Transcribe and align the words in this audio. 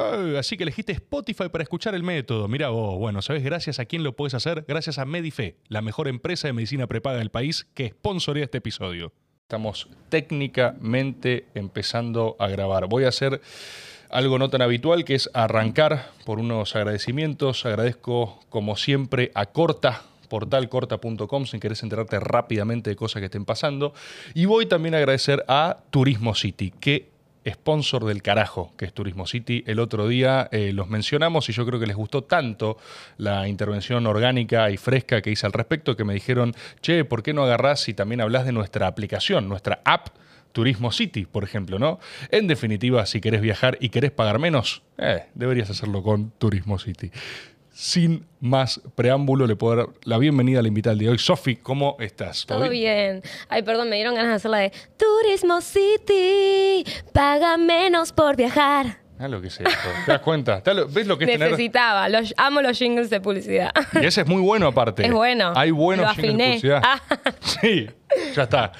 Eh, 0.00 0.38
así 0.38 0.56
que 0.56 0.62
elegiste 0.62 0.92
Spotify 0.92 1.48
para 1.50 1.62
escuchar 1.62 1.94
el 1.94 2.02
método. 2.02 2.48
Mira 2.48 2.70
vos, 2.70 2.98
bueno, 2.98 3.20
¿sabes 3.22 3.42
gracias 3.42 3.78
a 3.78 3.84
quién 3.84 4.02
lo 4.02 4.16
puedes 4.16 4.34
hacer? 4.34 4.64
Gracias 4.66 4.98
a 4.98 5.04
Medife, 5.04 5.56
la 5.68 5.82
mejor 5.82 6.08
empresa 6.08 6.48
de 6.48 6.54
medicina 6.54 6.86
prepaga 6.86 7.18
del 7.18 7.30
país 7.30 7.66
que 7.74 7.90
sponsorea 7.90 8.44
este 8.44 8.58
episodio. 8.58 9.12
Estamos 9.42 9.88
técnicamente 10.08 11.46
empezando 11.54 12.36
a 12.38 12.48
grabar. 12.48 12.86
Voy 12.86 13.04
a 13.04 13.08
hacer 13.08 13.40
algo 14.08 14.38
no 14.38 14.48
tan 14.48 14.62
habitual, 14.62 15.04
que 15.04 15.16
es 15.16 15.28
arrancar 15.34 16.12
por 16.24 16.38
unos 16.38 16.76
agradecimientos. 16.76 17.66
Agradezco, 17.66 18.40
como 18.48 18.76
siempre, 18.76 19.32
a 19.34 19.46
Corta, 19.46 20.02
portalcorta.com, 20.28 21.46
si 21.46 21.58
querés 21.58 21.82
enterarte 21.82 22.20
rápidamente 22.20 22.90
de 22.90 22.96
cosas 22.96 23.20
que 23.20 23.26
estén 23.26 23.44
pasando. 23.44 23.92
Y 24.34 24.44
voy 24.46 24.66
también 24.66 24.94
a 24.94 24.98
agradecer 24.98 25.44
a 25.48 25.78
Turismo 25.90 26.34
City, 26.34 26.72
que 26.78 27.10
sponsor 27.48 28.04
del 28.04 28.22
carajo, 28.22 28.72
que 28.76 28.84
es 28.84 28.92
Turismo 28.92 29.26
City. 29.26 29.64
El 29.66 29.78
otro 29.80 30.08
día 30.08 30.48
eh, 30.52 30.72
los 30.72 30.88
mencionamos 30.88 31.48
y 31.48 31.52
yo 31.52 31.66
creo 31.66 31.80
que 31.80 31.86
les 31.86 31.96
gustó 31.96 32.24
tanto 32.24 32.76
la 33.16 33.48
intervención 33.48 34.06
orgánica 34.06 34.70
y 34.70 34.76
fresca 34.76 35.22
que 35.22 35.30
hice 35.30 35.46
al 35.46 35.52
respecto 35.52 35.96
que 35.96 36.04
me 36.04 36.14
dijeron, 36.14 36.54
che, 36.80 37.04
¿por 37.04 37.22
qué 37.22 37.32
no 37.32 37.44
agarrás 37.44 37.88
y 37.88 37.94
también 37.94 38.20
hablas 38.20 38.44
de 38.44 38.52
nuestra 38.52 38.86
aplicación, 38.86 39.48
nuestra 39.48 39.80
app? 39.84 40.08
Turismo 40.52 40.90
City, 40.90 41.26
por 41.26 41.44
ejemplo, 41.44 41.78
¿no? 41.78 42.00
En 42.32 42.48
definitiva, 42.48 43.06
si 43.06 43.20
querés 43.20 43.40
viajar 43.40 43.78
y 43.80 43.90
querés 43.90 44.10
pagar 44.10 44.40
menos, 44.40 44.82
eh, 44.98 45.26
deberías 45.34 45.70
hacerlo 45.70 46.02
con 46.02 46.32
Turismo 46.32 46.76
City 46.80 47.12
sin 47.80 48.26
más 48.40 48.78
preámbulo, 48.94 49.46
le 49.46 49.56
puedo 49.56 49.74
dar 49.74 49.86
la 50.04 50.18
bienvenida 50.18 50.58
a 50.58 50.62
la 50.62 50.68
invitada 50.68 50.96
de 50.96 51.08
hoy. 51.08 51.18
Sofi, 51.18 51.56
¿cómo 51.56 51.96
estás? 51.98 52.44
¿Todo, 52.44 52.68
bien? 52.68 53.22
Ay, 53.48 53.62
perdón, 53.62 53.88
me 53.88 53.96
dieron 53.96 54.14
ganas 54.14 54.28
de 54.28 54.34
hacer 54.36 54.50
la 54.50 54.58
de 54.58 54.72
Turismo 54.98 55.62
City, 55.62 56.84
paga 57.14 57.56
menos 57.56 58.12
por 58.12 58.36
viajar. 58.36 58.98
Ah, 59.20 59.28
lo 59.28 59.40
que 59.42 59.48
es 59.48 59.60
esto. 59.60 59.70
¿Te 60.06 60.12
das 60.12 60.20
cuenta? 60.22 60.62
¿Ves 60.88 61.06
lo 61.06 61.18
que 61.18 61.30
es 61.30 61.38
Necesitaba. 61.38 62.08
Los, 62.08 62.32
amo 62.38 62.62
los 62.62 62.78
jingles 62.78 63.10
de 63.10 63.20
publicidad. 63.20 63.70
Y 64.00 64.06
ese 64.06 64.22
es 64.22 64.26
muy 64.26 64.40
bueno 64.40 64.68
aparte. 64.68 65.04
Es 65.04 65.12
bueno. 65.12 65.52
Hay 65.54 65.70
buenos 65.70 66.10
jingles 66.16 66.38
de 66.38 66.44
publicidad. 66.44 66.82
Ah. 66.82 67.00
Sí, 67.40 67.86
ya 68.34 68.44
está. 68.44 68.72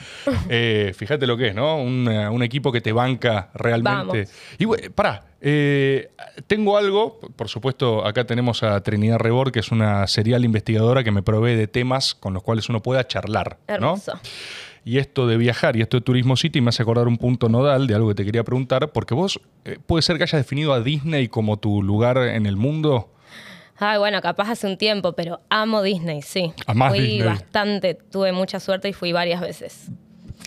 Eh, 0.48 0.92
fíjate 0.96 1.26
lo 1.26 1.36
que 1.36 1.48
es, 1.48 1.54
¿no? 1.54 1.76
Un, 1.76 2.42
equipo 2.42 2.72
que 2.72 2.80
te 2.80 2.92
banca 2.92 3.50
realmente. 3.52 4.28
Y 4.58 4.66
pará, 4.88 5.24
eh, 5.42 6.10
tengo 6.46 6.78
algo, 6.78 7.20
por 7.36 7.48
supuesto, 7.48 8.06
acá 8.06 8.24
tenemos 8.24 8.62
a 8.62 8.80
Trinidad 8.82 9.18
Rebor, 9.18 9.52
que 9.52 9.60
es 9.60 9.70
una 9.70 10.06
serial 10.06 10.44
investigadora 10.44 11.04
que 11.04 11.10
me 11.10 11.22
provee 11.22 11.54
de 11.54 11.66
temas 11.66 12.14
con 12.14 12.32
los 12.32 12.42
cuales 12.42 12.68
uno 12.70 12.80
pueda 12.82 13.06
charlar. 13.06 13.58
Hermoso. 13.66 14.18
Y 14.84 14.98
esto 14.98 15.26
de 15.26 15.36
viajar 15.36 15.76
y 15.76 15.82
esto 15.82 15.98
de 15.98 16.00
Turismo 16.02 16.36
City 16.36 16.60
me 16.60 16.70
hace 16.70 16.82
acordar 16.82 17.06
un 17.06 17.18
punto 17.18 17.48
nodal 17.48 17.86
de 17.86 17.94
algo 17.94 18.08
que 18.08 18.14
te 18.14 18.24
quería 18.24 18.44
preguntar, 18.44 18.92
porque 18.92 19.14
vos 19.14 19.40
eh, 19.64 19.78
puede 19.86 20.02
ser 20.02 20.16
que 20.16 20.24
hayas 20.24 20.40
definido 20.40 20.72
a 20.72 20.80
Disney 20.80 21.28
como 21.28 21.58
tu 21.58 21.82
lugar 21.82 22.18
en 22.18 22.46
el 22.46 22.56
mundo. 22.56 23.12
Ay, 23.78 23.98
bueno, 23.98 24.20
capaz 24.20 24.50
hace 24.50 24.66
un 24.66 24.76
tiempo, 24.76 25.12
pero 25.12 25.40
amo 25.48 25.82
Disney, 25.82 26.22
sí. 26.22 26.52
fui 26.88 27.22
bastante, 27.22 27.94
tuve 27.94 28.32
mucha 28.32 28.60
suerte 28.60 28.88
y 28.88 28.92
fui 28.92 29.12
varias 29.12 29.40
veces 29.40 29.90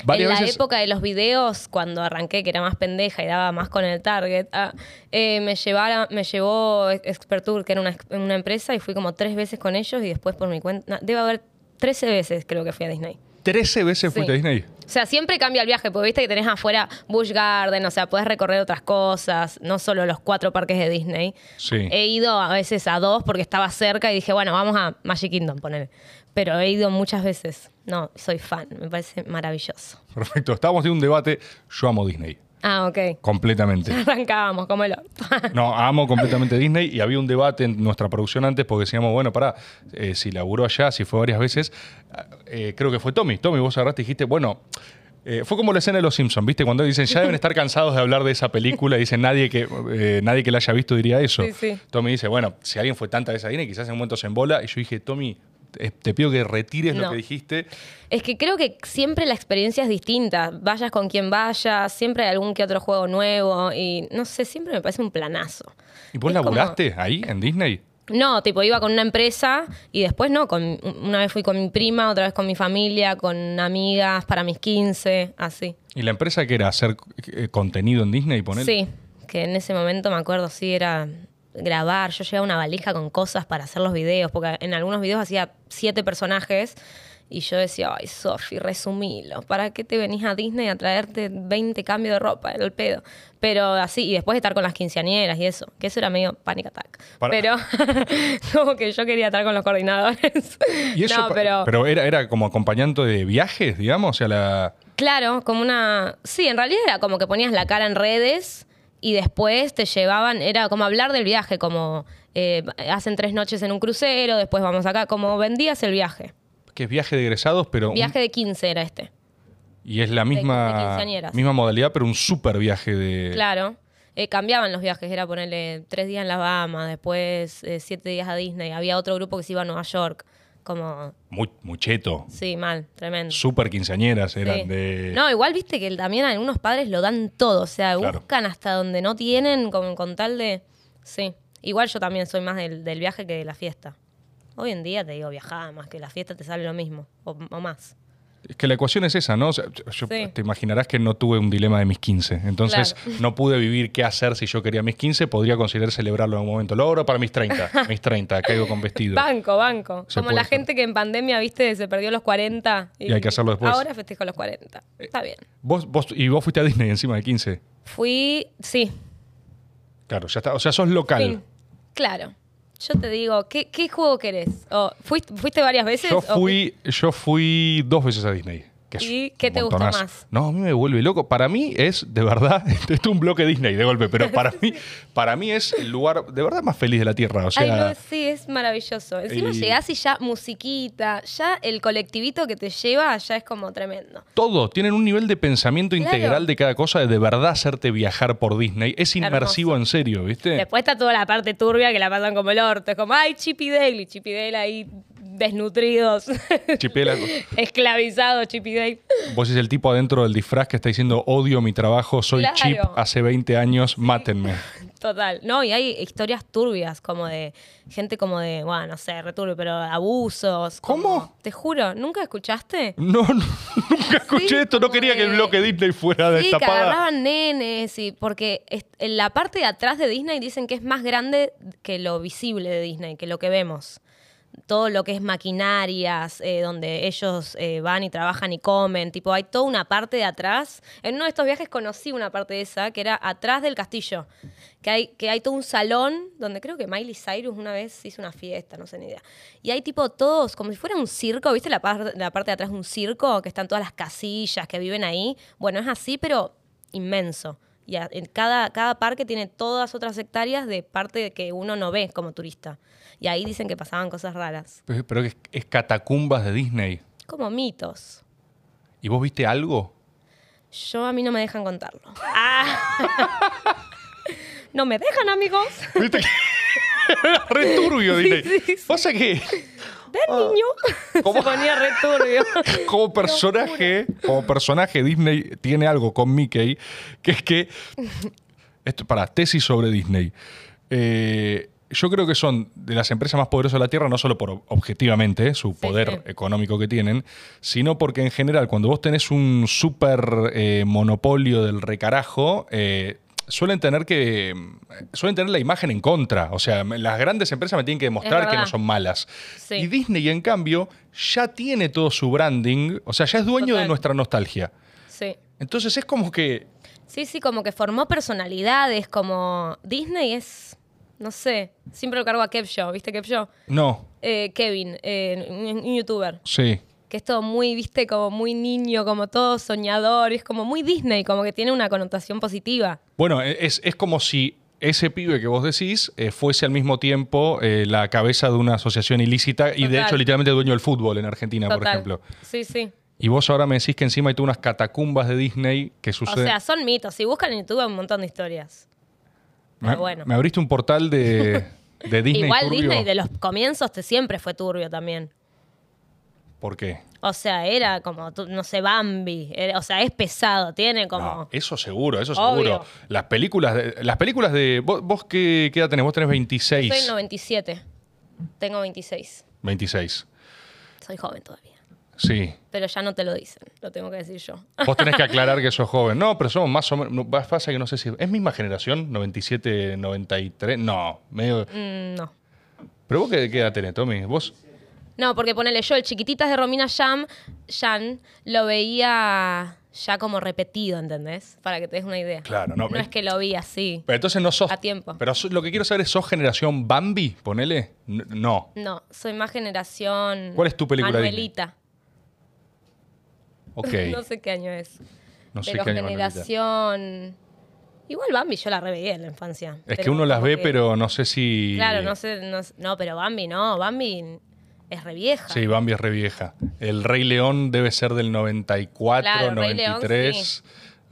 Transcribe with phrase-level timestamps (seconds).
[0.07, 3.69] en la época de los videos, cuando arranqué, que era más pendeja y daba más
[3.69, 4.73] con el target, ah,
[5.11, 9.59] eh, me, llevara, me llevó Expertour, que era una, empresa, y fui como tres veces
[9.59, 10.99] con ellos y después por mi cuenta.
[11.01, 11.43] debe haber
[11.77, 13.17] 13 veces creo que fui a Disney.
[13.43, 14.65] ¿13 veces fuiste a Disney?
[14.85, 18.07] O sea, siempre cambia el viaje, porque viste que tenés afuera Busch Garden, o sea,
[18.07, 21.33] puedes recorrer otras cosas, no solo los cuatro parques de Disney.
[21.57, 21.87] Sí.
[21.91, 25.31] He ido a veces a dos porque estaba cerca y dije, bueno, vamos a Magic
[25.31, 25.89] Kingdom, poner.
[26.33, 27.71] Pero he ido muchas veces.
[27.85, 29.99] No, soy fan, me parece maravilloso.
[30.13, 31.39] Perfecto, estábamos en un debate,
[31.69, 32.37] yo amo Disney.
[32.63, 33.19] Ah, ok.
[33.19, 33.91] Completamente.
[34.07, 34.95] Arrancábamos, como el
[35.53, 39.33] No, amo completamente Disney y había un debate en nuestra producción antes porque decíamos, bueno,
[39.33, 39.55] para
[39.91, 41.73] eh, si laburó allá, si fue varias veces,
[42.45, 43.37] eh, creo que fue Tommy.
[43.37, 44.61] Tommy, vos agarraste y dijiste, bueno,
[45.25, 46.63] eh, fue como la escena de Los Simpsons, ¿viste?
[46.63, 50.21] Cuando dicen, ya deben estar cansados de hablar de esa película y dicen, nadie que,
[50.23, 51.43] nadie que la haya visto diría eso.
[51.43, 51.79] Sí, sí.
[51.91, 54.63] Tommy dice, bueno, si alguien fue tanta vez a Disney, quizás en momentos en bola.
[54.63, 55.37] Y yo dije, Tommy,
[55.73, 57.67] te pido que retires lo que dijiste.
[58.09, 60.51] Es que creo que siempre la experiencia es distinta.
[60.51, 63.71] Vayas con quien vayas, siempre hay algún que otro juego nuevo.
[63.73, 65.65] Y no sé, siempre me parece un planazo.
[66.13, 67.81] ¿Y vos laburaste ahí, en Disney?
[68.09, 71.69] No, tipo iba con una empresa y después no, con, una vez fui con mi
[71.69, 75.75] prima, otra vez con mi familia, con amigas para mis 15, así.
[75.95, 76.97] ¿Y la empresa que era hacer
[77.27, 78.41] eh, contenido en Disney?
[78.41, 78.65] Poner?
[78.65, 78.87] Sí,
[79.27, 81.07] que en ese momento me acuerdo, sí, era
[81.53, 82.11] grabar.
[82.11, 85.51] Yo llevaba una valija con cosas para hacer los videos, porque en algunos videos hacía
[85.69, 86.75] siete personajes.
[87.29, 89.41] Y yo decía, ay, Sofi, resumilo.
[89.41, 92.51] ¿Para qué te venís a Disney a traerte 20 cambios de ropa?
[92.51, 93.01] el pedo.
[93.39, 96.33] Pero así, y después de estar con las quinceañeras y eso, que eso era medio
[96.33, 96.99] panic attack.
[97.31, 97.55] Pero
[98.53, 100.59] como que yo quería estar con los coordinadores.
[100.95, 104.75] ¿Y eso, pero, pero era, era como acompañante de viajes, digamos, o la...
[104.95, 106.17] Claro, como una...
[106.23, 108.67] Sí, en realidad era como que ponías la cara en redes
[109.03, 112.05] y después te llevaban, era como hablar del viaje, como
[112.35, 116.33] eh, hacen tres noches en un crucero, después vamos acá, como vendías el viaje.
[116.73, 117.91] Que es viaje de egresados, pero...
[117.91, 119.11] Viaje de 15 era este.
[119.83, 120.97] Y es la misma,
[121.33, 123.31] misma modalidad, pero un súper viaje de...
[123.33, 123.75] Claro.
[124.15, 128.29] Eh, cambiaban los viajes, era ponerle tres días en la Bahamas, después eh, siete días
[128.29, 128.71] a Disney.
[128.71, 130.23] Había otro grupo que se iba a Nueva York
[130.63, 131.13] como...
[131.29, 132.25] Muy, cheto.
[132.29, 133.31] Sí, mal, tremendo.
[133.31, 135.11] Súper quinceañeras eran de...
[135.15, 139.01] No, igual viste que también algunos padres lo dan todo, o sea, buscan hasta donde
[139.01, 140.63] no tienen con, con, tal de...
[141.03, 143.95] Sí, igual yo también soy más del, viaje que de la fiesta.
[144.55, 147.33] Hoy en día te digo, viajar más que la fiesta te sale lo mismo, o
[147.59, 147.97] más.
[148.47, 149.51] Es que la ecuación es esa, ¿no?
[149.51, 152.41] yo, Te imaginarás que no tuve un dilema de mis 15.
[152.45, 155.27] Entonces, no pude vivir qué hacer si yo quería mis 15.
[155.27, 156.75] Podría considerar celebrarlo en un momento.
[156.75, 157.71] Lo logro para mis 30.
[157.89, 159.15] mis 30, caigo con vestido.
[159.15, 160.05] Banco, banco.
[160.13, 162.91] Como la gente que en pandemia, viste, se perdió los 40.
[162.99, 163.71] Y, hay que hacerlo después.
[163.71, 164.83] Ahora festejo los 40.
[164.99, 165.37] Está bien.
[165.61, 167.61] ¿Vos, vos, ¿Y vos fuiste a Disney encima de 15?
[167.85, 168.91] Fui, sí.
[170.07, 170.53] Claro, ya está.
[170.53, 171.41] O sea, sos local.
[171.93, 172.33] Claro.
[172.87, 174.49] Yo te digo, ¿qué, juego querés?
[175.03, 176.11] ¿fuiste, varias veces?
[176.11, 178.65] Yo fui, yo fui dos veces a Disney.
[178.97, 180.03] Que ¿Y qué te gustó montonazo.
[180.03, 180.27] más?
[180.31, 181.27] No, a mí me vuelve loco.
[181.29, 184.73] Para mí es, de verdad, esto es un bloque Disney de golpe, pero para mí,
[185.13, 187.45] para mí es el lugar de verdad más feliz de la Tierra.
[187.47, 189.19] O sea, Ay, no, sí, es maravilloso.
[189.21, 193.71] Encima Y- llegás y ya musiquita, ya el colectivito que te lleva ya es como
[193.71, 194.23] tremendo.
[194.33, 196.15] todo, tienen un nivel de pensamiento Claro.
[196.15, 198.95] integral de cada cosa, de de verdad hacerte viajar por Disney.
[198.97, 199.81] Es inmersivo Hermoso.
[199.81, 200.49] en serio, ¿viste?
[200.49, 202.89] Después está toda la parte turbia que la pasan como el orto.
[202.91, 203.89] Es como, ay, Chip y Dale.
[204.01, 204.87] Y Chip y Dale ahí
[205.37, 206.25] desnutridos,
[206.77, 207.15] Chipela,
[207.57, 208.99] esclavizados, Chip y Dale.
[209.35, 212.55] vos sos el tipo adentro del disfraz que está diciendo odio mi trabajo, soy Claro.
[212.55, 214.53] chip hace 20 años, mátenme.
[214.99, 215.41] Total.
[215.43, 217.53] No, y hay historias turbias, como de
[217.89, 220.79] gente como de, bueno, no sé, returbio, pero abusos.
[220.79, 221.37] como- ¿Cómo?
[221.41, 222.93] Te juro, ¿nunca escuchaste?
[222.95, 223.33] No, no,
[223.89, 226.81] nunca escuché Sí, esto, no quería que el bloque Disney fuera Sí, que destapada.
[226.83, 230.83] agarraban nenes y porque es- en la parte de atrás de Disney dicen que es
[230.83, 231.51] más grande
[231.81, 233.99] que lo visible de Disney, que lo que vemos.
[234.65, 239.33] Todo lo que es maquinarias, eh, donde ellos eh, van y trabajan y comen, tipo,
[239.33, 240.81] hay toda una parte de atrás.
[241.01, 244.25] En uno de estos viajes conocí una parte de esa, que era atrás del castillo,
[244.81, 248.21] que hay, que hay todo un salón donde creo que Miley Cyrus una vez hizo
[248.21, 249.21] una fiesta, no sé ni idea.
[249.61, 251.81] Y hay tipo todos, como si fuera un circo, ¿viste la,
[252.15, 253.41] la parte de atrás de un circo?
[253.41, 255.37] Que están todas las casillas que viven ahí.
[255.57, 256.55] Bueno, es así, pero
[256.91, 257.57] inmenso.
[257.85, 261.91] Y a- en cada, cada parque tiene todas otras hectáreas de parte que uno no
[261.91, 262.79] ve como turista.
[263.19, 264.83] Y ahí dicen que pasaban cosas raras.
[264.85, 267.01] Pero pero es, es catacumbas de Disney.
[267.27, 268.23] Como mitos.
[269.01, 269.93] ¿Y vos viste algo?
[270.91, 272.01] Yo a mí no me dejan contarlo.
[272.23, 273.77] Ah.
[274.73, 275.67] no me dejan, amigos.
[275.99, 276.27] ¿Viste que
[277.27, 278.43] era re turbio Disney?
[278.43, 278.83] sí, sí.
[278.87, 279.41] Pasa que
[280.13, 280.65] Ven, niño.
[281.23, 281.41] ¿Cómo?
[281.41, 282.43] Se ponía re turbio.
[282.85, 286.77] como personaje, como personaje Disney tiene algo con Mickey,
[287.21, 287.67] que es que
[288.85, 290.31] esto para tesis sobre Disney.
[290.89, 294.37] Eh, yo creo que son de las empresas más poderosas de la Tierra, no solo
[294.37, 296.31] por objetivamente eh, su poder sí.
[296.31, 297.23] económico que tienen,
[297.61, 303.79] sino porque en general cuando vos tenés un súper eh, monopolio del recarajo, eh, suelen
[303.79, 304.53] tener que
[305.13, 306.49] suelen tener la imagen en contra.
[306.51, 309.27] O sea, las grandes empresas me tienen que demostrar que no son malas.
[309.57, 309.75] Sí.
[309.75, 310.89] Y Disney, en cambio,
[311.33, 314.71] ya tiene todo su branding, o sea, ya es dueño de nuestra nostalgia.
[315.07, 315.35] Sí.
[315.59, 316.67] Entonces es como que
[317.05, 320.77] Sí, sí, como que formó personalidades, como Disney es,
[321.19, 323.47] no sé, siempre lo cargo a Kev Show, ¿viste Kev Show?
[323.67, 326.79] no, Eh, Kevin, eh, un youtuber, sí.
[327.13, 330.81] Que es todo muy, viste, como muy niño, como todo soñador, y es como muy
[330.81, 333.01] Disney, como que tiene una connotación positiva.
[333.17, 336.97] Bueno, e, es, es como si ese pibe que vos decís eh, fuese al mismo
[336.97, 341.19] tiempo eh, la cabeza de una asociación ilícita y de hecho literalmente dueño del fútbol
[341.19, 342.19] en Argentina, por ejemplo.
[342.41, 342.91] Sí, sí.
[343.19, 346.13] Y vos ahora me decís que encima hay todas unas catacumbas de Disney que O
[346.13, 346.47] suceden.
[346.47, 347.13] sea, son mitos.
[347.13, 348.89] Si buscan en YouTube hay un montón de historias.
[349.79, 350.23] me, pero bueno.
[350.25, 351.63] me abriste un portal de,
[352.09, 352.45] de Disney.
[352.45, 352.81] Igual turbio.
[352.81, 355.29] Disney de los comienzos te siempre fue turbio también.
[356.63, 357.01] ¿Por qué?
[357.19, 359.51] O sea, era como, no sé, Bambi.
[359.53, 361.25] Era- o sea, es pesado, tiene como...
[361.25, 362.63] No, eso seguro, eso Obvio.
[362.63, 362.85] seguro.
[363.09, 366.05] Las películas de, las películas de vos, vos qué, qué edad tenés?
[366.05, 366.87] Vos tenés 26.
[366.97, 367.81] Soy 97.
[368.59, 369.43] Tengo 26.
[369.61, 370.25] 26.
[371.05, 371.73] Soy joven todavía.
[372.15, 372.55] Sí.
[372.71, 373.63] Pero ya no te lo dicen.
[373.81, 374.55] Lo tengo que decir yo.
[374.85, 376.17] Vos tenés que aclarar que sos joven.
[376.17, 377.11] No, pero somos más o menos.
[377.11, 378.09] no, Pasa que no sé si.
[378.17, 379.11] ¿Es misma generación?
[379.11, 380.79] ¿97, 93?
[380.79, 381.65] No, medio.
[381.73, 382.31] Mm, no.
[383.07, 384.23] ¿Pero vos qué, qué edad tenés, Tommy?
[384.23, 384.53] ¿Vos?
[385.17, 387.27] No, porque ponele yo, el chiquititas de Romina Jan,
[388.45, 391.59] lo veía ya como repetido, ¿entendés?
[391.61, 392.41] Para que te des una idea.
[392.41, 394.03] Claro, no, No es que lo vi así.
[394.07, 394.71] Pero entonces no sos.
[394.71, 395.15] A tiempo.
[395.19, 397.35] Pero lo que quiero saber es: ¿sos generación Bambi?
[397.43, 397.91] Ponele.
[398.07, 398.71] No.
[398.75, 400.53] No, soy más generación.
[400.55, 401.13] ¿Cuál es tu película?
[401.13, 401.75] Manuelita.
[403.75, 403.87] Ok.
[404.11, 404.99] no sé qué año es.
[405.53, 406.29] No sé pero qué año Manuelita.
[406.31, 407.35] generación.
[408.09, 409.77] Igual Bambi yo la reveía en la infancia.
[409.87, 411.73] Es que uno las ve, que- pero no sé si.
[411.77, 414.39] Claro, no sé, no, sé- no, pero Bambi no, Bambi
[414.93, 415.47] es re vieja.
[415.49, 416.53] Sí, Bambi es re vieja.
[416.79, 420.63] El Rey León debe ser del 94, Claro, el Rey León, 93.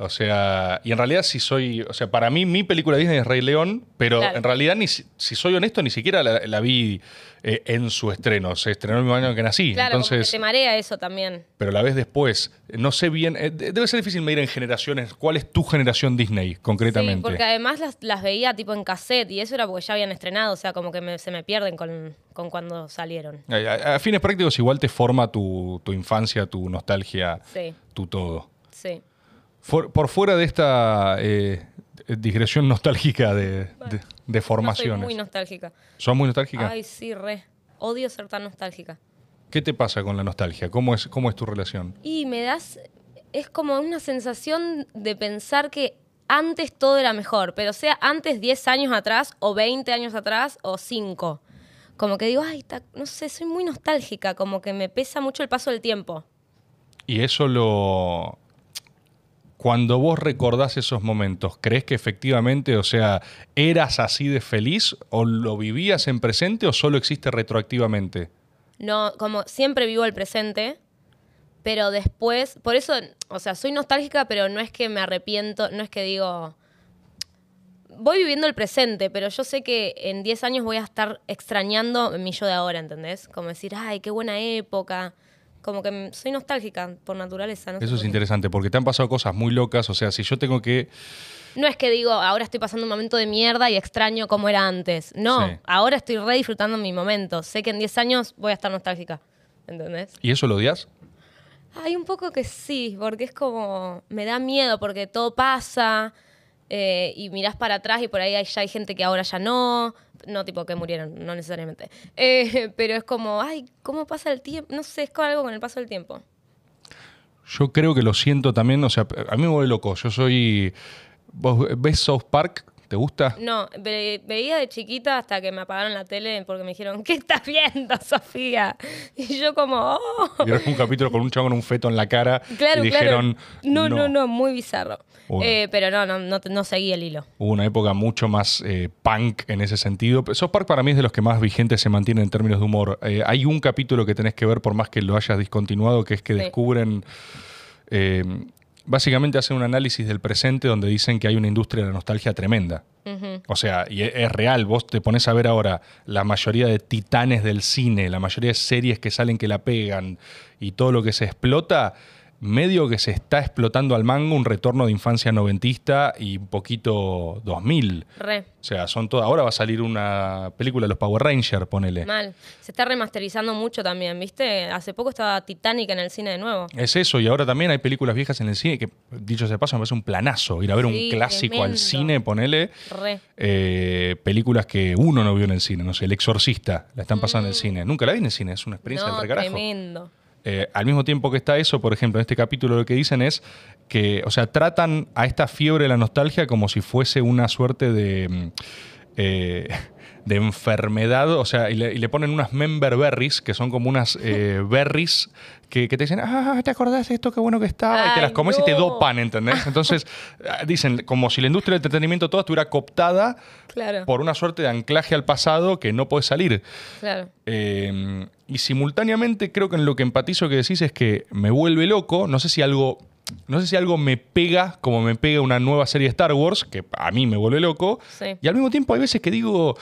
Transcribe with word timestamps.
O 0.04 0.10
sea, 0.10 0.82
y 0.84 0.92
en 0.92 0.98
realidad 0.98 1.22
si 1.24 1.40
soy, 1.40 1.82
o 1.82 1.94
sea, 1.94 2.10
para 2.10 2.30
mí 2.30 2.46
mi 2.46 2.64
película 2.64 2.98
Disney 2.98 3.18
es 3.20 3.28
Rey 3.28 3.42
León, 3.42 3.86
pero 3.98 4.20
Claro. 4.20 4.38
en 4.38 4.44
realidad 4.44 4.76
ni 4.76 4.88
si, 4.88 5.06
soy 5.18 5.54
honesto 5.56 5.84
ni 5.84 5.90
siquiera 5.90 6.24
la, 6.24 6.42
la 6.48 6.60
vi 6.60 7.02
eh, 7.44 7.62
en 7.66 7.90
su 7.90 8.12
estreno, 8.12 8.56
se 8.56 8.72
estrenó 8.72 8.98
el 9.00 9.04
mismo 9.04 9.16
año 9.16 9.34
que 9.36 9.44
nací, 9.44 9.74
Claro, 9.74 9.94
como 9.94 10.04
entonces, 10.06 10.30
que 10.32 10.38
te 10.38 10.40
marea 10.42 10.78
eso 10.78 10.98
también. 10.98 11.44
pero 11.58 11.72
la 11.72 11.82
ves 11.82 11.96
después. 11.96 12.52
No 12.70 12.92
sé 12.92 13.10
bien, 13.10 13.36
eh, 13.36 13.50
de- 13.52 13.72
debe 13.74 13.88
ser 13.88 14.00
difícil 14.00 14.22
medir 14.22 14.40
en 14.40 14.48
generaciones. 14.48 15.14
¿Cuál 15.14 15.38
es 15.38 15.52
tu 15.52 15.64
generación 15.64 16.18
Disney 16.18 16.56
concretamente? 16.56 17.16
Sí, 17.18 17.22
porque 17.22 17.44
además 17.44 17.80
las, 17.80 17.98
las 18.02 18.22
veía 18.24 18.54
tipo 18.56 18.74
en 18.74 18.84
cassette 18.84 19.30
y 19.32 19.40
eso 19.40 19.56
era 19.56 19.68
porque 19.68 19.86
ya 19.86 19.94
habían 19.96 20.12
estrenado, 20.12 20.54
o 20.54 20.58
sea, 20.58 20.74
como 20.74 20.92
que 20.92 21.02
me- 21.02 21.18
se 21.20 21.32
me 21.32 21.44
pierden 21.44 21.76
con, 21.78 22.16
con 22.34 22.50
cuando 22.50 22.88
salieron. 22.90 23.44
A, 23.50 23.56
a- 23.56 23.96
a 23.96 24.00
fines 24.00 24.20
prácticos 24.20 24.58
igual 24.60 24.80
te 24.80 24.88
forma 24.90 25.32
tu, 25.32 25.82
tu 25.84 25.94
infancia, 25.94 26.46
tu 26.46 26.70
nostalgia, 26.70 27.40
Sí, 27.54 27.74
tu 27.94 28.08
todo. 28.08 28.50
sí. 28.72 29.02
For- 29.62 29.92
por 29.92 30.08
fuera 30.10 30.36
de 30.36 30.44
esta 30.44 31.18
eh, 31.20 31.66
digresión 32.08 32.68
nostálgica 32.68 33.34
de, 33.34 33.66
de- 33.66 33.70
de 33.92 34.00
No 34.28 34.34
soy 34.34 34.42
formaciones. 34.42 35.04
muy 35.06 35.16
nostálgica. 35.16 35.72
¿Sos 35.98 36.16
muy 36.16 36.28
nostálgica? 36.28 36.68
Ay, 36.70 36.84
sí, 36.84 37.14
re. 37.14 37.46
Odio 37.80 38.10
ser 38.10 38.28
tan 38.28 38.44
nostálgica. 38.44 39.00
¿Qué 39.50 39.62
te 39.62 39.74
pasa 39.74 40.04
con 40.04 40.16
la 40.18 40.24
nostalgia? 40.24 40.70
¿Cómo 40.70 40.94
es, 40.96 41.08
cómo 41.08 41.30
es 41.30 41.36
tu 41.36 41.46
relación? 41.46 41.94
Y 42.04 42.26
me 42.26 42.42
das, 42.42 42.80
es 43.34 43.50
como 43.50 43.78
una 43.80 44.00
sensación 44.00 44.88
de 44.94 45.16
pensar 45.16 45.70
que 45.70 45.98
antes 46.28 46.72
todo 46.72 46.98
era 46.98 47.12
mejor, 47.12 47.54
pero 47.56 47.74
sea 47.74 47.98
antes 48.02 48.40
10 48.40 48.68
años 48.70 48.94
atrás 48.94 49.34
o 49.40 49.54
20 49.54 49.92
años 49.92 50.16
atrás 50.16 50.58
o 50.64 50.78
5. 50.78 51.42
Como 51.98 52.18
que 52.18 52.26
digo, 52.28 52.42
ay, 52.42 52.64
ta- 52.64 52.82
no 52.96 53.06
sé, 53.06 53.28
soy 53.30 53.46
muy 53.48 53.64
nostálgica, 53.66 54.34
como 54.36 54.62
que 54.62 54.72
me 54.74 54.88
pesa 54.90 55.20
mucho 55.22 55.44
el 55.44 55.50
paso 55.50 55.70
del 55.72 55.82
tiempo. 55.82 56.24
Y 57.06 57.22
eso 57.22 57.48
lo... 57.48 58.40
Cuando 59.62 60.00
vos 60.00 60.18
recordás 60.18 60.78
esos 60.78 61.04
momentos, 61.04 61.60
¿crees 61.62 61.84
que 61.84 61.94
efectivamente, 61.94 62.78
o 62.78 62.84
sea, 62.84 63.22
eras 63.56 64.00
así 64.00 64.28
de 64.28 64.42
feliz 64.42 64.98
o 65.12 65.24
lo 65.24 65.56
vivías 65.56 66.08
en 66.08 66.20
presente 66.20 66.66
o 66.66 66.74
solo 66.74 66.98
existe 66.98 67.30
retroactivamente? 67.30 68.32
No, 68.80 69.14
como 69.20 69.44
siempre 69.44 69.86
vivo 69.86 70.04
el 70.04 70.16
presente, 70.16 70.80
pero 71.62 71.92
después, 71.92 72.58
por 72.64 72.76
eso, 72.76 72.94
o 73.28 73.38
sea, 73.38 73.54
soy 73.54 73.72
nostálgica, 73.72 74.26
pero 74.26 74.50
no 74.50 74.60
es 74.60 74.72
que 74.72 74.90
me 74.90 75.00
arrepiento, 75.00 75.70
no 75.70 75.84
es 75.84 75.92
que 75.92 76.02
digo, 76.02 76.56
voy 78.00 78.18
viviendo 78.18 78.48
el 78.48 78.56
presente, 78.56 79.12
pero 79.12 79.30
yo 79.30 79.44
sé 79.44 79.62
que 79.62 79.94
en 79.96 80.24
10 80.24 80.44
años 80.44 80.66
voy 80.66 80.78
a 80.78 80.84
estar 80.84 81.22
extrañando 81.28 82.18
mi 82.18 82.32
yo 82.32 82.48
de 82.48 82.54
ahora, 82.54 82.80
¿entendés? 82.80 83.28
Como 83.28 83.50
decir, 83.50 83.74
ay, 83.76 84.00
qué 84.00 84.10
buena 84.10 84.40
época. 84.40 85.14
Como 85.62 85.84
que 85.84 86.10
soy 86.14 86.32
nostálgica 86.32 86.96
por 87.04 87.16
naturaleza. 87.16 87.72
No 87.72 87.80
Eso 87.80 87.96
es 87.96 88.04
interesante, 88.04 88.50
porque 88.50 88.70
te 88.70 88.78
han 88.78 88.84
pasado 88.84 89.08
cosas 89.10 89.36
muy 89.36 89.52
locas. 89.52 89.90
O 89.90 89.94
sea, 89.94 90.12
si 90.12 90.24
yo 90.24 90.38
tengo 90.38 90.62
que. 90.62 90.90
No 91.56 91.68
es 91.68 91.76
que 91.76 91.90
digo, 91.90 92.12
ahora 92.12 92.44
estoy 92.44 92.60
pasando 92.60 92.84
un 92.84 92.90
momento 92.90 93.18
de 93.18 93.26
mierda 93.26 93.70
y 93.70 93.76
extraño 93.76 94.28
cómo 94.28 94.50
era 94.50 94.68
antes. 94.68 95.14
No, 95.16 95.60
ahora 95.66 95.98
estoy 95.98 96.18
re 96.18 96.36
disfrutando 96.36 96.78
mi 96.78 96.94
momento. 96.94 97.44
Sé 97.44 97.62
que 97.62 97.72
en 97.72 97.80
10 97.80 97.98
años 97.98 98.34
voy 98.38 98.52
a 98.52 98.54
estar 98.54 98.72
nostálgica. 98.72 99.22
¿Entendés? 99.68 100.14
¿Y 100.22 100.32
eso 100.32 100.48
lo 100.48 100.56
odias? 100.56 100.88
Hay 101.84 101.96
un 101.96 102.04
poco 102.04 102.32
que 102.32 102.44
sí, 102.44 102.98
porque 103.00 103.26
es 103.26 103.34
como. 103.34 104.04
Me 104.10 104.26
da 104.26 104.40
miedo 104.40 104.80
porque 104.80 105.08
todo 105.08 105.36
pasa. 105.36 106.14
Eh, 106.74 107.12
y 107.18 107.30
mirás 107.32 107.58
para 107.58 107.76
atrás 107.76 108.02
y 108.02 108.08
por 108.08 108.22
ahí 108.22 108.32
ya 108.32 108.62
hay 108.62 108.68
gente 108.70 108.96
que 108.96 109.04
ahora 109.04 109.24
ya 109.24 109.40
no, 109.40 109.94
no 110.26 110.46
tipo 110.46 110.66
que 110.66 110.74
murieron, 110.76 111.26
no 111.26 111.36
necesariamente, 111.36 111.90
eh, 112.16 112.72
pero 112.78 112.96
es 112.96 113.04
como, 113.04 113.42
ay, 113.42 113.66
¿cómo 113.84 114.08
pasa 114.08 114.32
el 114.32 114.40
tiempo? 114.40 114.74
No 114.74 114.82
sé, 114.82 115.04
es 115.04 115.12
algo 115.18 115.44
con 115.44 115.54
el 115.54 115.60
paso 115.60 115.82
del 115.82 115.90
tiempo. 115.90 116.22
Yo 117.46 117.74
creo 117.74 117.94
que 117.94 118.02
lo 118.02 118.14
siento 118.14 118.54
también, 118.54 118.82
o 118.86 118.90
sea, 118.90 119.06
a 119.28 119.36
mí 119.36 119.42
me 119.42 119.50
vuelve 119.50 119.68
loco, 119.68 119.96
yo 119.96 120.10
soy... 120.12 120.74
¿Vos 121.34 121.68
ves 121.78 122.00
South 122.00 122.24
Park? 122.30 122.64
¿Te 122.92 122.98
gusta? 122.98 123.38
No, 123.40 123.70
veía 123.80 124.58
de 124.58 124.68
chiquita 124.68 125.18
hasta 125.18 125.40
que 125.40 125.54
me 125.54 125.62
apagaron 125.62 125.94
la 125.94 126.04
tele 126.04 126.44
porque 126.46 126.64
me 126.64 126.72
dijeron, 126.72 127.06
¿qué 127.06 127.14
estás 127.14 127.42
viendo, 127.46 127.96
Sofía? 128.06 128.76
Y 129.16 129.40
yo 129.40 129.54
como, 129.54 129.78
oh. 129.78 130.44
Vieron 130.44 130.62
un 130.66 130.74
capítulo 130.74 131.10
con 131.10 131.22
un 131.22 131.32
chavo 131.32 131.46
con 131.46 131.54
un 131.54 131.64
feto 131.64 131.88
en 131.88 131.96
la 131.96 132.10
cara 132.10 132.42
y 132.50 132.82
dijeron, 132.82 133.38
no, 133.64 133.88
no, 133.88 134.10
no, 134.10 134.28
muy 134.28 134.52
bizarro. 134.52 135.00
Eh, 135.42 135.70
pero 135.72 135.90
no, 135.90 136.06
no, 136.06 136.20
no, 136.20 136.42
no, 136.50 136.64
seguí 136.66 136.92
el 136.92 137.04
hilo. 137.04 137.26
Hubo 137.38 137.54
una 137.54 137.64
época 137.64 137.94
mucho 137.94 138.28
más 138.28 138.62
eh, 138.66 138.90
punk 139.04 139.44
en 139.48 139.62
ese 139.62 139.78
sentido. 139.78 140.26
South 140.34 140.52
Park 140.52 140.68
para 140.68 140.84
mí 140.84 140.92
es 140.92 140.98
de 140.98 141.04
los 141.04 141.14
que 141.14 141.22
más 141.22 141.40
vigentes 141.40 141.80
se 141.80 141.88
mantienen 141.88 142.26
en 142.26 142.30
términos 142.30 142.60
de 142.60 142.66
humor. 142.66 143.00
Eh, 143.04 143.24
hay 143.26 143.46
un 143.46 143.62
capítulo 143.62 144.06
que 144.06 144.16
tenés 144.16 144.34
que 144.34 144.46
ver 144.46 144.60
por 144.60 144.74
más 144.74 144.90
que 144.90 145.02
lo 145.02 145.16
hayas 145.16 145.38
discontinuado, 145.38 146.04
que 146.04 146.16
es 146.16 146.22
que 146.22 146.34
descubren 146.34 147.06
básicamente 148.86 149.38
hacen 149.38 149.58
un 149.58 149.64
análisis 149.64 150.08
del 150.08 150.20
presente 150.20 150.68
donde 150.68 150.88
dicen 150.88 151.20
que 151.20 151.28
hay 151.28 151.36
una 151.36 151.48
industria 151.48 151.84
de 151.84 151.90
la 151.90 151.94
nostalgia 151.94 152.34
tremenda. 152.34 152.84
O 153.48 153.56
sea, 153.56 153.86
y 153.90 154.04
e, 154.04 154.24
es, 154.24 154.32
real, 154.32 154.66
vos 154.66 154.86
te 154.86 155.02
pones 155.02 155.28
a 155.28 155.34
ver 155.34 155.48
ahora 155.48 155.82
la 156.06 156.24
mayoría 156.24 156.68
de 156.68 156.78
titanes 156.78 157.44
del 157.44 157.64
cine, 157.64 158.10
la 158.10 158.20
mayoría 158.20 158.52
de 158.52 158.54
series 158.54 159.00
que 159.00 159.10
salen 159.10 159.38
que 159.38 159.48
la 159.48 159.60
pegan 159.60 160.20
y 160.60 160.74
todo 160.74 160.92
lo 160.92 161.02
que 161.02 161.12
se 161.12 161.26
explota, 161.26 161.94
medio 162.42 162.90
que 162.90 162.98
se 162.98 163.12
está 163.12 163.40
explotando 163.40 163.96
al 163.96 164.04
mango 164.04 164.36
un 164.36 164.46
retorno 164.46 164.88
de 164.88 164.92
infancia 164.92 165.32
noventista 165.32 166.14
y 166.18 166.38
un 166.38 166.48
poquito 166.48 167.40
2000. 167.46 168.06
Re. 168.18 168.40
O 168.40 168.64
sea, 168.64 168.88
son 168.88 169.08
todas. 169.08 169.26
Ahora 169.26 169.44
va 169.44 169.50
a 169.50 169.54
salir 169.54 169.82
una 169.82 170.52
película 170.58 170.86
de 170.86 170.90
los 170.90 170.98
Power 170.98 171.22
Rangers, 171.24 171.68
ponele. 171.68 172.06
Mal. 172.06 172.34
Se 172.60 172.72
está 172.72 172.84
remasterizando 172.86 173.54
mucho 173.54 173.84
también, 173.84 174.20
¿viste? 174.20 174.66
Hace 174.66 174.94
poco 174.94 175.10
estaba 175.10 175.40
Titanic 175.42 175.92
en 175.92 176.00
el 176.00 176.10
cine 176.10 176.32
de 176.32 176.40
nuevo. 176.40 176.68
Es 176.76 176.96
eso, 176.96 177.20
y 177.20 177.28
ahora 177.28 177.46
también 177.46 177.70
hay 177.70 177.78
películas 177.78 178.16
viejas 178.16 178.42
en 178.42 178.50
el 178.50 178.56
cine 178.56 178.80
que, 178.80 178.90
dicho 179.12 179.48
sea 179.48 179.60
paso, 179.60 179.76
me 179.76 179.82
parece 179.82 179.94
un 179.94 180.04
planazo. 180.04 180.64
Ir 180.64 180.72
a 180.72 180.76
ver 180.76 180.88
un 180.88 181.10
clásico 181.12 181.64
al 181.64 181.78
cine, 181.78 182.22
ponele. 182.22 182.72
Re. 182.90 183.20
Eh, 183.38 184.16
películas 184.24 184.66
que 184.66 184.96
uno 184.98 185.24
no 185.24 185.36
vio 185.36 185.46
en 185.46 185.52
el 185.52 185.62
cine, 185.62 185.84
no 185.84 185.94
sé, 185.94 186.06
El 186.06 186.12
Exorcista, 186.12 186.88
la 186.96 187.04
están 187.04 187.20
pasando 187.20 187.48
en 187.48 187.54
el 187.54 187.58
mm. 187.58 187.62
cine. 187.62 187.86
Nunca 187.86 188.08
la 188.08 188.14
vi 188.14 188.20
en 188.20 188.26
el 188.26 188.32
cine, 188.32 188.54
es 188.54 188.66
una 188.66 188.78
experiencia 188.78 189.10
no, 189.10 189.16
del 189.16 189.22
recarajo. 189.22 189.52
Tremendo. 189.52 190.12
Eh, 190.44 190.68
al 190.74 190.86
mismo 190.86 191.04
tiempo 191.04 191.30
que 191.30 191.38
está 191.38 191.58
eso, 191.58 191.82
por 191.82 191.94
ejemplo, 191.94 192.20
en 192.20 192.22
este 192.22 192.36
capítulo 192.36 192.76
lo 192.76 192.86
que 192.86 192.96
dicen 192.96 193.22
es 193.22 193.44
que, 193.88 194.24
o 194.26 194.32
sea, 194.32 194.48
tratan 194.48 195.08
a 195.14 195.26
esta 195.26 195.48
fiebre 195.48 195.84
de 195.84 195.90
la 195.90 195.98
nostalgia 195.98 196.48
como 196.48 196.68
si 196.68 196.82
fuese 196.82 197.22
una 197.22 197.48
suerte 197.48 197.92
de... 197.92 198.28
Mm, 198.30 198.52
eh, 199.18 199.68
de 200.26 200.36
enfermedad, 200.36 201.32
o 201.32 201.46
sea, 201.46 201.70
y 201.70 201.76
le, 201.76 202.10
ponen 202.10 202.30
unas 202.30 202.54
member 202.54 202.96
berries, 202.96 203.42
que 203.42 203.54
son 203.54 203.70
como 203.70 203.90
unas 203.90 204.18
eh, 204.22 204.64
berries 204.70 205.30
que, 205.70 205.88
te 205.88 205.98
dicen, 205.98 206.20
ah, 206.20 206.60
¿te 206.64 206.70
acordás 206.70 207.08
de 207.08 207.16
esto? 207.16 207.32
Qué 207.32 207.40
bueno 207.40 207.60
que 207.60 207.66
estaba. 207.66 208.08
y 208.08 208.16
te 208.16 208.22
las 208.22 208.32
comes 208.32 208.60
y 208.60 208.64
te 208.64 208.74
dopan, 208.74 209.20
¿entendés? 209.20 209.66
Entonces, 209.68 210.06
ah, 210.48 210.64
dicen, 210.66 211.04
como 211.06 211.30
si 211.30 211.42
la 211.42 211.48
industria 211.48 211.74
del 211.74 211.80
entretenimiento 211.80 212.30
toda 212.30 212.42
estuviera 212.42 212.70
cooptada 212.70 213.38
por 214.06 214.22
una 214.22 214.34
suerte 214.34 214.62
de 214.62 214.68
anclaje 214.68 215.16
al 215.16 215.24
pasado 215.24 215.80
que 215.80 215.94
no 215.94 216.10
puede 216.10 216.24
salir. 216.24 216.62
Claro. 217.00 217.30
Y 218.52 218.58
simultáneamente 218.58 219.54
creo 219.54 219.70
que 219.70 219.78
en 219.78 219.86
lo 219.86 219.96
que 219.96 220.04
empatizo 220.04 220.50
que 220.50 220.58
decís 220.58 220.82
es 220.82 220.92
que 220.92 221.26
me 221.32 221.52
vuelve 221.52 221.88
loco, 221.88 222.28
no 222.28 222.38
sé 222.38 222.50
si 222.50 222.62
algo 222.62 222.98
no 223.48 223.62
sé 223.62 223.68
si 223.68 223.78
algo 223.78 223.98
me 223.98 224.18
pega 224.18 224.78
como 224.82 225.02
me 225.02 225.16
pega 225.16 225.40
una 225.40 225.58
nueva 225.58 225.86
serie 225.86 226.08
de 226.08 226.10
Star 226.10 226.34
Wars, 226.34 226.66
que 226.66 226.84
a 226.92 227.12
mí 227.12 227.26
me 227.28 227.38
vuelve 227.38 227.62
loco. 227.62 228.02
Y 228.42 228.46
al 228.50 228.56
mismo 228.56 228.70
tiempo 228.70 228.94
hay 228.94 229.00
veces 229.00 229.22
que 229.22 229.32
digo, 229.32 229.78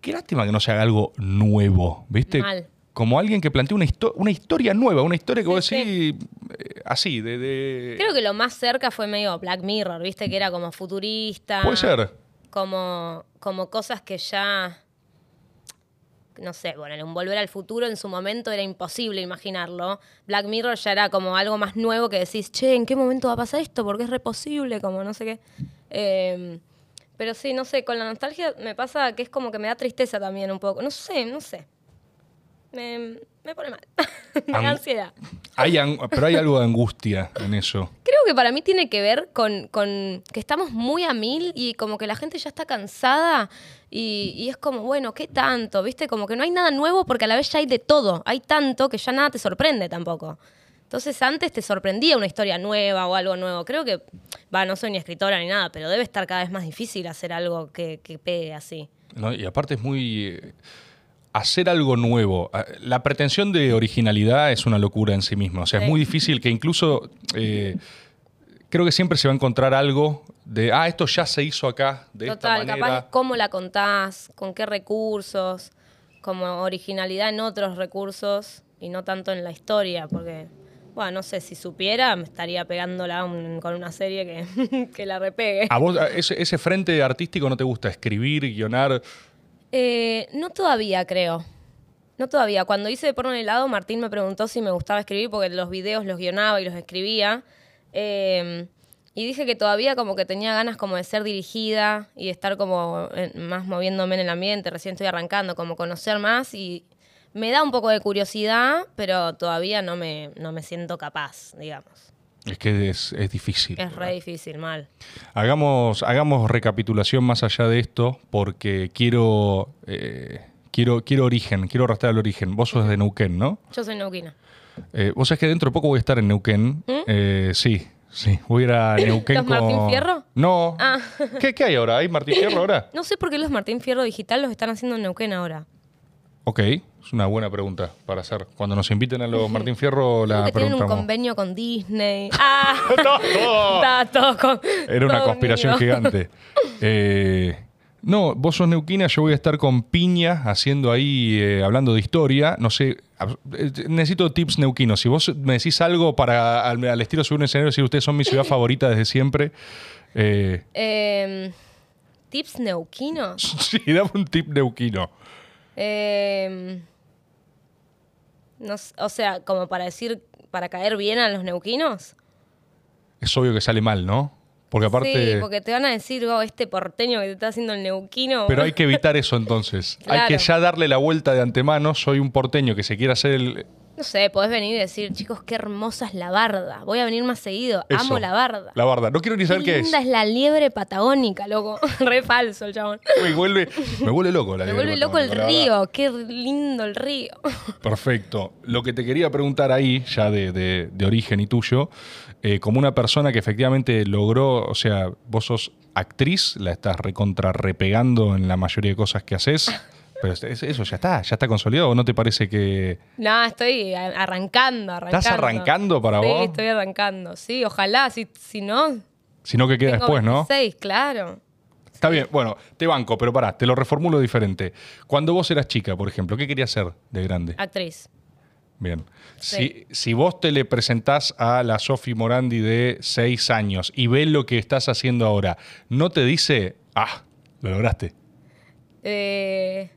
qué 0.00 0.12
lástima 0.12 0.44
que 0.44 0.50
no 0.50 0.58
se 0.58 0.72
haga 0.72 0.82
algo 0.82 1.12
nuevo, 1.16 2.04
¿viste? 2.08 2.42
Como 2.92 3.20
alguien 3.20 3.40
que 3.40 3.52
plantea 3.52 3.76
una, 3.76 3.86
una 4.16 4.32
historia 4.32 4.74
nueva, 4.74 5.02
una 5.02 5.14
historia 5.14 5.44
que 5.44 5.48
vos 5.48 5.70
decís 5.70 6.16
eh, 6.58 6.82
así, 6.84 7.20
de, 7.20 7.94
Creo 7.98 8.12
que 8.12 8.20
lo 8.20 8.34
más 8.34 8.54
cerca 8.54 8.90
fue 8.90 9.06
medio 9.06 9.38
Black 9.38 9.62
Mirror, 9.62 10.02
¿viste? 10.02 10.28
Que 10.28 10.34
era 10.34 10.50
como 10.50 10.72
futurista. 10.72 11.62
Puede 11.62 11.76
ser. 11.76 12.10
Como, 12.50 13.24
como 13.38 13.70
cosas 13.70 14.02
que 14.02 14.18
ya 14.18 14.82
no 16.42 16.52
sé, 16.52 16.74
bueno, 16.76 17.02
un 17.04 17.14
volver 17.14 17.38
al 17.38 17.48
futuro 17.48 17.86
en 17.86 17.96
su 17.96 18.08
momento 18.08 18.50
era 18.50 18.62
imposible 18.62 19.20
imaginarlo. 19.20 20.00
Black 20.26 20.46
Mirror 20.46 20.76
ya 20.76 20.92
era 20.92 21.08
como 21.08 21.36
algo 21.36 21.56
más 21.58 21.76
nuevo 21.76 22.08
que 22.08 22.18
decís, 22.18 22.50
che, 22.50 22.74
¿en 22.74 22.84
qué 22.84 22.96
momento 22.96 23.28
va 23.28 23.34
a 23.34 23.36
pasar 23.36 23.60
esto? 23.60 23.84
Porque 23.84 24.04
es 24.04 24.10
reposible, 24.10 24.80
como 24.80 25.02
no 25.04 25.14
sé 25.14 25.24
qué. 25.24 25.40
Em, 25.90 26.60
pero 27.16 27.34
sí, 27.34 27.52
no 27.52 27.64
sé, 27.64 27.84
con 27.84 27.98
la 27.98 28.04
nostalgia 28.04 28.54
me 28.58 28.74
pasa 28.74 29.12
que 29.14 29.22
es 29.22 29.28
como 29.28 29.50
que 29.50 29.58
me 29.58 29.68
da 29.68 29.76
tristeza 29.76 30.18
también 30.18 30.50
un 30.50 30.58
poco. 30.58 30.82
No 30.82 30.90
sé, 30.90 31.24
no 31.24 31.40
sé. 31.40 31.66
Me, 32.72 33.18
me 33.44 33.54
pone 33.54 33.70
mal. 33.70 33.80
me 34.46 34.52
da 34.52 34.70
ansiedad. 34.70 35.12
Hay, 35.56 35.78
pero 36.10 36.26
hay 36.26 36.36
algo 36.36 36.58
de 36.58 36.64
angustia 36.64 37.30
en 37.36 37.54
eso. 37.54 37.90
Creo 38.02 38.20
que 38.26 38.34
para 38.34 38.52
mí 38.52 38.62
tiene 38.62 38.88
que 38.88 39.02
ver 39.02 39.28
con, 39.32 39.68
con, 39.68 40.22
que 40.32 40.40
estamos 40.40 40.70
muy 40.70 41.04
a 41.04 41.12
mil 41.12 41.52
y 41.54 41.74
como 41.74 41.98
que 41.98 42.06
la 42.06 42.16
gente 42.16 42.38
ya 42.38 42.48
está 42.48 42.64
cansada 42.64 43.50
y, 43.90 44.32
y, 44.36 44.48
es 44.48 44.56
como, 44.56 44.80
bueno, 44.82 45.12
¿qué 45.12 45.28
tanto? 45.28 45.82
¿Viste? 45.82 46.06
Como 46.06 46.26
que 46.26 46.36
no 46.36 46.42
hay 46.42 46.50
nada 46.50 46.70
nuevo 46.70 47.04
porque 47.04 47.26
a 47.26 47.28
la 47.28 47.36
vez 47.36 47.50
ya 47.50 47.58
hay 47.58 47.66
de 47.66 47.78
todo. 47.78 48.22
Hay 48.24 48.40
tanto 48.40 48.88
que 48.88 48.96
ya 48.96 49.12
nada 49.12 49.30
te 49.30 49.38
sorprende 49.38 49.88
tampoco. 49.90 50.38
Entonces 50.92 51.22
antes 51.22 51.52
te 51.52 51.62
sorprendía 51.62 52.18
una 52.18 52.26
historia 52.26 52.58
nueva 52.58 53.06
o 53.06 53.14
algo 53.14 53.34
nuevo. 53.36 53.64
Creo 53.64 53.82
que, 53.82 54.02
va, 54.54 54.66
no 54.66 54.76
soy 54.76 54.90
ni 54.90 54.98
escritora 54.98 55.38
ni 55.38 55.48
nada, 55.48 55.72
pero 55.72 55.88
debe 55.88 56.02
estar 56.02 56.26
cada 56.26 56.42
vez 56.42 56.50
más 56.50 56.64
difícil 56.64 57.06
hacer 57.06 57.32
algo 57.32 57.72
que, 57.72 58.00
que 58.02 58.18
pegue 58.18 58.52
así. 58.52 58.90
y 59.38 59.44
aparte 59.46 59.74
es 59.74 59.80
muy 59.80 60.52
hacer 61.32 61.68
algo 61.68 61.96
nuevo. 61.96 62.50
Ah, 62.52 62.64
la 62.80 63.02
pretensión 63.02 63.52
de 63.52 63.72
originalidad 63.72 64.52
es 64.52 64.66
una 64.66 64.78
locura 64.78 65.14
en 65.14 65.22
sí 65.22 65.36
misma. 65.36 65.62
O 65.62 65.66
sea, 65.66 65.80
es 65.80 65.88
muy 65.88 66.00
difícil 66.00 66.40
que 66.40 66.50
incluso. 66.50 67.10
Eh, 67.34 67.76
creo 68.68 68.86
que 68.86 68.92
siempre 68.92 69.18
se 69.18 69.28
va 69.28 69.32
a 69.32 69.34
encontrar 69.34 69.74
algo 69.74 70.24
de, 70.46 70.72
ah, 70.72 70.88
esto 70.88 71.04
ya 71.06 71.26
se 71.26 71.42
hizo 71.42 71.68
acá, 71.68 72.06
de 72.14 72.28
esta 72.28 72.58
manera. 72.58 72.74
capaz 72.74 73.06
cómo 73.10 73.36
la 73.36 73.50
contás, 73.50 74.32
con 74.34 74.54
qué 74.54 74.64
recursos, 74.64 75.72
como 76.22 76.46
originalidad 76.62 77.28
en 77.28 77.40
otros 77.40 77.76
recursos 77.76 78.62
y 78.80 78.88
no 78.88 79.04
tanto 79.04 79.30
en 79.30 79.44
la 79.44 79.50
historia, 79.50 80.08
porque, 80.08 80.46
bueno, 80.94 81.10
no 81.10 81.22
sé, 81.22 81.42
si 81.42 81.54
supiera 81.54 82.16
me 82.16 82.24
estaría 82.24 82.64
pegándola 82.64 83.20
con 83.60 83.74
una 83.74 83.92
serie 83.92 84.24
que, 84.24 84.88
que 84.94 85.04
la 85.04 85.18
repegue. 85.18 85.66
¿A 85.68 85.76
vos 85.76 85.96
ese, 86.14 86.40
ese 86.40 86.56
frente 86.56 87.02
artístico 87.02 87.50
no 87.50 87.58
te 87.58 87.64
gusta? 87.64 87.90
Escribir, 87.90 88.42
guionar. 88.54 89.02
Eh, 89.72 90.28
no 90.32 90.50
todavía, 90.50 91.06
creo. 91.06 91.44
No 92.18 92.28
todavía. 92.28 92.64
Cuando 92.66 92.88
hice 92.90 93.12
porno 93.14 93.32
en 93.32 93.40
helado, 93.40 93.66
Martín 93.68 94.00
me 94.00 94.10
preguntó 94.10 94.46
si 94.46 94.60
me 94.60 94.70
gustaba 94.70 95.00
escribir 95.00 95.30
porque 95.30 95.48
los 95.48 95.70
videos 95.70 96.04
los 96.04 96.18
guionaba 96.18 96.60
y 96.60 96.64
los 96.64 96.74
escribía. 96.74 97.42
Em, 97.92 98.68
y 99.14 99.26
dije 99.26 99.44
que 99.46 99.56
todavía 99.56 99.96
como 99.96 100.14
que 100.14 100.24
tenía 100.24 100.54
ganas 100.54 100.76
como 100.76 100.96
de 100.96 101.04
ser 101.04 101.22
dirigida 101.24 102.10
y 102.16 102.26
de 102.26 102.30
estar 102.30 102.56
como 102.56 103.08
más 103.34 103.66
moviéndome 103.66 104.14
en 104.14 104.20
el 104.22 104.28
ambiente. 104.28 104.70
Recién 104.70 104.92
estoy 104.92 105.06
arrancando, 105.06 105.54
como 105.54 105.74
conocer 105.76 106.18
más 106.18 106.54
y 106.54 106.86
me 107.32 107.50
da 107.50 107.62
un 107.62 107.70
poco 107.70 107.88
de 107.88 108.00
curiosidad, 108.00 108.86
pero 108.94 109.34
todavía 109.34 109.82
no 109.82 109.96
me, 109.96 110.30
no 110.36 110.52
me 110.52 110.62
siento 110.62 110.98
capaz, 110.98 111.56
digamos. 111.56 112.11
Es 112.44 112.58
que 112.58 112.90
es, 112.90 113.14
difícil. 113.30 113.78
Es 113.80 113.94
re 113.94 114.14
difícil, 114.14 114.58
mal. 114.58 114.88
Hagamos, 115.32 116.02
hagamos 116.02 116.50
recapitulación 116.50 117.22
más 117.22 117.44
allá 117.44 117.68
de 117.68 117.78
esto, 117.78 118.18
porque 118.30 118.90
quiero, 118.92 119.70
eh, 119.86 120.40
quiero, 120.72 121.04
quiero 121.04 121.24
origen, 121.24 121.68
quiero 121.68 121.84
arrastrar 121.84 122.12
el 122.12 122.18
origen. 122.18 122.56
Vos 122.56 122.70
sos 122.70 122.88
de 122.88 122.96
Neuquén, 122.96 123.38
¿no? 123.38 123.58
Yo 123.72 123.84
soy 123.84 123.94
neuquina. 123.94 124.34
Eh, 124.92 125.12
vos 125.14 125.28
sabés 125.28 125.38
que 125.38 125.46
dentro 125.46 125.70
de 125.70 125.72
poco 125.74 125.88
voy 125.88 125.98
a 125.98 126.00
estar 126.00 126.18
en 126.18 126.26
Neuquén. 126.26 126.82
Eh, 127.06 127.52
sí, 127.54 127.86
sí. 128.10 128.40
Voy 128.48 128.64
a 128.64 128.66
ir 128.66 128.72
a 128.72 128.96
Neuquén 129.06 129.36
¿Los 129.36 129.46
con... 129.46 129.58
Martín 129.60 129.88
Fierro? 129.88 130.24
No. 130.34 130.76
Ah. 130.80 130.98
¿Qué, 131.38 131.54
qué 131.54 131.64
hay 131.64 131.76
ahora? 131.76 131.98
¿Hay 131.98 132.08
Martín 132.08 132.34
Fierro 132.34 132.58
ahora? 132.58 132.90
No 132.94 133.04
sé 133.04 133.16
por 133.16 133.30
qué 133.30 133.38
los 133.38 133.50
Martín 133.50 133.80
Fierro 133.80 134.02
Digital 134.02 134.42
los 134.42 134.50
están 134.50 134.70
haciendo 134.70 134.96
en 134.96 135.02
Neuquén 135.02 135.32
ahora. 135.32 135.66
Ok, 136.44 136.60
es 137.04 137.12
una 137.12 137.26
buena 137.26 137.50
pregunta 137.50 137.90
para 138.06 138.20
hacer. 138.20 138.46
Cuando 138.56 138.76
nos 138.76 138.90
inviten 138.90 139.22
a 139.22 139.26
los 139.26 139.50
Martín 139.50 139.76
Fierro, 139.76 140.24
la 140.26 140.44
que 140.46 140.52
tienen 140.52 140.72
un 140.72 140.78
preguntamos. 140.78 140.96
convenio 141.00 141.34
con 141.36 141.54
Disney. 141.54 142.30
¡Ah! 142.38 142.74
Está 143.24 144.08
todo 144.12 144.36
con- 144.36 144.60
Era 144.88 145.06
una 145.06 145.18
todo 145.18 145.26
conspiración 145.28 145.76
gigante. 145.78 146.28
Eh, 146.84 147.56
no, 148.02 148.34
vos 148.34 148.56
sos 148.56 148.66
neuquina, 148.66 149.06
yo 149.06 149.22
voy 149.22 149.30
a 149.32 149.34
estar 149.36 149.56
con 149.58 149.82
Piña 149.84 150.42
haciendo 150.46 150.90
ahí, 150.90 151.38
eh, 151.40 151.62
hablando 151.64 151.94
de 151.94 152.00
historia. 152.00 152.56
No 152.58 152.70
sé, 152.70 152.96
eh, 153.56 153.70
necesito 153.88 154.32
tips 154.32 154.58
neuquinos. 154.58 155.00
Si 155.00 155.08
vos 155.08 155.32
me 155.36 155.52
decís 155.54 155.80
algo 155.80 156.16
para 156.16 156.68
al, 156.68 156.84
al 156.84 157.00
estilo 157.00 157.22
subir 157.22 157.38
un 157.38 157.44
escenario, 157.44 157.66
decir 157.66 157.84
ustedes 157.84 158.02
son 158.02 158.16
mi 158.16 158.24
ciudad 158.24 158.42
favorita 158.42 158.88
desde 158.88 159.04
siempre. 159.04 159.52
eh, 160.16 160.64
Eh, 160.74 161.52
¿Tips 162.30 162.58
neuquinos? 162.58 163.40
sí, 163.60 163.80
dame 163.86 164.10
un 164.14 164.24
tip 164.24 164.48
neuquino. 164.48 165.08
Eh, 165.76 166.80
no 168.62 168.76
o 168.98 169.08
sea, 169.08 169.40
como 169.40 169.66
para 169.68 169.84
decir, 169.84 170.22
para 170.50 170.68
caer 170.68 170.96
bien 170.96 171.18
a 171.18 171.28
los 171.28 171.44
neuquinos. 171.44 172.16
Es 173.20 173.36
obvio 173.36 173.52
que 173.52 173.60
sale 173.60 173.80
mal, 173.80 174.06
¿no? 174.06 174.32
Porque 174.68 174.86
aparte. 174.86 175.34
Sí, 175.34 175.38
porque 175.38 175.60
te 175.60 175.70
van 175.70 175.84
a 175.84 175.90
decir, 175.90 176.24
oh, 176.24 176.40
este 176.40 176.66
porteño 176.66 177.20
que 177.20 177.26
te 177.26 177.32
está 177.32 177.48
haciendo 177.48 177.74
el 177.74 177.82
neuquino. 177.82 178.46
Pero 178.48 178.62
hay 178.62 178.72
que 178.72 178.84
evitar 178.84 179.18
eso 179.18 179.36
entonces. 179.36 179.98
Hay 180.06 180.28
que 180.28 180.38
ya 180.38 180.58
darle 180.60 180.88
la 180.88 180.96
vuelta 180.96 181.34
de 181.34 181.42
antemano. 181.42 181.94
Soy 181.94 182.20
un 182.20 182.32
porteño 182.32 182.74
que 182.74 182.82
se 182.82 182.96
quiere 182.96 183.12
hacer 183.12 183.32
el. 183.32 183.66
No 183.96 184.04
sé, 184.04 184.30
podés 184.30 184.50
venir 184.50 184.74
y 184.74 184.78
decir, 184.78 185.12
chicos, 185.12 185.42
qué 185.42 185.54
hermosa 185.54 186.06
es 186.06 186.14
la 186.14 186.30
barda. 186.30 186.82
Voy 186.84 186.98
a 187.00 187.04
venir 187.04 187.24
más 187.24 187.38
seguido. 187.40 187.84
eso. 187.90 188.00
Amo 188.00 188.18
la 188.18 188.32
barda. 188.32 188.72
La 188.74 188.84
barda. 188.84 189.10
No 189.10 189.20
quiero 189.20 189.36
ni 189.36 189.44
saber 189.44 189.62
qué 189.64 189.72
qué 189.72 189.76
es. 189.78 189.82
linda 189.84 190.00
es 190.00 190.06
la 190.06 190.24
liebre 190.24 190.70
patagónica, 190.70 191.46
loco. 191.46 191.78
Re 192.00 192.22
falso 192.22 192.64
el 192.64 192.72
chabón. 192.72 193.00
Me 193.22 193.34
vuelve, 193.34 193.68
me 194.02 194.10
vuelve 194.10 194.32
loco 194.32 194.56
la 194.56 194.64
Me 194.64 194.72
liebre 194.72 194.86
vuelve 194.86 194.96
loco 195.00 195.18
el 195.18 195.30
río. 195.30 195.90
Qué 195.92 196.10
lindo 196.10 196.84
el 196.84 196.94
río. 196.94 197.32
Perfecto. 197.82 198.54
Lo 198.62 198.82
que 198.82 198.92
te 198.92 199.04
quería 199.04 199.30
preguntar 199.30 199.70
ahí, 199.72 200.02
ya 200.04 200.30
de, 200.30 200.52
de- 200.52 200.88
de 200.92 201.06
origen 201.06 201.40
y 201.40 201.46
tuyo, 201.46 201.90
eh, 202.42 202.60
como 202.60 202.78
una 202.78 202.94
persona 202.94 203.30
que 203.32 203.38
efectivamente 203.38 204.04
logró, 204.06 204.64
o 204.64 204.74
sea, 204.74 205.10
vos 205.28 205.46
sos 205.46 205.72
actriz, 205.94 206.56
la 206.56 206.72
estás 206.72 206.96
recontra 206.96 207.52
repegando 207.52 208.34
en 208.36 208.48
la 208.48 208.56
mayoría 208.56 208.92
de 208.92 208.96
cosas 208.96 209.22
que 209.22 209.34
haces, 209.34 209.70
pero 210.22 210.32
es- 210.32 210.42
es- 210.44 210.62
eso 210.62 210.82
ya 210.84 210.94
está, 210.96 211.20
ya 211.20 211.34
está 211.34 211.46
consolidado, 211.48 211.90
¿o 211.90 211.94
no 211.94 212.04
te 212.04 212.14
parece 212.14 212.48
que 212.48 212.98
No, 213.18 213.44
estoy 213.44 213.92
arrancando, 213.92 214.92
arrancando. 214.94 215.18
estás 215.18 215.26
arrancando 215.32 216.00
para 216.00 216.20
sí, 216.22 216.26
vos? 216.26 216.44
estoy 216.46 216.66
arrancando. 216.68 217.36
Sí, 217.36 217.62
ojalá. 217.64 218.08
Si, 218.08 218.26
si 218.38 218.62
no, 218.62 219.02
que 219.68 219.76
queda 219.76 219.90
tengo 219.92 220.04
después, 220.04 220.22
¿no? 220.22 220.46
26, 220.48 220.76
claro. 220.76 221.40
Está 221.92 222.08
bien, 222.08 222.26
bueno, 222.32 222.56
te 222.76 222.86
banco, 222.86 223.18
pero 223.18 223.32
pará, 223.32 223.56
te 223.58 223.66
lo 223.66 223.74
reformulo 223.74 224.18
diferente. 224.18 224.72
Cuando 225.06 225.34
vos 225.34 225.50
eras 225.50 225.68
chica, 225.68 225.94
por 225.96 226.08
ejemplo, 226.08 226.36
¿qué 226.36 226.46
querías 226.48 226.70
ser 226.70 226.92
de 227.10 227.22
grande? 227.22 227.54
Actriz. 227.58 228.08
Bien. 228.78 229.04
Sí. 229.36 229.86
Si, 229.90 229.94
si 229.94 230.12
vos 230.14 230.40
te 230.40 230.50
le 230.50 230.64
presentás 230.64 231.34
a 231.38 231.62
la 231.62 231.78
Sofi 231.78 232.14
Morandi 232.14 232.58
de 232.58 232.98
6 233.00 233.50
años 233.50 233.92
y 233.94 234.08
ves 234.08 234.26
lo 234.26 234.46
que 234.46 234.58
estás 234.58 234.88
haciendo 234.88 235.26
ahora, 235.26 235.56
¿no 235.88 236.10
te 236.10 236.24
dice, 236.24 236.74
ah, 236.96 237.22
lo 237.60 237.70
lograste? 237.70 238.12
Eh, 239.04 239.90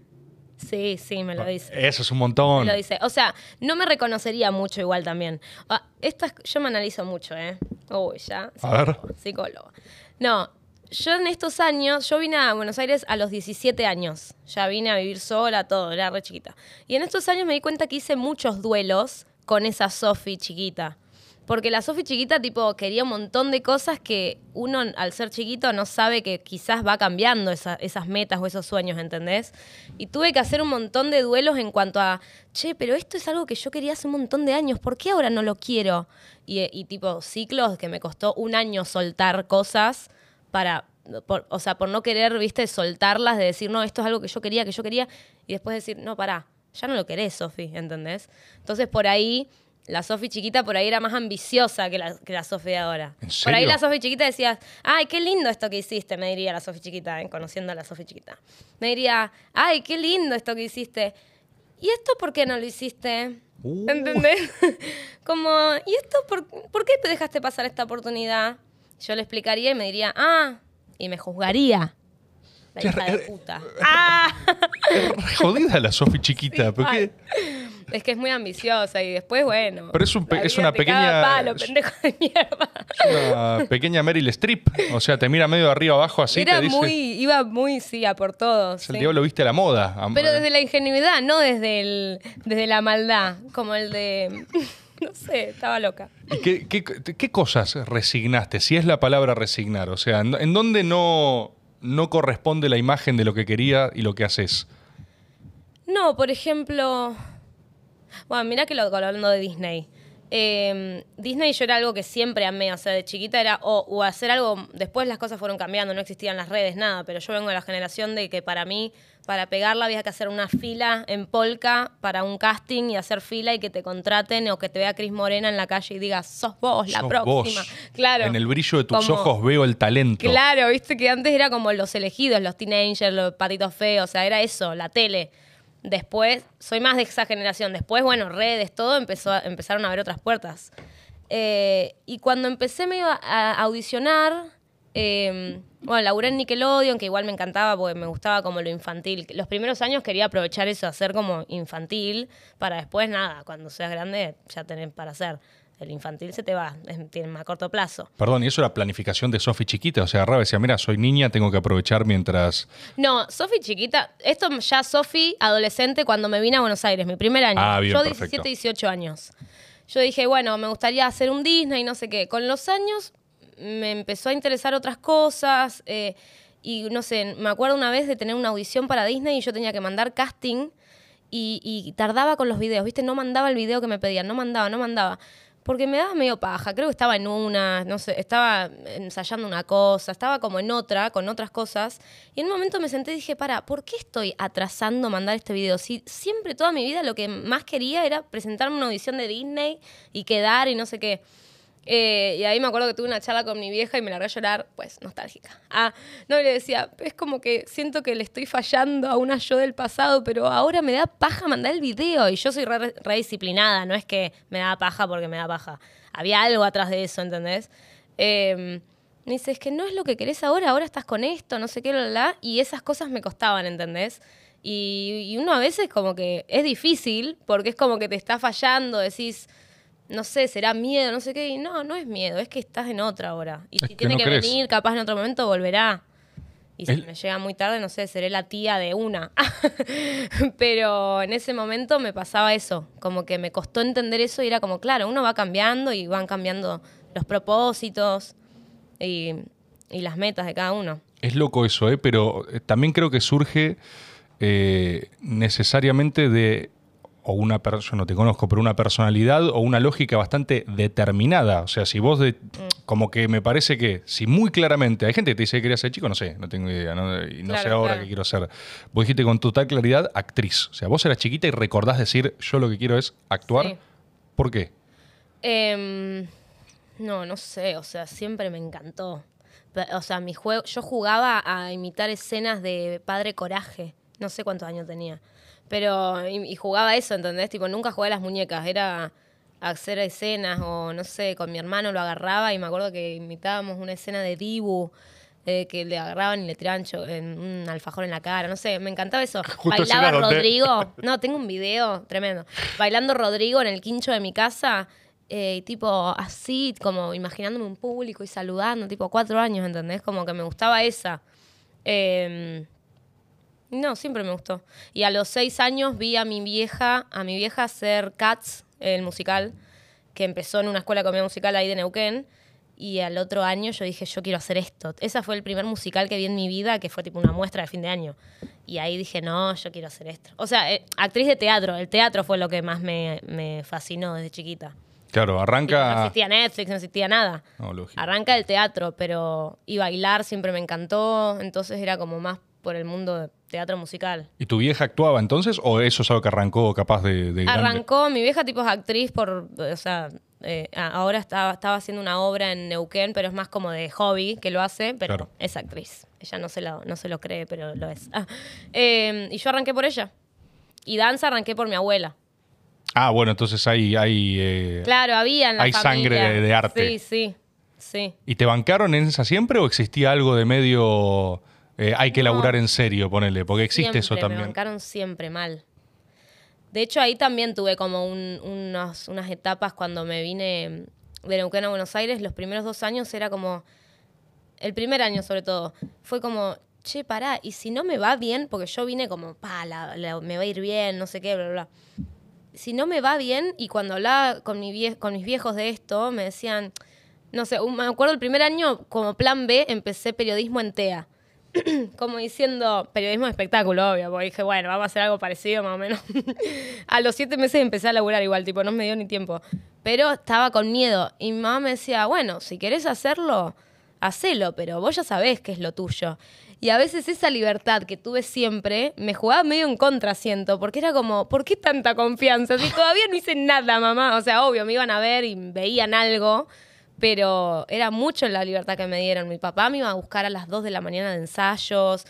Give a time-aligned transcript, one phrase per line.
[0.57, 1.87] sí, sí, me lo dice.
[1.87, 2.65] Eso es un montón.
[2.65, 2.99] Me lo dice.
[3.01, 5.41] O sea, no me reconocería mucho igual también.
[5.69, 7.57] Ah, estas, yo me analizo mucho, ¿eh?
[7.89, 8.51] Uy, ya.
[8.61, 8.99] A ver.
[9.17, 9.71] Psicólogo.
[10.19, 10.49] No,
[10.91, 14.33] yo en estos años, yo vine a Buenos Aires a los 17 años.
[14.47, 16.55] Ya vine a vivir sola, todo, era re chiquita.
[16.87, 20.97] Y en estos años me di cuenta que hice muchos duelos con esa Sofi chiquita.
[21.45, 25.73] Porque la Sofi chiquita, tipo, quería un montón de cosas que uno, al ser chiquito,
[25.73, 29.53] no sabe que quizás va cambiando esa- esas metas o esos sueños, ¿entendés?
[29.99, 32.19] Y tuve que hacer un montón de duelos en cuanto a,
[32.53, 35.11] che, pero esto es algo que yo quería hace un montón de años, ¿por qué
[35.11, 36.07] ahora no lo quiero?
[36.47, 40.09] Y, y tipo, ciclos que me costó un año soltar cosas
[40.49, 40.85] para,
[41.27, 44.27] por- o sea, por no querer, viste, soltarlas, de decir, no, esto es algo que
[44.27, 45.07] yo quería, que yo quería,
[45.45, 48.29] y después decir, no, pará, ya no lo querés, Sofi, ¿entendés?
[48.57, 49.47] Entonces, por ahí,
[49.87, 53.15] la Sofi chiquita por ahí era más ambiciosa que la, que la Sofi de ahora.
[53.21, 56.53] ¿En Por ahí la Sofi chiquita decía, ay, qué lindo esto que hiciste, me diría
[56.53, 57.29] la Sofi chiquita, ¿eh?
[57.29, 58.39] conociendo a la Sofi chiquita.
[58.79, 61.13] Me diría, ay, qué lindo esto que hiciste.
[61.79, 63.39] ¿Y esto por qué no lo hiciste?
[63.61, 63.89] Uh.
[63.89, 64.49] ¿Entendés?
[65.23, 65.49] Como,
[65.85, 68.57] ¿y esto por, por qué te dejaste pasar esta oportunidad?
[68.99, 70.59] Yo le explicaría y me diría, ah,
[70.97, 71.95] y me juzgaría.
[72.73, 73.61] La hija de puta.
[73.81, 74.35] ¡Ah!
[75.37, 76.73] Jodida la Sofi chiquita.
[76.73, 77.11] ¿por qué?
[77.91, 79.89] Es que es muy ambiciosa y después, bueno.
[79.91, 82.69] Pero es un pe- la es una pequeña- Palo, pendejo de mierda.
[83.05, 84.67] Es una pequeña Meryl Streep.
[84.93, 86.75] O sea, te mira medio arriba abajo así Era te dice.
[86.75, 88.75] muy, iba muy, sí, a por todo.
[88.75, 88.99] es el sí.
[88.99, 89.95] diablo viste a la moda.
[90.13, 94.45] Pero desde la ingenuidad, no desde, el, desde la maldad, como el de...
[95.01, 96.07] No sé, estaba loca.
[96.31, 98.61] ¿Y qué, qué- qué cosas resignaste?
[98.61, 99.89] Si es la palabra resignar.
[99.89, 104.03] O sea, ¿en, en dónde no, no corresponde la imagen de lo que quería y
[104.03, 104.67] lo que haces?
[105.85, 107.13] No, por ejemplo.
[108.27, 109.87] Bueno, mirá que lo hablando de Disney.
[110.31, 114.01] Eh, Disney yo era algo que siempre amé, o sea, de chiquita era o, o
[114.01, 117.47] hacer algo, después las cosas fueron cambiando, no existían las redes, nada, pero yo vengo
[117.47, 118.91] de la generación de que para mí,
[119.27, 123.53] para pegarla había que hacer una fila en polka para un casting y hacer fila
[123.53, 126.23] y que te contraten o que te vea Cris Morena en la calle y diga,
[126.23, 127.61] sos vos la Sos próxima.
[127.61, 127.69] vos.
[127.93, 128.25] Claro.
[128.25, 130.27] En el brillo de tus Como- ojos veo el talento.
[130.27, 134.25] Claro, viste que antes era como los elegidos, los teenagers, los patitos feos, o sea,
[134.25, 135.29] era eso, la tele.
[135.89, 137.73] Después, soy más de esa generación.
[137.73, 140.71] Después, bueno, redes, todo, empezó, a- empezaron a ver otras puertas.
[141.29, 144.45] Eh, y cuando empecé medio a, a audicionar,
[144.93, 149.27] eh, bueno, laburé en Nickelodeon, que igual me encantaba porque me gustaba como lo infantil.
[149.33, 154.35] Los primeros años quería aprovechar eso, hacer como infantil, para después, nada, cuando seas grande,
[154.49, 155.39] ya tenés para hacer.
[155.79, 158.09] El infantil se te va, es, tiene más corto plazo.
[158.15, 160.03] Perdón, y eso era planificación de Sofi chiquita.
[160.03, 162.69] O sea, y decía, mira, soy niña, tengo que aprovechar mientras.
[162.95, 167.43] No, Sofi chiquita, esto ya Sofi adolescente cuando me vine a Buenos Aires, mi primer
[167.43, 167.59] año.
[167.61, 168.41] Ah, bien, Yo perfecto.
[168.43, 169.31] 17, 18 años.
[169.87, 172.27] Yo dije, bueno, me gustaría hacer un Disney, no sé qué.
[172.29, 173.13] Con los años
[173.57, 176.15] me empezó a interesar otras cosas eh,
[176.61, 179.53] y no sé, me acuerdo una vez de tener una audición para Disney y yo
[179.53, 180.69] tenía que mandar casting
[181.29, 183.03] y, y tardaba con los videos, ¿viste?
[183.03, 185.19] No mandaba el video que me pedían, no mandaba, no mandaba.
[185.65, 189.63] Porque me daba medio paja, creo que estaba en una, no sé, estaba ensayando una
[189.63, 191.99] cosa, estaba como en otra, con otras cosas.
[192.35, 195.53] Y en un momento me senté y dije, para, ¿por qué estoy atrasando mandar este
[195.53, 195.79] video?
[195.79, 199.79] Si siempre toda mi vida lo que más quería era presentarme una audición de Disney
[200.13, 201.23] y quedar y no sé qué.
[201.87, 204.25] Eh, y ahí me acuerdo que tuve una charla con mi vieja y me largué
[204.25, 205.61] a llorar, pues nostálgica.
[205.69, 205.93] Ah,
[206.27, 209.57] no, y le decía, es como que siento que le estoy fallando a una yo
[209.57, 212.27] del pasado, pero ahora me da paja mandar el video.
[212.29, 215.79] Y yo soy re, disciplinada, no es que me da paja porque me da paja.
[216.11, 217.69] Había algo atrás de eso, ¿entendés?
[218.17, 218.81] Eh,
[219.25, 221.67] me dice, es que no es lo que querés ahora, ahora estás con esto, no
[221.67, 224.21] sé qué, la, la, y esas cosas me costaban, ¿entendés?
[224.61, 228.39] Y, y uno a veces como que es difícil, porque es como que te está
[228.39, 229.47] fallando, decís
[230.09, 231.47] no sé, será miedo, no sé qué.
[231.47, 233.67] Y no, no es miedo, es que estás en otra hora.
[233.71, 236.03] Y si tiene que venir, capaz en otro momento volverá.
[236.77, 239.31] Y si me llega muy tarde, no sé, seré la tía de una.
[240.57, 244.59] Pero en ese momento me pasaba eso, como que me costó entender eso y era
[244.59, 246.81] como, claro, uno va cambiando y van cambiando
[247.13, 248.35] los propósitos
[248.99, 249.35] y,
[249.89, 250.99] y las metas de cada uno.
[251.21, 251.97] Es loco eso, ¿eh?
[251.97, 253.77] pero eh, también creo que surge
[254.41, 256.69] eh, necesariamente de
[257.27, 261.61] o una persona, no te conozco, pero una personalidad o una lógica bastante determinada.
[261.61, 262.35] O sea, si vos, de,
[262.85, 265.77] como que me parece que, si muy claramente, hay gente que te dice que quería
[265.77, 267.27] ser chico, no sé, no tengo idea, ¿no?
[267.27, 268.47] y no sé ahora qué quiero ser.
[268.93, 270.67] Vos dijiste con total claridad actriz.
[270.69, 273.75] O sea, vos eras chiquita y recordás decir, yo lo que quiero es actuar.
[274.35, 274.71] ¿Por qué?
[275.41, 276.27] Em,
[276.99, 279.23] no, no sé, o sea, siempre me encantó.
[279.93, 283.95] O sea, mi juego, yo jugaba a imitar escenas de Padre Coraje.
[284.19, 285.19] No sé cuántos años tenía.
[285.67, 287.49] Pero, y, jugaba eso, ¿entendés?
[287.49, 289.11] Tipo, nunca jugué a las muñecas, era
[289.61, 293.79] hacer escenas o no sé, con mi hermano lo agarraba y me acuerdo que imitábamos
[293.79, 294.91] una escena de Dibu.
[295.47, 298.79] Eh, que le agarraban y le tiraban en un alfajor en la cara, no sé,
[298.79, 299.43] me encantaba eso.
[299.63, 302.47] Bailaba Rodrigo, no, tengo un video tremendo.
[302.79, 304.87] Bailando Rodrigo en el quincho de mi casa,
[305.29, 310.01] eh, tipo así, como imaginándome un público y saludando, tipo cuatro años, ¿entendés?
[310.01, 311.21] Como que me gustaba esa.
[311.83, 312.65] Eh,
[313.71, 314.61] no, siempre me gustó.
[314.93, 319.01] Y a los seis años vi a mi vieja, a mi vieja hacer Cats, el
[319.01, 319.53] musical,
[320.13, 322.25] que empezó en una escuela de comedia musical ahí de Neuquén.
[322.77, 324.93] Y al otro año yo dije, yo quiero hacer esto.
[324.99, 327.61] Ese fue el primer musical que vi en mi vida, que fue tipo una muestra
[327.63, 328.15] de fin de año.
[328.65, 330.31] Y ahí dije, no, yo quiero hacer esto.
[330.35, 331.75] O sea, eh, actriz de teatro.
[331.77, 334.75] El teatro fue lo que más me, fascinó desde chiquita.
[335.11, 335.95] Claro, arranca.
[335.95, 337.43] no existía Netflix, no existía nada.
[337.95, 339.57] arranca el teatro, pero.
[339.65, 341.39] Y bailar siempre me encantó.
[341.39, 344.27] Entonces era como más por el mundo de teatro musical.
[344.39, 347.45] ¿Y tu vieja actuaba entonces o eso es algo que arrancó capaz de...
[347.47, 350.09] arrancó, mi vieja tipo es actriz por, o sea,
[350.41, 354.37] eh, ahora estaba, estaba haciendo una obra en Neuquén, pero es más como de hobby
[354.41, 356.07] que lo hace, pero es actriz.
[356.19, 358.09] Ella no se, lo, no se lo cree, pero lo es.
[358.11, 358.25] Ah,
[358.73, 360.11] em, y yo arranqué por ella.
[360.83, 362.15] Y danza arranqué por mi abuela.
[362.95, 363.95] Ah, bueno, entonces hay...
[363.95, 366.89] hay eh, claro, había en la Hay sangre de, arte.
[366.89, 367.35] Sí, sí,
[367.77, 368.13] sí.
[368.25, 371.43] ¿Y te bancaron en esa siempre o existía algo de medio
[371.77, 374.41] eh, hay que laburar en serio, ponele, porque existe eso también.
[374.41, 375.63] Me bancaron siempre mal.
[376.71, 380.85] De hecho, ahí también tuve como unas etapas cuando me vine
[381.23, 382.21] de Neuquén a Buenos Aires.
[382.21, 383.63] Los primeros dos años era como.
[384.57, 388.47] El primer año, sobre todo, fue como, che, pará, y si no me va bien,
[388.49, 389.65] porque yo vine como, pa,
[390.21, 391.67] me va a ir bien, no sé qué, bla, bla.
[392.53, 396.11] Si no me va bien, y cuando hablaba con, mi con mis viejos de esto,
[396.13, 396.71] me decían,
[397.33, 401.09] no sé, me acuerdo el primer año, como plan B, empecé periodismo en TEA
[401.97, 405.75] como diciendo periodismo de espectáculo, obvio, porque dije, bueno, vamos a hacer algo parecido más
[405.75, 405.99] o menos.
[406.87, 409.41] a los siete meses empecé a laburar igual, tipo, no me dio ni tiempo.
[409.83, 411.11] Pero estaba con miedo.
[411.19, 413.55] Y mi mamá me decía, bueno, si querés hacerlo,
[413.99, 416.17] hacelo, pero vos ya sabés qué es lo tuyo.
[416.61, 420.79] Y a veces esa libertad que tuve siempre me jugaba medio en contra, siento, porque
[420.79, 422.57] era como, ¿por qué tanta confianza?
[422.57, 424.15] Si todavía no hice nada, mamá.
[424.15, 426.47] O sea, obvio, me iban a ver y veían algo,
[426.99, 429.27] pero era mucho la libertad que me dieron.
[429.27, 432.05] Mi papá me iba a buscar a las 2 de la mañana de ensayos,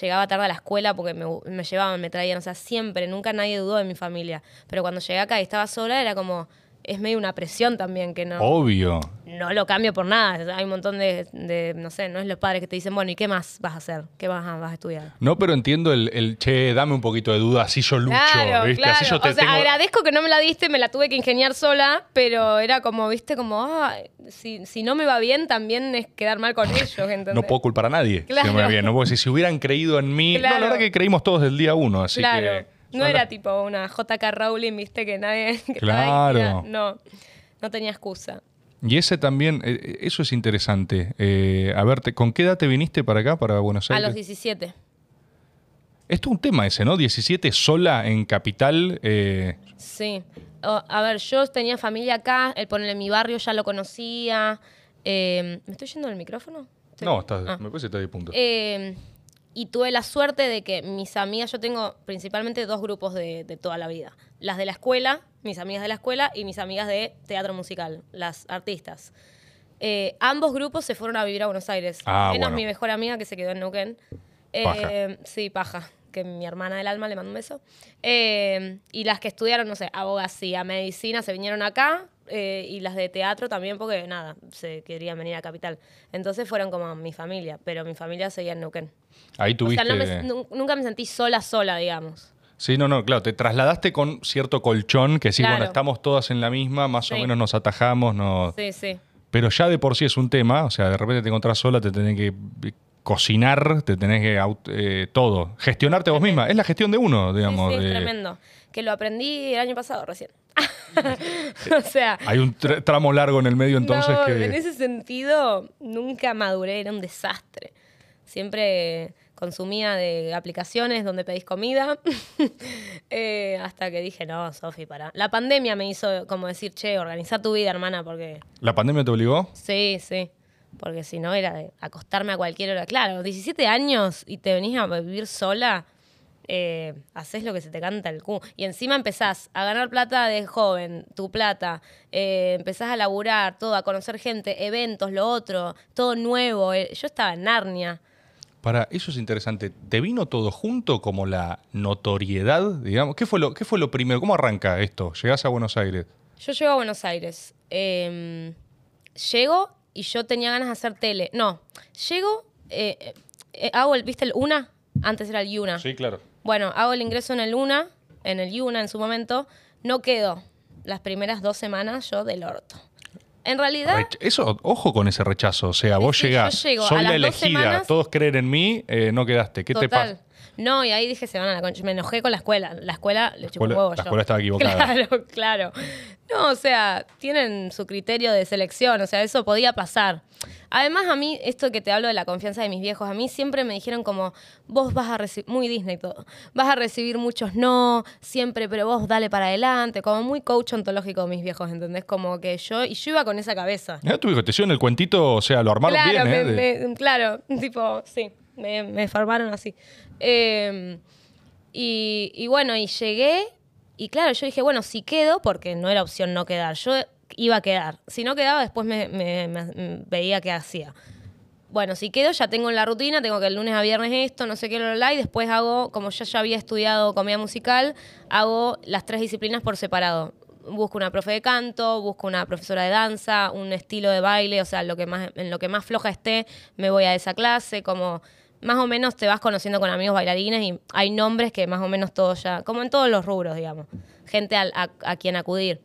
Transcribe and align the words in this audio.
llegaba 0.00 0.26
tarde 0.26 0.44
a 0.44 0.48
la 0.48 0.54
escuela 0.54 0.94
porque 0.94 1.14
me, 1.14 1.26
me 1.46 1.64
llevaban, 1.64 2.00
me 2.00 2.10
traían, 2.10 2.38
o 2.38 2.40
sea, 2.40 2.54
siempre, 2.54 3.06
nunca 3.06 3.32
nadie 3.32 3.58
dudó 3.58 3.76
de 3.76 3.84
mi 3.84 3.94
familia. 3.94 4.42
Pero 4.68 4.82
cuando 4.82 5.00
llegué 5.00 5.20
acá 5.20 5.40
y 5.40 5.42
estaba 5.42 5.66
sola, 5.66 6.00
era 6.00 6.14
como, 6.14 6.48
es 6.84 7.00
medio 7.00 7.18
una 7.18 7.34
presión 7.34 7.76
también 7.76 8.14
que 8.14 8.24
no. 8.24 8.40
Obvio. 8.40 9.00
No 9.24 9.52
lo 9.52 9.66
cambio 9.66 9.92
por 9.92 10.04
nada. 10.04 10.56
Hay 10.56 10.64
un 10.64 10.70
montón 10.70 10.98
de, 10.98 11.74
no 11.76 11.90
sé, 11.90 12.08
no 12.08 12.18
es 12.18 12.26
los 12.26 12.38
padres 12.38 12.60
que 12.60 12.66
te 12.66 12.76
dicen, 12.76 12.94
bueno, 12.94 13.10
¿y 13.10 13.14
qué 13.14 13.28
más 13.28 13.58
vas 13.60 13.74
a 13.74 13.76
hacer? 13.76 14.04
¿Qué 14.18 14.28
vas 14.28 14.44
a, 14.44 14.56
vas 14.56 14.72
a 14.72 14.74
estudiar? 14.74 15.14
No, 15.20 15.38
pero 15.38 15.52
entiendo 15.52 15.92
el, 15.92 16.36
che, 16.38 16.74
dame 16.74 16.94
un 16.94 17.00
poquito 17.00 17.32
de 17.32 17.38
duda, 17.38 17.62
así 17.62 17.80
yo 17.82 17.98
lucho, 17.98 18.16
¿viste? 18.66 18.84
Así 18.84 19.04
yo 19.06 19.20
te 19.20 19.30
o 19.30 19.32
sea, 19.32 19.54
agradezco 19.54 20.02
que 20.02 20.12
no 20.12 20.22
me 20.22 20.28
la 20.28 20.38
diste, 20.38 20.68
me 20.68 20.78
la 20.78 20.88
tuve 20.88 21.08
que 21.08 21.16
ingeniar 21.16 21.54
sola, 21.54 22.04
pero 22.12 22.58
era 22.58 22.80
como, 22.80 23.08
viste, 23.08 23.36
como, 23.36 23.62
ah, 23.62 23.94
si, 24.32 24.66
si 24.66 24.82
no 24.82 24.94
me 24.94 25.04
va 25.04 25.18
bien, 25.18 25.46
también 25.46 25.94
es 25.94 26.06
quedar 26.06 26.38
mal 26.38 26.54
con 26.54 26.70
ellos, 26.70 26.98
¿entendés? 26.98 27.34
No 27.34 27.42
puedo 27.42 27.60
culpar 27.60 27.86
a 27.86 27.90
nadie 27.90 28.24
si 28.26 28.50
me 28.50 28.62
va 28.62 28.68
bien. 28.68 28.84
No 28.84 28.92
puedo 28.92 29.04
decir, 29.04 29.18
si 29.18 29.28
hubieran 29.28 29.58
creído 29.58 29.98
en 29.98 30.14
mí. 30.14 30.34
No, 30.34 30.40
la 30.40 30.58
verdad 30.58 30.78
que 30.78 30.90
creímos 30.90 31.22
todos 31.22 31.42
del 31.42 31.56
día 31.56 31.74
uno, 31.74 32.02
así 32.02 32.22
que. 32.22 32.66
No 32.92 33.06
era 33.06 33.26
tipo 33.26 33.62
una 33.62 33.88
JK 33.88 34.22
Rowling, 34.32 34.76
viste, 34.76 35.06
que 35.06 35.16
nadie. 35.16 35.60
claro. 35.78 36.62
no 36.66 36.98
no 37.62 37.70
tenía 37.70 37.90
excusa. 37.90 38.42
Y 38.82 38.98
ese 38.98 39.16
también, 39.16 39.62
eh, 39.64 39.78
eh, 39.80 39.98
eso 40.00 40.22
es 40.22 40.32
interesante. 40.32 41.14
Eh, 41.16 41.72
a 41.74 41.84
ver, 41.84 42.12
¿con 42.14 42.32
qué 42.32 42.42
edad 42.42 42.58
te 42.58 42.66
viniste 42.66 43.04
para 43.04 43.20
acá, 43.20 43.38
para 43.38 43.60
Buenos 43.60 43.90
Aires? 43.90 44.04
A 44.04 44.08
los 44.08 44.14
17. 44.14 44.74
Esto 46.12 46.28
es 46.28 46.32
un 46.32 46.38
tema 46.38 46.66
ese, 46.66 46.84
¿no? 46.84 46.98
17 46.98 47.50
sola 47.52 48.06
en 48.06 48.26
Capital. 48.26 49.00
eh, 49.02 49.56
Sí. 49.78 50.22
O- 50.62 50.82
a 50.86 51.00
ver, 51.02 51.16
yo 51.16 51.46
tenía 51.46 51.78
familia 51.78 52.16
acá, 52.16 52.52
el 52.54 52.68
ponerle 52.68 52.94
mi 52.94 53.08
barrio 53.08 53.38
ya 53.38 53.54
lo 53.54 53.64
conocía. 53.64 54.60
Eh, 55.06 55.60
¿Me 55.66 55.72
estoy 55.72 55.88
yendo 55.88 56.08
del 56.08 56.18
micrófono? 56.18 56.66
Estoy- 56.90 57.06
No, 57.06 57.18
está, 57.20 57.36
Ah. 57.48 57.56
me 57.58 57.70
parece 57.70 57.84
que 57.84 57.86
está 57.86 57.98
de 57.98 58.08
punto. 58.08 58.30
Eh, 58.34 58.94
y 59.54 59.66
tuve 59.66 59.90
la 59.90 60.02
suerte 60.02 60.42
de 60.48 60.62
que 60.62 60.82
mis 60.82 61.16
amigas, 61.16 61.50
yo 61.50 61.58
tengo 61.58 61.96
principalmente 62.04 62.66
dos 62.66 62.82
grupos 62.82 63.14
de, 63.14 63.44
de 63.44 63.56
toda 63.56 63.78
la 63.78 63.88
vida. 63.88 64.12
Las 64.38 64.58
de 64.58 64.66
la 64.66 64.72
escuela, 64.72 65.22
mis 65.42 65.56
amigas 65.58 65.80
de 65.80 65.88
la 65.88 65.94
escuela, 65.94 66.30
y 66.34 66.44
mis 66.44 66.58
amigas 66.58 66.88
de 66.88 67.14
teatro 67.26 67.54
musical, 67.54 68.02
las 68.12 68.44
artistas. 68.48 69.14
Eh, 69.80 70.14
ambos 70.20 70.52
grupos 70.52 70.84
se 70.84 70.94
fueron 70.94 71.16
a 71.16 71.24
vivir 71.24 71.42
a 71.42 71.46
Buenos 71.46 71.70
Aires. 71.70 72.00
Ah, 72.04 72.28
Menos 72.34 72.48
bueno. 72.50 72.56
mi 72.56 72.66
mejor 72.66 72.90
amiga 72.90 73.16
que 73.16 73.24
se 73.24 73.34
quedó 73.34 73.52
en 73.52 73.60
Neuquén. 73.60 73.96
Eh, 74.52 74.64
Paja. 74.64 74.90
Sí, 75.24 75.48
paja. 75.48 75.90
Que 76.12 76.22
mi 76.24 76.44
hermana 76.46 76.76
del 76.76 76.86
alma 76.86 77.08
le 77.08 77.16
mando 77.16 77.30
un 77.30 77.34
beso. 77.34 77.60
Eh, 78.02 78.78
y 78.92 79.04
las 79.04 79.18
que 79.20 79.28
estudiaron, 79.28 79.66
no 79.66 79.74
sé, 79.76 79.88
abogacía, 79.92 80.62
medicina, 80.64 81.22
se 81.22 81.32
vinieron 81.32 81.62
acá. 81.62 82.06
eh, 82.28 82.66
y 82.68 82.78
las 82.80 82.94
de 82.94 83.08
teatro 83.08 83.48
también, 83.48 83.76
porque 83.78 84.06
nada, 84.06 84.36
se 84.52 84.82
querían 84.84 85.18
venir 85.18 85.34
a 85.34 85.42
Capital. 85.42 85.78
Entonces 86.12 86.48
fueron 86.48 86.70
como 86.70 86.94
mi 86.94 87.12
familia, 87.12 87.58
pero 87.64 87.84
mi 87.84 87.94
familia 87.94 88.30
seguía 88.30 88.52
en 88.52 88.60
Neuquén. 88.60 88.90
Ahí 89.38 89.52
O 89.52 89.56
tuviste. 89.56 89.84
sea, 89.84 89.92
no 89.94 89.98
me- 89.98 90.22
nu- 90.22 90.46
nunca 90.54 90.76
me 90.76 90.82
sentí 90.84 91.04
sola, 91.04 91.42
sola, 91.42 91.76
digamos. 91.78 92.32
Sí, 92.56 92.78
no, 92.78 92.86
no, 92.86 93.04
claro, 93.04 93.22
te 93.22 93.32
trasladaste 93.32 93.92
con 93.92 94.20
cierto 94.22 94.62
colchón 94.62 95.18
que 95.18 95.32
sí, 95.32 95.42
Claro. 95.42 95.54
bueno, 95.56 95.64
estamos 95.66 96.00
todas 96.00 96.30
en 96.30 96.40
la 96.40 96.48
misma, 96.48 96.86
más 96.86 97.10
o 97.10 97.16
menos 97.16 97.36
nos 97.36 97.54
atajamos, 97.54 98.14
nos... 98.14 98.54
Sí, 98.54 98.72
sí. 98.72 98.98
pero 99.32 99.50
ya 99.50 99.68
de 99.68 99.78
por 99.78 99.96
sí 99.96 100.04
es 100.04 100.16
un 100.16 100.30
tema, 100.30 100.64
o 100.64 100.70
sea, 100.70 100.88
de 100.90 100.96
repente 100.96 101.22
te 101.22 101.28
encontrás 101.28 101.58
sola, 101.58 101.80
te 101.80 101.90
tenés 101.90 102.16
que 102.16 102.32
cocinar, 103.02 103.82
te 103.82 103.96
tenés 103.96 104.20
que 104.20 104.40
eh, 104.68 105.06
todo, 105.12 105.54
gestionarte 105.58 106.10
vos 106.10 106.20
misma, 106.20 106.48
es 106.48 106.56
la 106.56 106.64
gestión 106.64 106.90
de 106.90 106.98
uno, 106.98 107.32
digamos. 107.32 107.72
sí, 107.74 107.80
sí, 107.80 107.86
es 107.86 107.90
tremendo. 107.92 108.38
Que 108.70 108.82
lo 108.82 108.92
aprendí 108.92 109.54
el 109.54 109.60
año 109.60 109.74
pasado 109.74 110.04
recién. 110.06 110.30
o 111.76 111.80
sea, 111.80 112.18
hay 112.26 112.38
un 112.38 112.54
tra- 112.56 112.84
tramo 112.84 113.12
largo 113.12 113.40
en 113.40 113.46
el 113.46 113.56
medio 113.56 113.78
entonces 113.78 114.14
no, 114.14 114.26
que... 114.26 114.44
en 114.44 114.52
ese 114.52 114.74
sentido 114.74 115.70
nunca 115.80 116.34
maduré, 116.34 116.80
era 116.80 116.90
un 116.90 117.00
desastre. 117.00 117.72
Siempre 118.24 119.14
consumía 119.34 119.94
de 119.96 120.32
aplicaciones 120.34 121.04
donde 121.04 121.24
pedís 121.24 121.44
comida, 121.44 121.98
Eh, 123.14 123.58
hasta 123.62 123.90
que 123.90 124.00
dije, 124.00 124.24
no, 124.24 124.52
Sofi, 124.54 124.86
para. 124.86 125.10
La 125.14 125.28
pandemia 125.30 125.76
me 125.76 125.86
hizo 125.86 126.26
como 126.26 126.46
decir, 126.46 126.72
che, 126.72 126.98
organiza 126.98 127.42
tu 127.42 127.52
vida, 127.52 127.68
hermana, 127.68 128.02
porque 128.02 128.40
¿La 128.60 128.74
pandemia 128.74 129.04
te 129.04 129.10
obligó? 129.10 129.50
Sí, 129.52 129.98
sí. 130.00 130.30
Porque 130.78 131.04
si 131.04 131.18
no 131.20 131.34
era 131.34 131.52
de 131.52 131.72
acostarme 131.80 132.32
a 132.32 132.36
cualquier 132.36 132.70
hora. 132.70 132.86
Claro, 132.86 133.22
17 133.22 133.66
años 133.66 134.24
y 134.26 134.38
te 134.38 134.54
venís 134.54 134.76
a 134.78 134.86
vivir 134.86 135.26
sola, 135.26 135.84
eh, 136.48 136.94
haces 137.14 137.44
lo 137.44 137.52
que 137.52 137.60
se 137.60 137.70
te 137.70 137.80
canta 137.80 138.08
el 138.10 138.22
cu. 138.22 138.40
Y 138.56 138.64
encima 138.64 138.96
empezás 138.96 139.48
a 139.54 139.64
ganar 139.64 139.90
plata 139.90 140.26
de 140.26 140.44
joven, 140.46 141.06
tu 141.14 141.30
plata, 141.30 141.82
eh, 142.10 142.56
empezás 142.58 142.90
a 142.90 142.96
laburar, 142.96 143.58
todo, 143.58 143.76
a 143.76 143.82
conocer 143.82 144.18
gente, 144.18 144.66
eventos, 144.66 145.12
lo 145.12 145.28
otro, 145.28 145.76
todo 145.94 146.16
nuevo. 146.16 146.72
eh, 146.74 146.90
Yo 146.94 147.06
estaba 147.06 147.34
en 147.34 147.44
Narnia. 147.44 148.00
Para, 148.60 148.86
eso 148.90 149.10
es 149.10 149.16
interesante. 149.16 149.70
¿Te 149.70 150.00
vino 150.00 150.26
todo 150.26 150.50
junto 150.50 151.00
como 151.02 151.26
la 151.26 151.58
notoriedad, 151.72 152.72
digamos? 152.76 153.14
¿Qué 153.16 153.26
fue 153.26 153.38
lo, 153.40 153.54
qué 153.54 153.64
fue 153.64 153.78
lo 153.78 153.90
primero? 153.90 154.20
¿Cómo 154.20 154.34
arranca 154.34 154.80
esto? 154.80 155.12
Llegás 155.20 155.44
a 155.44 155.48
Buenos 155.48 155.76
Aires. 155.76 156.06
Yo 156.38 156.52
llego 156.52 156.72
a 156.72 156.74
Buenos 156.76 157.04
Aires. 157.04 157.54
eh, 157.70 158.52
llego 159.32 159.70
y 159.94 160.02
yo 160.02 160.24
tenía 160.26 160.50
ganas 160.50 160.68
de 160.68 160.72
hacer 160.72 160.94
tele. 160.94 161.30
No, 161.32 161.60
llego, 162.08 162.44
eh, 162.70 163.14
eh, 163.52 163.70
hago 163.74 163.94
el, 163.94 164.02
¿viste 164.02 164.24
el 164.24 164.32
UNA? 164.34 164.68
Antes 165.02 165.28
era 165.30 165.40
el 165.40 165.48
YUNA. 165.50 165.78
claro. 165.96 166.20
Bueno, 166.42 166.72
hago 166.74 166.92
el 166.92 167.02
ingreso 167.02 167.32
en 167.32 167.40
el 167.40 167.54
UNA, 167.54 167.88
en 168.24 168.40
el 168.40 168.50
YUNA 168.52 168.80
en 168.80 168.88
su 168.88 168.98
momento. 168.98 169.46
No 169.82 170.00
quedo 170.02 170.42
las 170.84 171.00
primeras 171.00 171.42
dos 171.42 171.56
semanas 171.56 172.10
yo 172.10 172.24
del 172.24 172.44
orto. 172.44 172.76
En 173.44 173.58
realidad, 173.58 173.96
Rech- 173.98 174.18
Eso, 174.20 174.58
ojo 174.62 174.92
con 174.92 175.08
ese 175.08 175.24
rechazo. 175.24 175.70
O 175.70 175.72
sea, 175.72 175.96
Sí, 175.96 176.02
vos 176.02 176.16
sí, 176.16 176.22
yo 176.24 176.28
llegás, 176.28 176.62
llego 176.62 176.86
soy 176.86 176.98
a 176.98 177.02
la 177.02 177.14
elegida, 177.16 177.60
semanas- 177.60 177.86
todos 177.88 178.08
creen 178.10 178.36
en 178.36 178.48
mí, 178.50 178.84
eh, 178.86 179.10
no 179.12 179.26
quedaste. 179.26 179.64
¿Qué 179.64 179.74
te 179.74 179.88
pasa? 179.88 180.20
No, 180.56 180.84
y 180.84 180.92
ahí 180.92 181.06
dije, 181.08 181.26
se 181.26 181.38
van 181.38 181.48
a 181.48 181.54
la 181.54 181.60
concha. 181.62 181.82
Me 181.82 181.92
enojé 181.92 182.20
con 182.22 182.30
la 182.30 182.36
escuela. 182.36 182.74
La 182.80 182.92
escuela 182.92 183.34
le 183.38 183.48
chupó 183.48 183.64
huevo 183.66 183.90
la 183.90 183.96
yo. 183.96 184.02
escuela 184.02 184.20
estaba 184.22 184.38
equivocada. 184.40 184.74
Claro, 184.94 185.24
claro. 185.26 185.72
No, 186.30 186.50
o 186.50 186.54
sea, 186.54 187.06
tienen 187.18 187.72
su 187.72 187.86
criterio 187.86 188.32
de 188.32 188.44
selección. 188.44 189.00
O 189.00 189.06
sea, 189.06 189.22
eso 189.22 189.44
podía 189.44 189.72
pasar. 189.72 190.22
Además, 190.70 191.04
a 191.08 191.16
mí, 191.16 191.38
esto 191.42 191.70
que 191.70 191.80
te 191.80 191.92
hablo 191.92 192.08
de 192.08 192.14
la 192.14 192.24
confianza 192.24 192.62
de 192.62 192.68
mis 192.68 192.80
viejos, 192.80 193.08
a 193.08 193.14
mí 193.14 193.28
siempre 193.28 193.62
me 193.64 193.74
dijeron 193.74 194.02
como, 194.02 194.32
vos 194.66 194.92
vas 194.94 195.08
a 195.08 195.18
recibir, 195.18 195.48
muy 195.48 195.68
Disney 195.68 195.98
todo, 195.98 196.24
vas 196.54 196.68
a 196.68 196.74
recibir 196.74 197.18
muchos 197.18 197.54
no, 197.54 198.04
siempre, 198.20 198.68
pero 198.68 198.86
vos 198.86 199.06
dale 199.06 199.28
para 199.30 199.46
adelante, 199.46 200.00
como 200.02 200.22
muy 200.22 200.40
coach 200.40 200.72
ontológico 200.72 201.26
mis 201.28 201.42
viejos, 201.44 201.70
¿entendés? 201.70 202.04
Como 202.04 202.40
que 202.40 202.56
yo, 202.56 202.84
y 202.84 202.94
yo 202.94 203.10
iba 203.12 203.24
con 203.24 203.38
esa 203.38 203.54
cabeza. 203.54 204.00
Mira, 204.02 204.18
tu 204.18 204.30
hijo 204.30 204.42
te 204.42 204.50
hicieron 204.50 204.72
el 204.72 204.78
cuentito, 204.80 205.34
o 205.34 205.42
sea, 205.42 205.62
lo 205.62 205.70
armaron 205.70 205.96
Claro, 206.02 206.28
bien, 206.28 206.48
¿eh? 206.58 206.78
me- 206.80 206.88
me- 206.88 206.94
claro, 206.96 207.40
tipo, 207.60 208.02
sí, 208.06 208.32
me, 208.56 208.82
me 208.82 209.08
formaron 209.08 209.52
así. 209.52 209.74
Eh, 210.20 210.98
y, 211.72 212.46
bueno, 212.48 212.76
y 212.76 212.86
llegué, 212.86 213.44
y 213.96 214.08
claro, 214.08 214.32
yo 214.32 214.46
dije, 214.46 214.62
bueno, 214.62 214.82
si 214.82 215.02
quedo, 215.02 215.40
porque 215.40 215.74
no 215.74 215.88
era 215.88 216.02
opción 216.02 216.34
no 216.34 216.44
quedar, 216.44 216.74
yo 216.76 216.94
iba 217.36 217.56
a 217.56 217.60
quedar. 217.62 217.98
Si 218.06 218.24
no 218.24 218.34
quedaba, 218.34 218.60
después 218.60 218.86
me, 218.86 220.04
veía 220.08 220.40
qué 220.40 220.52
hacía. 220.52 220.94
Bueno, 221.70 221.96
si 221.96 222.10
quedo, 222.10 222.32
ya 222.32 222.48
tengo 222.48 222.68
en 222.68 222.76
la 222.76 222.84
rutina, 222.84 223.22
tengo 223.22 223.40
que 223.40 223.46
el 223.46 223.54
lunes 223.54 223.72
a 223.72 223.80
viernes 223.80 224.12
esto, 224.12 224.44
no 224.44 224.56
sé 224.56 224.68
qué, 224.68 224.78
lo 224.78 224.94
y 224.94 225.16
después 225.16 225.48
hago, 225.48 225.90
como 225.90 226.10
yo 226.10 226.24
ya 226.26 226.38
había 226.38 226.58
estudiado 226.58 227.14
comedia 227.14 227.38
musical, 227.38 227.94
hago 228.28 228.78
las 228.84 229.06
tres 229.06 229.22
disciplinas 229.22 229.62
por 229.62 229.78
separado. 229.78 230.34
Busco 230.68 230.98
una 230.98 231.10
profe 231.10 231.32
de 231.32 231.40
canto, 231.40 232.02
busco 232.02 232.26
una 232.26 232.44
profesora 232.44 232.82
de 232.82 232.90
danza, 232.90 233.50
un 233.50 233.72
estilo 233.72 234.10
de 234.10 234.20
baile, 234.20 234.60
o 234.60 234.66
sea, 234.66 234.82
lo 234.82 234.96
que 234.96 235.06
más, 235.06 235.30
en 235.34 235.50
lo 235.50 235.58
que 235.58 235.68
más 235.68 235.84
floja 235.84 236.10
esté, 236.10 236.46
me 236.76 236.90
voy 236.90 237.04
a 237.04 237.14
esa 237.14 237.32
clase, 237.32 237.82
como 237.82 238.20
más 238.62 238.78
o 238.78 238.86
menos 238.86 239.16
te 239.16 239.26
vas 239.26 239.40
conociendo 239.40 239.80
con 239.80 239.90
amigos 239.90 240.14
bailarines 240.14 240.62
y 240.62 240.78
hay 240.94 241.10
nombres 241.10 241.52
que 241.52 241.66
más 241.66 241.80
o 241.80 241.88
menos 241.88 242.14
todos 242.14 242.42
ya, 242.42 242.62
como 242.62 242.82
en 242.82 242.90
todos 242.90 243.08
los 243.08 243.26
rubros, 243.26 243.56
digamos, 243.56 243.86
gente 244.24 244.56
a, 244.56 245.16
quien 245.16 245.36
acudir. 245.36 245.80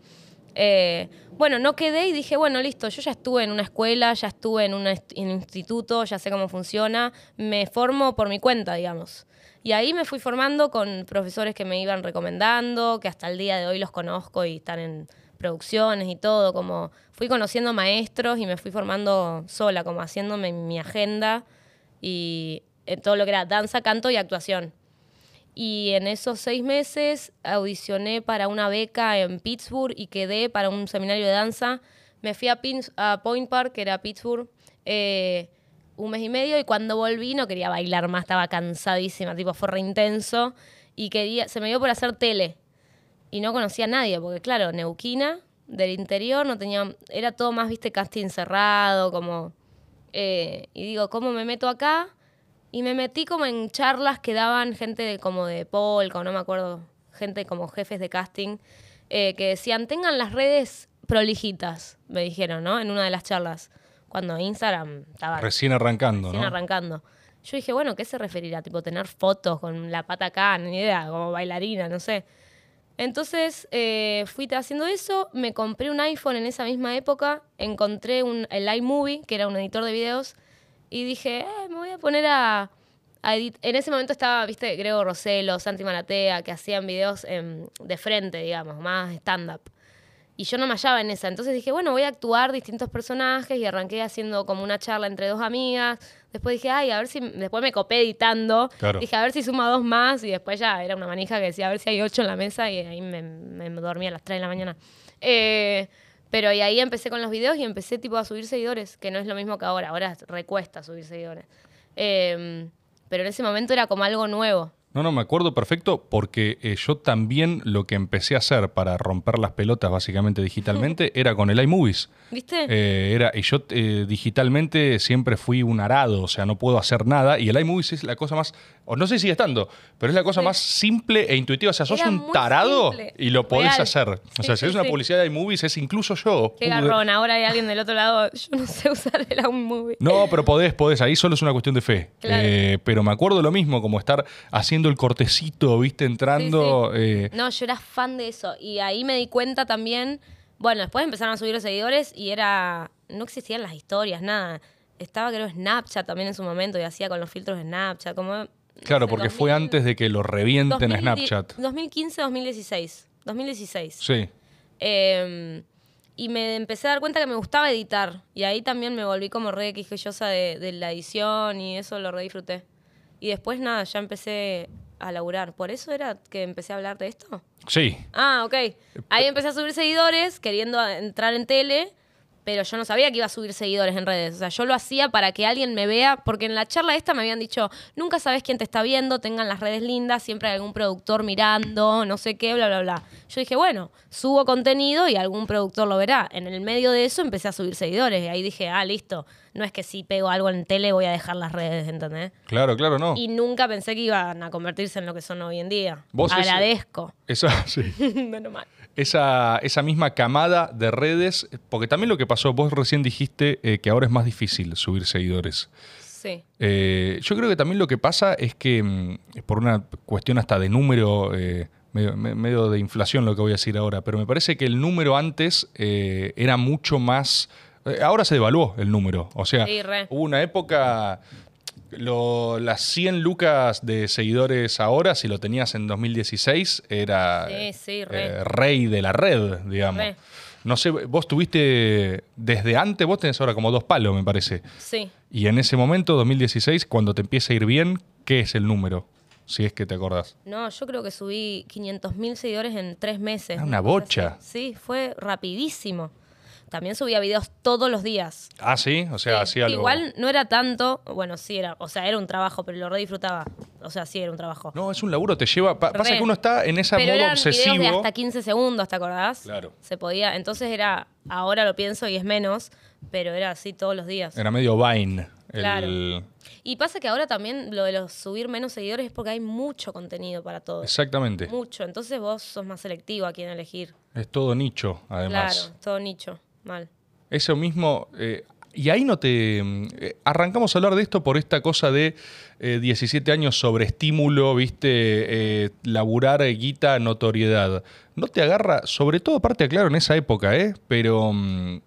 Eh, 0.54 1.10
bueno, 1.32 1.60
no 1.60 1.76
quedé 1.76 2.08
y 2.08 2.14
dije, 2.14 2.38
bueno, 2.38 2.62
listo, 2.62 2.88
yo 2.90 3.02
ya 3.02 3.12
estuve 3.12 3.44
en 3.44 3.52
una 3.52 3.64
escuela, 3.64 4.14
ya 4.14 4.28
estuve 4.28 4.66
en 4.66 4.74
en 4.74 5.28
un 5.28 5.32
instituto, 5.32 6.04
ya 6.04 6.20
sé 6.20 6.32
cómo 6.32 6.48
funciona, 6.50 7.14
me 7.36 7.68
formo 7.68 8.16
por 8.16 8.30
mi 8.30 8.40
cuenta, 8.40 8.76
digamos. 8.76 9.28
Y 9.64 9.72
ahí 9.72 9.94
me 9.94 10.06
fui 10.06 10.20
formando 10.20 10.70
con 10.72 11.06
profesores 11.08 11.54
que 11.54 11.66
me 11.66 11.82
iban 11.82 12.04
recomendando, 12.04 13.00
que 13.00 13.08
hasta 13.08 13.28
el 13.28 13.38
día 13.38 13.58
de 13.58 13.68
hoy 13.68 13.80
los 13.80 13.92
conozco 13.92 14.46
y 14.46 14.58
están 14.58 14.80
en 14.80 15.08
producciones 15.38 16.08
y 16.08 16.16
todo, 16.16 16.54
como 16.54 16.92
fui 17.12 17.28
conociendo 17.28 17.74
maestros 17.74 18.40
y 18.40 18.46
me 18.46 18.58
fui 18.58 18.72
formando 18.72 19.44
sola, 19.48 19.84
como 19.84 20.02
haciéndome 20.02 20.54
mi 20.54 20.80
agenda 20.80 21.44
y 22.02 22.64
en 22.86 23.02
todo 23.02 23.16
lo 23.16 23.26
que 23.26 23.32
era 23.32 23.46
danza, 23.46 23.82
canto 23.82 24.10
y 24.10 24.16
actuación. 24.16 24.74
Y 25.54 25.92
en 25.94 26.08
esos 26.08 26.40
seis 26.40 26.64
meses 26.64 27.34
audicioné 27.44 28.22
para 28.22 28.48
una 28.48 28.70
beca 28.70 29.18
en 29.18 29.40
Pittsburgh 29.40 29.94
y 29.98 30.08
quedé 30.08 30.50
para 30.50 30.70
un 30.70 30.88
seminario 30.88 31.26
de 31.26 31.32
danza. 31.32 31.82
Me 32.22 32.34
fui 32.34 32.48
a 32.48 32.62
Point 33.24 33.50
Park, 33.50 33.74
que 33.74 33.82
era 33.82 34.02
Pittsburgh, 34.02 34.50
eh, 34.86 35.50
un 35.98 36.12
mes 36.12 36.22
y 36.22 36.30
medio 36.30 36.58
y 36.60 36.64
cuando 36.64 36.96
volví 36.96 37.34
no 37.34 37.48
quería 37.48 37.70
bailar 37.70 38.08
más, 38.08 38.22
estaba 38.22 38.48
cansadísima, 38.48 39.36
tipo 39.36 39.54
fue 39.54 39.68
re 39.68 39.80
intenso 39.80 40.54
y 40.96 41.10
quería, 41.10 41.48
se 41.48 41.60
me 41.60 41.68
dio 41.68 41.80
por 41.80 41.90
hacer 41.90 42.14
tele 42.14 42.58
y 43.32 43.42
no 43.42 43.52
conocía 43.52 43.86
a 43.86 43.88
nadie, 43.90 44.22
porque 44.22 44.40
claro, 44.40 44.72
Neuquina, 44.72 45.40
del 45.68 45.92
interior, 45.92 46.46
no 46.46 46.58
tenía, 46.58 46.96
era 47.10 47.34
todo 47.34 47.52
más, 47.52 47.68
viste, 47.68 47.92
casting 47.92 48.30
cerrado, 48.30 49.12
como... 49.12 49.54
eh, 50.20 50.70
y 50.74 50.84
digo, 50.84 51.12
¿cómo 51.12 51.32
me 51.32 51.46
meto 51.46 51.70
acá? 51.70 52.08
Y 52.72 52.82
me 52.82 52.96
metí 52.96 53.26
como 53.26 53.46
en 53.46 53.70
charlas 53.70 54.18
que 54.20 54.34
daban 54.34 54.74
gente 54.76 55.04
de- 55.04 55.20
como 55.20 55.46
de 55.46 55.66
Polka, 55.68 56.24
no 56.24 56.32
me 56.32 56.40
acuerdo, 56.40 56.82
gente 57.14 57.46
como 57.46 57.68
jefes 57.68 58.00
de 58.00 58.10
casting, 58.10 58.58
eh, 59.12 59.36
que 59.36 59.50
decían, 59.50 59.86
tengan 59.86 60.18
las 60.18 60.34
redes 60.34 60.90
prolijitas, 61.06 62.00
me 62.08 62.22
dijeron, 62.24 62.64
¿no? 62.64 62.80
En 62.80 62.90
una 62.90 63.04
de 63.04 63.12
las 63.12 63.24
charlas, 63.24 63.70
cuando 64.10 64.40
Instagram 64.40 65.06
estaba 65.14 65.40
Recién 65.40 65.72
arrancando, 65.72 66.30
recién 66.30 66.42
¿no? 66.42 66.48
arrancando. 66.48 67.04
Yo 67.44 67.56
dije, 67.56 67.72
bueno, 67.74 67.96
¿qué 67.96 68.04
se 68.04 68.18
referirá? 68.18 68.62
Tipo, 68.64 68.82
tener 68.82 69.08
fotos 69.08 69.60
con 69.60 69.92
la 69.92 70.04
pata 70.04 70.26
acá, 70.26 70.58
ni 70.58 70.78
idea, 70.80 71.06
como 71.08 71.32
bailarina, 71.32 71.88
no 71.88 72.00
sé. 72.00 72.26
Entonces 72.98 73.68
eh, 73.72 74.26
fui 74.28 74.48
haciendo 74.52 74.86
eso, 74.88 75.30
me 75.34 75.54
compré 75.54 75.92
un 75.92 76.00
iPhone 76.00 76.36
en 76.36 76.46
esa 76.48 76.64
misma 76.66 76.96
época, 76.98 77.44
encontré 77.58 78.24
un, 78.24 78.48
el 78.50 78.68
iMovie, 78.76 79.22
que 79.28 79.36
era 79.36 79.48
un 79.48 79.56
editor 79.56 79.84
de 79.84 79.92
videos, 79.92 80.36
y 80.90 81.04
dije, 81.04 81.42
eh, 81.42 81.70
me 81.70 81.76
voy 81.76 81.90
a 81.90 81.98
poner 82.00 82.26
a, 82.26 82.72
a 83.22 83.36
edit- 83.38 83.58
En 83.62 83.76
ese 83.76 83.92
momento 83.92 84.14
estaba, 84.14 84.46
viste, 84.46 84.76
Grego 84.78 85.04
Roselo, 85.04 85.60
Santi 85.60 85.84
Maratea, 85.84 86.42
que 86.44 86.52
hacían 86.52 86.88
videos 86.88 87.24
em, 87.26 87.68
de 87.80 87.98
frente, 87.98 88.40
digamos, 88.40 88.78
más 88.80 89.14
stand-up. 89.16 89.62
Y 90.40 90.44
yo 90.44 90.60
no 90.60 90.68
me 90.68 90.74
hallaba 90.74 91.02
en 91.02 91.10
esa. 91.10 91.28
Entonces 91.28 91.54
dije, 91.56 91.72
bueno, 91.72 91.92
voy 91.92 92.04
a 92.04 92.10
actuar 92.10 92.52
distintos 92.52 92.90
personajes 92.90 93.58
y 93.58 93.66
arranqué 93.66 94.04
haciendo 94.04 94.46
como 94.46 94.64
una 94.64 94.78
charla 94.78 95.08
entre 95.08 95.28
dos 95.28 95.42
amigas. 95.42 95.98
Después 96.32 96.54
dije, 96.54 96.70
ay, 96.70 96.92
a 96.92 96.98
ver 97.00 97.08
si. 97.08 97.20
Después 97.20 97.64
me 97.64 97.72
copé 97.72 98.02
editando. 98.02 98.70
Claro. 98.78 99.00
Dije, 99.00 99.16
a 99.16 99.24
ver 99.24 99.32
si 99.32 99.42
suma 99.42 99.68
dos 99.68 99.84
más. 99.84 100.24
Y 100.24 100.30
después 100.30 100.60
ya 100.60 100.84
era 100.84 100.96
una 100.96 101.08
manija 101.08 101.40
que 101.40 101.46
decía, 101.46 101.66
a 101.66 101.72
ver 101.72 101.80
si 101.80 101.90
hay 101.90 102.02
ocho 102.04 102.22
en 102.22 102.28
la 102.28 102.36
mesa. 102.36 102.70
Y 102.70 102.78
ahí 102.78 103.02
me, 103.02 103.24
me 103.24 103.70
dormí 103.72 104.06
a 104.06 104.12
las 104.12 104.22
3 104.22 104.38
de 104.38 104.42
la 104.42 104.48
mañana. 104.48 104.78
Eh, 105.22 105.88
pero 106.30 106.54
y 106.54 106.62
ahí 106.62 106.80
empecé 106.80 107.10
con 107.10 107.20
los 107.20 107.32
videos 107.32 107.58
y 107.58 107.64
empecé 107.64 107.98
tipo 107.98 108.18
a 108.18 108.24
subir 108.24 108.46
seguidores, 108.46 108.96
que 108.98 109.10
no 109.10 109.18
es 109.18 109.26
lo 109.26 109.34
mismo 109.34 109.58
que 109.58 109.66
ahora. 109.66 109.90
Ahora 109.90 110.16
recuesta 110.28 110.84
subir 110.84 111.04
seguidores. 111.04 111.46
Eh, 111.96 112.70
pero 113.10 113.24
en 113.24 113.30
ese 113.30 113.42
momento 113.42 113.74
era 113.74 113.88
como 113.88 114.04
algo 114.04 114.28
nuevo. 114.28 114.72
No, 114.98 115.04
no, 115.04 115.12
me 115.12 115.22
acuerdo 115.22 115.54
perfecto 115.54 116.08
porque 116.10 116.58
eh, 116.64 116.76
yo 116.76 116.98
también 116.98 117.62
lo 117.66 117.86
que 117.86 117.94
empecé 117.94 118.34
a 118.34 118.40
hacer 118.40 118.70
para 118.70 118.98
romper 118.98 119.38
las 119.38 119.52
pelotas 119.52 119.92
básicamente 119.92 120.42
digitalmente 120.42 121.12
era 121.20 121.36
con 121.36 121.52
el 121.52 121.62
iMovies. 121.62 122.10
¿Viste? 122.32 122.66
Eh, 122.68 123.14
era, 123.14 123.32
y 123.32 123.44
yo 123.44 123.64
eh, 123.70 124.08
digitalmente 124.10 124.98
siempre 124.98 125.38
fui 125.38 125.62
un 125.62 125.82
arado, 125.82 126.24
o 126.24 126.28
sea, 126.28 126.48
no 126.48 126.58
puedo 126.58 126.80
hacer 126.80 127.06
nada. 127.06 127.38
Y 127.38 127.50
el 127.50 127.60
iMovies 127.60 127.94
es 127.94 128.04
la 128.04 128.16
cosa 128.16 128.36
más, 128.36 128.56
o 128.90 128.96
no 128.96 129.06
sé 129.06 129.16
si 129.16 129.20
sigue 129.24 129.34
estando, 129.34 129.68
pero 129.98 130.12
es 130.12 130.16
la 130.16 130.24
cosa 130.24 130.40
Sí. 130.42 130.46
más 130.46 130.58
simple 130.58 131.26
e 131.30 131.36
intuitiva. 131.36 131.70
O 131.70 131.74
sea, 131.74 131.86
sos 131.86 132.00
Era 132.00 132.10
un 132.10 132.32
tarado 132.32 132.92
simple. 132.94 133.14
y 133.18 133.30
lo 133.30 133.48
podés 133.48 133.72
Real. 133.72 133.82
hacer. 133.82 134.10
O 134.10 134.16
Sí, 134.38 134.44
sea, 134.44 134.56
si 134.56 134.62
sí, 134.62 134.66
es 134.70 134.76
una 134.76 134.86
publicidad 134.86 135.20
de 135.20 135.26
iMovies, 135.28 135.64
es 135.66 135.78
incluso 135.78 136.16
yo. 136.16 136.56
Qué 136.60 136.70
garrón, 136.70 137.10
ahora 137.10 137.36
hay 137.36 137.44
alguien 137.44 137.68
del 137.68 137.80
otro 137.80 137.94
lado. 137.94 138.32
Yo 138.32 138.58
no 138.58 138.66
sé 138.66 138.90
usar 138.90 139.26
el 139.30 139.40
iMovie. 139.40 139.98
No, 140.00 140.28
pero 140.30 140.44
podés, 140.46 140.74
podés. 140.74 141.02
Ahí 141.02 141.16
solo 141.16 141.36
es 141.36 141.42
una 141.42 141.52
cuestión 141.52 141.76
de 141.76 141.82
fe. 141.82 142.12
Claro. 142.22 142.42
Eh, 142.46 142.80
pero 142.84 143.04
me 143.04 143.12
acuerdo 143.12 143.42
lo 143.42 143.52
mismo, 143.52 143.82
como 143.82 144.00
estar 144.00 144.26
haciendo 144.52 144.90
el 144.90 144.96
cortecito, 144.96 145.78
viste, 145.80 146.06
entrando. 146.06 146.92
eh, 146.96 147.30
No, 147.34 147.50
yo 147.50 147.66
era 147.66 147.76
fan 147.78 148.18
de 148.18 148.30
eso. 148.30 148.54
Y 148.60 148.80
ahí 148.80 149.04
me 149.04 149.16
di 149.18 149.28
cuenta 149.28 149.66
también. 149.66 150.22
Bueno, 150.60 150.82
después 150.82 151.04
empezaron 151.04 151.34
a 151.34 151.38
subir 151.38 151.54
los 151.54 151.62
seguidores 151.64 152.14
y 152.16 152.30
era. 152.32 152.90
No 153.10 153.24
existían 153.24 153.62
las 153.62 153.74
historias, 153.74 154.22
nada. 154.22 154.60
Estaba, 155.00 155.30
creo, 155.30 155.48
Snapchat 155.48 156.08
también 156.08 156.28
en 156.30 156.34
su 156.34 156.42
momento 156.42 156.80
y 156.80 156.82
hacía 156.82 157.08
con 157.10 157.20
los 157.20 157.30
filtros 157.30 157.58
de 157.58 157.64
Snapchat. 157.64 158.16
Como, 158.16 158.48
no 158.78 158.84
claro, 158.84 159.06
sé, 159.06 159.10
porque 159.10 159.28
2000, 159.28 159.38
fue 159.38 159.52
antes 159.52 159.84
de 159.84 159.96
que 159.96 160.10
lo 160.10 160.24
revienten 160.24 160.92
a 160.92 160.96
2010 160.96 161.02
Snapchat. 161.02 161.56
2015, 161.58 162.22
2016. 162.22 163.10
2016. 163.26 163.96
Sí. 163.96 164.30
Eh, 164.80 165.64
y 166.16 166.30
me 166.30 166.56
empecé 166.56 166.88
a 166.88 166.92
dar 166.92 167.00
cuenta 167.00 167.20
que 167.20 167.28
me 167.28 167.36
gustaba 167.36 167.72
editar. 167.72 168.24
Y 168.34 168.44
ahí 168.44 168.62
también 168.62 168.96
me 168.96 169.06
volví 169.06 169.30
como 169.30 169.52
re 169.52 169.74
quisquillosa 169.74 170.28
de, 170.28 170.58
de 170.60 170.72
la 170.72 170.92
edición 170.92 171.62
y 171.62 171.78
eso 171.78 172.00
lo 172.00 172.12
re 172.12 172.24
disfruté. 172.24 172.66
Y 173.20 173.30
después 173.30 173.60
nada, 173.60 173.84
ya 173.84 174.00
empecé 174.00 174.70
a 175.00 175.12
laburar. 175.12 175.54
¿Por 175.54 175.72
eso 175.72 175.92
era 175.92 176.18
que 176.30 176.44
empecé 176.44 176.74
a 176.74 176.78
hablar 176.78 176.98
de 176.98 177.08
esto? 177.08 177.42
Sí. 177.68 177.98
Ah, 178.14 178.44
ok. 178.46 178.54
Ahí 179.10 179.26
empecé 179.26 179.50
a 179.50 179.54
subir 179.54 179.74
seguidores, 179.74 180.40
queriendo 180.40 180.84
entrar 180.88 181.34
en 181.34 181.46
tele, 181.46 181.94
pero 182.48 182.64
yo 182.64 182.78
no 182.78 182.86
sabía 182.86 183.12
que 183.12 183.18
iba 183.18 183.26
a 183.26 183.30
subir 183.30 183.52
seguidores 183.52 183.98
en 183.98 184.06
redes. 184.06 184.36
O 184.36 184.38
sea, 184.38 184.48
yo 184.48 184.64
lo 184.64 184.74
hacía 184.74 185.10
para 185.10 185.34
que 185.34 185.46
alguien 185.46 185.76
me 185.76 185.86
vea, 185.86 186.16
porque 186.24 186.46
en 186.46 186.56
la 186.56 186.66
charla 186.66 186.96
esta 186.96 187.14
me 187.14 187.20
habían 187.20 187.40
dicho, 187.40 187.70
nunca 187.98 188.20
sabes 188.20 188.42
quién 188.42 188.58
te 188.58 188.64
está 188.64 188.84
viendo, 188.84 189.20
tengan 189.20 189.50
las 189.50 189.60
redes 189.60 189.82
lindas, 189.82 190.24
siempre 190.24 190.48
hay 190.48 190.56
algún 190.56 190.72
productor 190.72 191.24
mirando, 191.24 192.06
no 192.06 192.16
sé 192.16 192.38
qué, 192.38 192.54
bla, 192.54 192.68
bla, 192.68 192.80
bla. 192.80 193.04
Yo 193.28 193.42
dije, 193.42 193.58
bueno, 193.58 193.92
subo 194.10 194.46
contenido 194.46 195.10
y 195.10 195.18
algún 195.18 195.46
productor 195.46 195.90
lo 195.90 195.98
verá. 195.98 196.30
En 196.32 196.48
el 196.48 196.62
medio 196.62 196.92
de 196.92 197.04
eso 197.04 197.22
empecé 197.22 197.50
a 197.50 197.52
subir 197.52 197.76
seguidores 197.76 198.24
y 198.24 198.30
ahí 198.30 198.42
dije, 198.42 198.70
ah, 198.70 198.86
listo. 198.86 199.26
No 199.54 199.66
es 199.66 199.74
que 199.74 199.84
si 199.84 200.06
pego 200.06 200.30
algo 200.30 200.50
en 200.50 200.64
tele 200.64 200.94
voy 200.94 201.04
a 201.04 201.12
dejar 201.12 201.36
las 201.36 201.52
redes, 201.52 201.90
¿entendés? 201.90 202.32
Claro, 202.46 202.78
claro, 202.78 202.98
no. 202.98 203.16
Y 203.18 203.28
nunca 203.28 203.68
pensé 203.68 203.94
que 203.94 204.02
iban 204.02 204.42
a 204.42 204.52
convertirse 204.52 205.00
en 205.00 205.06
lo 205.06 205.14
que 205.14 205.22
son 205.22 205.42
hoy 205.42 205.60
en 205.60 205.68
día. 205.68 206.06
Vos 206.14 206.32
Agradezco. 206.32 207.14
Esa, 207.28 207.50
sí. 207.68 207.82
Menos 208.16 208.54
mal. 208.54 208.68
Esa, 208.98 209.58
esa 209.60 209.82
misma 209.82 210.10
camada 210.16 210.70
de 210.74 210.92
redes, 210.92 211.48
porque 211.70 211.88
también 211.88 212.10
lo 212.10 212.18
que 212.18 212.26
pasó, 212.28 212.52
vos 212.54 212.74
recién 212.74 213.04
dijiste 213.04 213.60
eh, 213.64 213.80
que 213.80 213.90
ahora 213.90 214.08
es 214.08 214.12
más 214.12 214.26
difícil 214.26 214.76
subir 214.76 215.06
seguidores. 215.06 215.70
Sí. 216.02 216.44
Eh, 216.60 217.20
yo 217.22 217.36
creo 217.38 217.48
que 217.48 217.56
también 217.56 217.78
lo 217.80 217.88
que 217.88 217.98
pasa 217.98 218.34
es 218.34 218.54
que, 218.56 218.84
mm, 218.84 219.18
por 219.46 219.60
una 219.60 219.84
cuestión 220.06 220.38
hasta 220.40 220.60
de 220.60 220.68
número, 220.68 221.34
eh, 221.36 221.70
medio, 221.94 222.18
me- 222.18 222.36
medio 222.36 222.70
de 222.70 222.80
inflación 222.80 223.24
lo 223.24 223.36
que 223.36 223.42
voy 223.42 223.52
a 223.52 223.54
decir 223.54 223.78
ahora, 223.78 224.02
pero 224.02 224.18
me 224.18 224.26
parece 224.26 224.58
que 224.58 224.66
el 224.66 224.82
número 224.82 225.16
antes 225.16 225.70
era 225.76 226.58
mucho 226.58 227.00
más... 227.00 227.50
ahora 228.02 228.26
se 228.26 228.36
devaluó 228.36 228.76
el 228.78 228.92
número, 228.92 229.30
o 229.34 229.46
sea, 229.46 229.66
Sí, 229.66 229.80
hubo 230.10 230.22
una 230.22 230.42
época... 230.42 231.22
lo- 231.92 232.60
las 232.60 232.82
100 232.82 233.22
lucas 233.22 233.86
de 233.86 234.08
seguidores 234.08 234.80
ahora, 234.80 235.16
si 235.16 235.28
lo 235.28 235.40
tenías 235.40 235.76
en 235.76 235.88
2016, 235.88 236.84
era 236.90 237.48
Sí, 237.48 237.74
sí, 237.74 238.06
re. 238.06 238.26
eh, 238.28 238.44
rey 238.44 238.86
de 238.88 239.02
la 239.02 239.14
red, 239.14 239.60
digamos. 239.66 240.00
Re. 240.04 240.16
No 240.64 240.76
sé, 240.76 240.90
vos 240.90 241.28
tuviste 241.28 242.24
desde 242.36 242.76
antes, 242.76 243.08
vos 243.08 243.20
tenés 243.20 243.40
ahora 243.40 243.54
como 243.54 243.72
dos 243.72 243.84
palos, 243.86 244.14
me 244.16 244.24
parece. 244.24 244.62
Sí. 244.80 245.10
Y 245.32 245.48
en 245.48 245.60
ese 245.60 245.78
momento, 245.78 246.14
2016, 246.18 246.86
cuando 246.86 247.14
te 247.14 247.22
empieza 247.22 247.54
a 247.54 247.56
ir 247.56 247.66
bien, 247.66 248.00
¿qué 248.26 248.42
es 248.42 248.54
el 248.56 248.66
número? 248.68 249.06
Si 249.46 249.64
es 249.64 249.72
que 249.72 249.86
te 249.86 249.96
acordás. 249.96 250.36
No, 250.44 250.68
yo 250.70 250.86
creo 250.88 251.04
que 251.04 251.12
subí 251.12 251.66
500.000 251.70 252.36
seguidores 252.36 252.76
en 252.76 252.98
tres 253.00 253.18
meses. 253.20 253.60
Ah, 253.62 253.64
una 253.64 253.80
bocha. 253.80 254.36
Sí, 254.42 254.76
fue 254.78 255.16
rapidísimo. 255.18 256.12
También 256.70 256.96
subía 256.96 257.20
videos 257.22 257.50
todos 257.62 257.90
los 257.90 258.04
días. 258.04 258.50
Ah, 258.60 258.76
sí, 258.76 259.08
o 259.12 259.18
sea, 259.18 259.38
Sí, 259.38 259.44
hacía 259.44 259.66
algo. 259.68 259.78
Igual 259.80 260.14
no 260.18 260.28
era 260.28 260.46
tanto, 260.46 261.02
bueno, 261.06 261.38
sí 261.38 261.58
era, 261.58 261.76
o 261.80 261.88
sea, 261.88 262.08
era 262.08 262.18
un 262.18 262.28
trabajo, 262.28 262.64
pero 262.66 262.78
lo 262.78 262.90
re 262.90 263.00
disfrutaba. 263.00 263.46
O 263.82 263.90
sea, 263.90 264.06
sí 264.06 264.20
era 264.20 264.32
un 264.32 264.38
trabajo. 264.38 264.74
No, 264.76 264.92
es 264.92 265.02
un 265.02 265.10
laburo, 265.10 265.38
te 265.38 265.46
lleva. 265.46 265.80
pa- 265.80 265.94
pasa 265.94 266.18
que 266.18 266.22
uno 266.24 266.34
está 266.34 266.66
en 266.66 266.78
ese 266.78 266.96
pero 266.98 267.08
modo 267.14 267.16
eran 267.20 267.32
obsesivo. 267.32 267.76
videos 267.76 267.92
de 267.92 267.98
hasta 268.00 268.12
15 268.12 268.42
segundos, 268.42 268.88
¿te 268.90 268.96
acordás? 268.98 269.42
Claro. 269.44 269.72
Se 269.80 269.98
podía, 269.98 270.36
entonces 270.36 270.70
era, 270.70 271.08
ahora 271.30 271.64
lo 271.64 271.74
pienso 271.76 272.08
y 272.10 272.18
es 272.18 272.26
menos, 272.26 272.72
pero 273.12 273.32
era 273.34 273.52
así 273.52 273.72
todos 273.72 273.96
los 273.96 274.06
días. 274.06 274.38
Era 274.38 274.52
medio 274.52 274.76
Vine. 274.78 275.30
el- 275.54 275.62
Claro. 275.62 275.88
Y 276.64 276.76
pasa 276.76 277.00
que 277.00 277.08
ahora 277.08 277.28
también 277.28 277.74
lo 277.74 277.86
de 277.86 277.94
los 277.94 278.12
subir 278.12 278.50
menos 278.50 278.74
seguidores 278.74 279.06
es 279.06 279.12
porque 279.14 279.30
hay 279.32 279.40
mucho 279.40 279.94
contenido 279.94 280.44
para 280.44 280.60
todos. 280.60 280.84
Exactamente. 280.84 281.48
Mucho. 281.48 281.86
Entonces 281.86 282.20
vos 282.20 282.44
sos 282.44 282.66
más 282.66 282.82
selectivo 282.82 283.26
a 283.26 283.32
quién 283.32 283.48
elegir. 283.50 283.94
Es 284.14 284.28
todo 284.28 284.54
nicho, 284.54 285.00
además. 285.08 285.56
Claro, 285.62 285.76
todo 285.82 286.00
nicho. 286.02 286.40
Mal. 286.68 286.90
Eso 287.30 287.56
mismo. 287.56 288.08
eh, 288.18 288.44
y 288.74 288.90
ahí 288.92 289.04
no 289.04 289.18
te. 289.18 289.58
eh, 289.60 290.18
arrancamos 290.24 290.76
a 290.76 290.80
hablar 290.80 290.94
de 290.94 291.02
esto 291.02 291.24
por 291.24 291.38
esta 291.38 291.62
cosa 291.62 291.90
de 291.92 292.14
eh, 292.60 292.78
17 292.80 293.32
años 293.32 293.58
sobre 293.60 293.86
estímulo, 293.86 294.54
¿viste? 294.54 294.88
Eh, 295.64 295.70
laburar, 295.84 296.44
guita, 296.44 297.00
notoriedad. 297.00 297.84
No 298.16 298.28
te 298.28 298.44
agarra, 298.44 298.82
sobre 298.86 299.20
todo, 299.20 299.38
aparte, 299.38 299.68
claro, 299.68 299.88
en 299.88 299.96
esa 299.96 300.16
época, 300.16 300.56
¿eh? 300.56 300.76
Pero. 300.88 301.34
mm, 301.34 301.82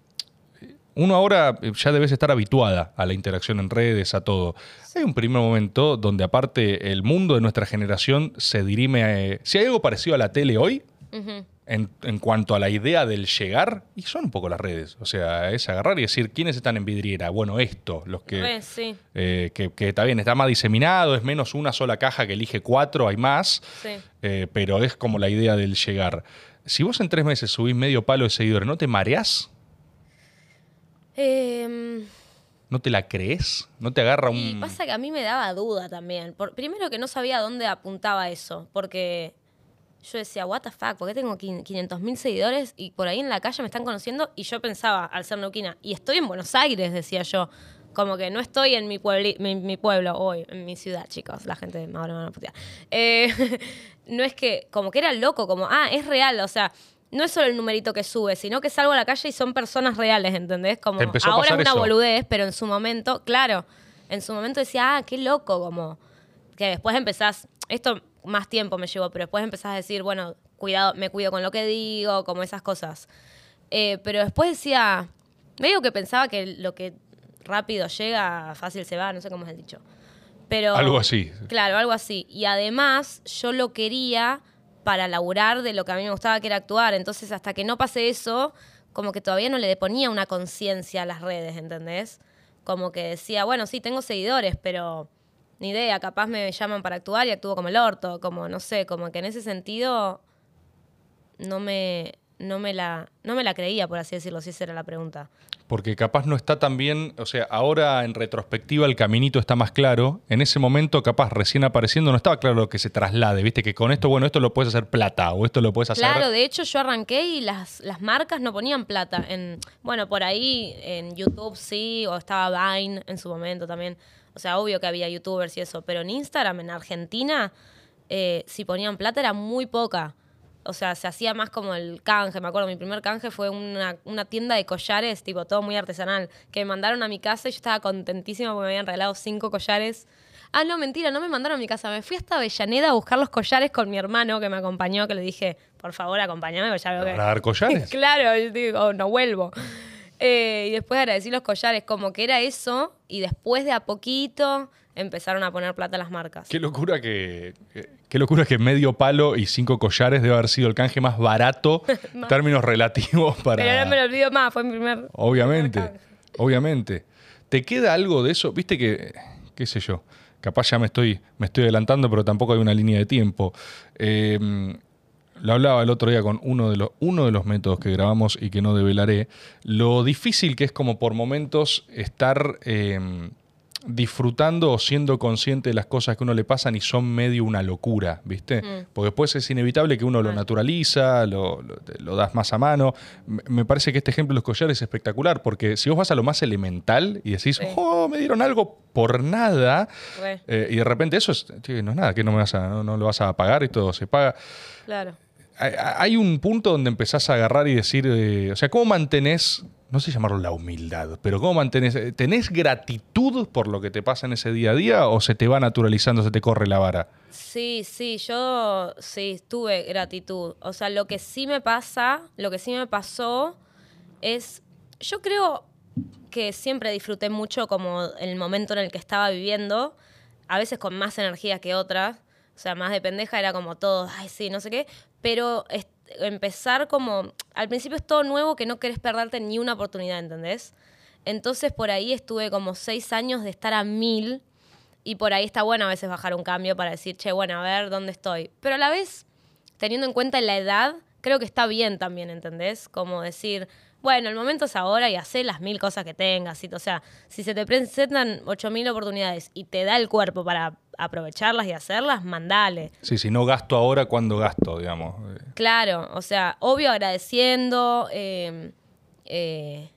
uno 0.93 1.15
ahora 1.15 1.57
ya 1.61 1.91
debes 1.93 2.11
estar 2.11 2.31
habituada 2.31 2.93
a 2.97 3.05
la 3.05 3.13
interacción 3.13 3.61
en 3.61 3.69
redes, 3.69 4.13
a 4.13 4.21
todo. 4.21 4.55
Hay 4.93 5.03
un 5.03 5.13
primer 5.13 5.41
momento 5.41 5.95
donde 5.95 6.25
aparte 6.25 6.91
el 6.91 7.01
mundo 7.01 7.35
de 7.35 7.41
nuestra 7.41 7.65
generación 7.65 8.33
se 8.35 8.65
dirime 8.65 9.03
a... 9.03 9.39
si 9.43 9.57
hay 9.57 9.67
algo 9.67 9.81
parecido 9.81 10.15
a 10.15 10.17
la 10.17 10.33
tele 10.33 10.57
hoy. 10.57 10.83
En, 11.67 11.89
en 12.01 12.19
cuanto 12.19 12.55
a 12.55 12.59
la 12.59 12.69
idea 12.69 13.05
del 13.05 13.27
llegar, 13.27 13.83
y 13.95 14.01
son 14.01 14.25
un 14.25 14.31
poco 14.31 14.49
las 14.49 14.59
redes. 14.59 14.97
O 14.99 15.05
sea, 15.05 15.51
es 15.51 15.69
agarrar 15.69 15.97
y 15.99 16.03
decir, 16.03 16.31
¿quiénes 16.31 16.55
están 16.55 16.75
en 16.75 16.85
vidriera? 16.85 17.29
Bueno, 17.29 17.59
esto, 17.59 18.03
los 18.07 18.23
que, 18.23 18.41
Re, 18.41 18.61
sí, 18.61 18.95
eh, 19.13 19.51
que, 19.53 19.71
que 19.71 19.89
está 19.89 20.03
bien, 20.03 20.19
está 20.19 20.35
más 20.35 20.47
diseminado, 20.47 21.15
es 21.15 21.23
menos 21.23 21.53
una 21.53 21.71
sola 21.71 21.97
caja 21.97 22.27
que 22.27 22.33
elige 22.33 22.61
cuatro, 22.61 23.07
hay 23.07 23.17
más, 23.17 23.61
sí. 23.81 23.89
eh, 24.21 24.47
pero 24.51 24.83
es 24.83 24.95
como 24.97 25.17
la 25.19 25.29
idea 25.29 25.55
del 25.55 25.75
llegar. 25.75 26.23
Si 26.65 26.83
vos 26.83 26.99
en 26.99 27.09
tres 27.09 27.25
meses 27.25 27.49
subís 27.51 27.75
medio 27.75 28.03
palo 28.05 28.25
de 28.25 28.29
seguidores, 28.31 28.67
¿no 28.67 28.77
te 28.77 28.87
mareás? 28.87 29.49
Em, 31.15 32.05
¿No 32.69 32.79
te 32.79 32.89
la 32.89 33.07
crees? 33.07 33.67
¿No 33.79 33.91
te 33.91 34.01
agarra 34.01 34.31
y 34.31 34.53
un...? 34.53 34.59
pasa 34.61 34.85
que 34.85 34.91
a 34.91 34.97
mí 34.97 35.11
me 35.11 35.21
daba 35.21 35.53
duda 35.53 35.89
también. 35.89 36.33
Por- 36.33 36.53
primero 36.55 36.89
que 36.89 36.97
no 36.97 37.07
sabía 37.07 37.39
dónde 37.39 37.65
apuntaba 37.67 38.29
eso, 38.29 38.69
porque 38.71 39.33
yo 40.03 40.17
decía, 40.17 40.45
what 40.45 40.61
the 40.61 40.71
fuck, 40.71 40.95
¿por 40.97 41.07
qué 41.07 41.13
tengo 41.13 41.37
500 41.37 41.99
mil 42.01 42.17
seguidores 42.17 42.73
y 42.75 42.91
por 42.91 43.07
ahí 43.07 43.19
en 43.19 43.29
la 43.29 43.39
calle 43.39 43.61
me 43.63 43.67
están 43.67 43.83
conociendo? 43.85 44.31
Y 44.35 44.43
yo 44.43 44.59
pensaba, 44.59 45.05
al 45.05 45.23
ser 45.25 45.37
neuquina, 45.37 45.77
y 45.81 45.93
estoy 45.93 46.17
en 46.17 46.27
Buenos 46.27 46.55
Aires, 46.55 46.91
decía 46.93 47.21
yo. 47.23 47.49
Como 47.93 48.15
que 48.15 48.29
no 48.29 48.39
estoy 48.39 48.75
en 48.75 48.87
mi, 48.87 48.99
puebli- 48.99 49.37
mi, 49.39 49.53
mi 49.55 49.75
pueblo 49.75 50.13
hoy, 50.17 50.45
en 50.47 50.63
mi 50.63 50.77
ciudad, 50.77 51.05
chicos. 51.09 51.45
La 51.45 51.57
gente 51.57 51.89
ahora 51.93 52.13
me 52.13 52.19
van 52.19 52.27
a 52.29 52.31
putear. 52.31 52.53
Eh, 52.89 53.59
no 54.07 54.23
es 54.23 54.33
que, 54.33 54.67
como 54.71 54.91
que 54.91 54.99
era 54.99 55.11
loco, 55.11 55.45
como, 55.45 55.67
ah, 55.69 55.89
es 55.91 56.05
real, 56.07 56.39
o 56.39 56.47
sea, 56.47 56.71
no 57.11 57.25
es 57.25 57.31
solo 57.31 57.47
el 57.47 57.57
numerito 57.57 57.91
que 57.93 58.03
sube, 58.05 58.37
sino 58.37 58.61
que 58.61 58.69
salgo 58.69 58.93
a 58.93 58.95
la 58.95 59.03
calle 59.03 59.27
y 59.27 59.31
son 59.33 59.53
personas 59.53 59.97
reales, 59.97 60.33
¿entendés? 60.33 60.79
Como 60.79 61.01
ahora 61.01 61.49
es 61.49 61.53
una 61.55 61.61
eso. 61.63 61.77
boludez, 61.77 62.25
pero 62.29 62.45
en 62.45 62.53
su 62.53 62.65
momento, 62.65 63.23
claro, 63.25 63.65
en 64.07 64.21
su 64.21 64.33
momento 64.33 64.61
decía, 64.61 64.95
ah, 64.95 65.03
qué 65.03 65.17
loco, 65.17 65.59
como 65.59 65.97
que 66.55 66.67
después 66.67 66.95
empezás, 66.95 67.49
esto 67.67 68.01
más 68.23 68.47
tiempo 68.47 68.77
me 68.77 68.87
llevó, 68.87 69.09
pero 69.09 69.23
después 69.23 69.43
empezás 69.43 69.73
a 69.73 69.75
decir, 69.75 70.03
bueno, 70.03 70.35
cuidado, 70.57 70.93
me 70.95 71.09
cuido 71.09 71.31
con 71.31 71.41
lo 71.41 71.51
que 71.51 71.65
digo, 71.65 72.23
como 72.23 72.43
esas 72.43 72.61
cosas. 72.61 73.07
Eh, 73.71 73.99
pero 74.03 74.23
después 74.23 74.49
decía, 74.49 75.09
medio 75.59 75.81
que 75.81 75.91
pensaba 75.91 76.27
que 76.27 76.45
lo 76.45 76.75
que 76.75 76.93
rápido 77.43 77.87
llega, 77.87 78.53
fácil 78.55 78.85
se 78.85 78.97
va, 78.97 79.13
no 79.13 79.21
sé 79.21 79.29
cómo 79.29 79.45
es 79.45 79.51
el 79.51 79.57
dicho. 79.57 79.79
Pero, 80.49 80.75
Algo 80.75 80.97
así. 80.97 81.31
Claro, 81.47 81.77
algo 81.77 81.93
así. 81.93 82.25
Y 82.29 82.45
además 82.45 83.21
yo 83.23 83.53
lo 83.53 83.71
quería 83.71 84.41
para 84.83 85.07
laburar 85.07 85.61
de 85.61 85.73
lo 85.73 85.85
que 85.85 85.93
a 85.93 85.95
mí 85.95 86.03
me 86.03 86.11
gustaba, 86.11 86.39
que 86.39 86.47
era 86.47 86.57
actuar. 86.57 86.93
Entonces, 86.93 87.31
hasta 87.31 87.53
que 87.53 87.63
no 87.63 87.77
pase 87.77 88.09
eso, 88.09 88.53
como 88.93 89.11
que 89.11 89.21
todavía 89.21 89.49
no 89.49 89.57
le 89.57 89.75
ponía 89.77 90.09
una 90.09 90.25
conciencia 90.25 91.03
a 91.03 91.05
las 91.05 91.21
redes, 91.21 91.55
¿entendés? 91.55 92.19
Como 92.63 92.91
que 92.91 93.03
decía, 93.03 93.45
bueno, 93.45 93.65
sí, 93.65 93.79
tengo 93.79 94.01
seguidores, 94.01 94.57
pero 94.61 95.07
ni 95.61 95.69
idea, 95.69 95.99
capaz 95.99 96.25
me 96.25 96.51
llaman 96.51 96.81
para 96.81 96.95
actuar 96.95 97.27
y 97.27 97.31
actúo 97.31 97.55
como 97.55 97.67
el 97.67 97.77
orto, 97.77 98.19
como 98.19 98.49
no 98.49 98.59
sé, 98.59 98.87
como 98.87 99.11
que 99.11 99.19
en 99.19 99.25
ese 99.25 99.43
sentido 99.43 100.19
no 101.37 101.59
me, 101.59 102.15
no 102.39 102.57
me, 102.57 102.73
la, 102.73 103.09
no 103.23 103.35
me 103.35 103.43
la 103.43 103.53
creía, 103.53 103.87
por 103.87 103.99
así 103.99 104.15
decirlo, 104.15 104.41
si 104.41 104.49
esa 104.49 104.63
era 104.63 104.73
la 104.73 104.83
pregunta. 104.83 105.29
Porque 105.67 105.95
capaz 105.95 106.25
no 106.25 106.35
está 106.35 106.57
tan 106.57 106.77
bien, 106.77 107.13
o 107.19 107.27
sea, 107.27 107.43
ahora 107.43 108.03
en 108.03 108.15
retrospectiva 108.15 108.87
el 108.87 108.95
caminito 108.95 109.37
está 109.37 109.55
más 109.55 109.71
claro. 109.71 110.21
En 110.29 110.41
ese 110.41 110.57
momento, 110.57 111.03
capaz 111.03 111.29
recién 111.29 111.63
apareciendo, 111.63 112.09
no 112.09 112.17
estaba 112.17 112.39
claro 112.39 112.55
lo 112.55 112.67
que 112.67 112.79
se 112.79 112.89
traslade, 112.89 113.43
viste, 113.43 113.61
que 113.61 113.75
con 113.75 113.91
esto, 113.91 114.09
bueno, 114.09 114.25
esto 114.25 114.39
lo 114.39 114.55
puedes 114.55 114.73
hacer 114.73 114.89
plata 114.89 115.31
o 115.31 115.45
esto 115.45 115.61
lo 115.61 115.73
puedes 115.73 115.91
hacer. 115.91 116.03
Claro, 116.03 116.31
de 116.31 116.43
hecho 116.43 116.63
yo 116.63 116.79
arranqué 116.79 117.21
y 117.21 117.41
las, 117.41 117.81
las 117.81 118.01
marcas 118.01 118.41
no 118.41 118.51
ponían 118.51 118.85
plata. 118.85 119.23
En, 119.29 119.59
bueno, 119.83 120.09
por 120.09 120.23
ahí 120.23 120.73
en 120.81 121.15
YouTube 121.15 121.55
sí, 121.55 122.07
o 122.07 122.17
estaba 122.17 122.75
Vine 122.75 123.03
en 123.05 123.19
su 123.19 123.29
momento 123.29 123.67
también. 123.67 123.95
O 124.33 124.39
sea, 124.39 124.59
obvio 124.59 124.79
que 124.79 124.87
había 124.87 125.09
youtubers 125.09 125.57
y 125.57 125.61
eso, 125.61 125.81
pero 125.81 126.01
en 126.01 126.09
Instagram, 126.09 126.59
en 126.61 126.69
Argentina, 126.69 127.51
eh, 128.09 128.43
si 128.47 128.65
ponían 128.65 128.97
plata 128.97 129.19
era 129.19 129.33
muy 129.33 129.65
poca 129.65 130.15
o 130.63 130.73
sea, 130.73 130.95
se 130.95 131.07
hacía 131.07 131.33
más 131.33 131.49
como 131.49 131.73
el 131.73 132.01
canje. 132.03 132.39
Me 132.39 132.47
acuerdo, 132.47 132.67
mi 132.67 132.75
primer 132.75 133.01
canje 133.01 133.31
fue 133.31 133.49
una, 133.49 133.97
una, 134.05 134.25
tienda 134.25 134.55
de 134.55 134.65
collares, 134.65 135.23
tipo 135.23 135.45
todo 135.45 135.61
muy 135.61 135.75
artesanal, 135.75 136.29
que 136.51 136.61
me 136.61 136.65
mandaron 136.65 137.01
a 137.03 137.07
mi 137.07 137.19
casa 137.19 137.49
y 137.49 137.51
yo 137.51 137.55
estaba 137.55 137.79
contentísima 137.79 138.53
porque 138.53 138.67
me 138.67 138.73
habían 138.73 138.85
regalado 138.85 139.15
cinco 139.15 139.49
collares. 139.49 140.07
Ah, 140.53 140.63
no, 140.63 140.77
mentira, 140.77 141.11
no 141.11 141.21
me 141.21 141.29
mandaron 141.29 141.57
a 141.57 141.59
mi 141.59 141.67
casa. 141.67 141.89
Me 141.89 142.01
fui 142.01 142.17
hasta 142.17 142.35
Avellaneda 142.35 142.89
a 142.89 142.93
buscar 142.93 143.17
los 143.17 143.29
collares 143.29 143.71
con 143.71 143.89
mi 143.89 143.97
hermano 143.97 144.39
que 144.39 144.49
me 144.49 144.57
acompañó, 144.57 145.07
que 145.07 145.15
le 145.15 145.21
dije, 145.21 145.57
por 145.77 145.93
favor, 145.93 146.19
acompáñame, 146.19 146.67
porque 146.67 146.83
ya 146.83 146.91
veo 146.91 147.05
que. 147.05 147.11
¿Para 147.11 147.25
dar 147.25 147.41
collares? 147.41 147.89
claro, 147.89 148.37
yo 148.37 148.51
digo, 148.51 148.93
no 148.93 149.09
vuelvo. 149.09 149.51
Eh, 150.23 150.67
y 150.69 150.71
después 150.71 150.99
agradecí 150.99 151.31
los 151.31 151.41
collares, 151.41 151.83
como 151.83 152.13
que 152.13 152.23
era 152.23 152.39
eso, 152.41 152.93
y 153.07 153.21
después 153.21 153.65
de 153.65 153.71
a 153.71 153.79
poquito 153.81 154.69
empezaron 154.93 155.41
a 155.41 155.51
poner 155.51 155.73
plata 155.73 155.97
las 155.97 156.11
marcas. 156.11 156.47
Qué 156.47 156.59
locura 156.59 157.01
que, 157.01 157.55
qué 158.07 158.19
locura 158.19 158.45
que 158.45 158.59
medio 158.59 158.93
palo 158.93 159.35
y 159.35 159.47
cinco 159.47 159.79
collares 159.79 160.21
debe 160.21 160.35
haber 160.35 160.47
sido 160.47 160.67
el 160.67 160.75
canje 160.75 161.01
más 161.01 161.17
barato, 161.17 161.83
en 162.13 162.27
términos 162.27 162.63
relativos 162.63 163.35
para. 163.41 163.63
Pero 163.63 163.83
no 163.83 163.89
me 163.89 163.95
lo 163.95 164.03
olvido 164.03 164.29
más, 164.29 164.53
fue 164.53 164.63
mi 164.63 164.71
primer. 164.71 165.07
Obviamente, 165.13 165.91
obviamente. 166.37 167.03
¿Te 167.49 167.63
queda 167.63 167.95
algo 167.95 168.21
de 168.21 168.31
eso? 168.31 168.53
Viste 168.53 168.77
que, 168.77 169.13
qué 169.55 169.65
sé 169.65 169.79
yo, 169.79 170.03
capaz 170.39 170.69
ya 170.69 170.77
me 170.77 170.85
estoy, 170.85 171.19
me 171.39 171.47
estoy 171.47 171.63
adelantando, 171.63 172.11
pero 172.11 172.23
tampoco 172.23 172.53
hay 172.53 172.59
una 172.59 172.75
línea 172.75 172.99
de 172.99 173.07
tiempo. 173.07 173.53
Em, 173.95 174.77
lo 175.41 175.53
hablaba 175.53 175.83
el 175.83 175.89
otro 175.89 176.09
día 176.09 176.21
con 176.21 176.39
uno 176.43 176.69
de, 176.69 176.77
los, 176.77 176.91
uno 176.99 177.25
de 177.25 177.31
los 177.31 177.45
métodos 177.45 177.79
que 177.79 177.91
grabamos 177.91 178.37
y 178.39 178.49
que 178.49 178.61
no 178.61 178.75
develaré, 178.75 179.27
lo 179.63 180.03
difícil 180.03 180.55
que 180.55 180.63
es 180.63 180.71
como 180.71 180.99
por 180.99 181.13
momentos 181.13 181.85
estar 181.89 182.59
em, 182.63 183.31
disfrutando 183.85 184.71
o 184.71 184.79
siendo 184.79 185.17
consciente 185.17 185.69
de 185.69 185.73
las 185.73 185.87
cosas 185.87 186.15
que 186.15 186.23
uno 186.23 186.33
le 186.33 186.43
pasan 186.43 186.75
y 186.75 186.81
son 186.81 187.05
medio 187.05 187.43
una 187.43 187.63
locura, 187.63 188.21
¿viste? 188.25 188.61
Mm. 188.61 188.85
Porque 188.93 189.07
después 189.07 189.35
es 189.35 189.49
inevitable 189.49 189.97
que 189.97 190.05
uno 190.05 190.21
lo 190.21 190.31
naturaliza, 190.33 191.25
lo, 191.25 191.63
das 192.15 192.35
más 192.35 192.53
a 192.53 192.57
mano. 192.57 192.93
Me 193.25 193.65
parece 193.65 193.91
que 193.91 193.97
este 193.97 194.11
ejemplo 194.11 194.33
de 194.33 194.35
los 194.35 194.43
collares 194.43 194.77
es 194.77 194.81
espectacular, 194.83 195.41
porque 195.41 195.77
si 195.77 195.89
vos 195.89 195.97
vas 195.97 196.11
a 196.11 196.15
lo 196.15 196.23
más 196.23 196.41
elemental 196.43 197.21
y 197.23 197.31
decís, 197.31 197.59
oh, 197.75 198.07
me 198.07 198.19
dieron 198.19 198.41
algo 198.41 198.77
por 198.93 199.23
nada, 199.23 199.87
eh, 200.47 200.67
y 200.69 200.75
de 200.75 200.83
repente 200.83 201.17
eso 201.17 201.31
es, 201.31 201.47
no 201.83 201.91
es 201.91 201.97
nada, 201.97 202.13
que 202.13 202.23
no, 202.23 202.31
me 202.31 202.37
vas 202.37 202.53
a, 202.53 202.83
no, 202.83 202.97
lo 202.97 203.05
vas 203.05 203.21
a 203.21 203.35
pagar 203.35 203.63
y 203.63 203.69
todo 203.69 203.93
se 203.93 204.05
paga. 204.05 204.35
Claro. 204.85 205.15
Hay, 205.61 206.17
un 206.17 206.39
punto 206.39 206.71
donde 206.71 206.89
empezás 206.89 207.29
a 207.29 207.35
agarrar 207.35 207.67
y 207.67 207.75
decir, 207.75 208.07
eh, 208.07 208.51
o 208.51 208.55
sea, 208.55 208.69
¿cómo 208.69 208.85
mantenés 208.85 209.63
no 209.91 209.99
sé 209.99 210.11
llamarlo 210.11 210.37
la 210.37 210.51
humildad, 210.51 211.19
pero 211.21 211.39
¿cómo 211.41 211.55
mantenés? 211.55 212.15
¿Tenés 212.15 212.49
gratitud 212.49 213.49
por 213.49 213.67
lo 213.67 213.81
que 213.81 213.91
te 213.91 214.01
pasa 214.01 214.25
en 214.25 214.33
ese 214.33 214.53
día 214.53 214.71
a 214.71 214.75
día 214.75 215.07
o 215.09 215.19
se 215.19 215.35
te 215.35 215.49
va 215.49 215.59
naturalizando, 215.59 216.23
se 216.23 216.31
te 216.31 216.39
corre 216.39 216.65
la 216.65 216.79
vara? 216.79 217.09
Sí, 217.29 217.83
sí, 217.83 218.17
yo 218.17 218.95
sí, 218.99 219.41
tuve 219.49 219.83
gratitud. 219.83 220.55
O 220.61 220.71
sea, 220.71 220.89
lo 220.89 221.07
que 221.07 221.19
sí 221.19 221.45
me 221.45 221.59
pasa, 221.59 222.21
lo 222.37 222.49
que 222.49 222.57
sí 222.57 222.71
me 222.71 222.87
pasó 222.87 223.57
es, 224.21 224.63
yo 225.01 225.21
creo 225.21 225.65
que 226.29 226.53
siempre 226.53 226.91
disfruté 226.91 227.29
mucho 227.29 227.67
como 227.67 228.05
el 228.17 228.37
momento 228.37 228.71
en 228.71 228.79
el 228.79 228.91
que 228.93 228.97
estaba 228.97 229.29
viviendo, 229.29 229.97
a 230.47 230.57
veces 230.57 230.79
con 230.79 230.97
más 230.97 231.17
energía 231.17 231.59
que 231.59 231.75
otras. 231.75 232.17
O 232.55 232.59
sea, 232.59 232.75
más 232.75 232.91
de 232.91 233.01
pendeja 233.01 233.39
era 233.39 233.53
como 233.53 233.75
todo, 233.75 234.09
ay, 234.17 234.29
sí, 234.29 234.49
no 234.49 234.59
sé 234.59 234.69
qué. 234.69 234.87
Pero 235.21 235.65
empezar 236.19 236.87
como, 236.87 237.33
al 237.53 237.69
principio 237.69 237.95
es 237.97 238.05
todo 238.05 238.23
nuevo 238.23 238.55
que 238.55 238.65
no 238.65 238.79
querés 238.79 238.99
perderte 238.99 239.39
ni 239.39 239.59
una 239.59 239.73
oportunidad, 239.73 240.19
¿entendés? 240.19 240.73
Entonces 241.25 241.71
por 241.71 241.91
ahí 241.91 242.13
estuve 242.13 242.49
como 242.49 242.75
seis 242.75 243.13
años 243.13 243.43
de 243.43 243.49
estar 243.51 243.73
a 243.73 243.83
mil 243.83 244.41
y 245.03 245.15
por 245.15 245.33
ahí 245.33 245.45
está 245.45 245.63
bueno 245.63 245.85
a 245.85 245.89
veces 245.89 246.09
bajar 246.09 246.35
un 246.35 246.43
cambio 246.43 246.75
para 246.75 246.91
decir, 246.91 247.15
che, 247.15 247.31
bueno, 247.31 247.59
a 247.59 247.63
ver 247.63 247.89
dónde 247.89 248.11
estoy. 248.11 248.51
Pero 248.59 248.75
a 248.75 248.77
la 248.77 248.89
vez, 248.89 249.25
teniendo 249.77 250.05
en 250.07 250.13
cuenta 250.13 250.39
la 250.41 250.57
edad, 250.57 250.95
creo 251.21 251.39
que 251.39 251.45
está 251.45 251.67
bien 251.67 251.97
también, 251.97 252.29
¿entendés? 252.29 252.89
Como 252.89 253.21
decir, 253.21 253.67
bueno, 254.01 254.29
el 254.29 254.35
momento 254.35 254.65
es 254.65 254.75
ahora 254.75 255.09
y 255.09 255.15
hacer 255.15 255.45
las 255.45 255.61
mil 255.61 255.79
cosas 255.79 256.03
que 256.03 256.13
tengas. 256.13 256.63
o 256.71 256.79
sea, 256.79 257.03
si 257.27 257.43
se 257.43 257.53
te 257.53 257.65
presentan 257.65 258.41
ocho 258.45 258.69
mil 258.71 258.87
oportunidades 258.89 259.51
y 259.53 259.65
te 259.65 259.83
da 259.83 259.97
el 259.97 260.09
cuerpo 260.09 260.43
para 260.43 260.77
aprovecharlas 261.01 261.65
y 261.65 261.71
hacerlas, 261.71 262.23
mandale. 262.23 262.91
Sí, 263.01 263.17
si 263.17 263.31
no 263.31 263.43
gasto 263.43 263.75
ahora, 263.75 264.05
¿cuándo 264.05 264.37
gasto, 264.37 264.77
digamos? 264.77 265.15
Claro, 265.55 266.07
o 266.13 266.21
sea, 266.21 266.57
obvio 266.59 266.91
agradeciendo, 266.91 268.07
em, 268.11 268.71
eh, 269.25 269.89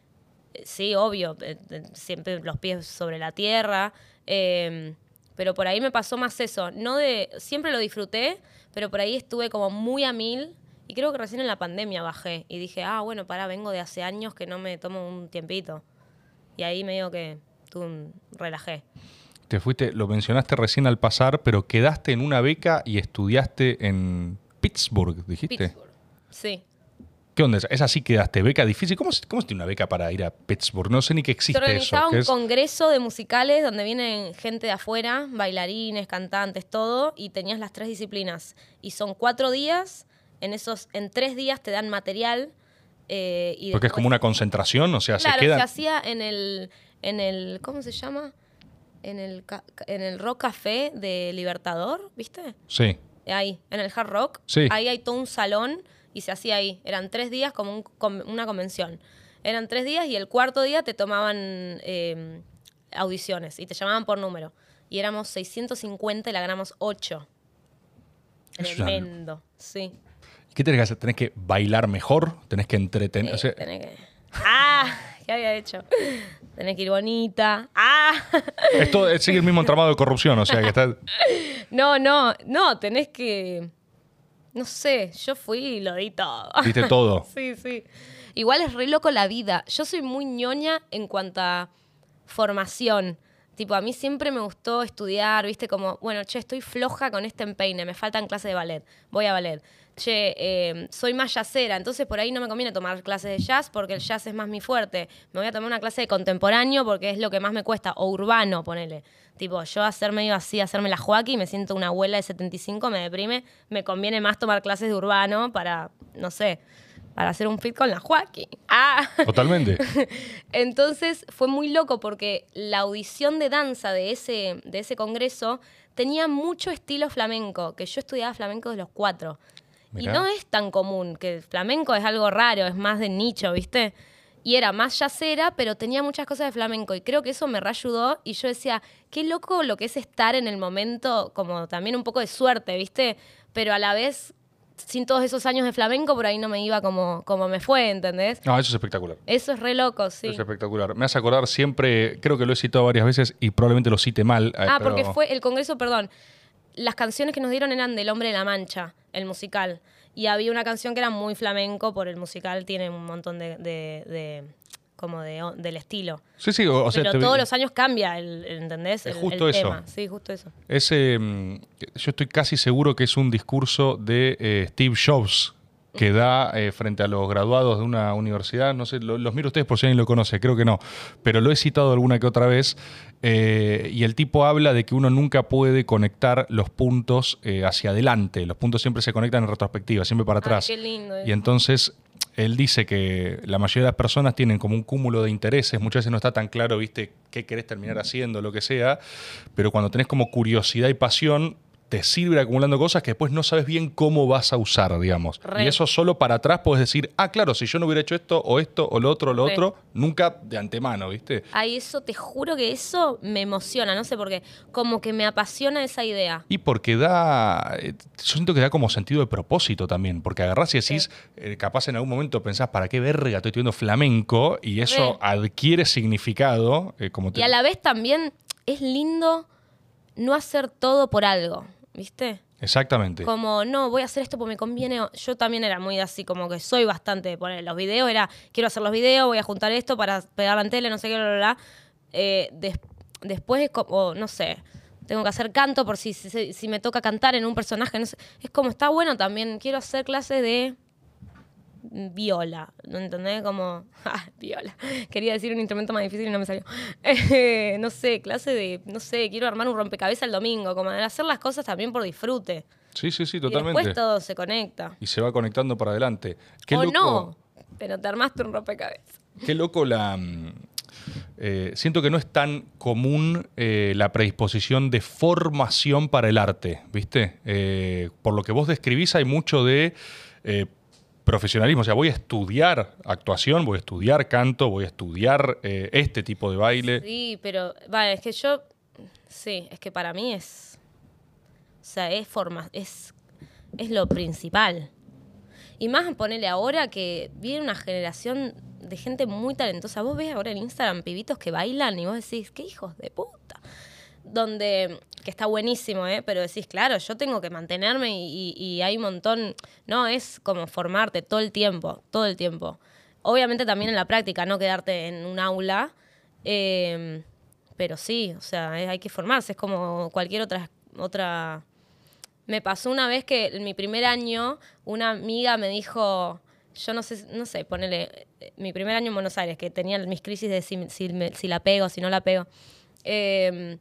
sí, 0.64 0.94
obvio, 0.94 1.36
eh, 1.42 1.58
siempre 1.92 2.40
los 2.40 2.56
pies 2.56 2.86
sobre 2.86 3.18
la 3.18 3.32
tierra, 3.32 3.92
em, 4.24 4.94
pero 5.36 5.52
por 5.52 5.66
ahí 5.66 5.78
me 5.78 5.90
pasó 5.90 6.16
más 6.16 6.40
eso, 6.40 6.70
no 6.70 6.96
de, 6.96 7.28
siempre 7.36 7.70
lo 7.70 7.78
disfruté, 7.78 8.40
pero 8.72 8.90
por 8.90 9.00
ahí 9.00 9.14
estuve 9.14 9.50
como 9.50 9.68
muy 9.68 10.04
a 10.04 10.14
mil 10.14 10.56
y 10.88 10.94
creo 10.94 11.12
que 11.12 11.18
recién 11.18 11.42
en 11.42 11.46
la 11.46 11.58
pandemia 11.58 12.02
bajé 12.02 12.46
y 12.48 12.58
dije, 12.58 12.82
ah, 12.82 13.02
bueno, 13.02 13.26
para, 13.26 13.46
vengo 13.46 13.70
de 13.72 13.80
hace 13.80 14.02
años 14.02 14.34
que 14.34 14.46
no 14.46 14.58
me 14.58 14.78
tomo 14.78 15.06
un 15.06 15.28
tiempito. 15.28 15.82
Y 16.56 16.62
ahí 16.62 16.82
me 16.82 16.94
digo 16.94 17.10
que 17.10 17.38
tú 17.68 18.12
relajé. 18.38 18.84
Te 19.48 19.60
fuiste, 19.60 19.92
lo 19.92 20.08
mencionaste 20.08 20.56
recién 20.56 20.86
al 20.86 20.98
pasar, 20.98 21.42
pero 21.42 21.66
quedaste 21.66 22.12
en 22.12 22.20
una 22.20 22.40
beca 22.40 22.82
y 22.84 22.98
estudiaste 22.98 23.86
en 23.86 24.38
Pittsburgh, 24.60 25.26
dijiste. 25.26 25.68
Pittsburgh, 25.68 25.90
sí. 26.30 26.64
¿Qué 27.34 27.42
onda? 27.42 27.58
¿Es 27.68 27.80
así 27.80 28.00
quedaste? 28.00 28.42
¿Beca 28.42 28.64
difícil? 28.64 28.96
¿Cómo, 28.96 29.10
cómo 29.28 29.42
es 29.42 29.50
una 29.50 29.64
beca 29.64 29.88
para 29.88 30.12
ir 30.12 30.22
a 30.22 30.30
Pittsburgh? 30.30 30.90
No 30.90 31.02
sé 31.02 31.14
ni 31.14 31.22
que 31.22 31.32
existe 31.32 31.58
Se 31.58 31.64
organizaba 31.64 32.08
un 32.08 32.22
congreso 32.22 32.88
de 32.90 33.00
musicales 33.00 33.64
donde 33.64 33.82
vienen 33.82 34.34
gente 34.34 34.66
de 34.66 34.72
afuera, 34.72 35.26
bailarines, 35.28 36.06
cantantes, 36.06 36.64
todo, 36.64 37.12
y 37.16 37.30
tenías 37.30 37.58
las 37.58 37.72
tres 37.72 37.88
disciplinas. 37.88 38.54
Y 38.82 38.92
son 38.92 39.14
cuatro 39.14 39.50
días 39.50 40.06
en 40.40 40.52
esos, 40.52 40.88
en 40.92 41.10
tres 41.10 41.34
días 41.34 41.60
te 41.60 41.72
dan 41.72 41.88
material. 41.88 42.52
Eh, 43.08 43.56
y 43.58 43.72
Porque 43.72 43.88
es 43.88 43.92
como 43.92 44.06
una 44.06 44.20
concentración, 44.20 44.94
o 44.94 45.00
sea, 45.00 45.18
se 45.18 45.28
queda. 45.40 45.56
se 45.56 45.62
hacía 45.62 46.00
en 46.00 46.22
el, 46.22 46.70
en 47.02 47.18
el, 47.18 47.58
¿cómo 47.62 47.82
se 47.82 47.90
llama? 47.90 48.32
En 49.04 49.18
el, 49.18 49.44
en 49.86 50.00
el 50.00 50.18
Rock 50.18 50.40
Café 50.40 50.90
de 50.94 51.32
Libertador, 51.34 52.10
¿viste? 52.16 52.54
Sí. 52.66 52.96
Ahí, 53.26 53.60
en 53.70 53.80
el 53.80 53.92
Hard 53.94 54.08
Rock. 54.08 54.40
Sí. 54.46 54.66
Ahí 54.70 54.88
hay 54.88 54.98
todo 54.98 55.16
un 55.16 55.26
salón 55.26 55.82
y 56.14 56.22
se 56.22 56.32
hacía 56.32 56.56
ahí. 56.56 56.80
Eran 56.84 57.10
tres 57.10 57.30
días 57.30 57.52
como 57.52 57.84
una 58.26 58.46
convención. 58.46 58.98
Eran 59.42 59.68
tres 59.68 59.84
días 59.84 60.06
y 60.06 60.16
el 60.16 60.26
cuarto 60.26 60.62
día 60.62 60.82
te 60.82 60.94
tomaban 60.94 61.80
em, 61.84 62.42
audiciones 62.92 63.58
y 63.58 63.66
te 63.66 63.74
llamaban 63.74 64.06
por 64.06 64.18
número. 64.18 64.52
Y 64.88 64.98
éramos 64.98 65.28
650 65.28 66.30
y 66.30 66.32
la 66.32 66.40
ganamos 66.40 66.74
8. 66.78 67.28
Tremendo, 68.56 69.42
sí. 69.58 69.92
¿Qué 70.54 70.64
tenés 70.64 70.78
que 70.78 70.82
hacer? 70.82 70.96
¿Tenés 70.96 71.16
que 71.16 71.32
bailar 71.34 71.88
mejor? 71.88 72.38
¿Tenés 72.48 72.66
que 72.66 72.76
entretener? 72.76 73.38
tenés 73.54 73.80
que... 73.80 73.96
¡Ah! 74.32 74.96
¿Qué 75.24 75.32
había 75.32 75.54
hecho? 75.54 75.82
Tenés 76.54 76.76
que 76.76 76.82
ir 76.82 76.90
bonita. 76.90 77.68
¡Ah! 77.74 78.12
Esto 78.72 79.18
sigue 79.18 79.38
el 79.38 79.44
mismo 79.44 79.60
entramado 79.60 79.88
de 79.88 79.96
corrupción, 79.96 80.38
o 80.38 80.46
sea 80.46 80.60
que 80.60 80.68
está... 80.68 80.96
No, 81.70 81.98
no, 81.98 82.34
no, 82.46 82.78
tenés 82.78 83.08
que... 83.08 83.70
No 84.52 84.64
sé, 84.64 85.10
yo 85.12 85.34
fui 85.34 85.58
y 85.58 85.80
lo 85.80 85.94
di 85.94 86.10
todo. 86.10 86.50
Diste 86.62 86.84
todo. 86.84 87.26
sí, 87.34 87.56
sí. 87.56 87.84
Igual 88.34 88.60
es 88.60 88.72
re 88.74 88.86
loco 88.86 89.10
la 89.10 89.26
vida. 89.26 89.64
Yo 89.66 89.84
soy 89.84 90.02
muy 90.02 90.24
ñoña 90.24 90.82
en 90.90 91.08
cuanto 91.08 91.40
a 91.40 91.70
formación. 92.26 93.18
Tipo, 93.54 93.74
a 93.74 93.80
mí 93.80 93.92
siempre 93.92 94.30
me 94.30 94.40
gustó 94.40 94.82
estudiar, 94.82 95.46
viste, 95.46 95.68
como, 95.68 95.98
bueno, 96.02 96.22
che, 96.24 96.38
estoy 96.38 96.60
floja 96.60 97.10
con 97.10 97.24
este 97.24 97.44
empeine, 97.44 97.84
me 97.84 97.94
faltan 97.94 98.26
clases 98.26 98.50
de 98.50 98.54
ballet, 98.54 98.84
voy 99.10 99.26
a 99.26 99.32
ballet 99.32 99.62
che, 99.94 100.34
em, 100.36 100.88
soy 100.90 101.14
más 101.14 101.32
jazzera, 101.32 101.76
entonces 101.76 102.06
por 102.06 102.20
ahí 102.20 102.32
no 102.32 102.40
me 102.40 102.48
conviene 102.48 102.72
tomar 102.72 103.02
clases 103.02 103.30
de 103.30 103.38
jazz 103.38 103.70
porque 103.70 103.94
el 103.94 104.00
jazz 104.00 104.26
es 104.26 104.34
más 104.34 104.48
mi 104.48 104.60
fuerte. 104.60 105.08
Me 105.32 105.40
voy 105.40 105.46
a 105.46 105.52
tomar 105.52 105.68
una 105.68 105.80
clase 105.80 106.02
de 106.02 106.08
contemporáneo 106.08 106.84
porque 106.84 107.10
es 107.10 107.18
lo 107.18 107.30
que 107.30 107.40
más 107.40 107.52
me 107.52 107.62
cuesta, 107.62 107.92
o 107.96 108.08
urbano, 108.08 108.64
ponele. 108.64 109.04
Tipo, 109.36 109.62
yo 109.64 109.82
hacer 109.82 110.12
medio 110.12 110.34
así, 110.34 110.60
hacerme 110.60 110.88
la 110.88 110.96
Joaquín, 110.96 111.38
me 111.38 111.46
siento 111.46 111.74
una 111.74 111.88
abuela 111.88 112.16
de 112.16 112.22
75, 112.22 112.90
me 112.90 113.00
deprime, 113.00 113.44
me 113.68 113.82
conviene 113.82 114.20
más 114.20 114.38
tomar 114.38 114.62
clases 114.62 114.88
de 114.88 114.94
urbano 114.94 115.52
para, 115.52 115.90
no 116.14 116.30
sé, 116.30 116.60
para 117.14 117.30
hacer 117.30 117.46
un 117.46 117.58
fit 117.58 117.76
con 117.76 117.90
la 117.90 118.00
Joaquín. 118.00 118.48
Ah. 118.68 119.08
Totalmente. 119.24 119.78
Entonces 120.52 121.24
fue 121.28 121.48
muy 121.48 121.68
loco 121.68 122.00
porque 122.00 122.46
la 122.52 122.80
audición 122.80 123.38
de 123.38 123.48
danza 123.48 123.92
de 123.92 124.10
ese, 124.10 124.60
de 124.64 124.80
ese 124.80 124.96
congreso 124.96 125.60
tenía 125.94 126.28
mucho 126.28 126.70
estilo 126.70 127.08
flamenco, 127.08 127.74
que 127.76 127.86
yo 127.86 128.00
estudiaba 128.00 128.34
flamenco 128.34 128.70
de 128.70 128.76
los 128.76 128.88
cuatro. 128.92 129.38
Y 129.96 130.08
no 130.08 130.26
es 130.26 130.44
tan 130.46 130.72
común, 130.72 131.16
que 131.16 131.36
el 131.36 131.42
flamenco 131.42 131.94
es 131.94 132.04
algo 132.04 132.28
raro, 132.28 132.66
es 132.66 132.74
más 132.74 132.98
de 132.98 133.08
nicho, 133.08 133.52
¿viste? 133.52 133.94
Y 134.42 134.56
era 134.56 134.72
más 134.72 134.98
yacera, 134.98 135.52
pero 135.54 135.76
tenía 135.76 136.02
muchas 136.02 136.26
cosas 136.26 136.48
de 136.48 136.52
flamenco. 136.52 136.96
Y 136.96 137.00
creo 137.00 137.22
que 137.22 137.30
eso 137.30 137.46
me 137.46 137.60
reayudó. 137.60 138.20
Y 138.24 138.32
yo 138.32 138.48
decía, 138.48 138.82
qué 139.10 139.22
loco 139.22 139.62
lo 139.62 139.76
que 139.76 139.84
es 139.84 139.96
estar 139.96 140.34
en 140.34 140.48
el 140.48 140.56
momento, 140.56 141.30
como 141.32 141.68
también 141.68 141.94
un 141.94 142.02
poco 142.02 142.18
de 142.18 142.26
suerte, 142.26 142.76
¿viste? 142.76 143.16
Pero 143.52 143.72
a 143.72 143.78
la 143.78 143.94
vez, 143.94 144.34
sin 144.76 145.06
todos 145.06 145.22
esos 145.22 145.46
años 145.46 145.64
de 145.64 145.72
flamenco, 145.72 146.14
por 146.14 146.26
ahí 146.26 146.38
no 146.38 146.48
me 146.48 146.62
iba 146.64 146.80
como, 146.80 147.22
como 147.24 147.48
me 147.48 147.60
fue, 147.60 147.90
¿entendés? 147.90 148.40
No, 148.44 148.58
eso 148.58 148.68
es 148.68 148.74
espectacular. 148.74 149.16
Eso 149.26 149.52
es 149.52 149.60
re 149.60 149.74
loco, 149.74 150.10
sí. 150.10 150.28
Es 150.28 150.38
espectacular. 150.38 150.94
Me 150.94 151.04
hace 151.04 151.18
acordar 151.18 151.46
siempre, 151.46 152.18
creo 152.20 152.36
que 152.38 152.44
lo 152.46 152.52
he 152.52 152.56
citado 152.56 152.84
varias 152.84 153.04
veces 153.06 153.34
y 153.40 153.50
probablemente 153.50 153.90
lo 153.90 153.98
cite 153.98 154.24
mal. 154.24 154.52
Ah, 154.58 154.76
pero- 154.78 154.90
porque 154.90 155.04
fue 155.04 155.32
el 155.32 155.40
congreso, 155.40 155.78
perdón. 155.78 156.10
Las 156.74 156.96
canciones 156.96 157.34
que 157.34 157.40
nos 157.40 157.50
dieron 157.50 157.70
eran 157.72 157.94
del 157.94 158.08
Hombre 158.08 158.28
de 158.28 158.34
la 158.34 158.44
Mancha, 158.44 158.94
el 159.12 159.26
musical. 159.26 159.80
Y 160.16 160.26
había 160.26 160.50
una 160.50 160.64
canción 160.64 160.94
que 160.94 161.00
era 161.00 161.10
muy 161.10 161.34
flamenco, 161.34 161.92
por 161.94 162.08
el 162.08 162.16
musical 162.16 162.64
tiene 162.64 162.90
un 162.90 163.04
montón 163.04 163.38
de. 163.38 163.56
de- 163.58 164.04
de- 164.06 164.44
como 164.96 165.20
de, 165.22 165.42
del 165.56 165.76
estilo. 165.76 166.20
Sí, 166.36 166.52
sí, 166.52 166.66
o, 166.66 166.84
o 166.84 166.90
sea, 166.92 167.02
Pero 167.04 167.18
todos 167.18 167.38
los 167.38 167.52
años 167.52 167.70
cambia, 167.72 168.18
el, 168.18 168.44
¿entendés? 168.44 169.06
Es 169.06 169.16
El, 169.16 169.20
justo 169.20 169.48
el 169.48 169.54
eso. 169.54 169.68
tema. 169.68 169.82
Sí, 169.86 170.06
justo 170.06 170.32
eso. 170.32 170.50
es, 170.68 170.88
eh, 170.92 171.60
yo 171.94 172.10
estoy 172.10 172.26
casi 172.26 172.56
seguro 172.56 172.94
que 172.96 173.04
es 173.04 173.16
un 173.16 173.30
discurso 173.30 173.96
de 173.96 174.36
eh, 174.40 174.66
Steve 174.70 174.94
Jobs 175.04 175.54
que 175.96 176.12
da 176.12 176.50
eh, 176.58 176.72
frente 176.72 177.02
a 177.02 177.08
los 177.08 177.28
graduados 177.28 177.78
de 177.78 177.84
una 177.84 178.12
universidad. 178.14 178.74
No 178.74 178.84
sé, 178.86 178.98
lo- 179.00 179.18
los 179.18 179.34
miro 179.34 179.48
ustedes 179.48 179.66
por 179.66 179.78
si 179.78 179.86
alguien 179.86 179.98
lo 179.98 180.06
conoce, 180.06 180.40
creo 180.40 180.56
que 180.56 180.64
no. 180.64 180.78
Pero 181.22 181.40
lo 181.40 181.50
he 181.52 181.56
citado 181.56 181.92
alguna 181.92 182.18
que 182.18 182.26
otra 182.26 182.46
vez. 182.46 182.76
eh, 183.22 183.90
y 183.92 184.04
el 184.04 184.14
tipo 184.14 184.44
habla 184.44 184.72
de 184.74 184.84
que 184.84 184.94
uno 184.94 185.08
nunca 185.08 185.44
puede 185.44 185.86
conectar 185.86 186.46
los 186.50 186.68
puntos 186.68 187.38
eh, 187.42 187.64
hacia 187.64 187.90
adelante. 187.90 188.44
Los 188.44 188.56
puntos 188.58 188.82
siempre 188.82 189.02
se 189.02 189.12
conectan 189.14 189.44
en 189.44 189.48
retrospectiva, 189.50 190.04
siempre 190.04 190.24
para 190.26 190.38
Ay, 190.38 190.42
atrás. 190.42 190.66
qué 190.66 190.76
lindo. 190.76 191.14
Y 191.24 191.32
entonces 191.32 191.94
él 192.36 192.56
dice 192.56 192.84
que 192.84 193.40
la 193.44 193.58
mayoría 193.58 193.84
de 193.84 193.88
las 193.88 193.94
personas 193.96 194.34
tienen 194.34 194.58
como 194.58 194.74
un 194.74 194.82
cúmulo 194.82 195.22
de 195.22 195.30
intereses, 195.30 195.80
muchas 195.80 196.00
veces 196.00 196.10
no 196.10 196.16
está 196.18 196.32
tan 196.32 196.48
claro, 196.48 196.76
viste, 196.78 197.12
qué 197.30 197.46
querés 197.46 197.66
terminar 197.66 197.98
haciendo, 197.98 198.42
lo 198.42 198.50
que 198.52 198.60
sea, 198.60 198.98
pero 199.54 199.70
cuando 199.70 199.90
tenés 199.90 200.06
como 200.08 200.30
curiosidad 200.30 200.88
y 200.88 200.94
pasión, 200.94 201.56
te 201.94 202.02
sirve 202.02 202.40
acumulando 202.40 202.76
cosas 202.76 203.04
que 203.04 203.12
después 203.12 203.30
no 203.30 203.44
sabes 203.44 203.66
bien 203.66 203.88
cómo 203.88 204.26
vas 204.26 204.52
a 204.52 204.56
usar, 204.56 204.98
digamos. 204.98 205.40
Re. 205.44 205.62
Y 205.62 205.68
eso 205.68 205.86
solo 205.86 206.18
para 206.18 206.34
atrás 206.34 206.62
puedes 206.64 206.80
decir, 206.80 207.12
ah, 207.16 207.30
claro, 207.30 207.54
si 207.54 207.66
yo 207.66 207.78
no 207.78 207.86
hubiera 207.86 208.00
hecho 208.00 208.16
esto, 208.16 208.40
o 208.40 208.58
esto, 208.58 208.88
o 208.90 208.98
lo 208.98 209.08
otro, 209.10 209.30
o 209.30 209.34
lo 209.34 209.46
Re. 209.46 209.52
otro, 209.52 209.76
nunca 209.92 210.36
de 210.42 210.58
antemano, 210.58 211.08
¿viste? 211.10 211.44
Ay, 211.52 211.76
eso, 211.76 212.00
te 212.00 212.12
juro 212.12 212.56
que 212.56 212.72
eso 212.72 213.20
me 213.22 213.42
emociona, 213.42 213.94
no 213.94 214.02
sé 214.02 214.16
por 214.16 214.28
qué. 214.28 214.42
Como 214.72 215.00
que 215.00 215.12
me 215.12 215.24
apasiona 215.24 215.84
esa 215.84 216.02
idea. 216.04 216.44
Y 216.48 216.58
porque 216.58 216.96
da, 216.96 217.76
eh, 217.78 217.92
yo 217.96 218.24
siento 218.24 218.54
que 218.54 218.60
da 218.60 218.70
como 218.70 218.88
sentido 218.90 219.20
de 219.20 219.28
propósito 219.28 219.86
también, 219.86 220.20
porque 220.20 220.42
agarrás 220.42 220.74
y 220.74 220.80
decís, 220.80 221.10
eh, 221.36 221.56
capaz 221.56 221.86
en 221.86 221.94
algún 221.94 222.08
momento 222.10 222.42
pensás, 222.42 222.70
¿para 222.70 222.88
qué 222.88 222.98
verga 222.98 223.36
estoy 223.36 223.50
estudiando 223.50 223.70
flamenco? 223.72 224.58
Y 224.62 224.80
eso 224.80 225.12
Re. 225.12 225.18
adquiere 225.20 225.84
significado, 225.84 226.96
eh, 226.98 227.10
como 227.10 227.30
te- 227.30 227.38
Y 227.38 227.44
a 227.44 227.48
la 227.48 227.62
vez 227.62 227.80
también 227.80 228.32
es 228.66 228.80
lindo 228.80 229.46
no 230.16 230.34
hacer 230.34 230.68
todo 230.68 231.08
por 231.10 231.24
algo, 231.24 231.64
¿viste? 231.94 232.40
Exactamente. 232.60 233.24
Como, 233.24 233.64
no, 233.64 233.90
voy 233.90 234.02
a 234.02 234.04
hacer 234.06 234.22
esto 234.22 234.38
porque 234.38 234.50
me 234.50 234.56
conviene. 234.56 235.00
Yo 235.14 235.36
también 235.36 235.64
era 235.64 235.78
muy 235.78 235.98
así, 236.00 236.24
como 236.24 236.48
que 236.48 236.60
soy 236.60 236.84
bastante 236.84 237.28
de 237.28 237.38
poner 237.38 237.62
los 237.64 237.76
videos, 237.76 238.08
era, 238.10 238.28
quiero 238.52 238.66
hacer 238.68 238.82
los 238.82 238.92
videos, 238.92 239.26
voy 239.26 239.38
a 239.38 239.42
juntar 239.42 239.72
esto 239.72 239.96
para 239.96 240.22
pegarla 240.22 240.62
en 240.62 240.70
tele, 240.70 240.90
no 240.90 240.98
sé 240.98 241.08
qué, 241.08 241.14
bla, 241.16 241.24
bla, 241.26 241.36
bla. 241.36 241.58
Eh, 242.12 242.48
des- 242.52 242.78
después 243.20 243.62
es 243.62 243.70
como, 243.70 244.14
no 244.14 244.28
sé, 244.28 244.62
tengo 245.06 245.22
que 245.22 245.28
hacer 245.28 245.52
canto 245.52 245.84
por 245.84 245.96
si, 245.96 246.12
si, 246.14 246.52
si 246.52 246.68
me 246.68 246.80
toca 246.80 247.00
cantar 247.02 247.34
en 247.34 247.44
un 247.44 247.54
personaje, 247.54 247.98
no 247.98 248.06
sé. 248.06 248.16
Es 248.40 248.50
como, 248.50 248.70
está 248.70 248.88
bueno 248.88 249.16
también, 249.16 249.58
quiero 249.58 249.78
hacer 249.78 250.04
clases 250.04 250.40
de 250.42 250.74
viola, 251.90 252.72
¿no 252.88 252.98
entendés? 252.98 253.42
Como, 253.42 253.84
ah, 254.04 254.24
viola. 254.38 254.76
Quería 255.10 255.32
decir 255.34 255.52
un 255.52 255.58
instrumento 255.58 255.92
más 255.92 256.02
difícil 256.02 256.28
y 256.28 256.30
no 256.30 256.38
me 256.38 256.46
salió. 256.46 256.64
Eh, 257.02 257.76
no 257.80 257.90
sé, 257.90 258.20
clase 258.20 258.54
de, 258.54 258.80
no 258.86 259.00
sé, 259.00 259.28
quiero 259.30 259.46
armar 259.46 259.68
un 259.68 259.76
rompecabezas 259.76 260.24
el 260.24 260.32
domingo, 260.32 260.74
como 260.74 260.90
hacer 260.90 261.24
las 261.24 261.38
cosas 261.38 261.64
también 261.64 261.92
por 261.92 262.02
disfrute. 262.02 262.64
Sí, 262.94 263.10
sí, 263.10 263.26
sí, 263.26 263.38
Y 263.38 263.40
totalmente. 263.40 263.78
después 263.78 263.94
todo 263.94 264.20
se 264.20 264.34
conecta. 264.34 264.96
Y 265.00 265.06
se 265.06 265.20
va 265.20 265.32
conectando 265.32 265.76
para 265.76 265.90
adelante. 265.90 266.36
Qué 266.66 266.76
o 266.76 266.84
loco, 266.84 266.92
no, 266.92 267.36
pero 267.78 267.98
te 267.98 268.08
armaste 268.08 268.42
un 268.42 268.52
rompecabezas. 268.52 269.20
Qué 269.44 269.54
loco 269.54 269.84
la... 269.84 270.16
mm, 270.16 270.52
eh, 271.38 271.72
siento 271.74 272.02
que 272.02 272.10
no 272.10 272.16
es 272.16 272.26
tan 272.26 272.66
común 272.78 273.48
eh, 273.56 273.94
la 273.96 274.12
predisposición 274.12 274.90
de 274.90 275.00
formación 275.00 276.08
para 276.08 276.28
el 276.28 276.38
arte, 276.38 276.82
¿viste? 276.92 277.40
Eh, 277.44 278.10
por 278.22 278.32
lo 278.34 278.44
que 278.44 278.52
vos 278.52 278.68
describís 278.68 279.16
hay 279.16 279.24
mucho 279.24 279.64
de 279.64 279.94
profesionalismo, 281.24 281.80
o 281.80 281.84
sea, 281.84 281.94
voy 281.94 282.08
a 282.08 282.12
estudiar 282.12 282.96
actuación, 283.04 283.64
voy 283.64 283.76
a 283.76 283.78
estudiar 283.78 284.28
canto, 284.28 284.70
voy 284.70 284.84
a 284.84 284.88
estudiar 284.88 285.58
eh, 285.62 285.88
este 285.92 286.22
tipo 286.22 286.50
de 286.50 286.56
baile. 286.56 287.00
Sí, 287.00 287.38
pero, 287.42 287.74
vale, 287.88 288.12
es 288.12 288.20
que 288.20 288.32
yo, 288.32 288.62
sí, 289.28 289.66
es 289.70 289.80
que 289.80 289.90
para 289.90 290.12
mí 290.12 290.34
es, 290.34 290.78
o 291.80 291.84
sea, 291.84 292.10
es 292.12 292.28
forma, 292.28 292.68
es, 292.72 293.14
es 293.78 293.90
lo 293.90 294.06
principal. 294.06 294.90
Y 295.78 295.88
más 295.88 296.14
ponerle 296.14 296.46
ahora 296.46 296.88
que 296.88 297.30
viene 297.34 297.62
una 297.62 297.74
generación 297.74 298.54
de 298.80 298.96
gente 298.96 299.26
muy 299.26 299.54
talentosa. 299.54 300.02
Vos 300.02 300.16
ves 300.16 300.34
ahora 300.34 300.50
en 300.50 300.58
Instagram 300.58 301.02
pibitos 301.02 301.38
que 301.38 301.50
bailan 301.50 301.98
y 301.98 302.06
vos 302.06 302.14
decís, 302.14 302.50
qué 302.50 302.62
hijos 302.62 302.96
de 302.96 303.10
puta. 303.10 303.60
Donde, 304.24 305.00
que 305.22 305.30
está 305.30 305.46
buenísimo, 305.46 306.06
¿eh? 306.06 306.22
Pero 306.22 306.40
decís, 306.40 306.66
claro, 306.66 306.98
yo 306.98 307.16
tengo 307.16 307.40
que 307.40 307.50
mantenerme 307.50 308.10
y, 308.10 308.82
hay 308.82 308.96
un 308.96 309.02
montón, 309.02 309.54
no, 309.86 310.06
es 310.06 310.40
como 310.40 310.66
formarte 310.66 311.22
todo 311.22 311.40
el 311.40 311.52
tiempo, 311.52 312.02
todo 312.10 312.26
el 312.26 312.36
tiempo. 312.36 312.78
Obviamente 313.22 313.64
también 313.64 313.90
en 313.90 313.96
la 313.96 314.04
práctica, 314.06 314.44
no 314.44 314.58
quedarte 314.58 315.08
en 315.08 315.26
un 315.26 315.38
aula, 315.38 315.92
eh, 316.44 317.22
pero 317.76 317.96
sí, 317.96 318.34
o 318.36 318.40
sea, 318.40 318.72
hay 318.72 318.98
que 318.98 319.08
formarse, 319.08 319.52
es 319.52 319.58
como 319.58 320.10
cualquier 320.10 320.42
otra, 320.42 320.70
otra... 320.98 321.64
Me 322.46 322.60
pasó 322.60 322.90
una 322.90 323.08
vez 323.08 323.24
que 323.24 323.46
en 323.46 323.64
mi 323.64 323.72
primer 323.72 324.04
año 324.04 324.58
una 324.84 325.10
amiga 325.10 325.56
me 325.56 325.68
dijo, 325.68 326.40
yo 326.74 326.92
no 326.92 327.02
sé, 327.02 327.26
no 327.32 327.46
sé, 327.46 327.64
ponele, 327.64 328.26
mi 328.58 328.74
primer 328.74 328.94
año 328.96 329.08
en 329.08 329.14
Buenos 329.14 329.38
Aires, 329.38 329.56
que 329.56 329.70
tenía 329.70 329.98
mis 330.00 330.20
crisis 330.20 330.50
de 330.50 330.60
si, 330.60 330.90
si 330.90 331.10
si 331.34 331.48
la 331.48 331.60
pego, 331.60 331.88
si 331.88 332.02
no 332.02 332.10
la 332.10 332.20
pego. 332.20 332.46
Eh, 333.04 333.78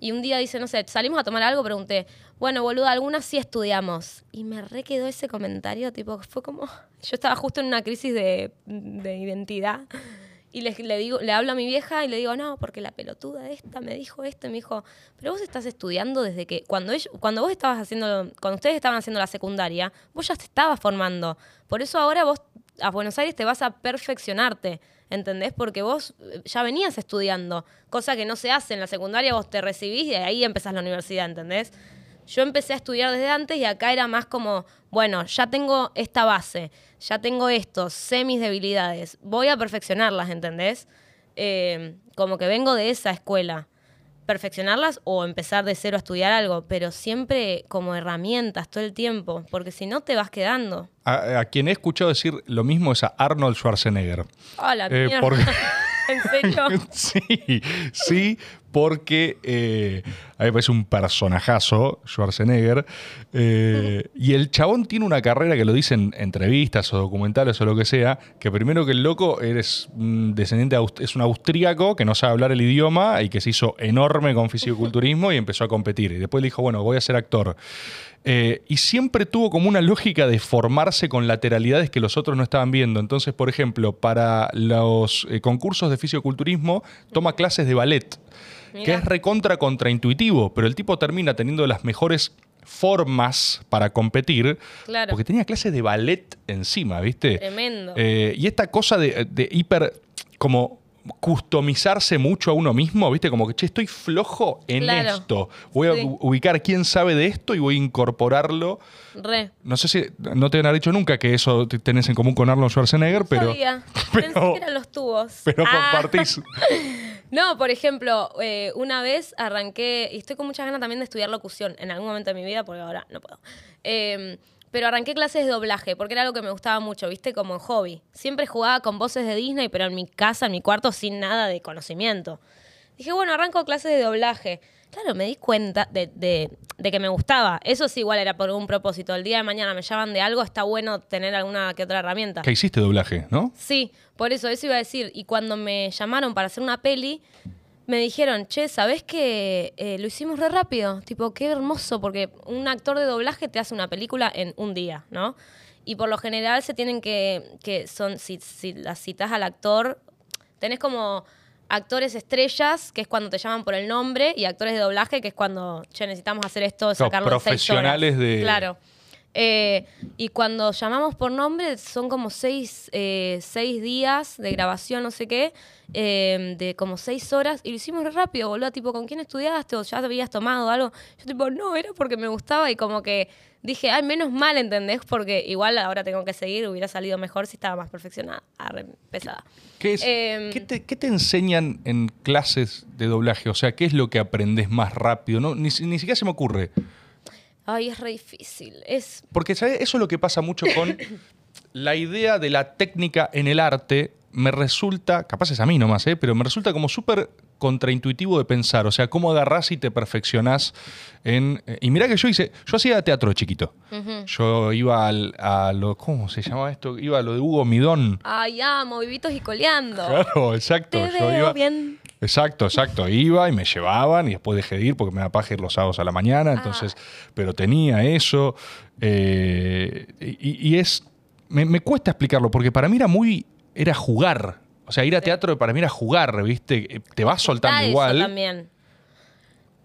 y 0.00 0.12
un 0.12 0.22
día 0.22 0.38
dice, 0.38 0.60
no 0.60 0.66
sé, 0.66 0.84
salimos 0.88 1.18
a 1.18 1.24
tomar 1.24 1.42
algo, 1.42 1.62
pregunté, 1.62 2.06
bueno, 2.38 2.62
boluda, 2.62 2.90
algunas 2.90 3.24
sí 3.24 3.38
estudiamos. 3.38 4.24
Y 4.32 4.44
me 4.44 4.62
re 4.62 4.82
quedó 4.82 5.06
ese 5.06 5.28
comentario, 5.28 5.92
tipo, 5.92 6.18
fue 6.18 6.42
como, 6.42 6.66
yo 7.02 7.14
estaba 7.14 7.36
justo 7.36 7.60
en 7.60 7.66
una 7.66 7.82
crisis 7.82 8.12
de, 8.14 8.52
de 8.66 9.16
identidad. 9.16 9.80
Y 10.52 10.62
le, 10.62 10.96
digo, 10.96 11.18
le 11.20 11.32
hablo 11.32 11.52
a 11.52 11.54
mi 11.54 11.66
vieja 11.66 12.02
y 12.04 12.08
le 12.08 12.16
digo, 12.16 12.34
no, 12.34 12.56
porque 12.56 12.80
la 12.80 12.90
pelotuda 12.90 13.50
esta 13.50 13.82
me 13.82 13.94
dijo 13.94 14.24
esto 14.24 14.46
y 14.46 14.50
me 14.50 14.54
dijo, 14.54 14.84
pero 15.18 15.32
vos 15.32 15.42
estás 15.42 15.66
estudiando 15.66 16.22
desde 16.22 16.46
que, 16.46 16.64
cuando, 16.66 16.92
ellos, 16.92 17.10
cuando 17.20 17.42
vos 17.42 17.50
estabas 17.50 17.78
haciendo, 17.78 18.30
cuando 18.40 18.54
ustedes 18.54 18.74
estaban 18.74 18.96
haciendo 18.96 19.20
la 19.20 19.26
secundaria, 19.26 19.92
vos 20.14 20.28
ya 20.28 20.34
te 20.34 20.44
estabas 20.44 20.80
formando. 20.80 21.36
Por 21.66 21.82
eso 21.82 21.98
ahora 21.98 22.24
vos 22.24 22.40
a 22.80 22.90
Buenos 22.90 23.18
Aires 23.18 23.36
te 23.36 23.44
vas 23.44 23.60
a 23.60 23.70
perfeccionarte, 23.70 24.80
¿entendés? 25.10 25.52
Porque 25.52 25.82
vos 25.82 26.14
eh, 26.20 26.42
ya 26.44 26.62
venías 26.62 26.98
estudiando, 26.98 27.64
cosa 27.90 28.16
que 28.16 28.24
no 28.24 28.36
se 28.36 28.50
hace 28.50 28.74
en 28.74 28.80
la 28.80 28.86
secundaria, 28.86 29.34
vos 29.34 29.48
te 29.48 29.60
recibís 29.60 30.04
y 30.04 30.14
ahí 30.14 30.44
empezás 30.44 30.72
la 30.74 30.80
universidad, 30.80 31.26
¿entendés? 31.26 31.72
Yo 32.26 32.42
empecé 32.42 32.72
a 32.72 32.76
estudiar 32.76 33.12
desde 33.12 33.28
antes 33.28 33.56
y 33.56 33.64
acá 33.64 33.92
era 33.92 34.08
más 34.08 34.26
como, 34.26 34.66
bueno, 34.90 35.24
ya 35.26 35.46
tengo 35.46 35.92
esta 35.94 36.24
base, 36.24 36.72
ya 36.98 37.20
tengo 37.20 37.48
esto, 37.48 37.88
sé 37.88 38.24
mis 38.24 38.40
debilidades, 38.40 39.18
voy 39.22 39.48
a 39.48 39.56
perfeccionarlas, 39.56 40.30
¿entendés? 40.30 40.88
Eh, 41.36 41.96
como 42.16 42.36
que 42.38 42.48
vengo 42.48 42.74
de 42.74 42.90
esa 42.90 43.10
escuela, 43.10 43.68
perfeccionarlas 44.26 45.00
o 45.04 45.24
empezar 45.24 45.64
de 45.64 45.74
cero 45.74 45.96
a 45.96 45.98
estudiar 45.98 46.32
algo, 46.32 46.66
pero 46.68 46.90
siempre 46.90 47.64
como 47.68 47.94
herramientas 47.94 48.68
todo 48.68 48.84
el 48.84 48.92
tiempo, 48.92 49.46
porque 49.50 49.70
si 49.70 49.86
no 49.86 50.00
te 50.02 50.16
vas 50.16 50.30
quedando. 50.30 50.88
A, 51.04 51.38
a 51.38 51.44
quien 51.46 51.68
he 51.68 51.72
escuchado 51.72 52.08
decir 52.10 52.34
lo 52.46 52.64
mismo 52.64 52.92
es 52.92 53.04
a 53.04 53.14
Arnold 53.18 53.56
Schwarzenegger. 53.56 54.24
Hola, 54.58 54.86
Eh, 54.90 55.06
mierda. 55.06 55.20
por- 55.20 55.34
¿En 56.08 56.22
serio? 56.30 56.66
sí, 56.90 57.20
sí, 57.92 58.38
porque 58.76 59.38
eh, 59.42 60.02
A 60.36 60.42
mí 60.42 60.48
me 60.48 60.52
parece 60.52 60.70
un 60.70 60.84
personajazo, 60.84 62.02
Schwarzenegger. 62.06 62.84
Eh, 63.32 64.10
y 64.14 64.34
el 64.34 64.50
chabón 64.50 64.84
tiene 64.84 65.06
una 65.06 65.22
carrera 65.22 65.56
que 65.56 65.64
lo 65.64 65.72
dicen 65.72 66.12
en 66.14 66.24
entrevistas 66.24 66.92
o 66.92 66.98
documentales 66.98 67.58
o 67.62 67.64
lo 67.64 67.74
que 67.74 67.86
sea, 67.86 68.18
que 68.38 68.50
primero 68.50 68.84
que 68.84 68.92
el 68.92 69.02
loco 69.02 69.40
eres 69.40 69.88
descendiente, 69.94 70.76
de 70.76 70.84
es 71.00 71.16
un 71.16 71.22
austríaco 71.22 71.96
que 71.96 72.04
no 72.04 72.14
sabe 72.14 72.32
hablar 72.32 72.52
el 72.52 72.60
idioma 72.60 73.22
y 73.22 73.30
que 73.30 73.40
se 73.40 73.48
hizo 73.48 73.76
enorme 73.78 74.34
con 74.34 74.50
fisicoculturismo 74.50 75.32
y 75.32 75.38
empezó 75.38 75.64
a 75.64 75.68
competir. 75.68 76.12
Y 76.12 76.18
después 76.18 76.42
le 76.42 76.48
dijo, 76.48 76.60
bueno, 76.60 76.82
voy 76.82 76.98
a 76.98 77.00
ser 77.00 77.16
actor. 77.16 77.56
Eh, 78.28 78.62
y 78.66 78.78
siempre 78.78 79.24
tuvo 79.24 79.50
como 79.50 79.68
una 79.68 79.80
lógica 79.80 80.26
de 80.26 80.40
formarse 80.40 81.08
con 81.08 81.28
lateralidades 81.28 81.90
que 81.90 82.00
los 82.00 82.16
otros 82.16 82.36
no 82.36 82.42
estaban 82.42 82.72
viendo. 82.72 82.98
Entonces, 82.98 83.32
por 83.32 83.48
ejemplo, 83.48 83.92
para 83.92 84.50
los 84.52 85.28
eh, 85.30 85.40
concursos 85.40 85.90
de 85.90 85.96
fisiculturismo, 85.96 86.82
toma 87.12 87.34
clases 87.34 87.68
de 87.68 87.74
ballet, 87.74 88.18
que 88.72 88.94
es 88.94 89.04
recontra 89.04 89.56
contraintuitivo, 89.56 90.54
pero 90.54 90.66
el 90.66 90.74
tipo 90.74 90.98
termina 90.98 91.34
teniendo 91.34 91.66
las 91.66 91.84
mejores 91.84 92.32
formas 92.62 93.62
para 93.68 93.90
competir, 93.90 94.58
porque 95.08 95.24
tenía 95.24 95.44
clases 95.44 95.72
de 95.72 95.82
ballet 95.82 96.36
encima, 96.46 97.00
¿viste? 97.00 97.38
Tremendo. 97.38 97.94
Eh, 97.96 98.34
y 98.36 98.46
esta 98.46 98.66
cosa 98.68 98.98
de, 98.98 99.26
de 99.30 99.48
hiper, 99.50 100.00
como 100.38 100.80
customizarse 101.20 102.18
mucho 102.18 102.50
a 102.50 102.54
uno 102.54 102.74
mismo, 102.74 103.10
¿viste? 103.10 103.30
Como 103.30 103.46
que, 103.46 103.54
che, 103.54 103.66
estoy 103.66 103.86
flojo 103.86 104.60
en 104.66 104.88
esto. 104.88 105.48
Voy 105.72 105.88
a 105.88 105.92
ubicar 106.20 106.62
quién 106.62 106.84
sabe 106.84 107.14
de 107.14 107.26
esto 107.26 107.54
y 107.54 107.58
voy 107.58 107.76
a 107.76 107.78
incorporarlo. 107.78 108.80
Re. 109.14 109.50
No 109.62 109.76
sé 109.76 109.88
si 109.88 110.04
no 110.18 110.50
te 110.50 110.58
han 110.58 110.74
dicho 110.74 110.92
nunca 110.92 111.18
que 111.18 111.34
eso 111.34 111.66
tenés 111.68 112.08
en 112.08 112.14
común 112.14 112.34
con 112.34 112.50
Arnold 112.50 112.70
Schwarzenegger, 112.70 113.24
pero, 113.28 113.54
pero. 114.12 114.32
Pensé 114.34 114.40
que 114.40 114.56
eran 114.56 114.74
los 114.74 114.90
tubos. 114.90 115.40
Pero 115.44 115.64
ah. 115.66 115.90
compartís. 115.92 116.40
no, 117.30 117.58
por 117.58 117.70
ejemplo, 117.70 118.30
eh, 118.40 118.72
una 118.74 119.02
vez 119.02 119.34
arranqué, 119.38 120.10
y 120.12 120.18
estoy 120.18 120.36
con 120.36 120.46
muchas 120.46 120.66
ganas 120.66 120.80
también 120.80 121.00
de 121.00 121.04
estudiar 121.04 121.30
locución 121.30 121.76
en 121.78 121.90
algún 121.90 122.08
momento 122.08 122.30
de 122.30 122.34
mi 122.34 122.44
vida, 122.44 122.64
porque 122.64 122.80
ahora 122.80 123.06
no 123.10 123.20
puedo. 123.20 123.38
Eh, 123.84 124.38
pero 124.76 124.88
arranqué 124.88 125.14
clases 125.14 125.46
de 125.46 125.50
doblaje 125.50 125.96
porque 125.96 126.12
era 126.12 126.20
algo 126.20 126.34
que 126.34 126.42
me 126.42 126.50
gustaba 126.50 126.80
mucho, 126.80 127.08
¿viste? 127.08 127.32
Como 127.32 127.54
en 127.54 127.60
hobby. 127.60 128.02
Siempre 128.12 128.46
jugaba 128.46 128.80
con 128.80 128.98
voces 128.98 129.26
de 129.26 129.34
Disney, 129.34 129.70
pero 129.70 129.86
en 129.86 129.94
mi 129.94 130.06
casa, 130.06 130.46
en 130.46 130.52
mi 130.52 130.60
cuarto, 130.60 130.92
sin 130.92 131.18
nada 131.18 131.46
de 131.46 131.62
conocimiento. 131.62 132.40
Dije, 132.98 133.12
bueno, 133.12 133.32
arranco 133.32 133.64
clases 133.64 133.92
de 133.92 134.02
doblaje. 134.02 134.60
Claro, 134.96 135.14
me 135.14 135.26
di 135.26 135.36
cuenta 135.36 135.86
de, 135.92 136.10
de, 136.14 136.90
que 136.90 136.98
me 136.98 137.08
gustaba. 137.08 137.60
Eso 137.64 137.86
sí, 137.86 138.00
igual 138.00 138.18
era 138.18 138.38
por 138.38 138.48
un 138.48 138.66
propósito. 138.66 139.14
El 139.14 139.24
día 139.24 139.36
de 139.36 139.42
mañana 139.42 139.74
me 139.74 139.82
llaman 139.82 140.14
de 140.14 140.22
algo, 140.22 140.40
está 140.40 140.62
bueno 140.62 141.00
tener 141.00 141.34
alguna 141.34 141.74
que 141.74 141.82
otra 141.82 141.98
herramienta. 141.98 142.40
¿Qué 142.40 142.52
hiciste 142.52 142.80
doblaje, 142.80 143.26
no? 143.28 143.52
Sí, 143.54 143.92
por 144.16 144.32
eso, 144.32 144.48
eso 144.48 144.64
iba 144.64 144.76
a 144.76 144.78
decir. 144.78 145.10
Y 145.14 145.24
cuando 145.24 145.58
me 145.58 145.90
llamaron 145.90 146.32
para 146.32 146.46
hacer 146.46 146.62
una 146.62 146.80
peli, 146.80 147.20
me 147.86 147.98
dijeron, 147.98 148.46
che, 148.46 148.68
¿sabés 148.68 149.02
que 149.02 149.74
eh, 149.76 149.98
lo 149.98 150.06
hicimos 150.06 150.38
re 150.38 150.48
rápido? 150.48 151.02
Tipo, 151.02 151.34
qué 151.34 151.48
hermoso, 151.48 152.00
porque 152.00 152.30
un 152.46 152.66
actor 152.66 152.98
de 152.98 153.04
doblaje 153.04 153.48
te 153.48 153.58
hace 153.58 153.74
una 153.74 153.88
película 153.88 154.32
en 154.34 154.54
un 154.56 154.72
día, 154.72 155.04
¿no? 155.10 155.36
Y 155.84 155.96
por 155.96 156.08
lo 156.08 156.16
general 156.16 156.62
se 156.62 156.72
tienen 156.72 157.02
que, 157.02 157.58
que 157.62 157.86
son, 157.86 158.18
si, 158.18 158.38
si 158.40 158.72
las 158.72 158.98
citas 158.98 159.30
al 159.30 159.42
actor, 159.42 160.00
tenés 160.58 160.78
como 160.78 161.26
actores 161.68 162.14
estrellas, 162.14 162.92
que 162.92 163.00
es 163.02 163.08
cuando 163.08 163.30
te 163.30 163.38
llaman 163.38 163.64
por 163.64 163.74
el 163.74 163.88
nombre, 163.88 164.34
y 164.36 164.44
actores 164.44 164.74
de 164.74 164.80
doblaje, 164.80 165.20
que 165.20 165.28
es 165.28 165.34
cuando, 165.34 165.82
che, 165.92 166.06
necesitamos 166.06 166.44
hacer 166.46 166.62
esto, 166.62 166.94
sacarlo 166.94 167.28
profesionales 167.28 168.18
de... 168.18 168.40
Claro. 168.40 168.76
Eh, 169.38 169.84
y 170.16 170.28
cuando 170.28 170.72
llamamos 170.72 171.14
por 171.14 171.30
nombre, 171.30 171.76
son 171.76 172.08
como 172.08 172.30
seis, 172.30 172.88
eh, 172.92 173.38
seis 173.42 173.82
días 173.82 174.38
de 174.38 174.50
grabación, 174.52 175.02
no 175.02 175.10
sé 175.10 175.28
qué, 175.28 175.52
eh, 175.92 176.54
de 176.56 176.74
como 176.74 176.96
seis 176.96 177.34
horas, 177.34 177.60
y 177.62 177.68
lo 177.68 177.76
hicimos 177.76 178.14
rápido, 178.14 178.48
boludo, 178.48 178.70
tipo, 178.70 178.94
¿con 178.94 179.06
quién 179.06 179.20
estudiaste? 179.20 179.76
¿O 179.76 179.82
ya 179.82 179.98
te 179.98 180.06
habías 180.06 180.30
tomado 180.30 180.70
algo? 180.70 180.90
Yo 181.18 181.26
tipo, 181.26 181.50
no, 181.50 181.76
era 181.76 181.90
porque 181.94 182.16
me 182.16 182.28
gustaba 182.28 182.70
y 182.70 182.76
como 182.76 183.02
que 183.02 183.28
dije, 183.66 183.90
ay, 183.90 184.02
menos 184.02 184.30
mal, 184.30 184.56
¿entendés? 184.56 185.00
Porque 185.06 185.44
igual 185.46 185.76
ahora 185.78 186.04
tengo 186.04 186.24
que 186.24 186.32
seguir, 186.32 186.66
hubiera 186.68 186.88
salido 186.88 187.18
mejor 187.18 187.46
si 187.46 187.56
estaba 187.56 187.76
más 187.76 187.90
perfeccionada, 187.90 188.42
pesada. 189.10 189.44
¿Qué, 189.78 189.94
es, 189.94 190.02
em, 190.04 190.50
¿qué, 190.52 190.96
te, 190.96 191.06
enseñan 191.06 191.80
en 191.84 192.08
clases 192.22 192.86
de 192.96 193.06
doblaje? 193.06 193.50
O 193.50 193.54
sea, 193.54 193.72
¿qué 193.72 193.84
es 193.84 193.92
lo 193.92 194.08
que 194.08 194.18
aprendes 194.18 194.70
más 194.70 194.94
rápido? 194.94 195.40
No, 195.40 195.54
ni, 195.54 195.68
ni 195.68 195.98
siquiera 195.98 196.16
se 196.16 196.24
me 196.24 196.30
ocurre. 196.30 196.70
Ay, 197.66 197.88
es 197.88 197.98
re 197.98 198.10
difícil. 198.10 198.74
Es... 198.86 199.24
Porque 199.32 199.54
¿sabes? 199.54 199.80
eso 199.80 199.96
es 199.96 200.00
lo 200.00 200.08
que 200.08 200.18
pasa 200.18 200.40
mucho 200.40 200.66
con 200.74 200.96
la 201.72 201.96
idea 201.96 202.38
de 202.38 202.50
la 202.50 202.74
técnica 202.74 203.28
en 203.32 203.48
el 203.48 203.58
arte. 203.58 204.12
Me 204.36 204.50
resulta, 204.50 205.24
capaz 205.24 205.50
es 205.50 205.60
a 205.60 205.66
mí 205.66 205.78
nomás, 205.78 206.06
¿eh? 206.06 206.14
pero 206.14 206.34
me 206.34 206.44
resulta 206.44 206.74
como 206.74 206.90
súper 206.90 207.30
contraintuitivo 207.58 208.38
de 208.38 208.44
pensar. 208.44 208.86
O 208.86 208.92
sea, 208.92 209.08
cómo 209.08 209.30
agarrás 209.30 209.70
y 209.70 209.76
te 209.76 209.90
perfeccionás 209.90 210.74
en. 211.24 211.62
Eh, 211.66 211.78
y 211.80 211.90
mira 211.90 212.08
que 212.08 212.16
yo 212.16 212.28
hice. 212.28 212.52
Yo 212.66 212.76
hacía 212.76 213.02
teatro 213.02 213.32
chiquito. 213.32 213.74
Yo 214.26 214.72
iba 214.72 215.08
al, 215.08 215.34
a 215.38 215.72
lo. 215.72 215.96
¿Cómo 215.96 216.28
se 216.28 216.42
llama 216.42 216.70
esto? 216.70 216.98
Iba 216.98 217.18
a 217.18 217.22
lo 217.22 217.34
de 217.34 217.40
Hugo 217.40 217.64
Midón. 217.64 218.20
Ay, 218.24 218.60
amo, 218.60 219.00
vivitos 219.00 219.32
y 219.32 219.40
coleando. 219.40 220.06
Claro, 220.06 220.54
exacto. 220.54 220.98
Te 220.98 221.18
yo 221.18 221.32
iba, 221.32 221.52
bien. 221.52 221.98
Exacto, 222.20 222.66
exacto. 222.66 223.08
Iba 223.08 223.48
y 223.48 223.52
me 223.52 223.64
llevaban 223.64 224.28
y 224.28 224.32
después 224.32 224.56
dejé 224.56 224.76
de 224.78 224.84
ir 224.86 224.96
porque 224.96 225.14
me 225.14 225.20
da 225.20 225.30
paja 225.30 225.54
ir 225.54 225.60
los 225.60 225.74
sábados 225.74 225.98
a 225.98 226.04
la 226.04 226.12
mañana. 226.12 226.52
Entonces, 226.52 226.94
ah. 226.96 227.30
pero 227.34 227.54
tenía 227.54 228.04
eso. 228.04 228.54
Eh, 229.00 230.06
y, 230.20 230.76
es. 230.76 231.04
Me, 231.48 231.80
cuesta 231.80 232.10
explicarlo 232.10 232.50
porque 232.50 232.72
para 232.72 232.88
mí 232.88 232.96
era 232.96 233.06
muy. 233.06 233.46
Era 233.76 233.94
jugar. 233.94 234.60
O 234.86 234.92
sea, 234.92 235.04
ir 235.04 235.14
a 235.16 235.20
teatro 235.20 235.58
para 235.58 235.72
mí 235.72 235.80
era 235.80 235.88
jugar, 235.88 236.42
¿viste? 236.42 237.02
Te 237.14 237.24
vas 237.24 237.42
soltando 237.42 237.86
igual. 237.86 238.18
también. 238.18 238.70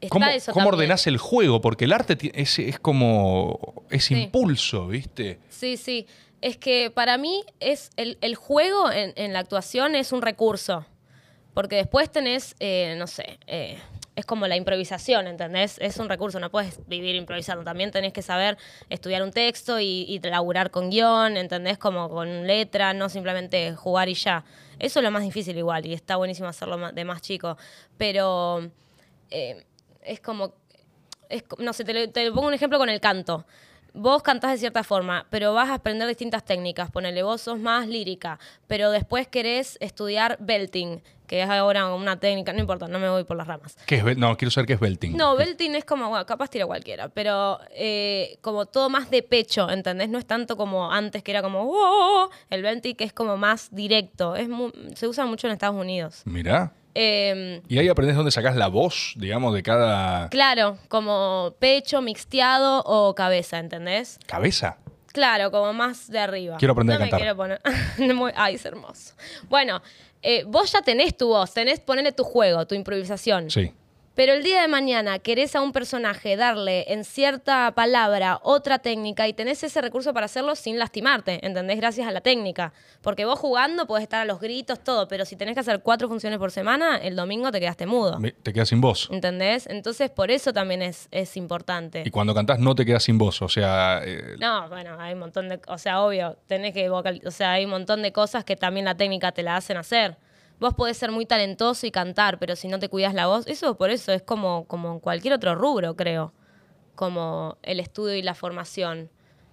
¿Cómo, 0.10 0.26
¿Cómo, 0.54 0.70
ordenás 0.70 1.06
el 1.06 1.18
juego? 1.18 1.62
Porque 1.62 1.86
el 1.86 1.94
arte 1.94 2.18
es, 2.34 2.58
es 2.58 2.80
como. 2.80 3.86
es 3.90 4.10
impulso, 4.10 4.88
¿viste? 4.88 5.40
Sí, 5.50 5.78
sí. 5.78 6.08
Es 6.42 6.58
que 6.58 6.90
para 6.90 7.20
mí 7.20 7.44
es 7.60 7.92
el, 7.98 8.36
juego 8.36 8.92
en, 8.92 9.14
en, 9.16 9.34
la 9.34 9.40
actuación 9.40 9.94
es 9.94 10.12
un 10.12 10.24
recurso. 10.24 10.86
Porque 11.54 11.76
después 11.76 12.10
tenés, 12.10 12.56
eh, 12.60 12.96
no 12.98 13.08
sé, 13.08 13.38
eh, 13.46 13.78
es 14.16 14.26
como 14.26 14.48
la 14.48 14.58
improvisación, 14.58 15.28
¿entendés? 15.28 15.78
Es 15.80 15.98
un 15.98 16.10
recurso, 16.10 16.40
no 16.40 16.50
puedes 16.50 16.86
vivir 16.88 17.16
improvisando. 17.16 17.64
También 17.64 17.92
tenés 17.92 18.12
que 18.14 18.22
saber 18.22 18.58
estudiar 18.90 19.24
un 19.24 19.32
texto 19.32 19.80
y, 19.80 20.06
y 20.08 20.20
laburar 20.20 20.70
con 20.70 20.90
guion, 20.90 21.38
¿entendés? 21.38 21.78
Como 21.78 22.10
con 22.10 22.46
letra, 22.46 22.94
no 22.94 23.08
simplemente 23.10 23.74
jugar 23.76 24.10
y 24.10 24.16
ya. 24.16 24.44
Eso 24.80 25.00
es 25.00 25.04
lo 25.04 25.12
más 25.12 25.24
difícil 25.24 25.58
igual 25.58 25.86
y 25.86 25.94
está 25.94 26.18
buenísimo 26.18 26.50
hacerlo 26.50 26.92
de 26.92 27.06
más 27.06 27.22
chico. 27.22 27.58
Pero 27.98 28.70
eh, 29.30 29.66
es 30.02 30.20
como, 30.20 30.54
no 31.60 31.74
sé, 31.74 31.86
te, 31.86 32.08
te 32.10 32.32
pongo 32.32 32.48
un 32.48 32.54
ejemplo 32.54 32.78
con 32.78 32.90
el 32.90 33.00
canto 33.00 33.46
vos 33.94 34.24
cantás 34.24 34.52
de 34.52 34.58
cierta 34.58 34.84
forma, 34.84 35.26
pero 35.30 35.54
vas 35.54 35.70
a 35.70 35.76
aprender 35.76 36.08
distintas 36.08 36.44
técnicas. 36.46 36.92
Ponele, 36.92 37.24
vos 37.24 37.42
sos 37.42 37.60
más 37.60 37.88
lírica, 37.88 38.40
pero 38.68 38.92
después 38.92 39.28
querés 39.28 39.78
estudiar 39.82 40.38
belting, 40.40 41.02
que 41.28 41.42
es 41.44 41.50
ahora 41.50 41.94
una 41.94 42.20
técnica, 42.20 42.52
no 42.54 42.60
importa, 42.60 42.88
no 42.88 43.00
me 43.00 43.10
voy 43.10 43.24
por 43.24 43.38
las 43.38 43.48
ramas. 43.48 43.78
¿Qué 43.86 43.96
es, 43.96 44.18
no, 44.18 44.36
quiero 44.38 44.52
saber 44.52 44.68
qué 44.68 44.74
es 44.74 44.80
belting. 44.80 45.16
No, 45.16 45.36
belting 45.36 45.76
es 45.76 45.86
como, 45.86 46.10
bueno, 46.10 46.26
capaz 46.26 46.50
tira 46.50 46.66
cualquiera, 46.66 47.10
pero 47.10 47.60
eh, 47.72 48.38
como 48.42 48.66
todo 48.66 48.90
más 48.90 49.10
de 49.10 49.24
pecho, 49.24 49.70
¿entendés? 49.70 50.10
No 50.10 50.18
es 50.18 50.26
tanto 50.26 50.58
como 50.58 50.92
antes 50.92 51.24
que 51.24 51.32
era 51.32 51.42
como, 51.42 51.62
oh, 51.62 51.72
oh, 51.72 52.26
oh". 52.26 52.30
el 52.50 52.62
belting 52.62 52.96
que 52.96 53.04
es 53.04 53.14
como 53.14 53.38
más 53.38 53.74
directo. 53.74 54.36
Es 54.36 54.50
se 54.96 55.08
usa 55.08 55.26
mucho 55.26 55.48
en 55.48 55.54
Estados 55.54 55.76
Unidos. 55.76 56.22
Mirá. 56.26 56.74
Em, 56.94 57.62
y 57.68 57.78
ahí 57.78 57.88
aprendes 57.88 58.16
dónde 58.16 58.32
sacas 58.32 58.56
la 58.56 58.68
voz, 58.68 59.14
digamos, 59.16 59.54
de 59.54 59.64
cada. 59.64 60.30
Claro, 60.30 60.78
como 60.88 61.56
pecho, 61.60 62.02
mixteado 62.02 62.84
o 62.86 63.16
cabeza, 63.16 63.60
¿entendés? 63.60 64.20
¿Cabeza? 64.28 64.78
Claro, 65.08 65.52
como 65.52 65.74
más 65.74 66.10
de 66.10 66.20
arriba. 66.20 66.58
Quiero 66.58 66.74
aprender 66.74 66.96
a 66.96 67.00
cantar. 67.00 67.20
quiero 67.20 67.36
poner. 67.36 67.62
Ay, 68.36 68.56
es 68.56 68.66
hermoso. 68.66 69.14
Bueno, 69.50 69.82
eh, 70.22 70.44
vos 70.46 70.72
ya 70.72 70.82
tenés 70.82 71.18
tu 71.18 71.28
voz, 71.28 71.54
tenés 71.54 71.80
ponerle 71.80 72.12
tu 72.12 72.24
juego, 72.24 72.66
tu 72.68 72.76
improvisación. 72.76 73.50
Sí. 73.50 73.74
Pero 74.14 74.34
el 74.34 74.44
día 74.44 74.62
de 74.62 74.68
mañana 74.68 75.20
querés 75.20 75.56
a 75.56 75.62
un 75.62 75.72
personaje 75.72 76.36
darle 76.36 76.92
en 76.92 77.06
cierta 77.06 77.72
palabra 77.74 78.42
otra 78.44 78.80
técnica 78.80 79.26
y 79.30 79.34
tenés 79.34 79.64
ese 79.64 79.82
recurso 79.82 80.14
para 80.14 80.26
hacerlo 80.26 80.56
sin 80.56 80.78
lastimarte, 80.78 81.46
¿entendés? 81.46 81.78
Gracias 81.78 82.06
a 82.06 82.12
la 82.12 82.20
técnica. 82.20 82.74
Porque 83.02 83.24
vos 83.24 83.40
jugando 83.40 83.88
podés 83.88 84.04
estar 84.04 84.22
a 84.22 84.26
los 84.26 84.42
gritos, 84.42 84.84
todo, 84.84 85.08
pero 85.08 85.24
si 85.24 85.38
tenés 85.38 85.54
que 85.54 85.62
hacer 85.62 85.82
cuatro 85.82 86.10
funciones 86.10 86.40
por 86.40 86.52
semana, 86.52 86.98
el 86.98 87.16
domingo 87.16 87.52
te 87.52 87.62
quedaste 87.62 87.86
mudo. 87.86 88.20
Te 88.44 88.52
quedas 88.52 88.68
sin 88.68 88.82
voz. 88.82 89.08
¿Entendés? 89.12 89.66
Entonces 89.68 90.10
por 90.10 90.30
eso 90.30 90.52
también 90.52 90.82
es, 90.82 91.08
es 91.12 91.38
importante. 91.38 92.04
Y 92.06 92.12
cuando 92.12 92.36
cantás 92.36 92.60
no 92.60 92.76
te 92.76 92.86
quedas 92.86 93.04
sin 93.04 93.18
voz, 93.18 93.42
o 93.42 93.48
sea... 93.48 94.02
Eh, 94.04 94.36
no, 94.40 94.68
bueno, 94.68 94.98
hay 95.00 95.14
un 95.14 95.20
montón 95.20 95.48
de... 95.48 95.62
O 95.68 95.78
sea, 95.78 96.02
obvio, 96.02 96.38
tenés 96.48 96.74
que 96.74 96.90
vocal... 96.90 97.22
O 97.26 97.32
sea, 97.32 97.54
hay 97.54 97.64
un 97.64 97.72
montón 97.72 98.02
de 98.02 98.12
cosas 98.12 98.44
que 98.44 98.58
también 98.58 98.86
la 98.86 98.96
técnica 98.96 99.32
te 99.32 99.42
la 99.42 99.56
hacen 99.56 99.78
hacer 99.78 100.18
vos 100.62 100.76
podés 100.76 100.96
ser 100.96 101.12
muy 101.12 101.26
talentoso 101.26 101.88
y 101.88 101.92
cantar, 101.92 102.38
pero 102.38 102.56
si 102.56 102.68
no 102.68 102.78
te 102.78 102.88
cuidas 102.88 103.16
la 103.16 103.26
voz, 103.26 103.48
eso 103.48 103.76
por 103.76 103.90
eso 103.90 104.14
es 104.14 104.22
como, 104.22 104.66
como 104.68 104.94
en 104.94 105.00
cualquier 105.00 105.34
otro 105.34 105.56
rubro, 105.56 105.96
creo, 105.96 106.34
como 106.96 107.58
el 107.64 107.80
estudio 107.80 108.16
y 108.16 108.22
la 108.22 108.36
formación. 108.36 109.10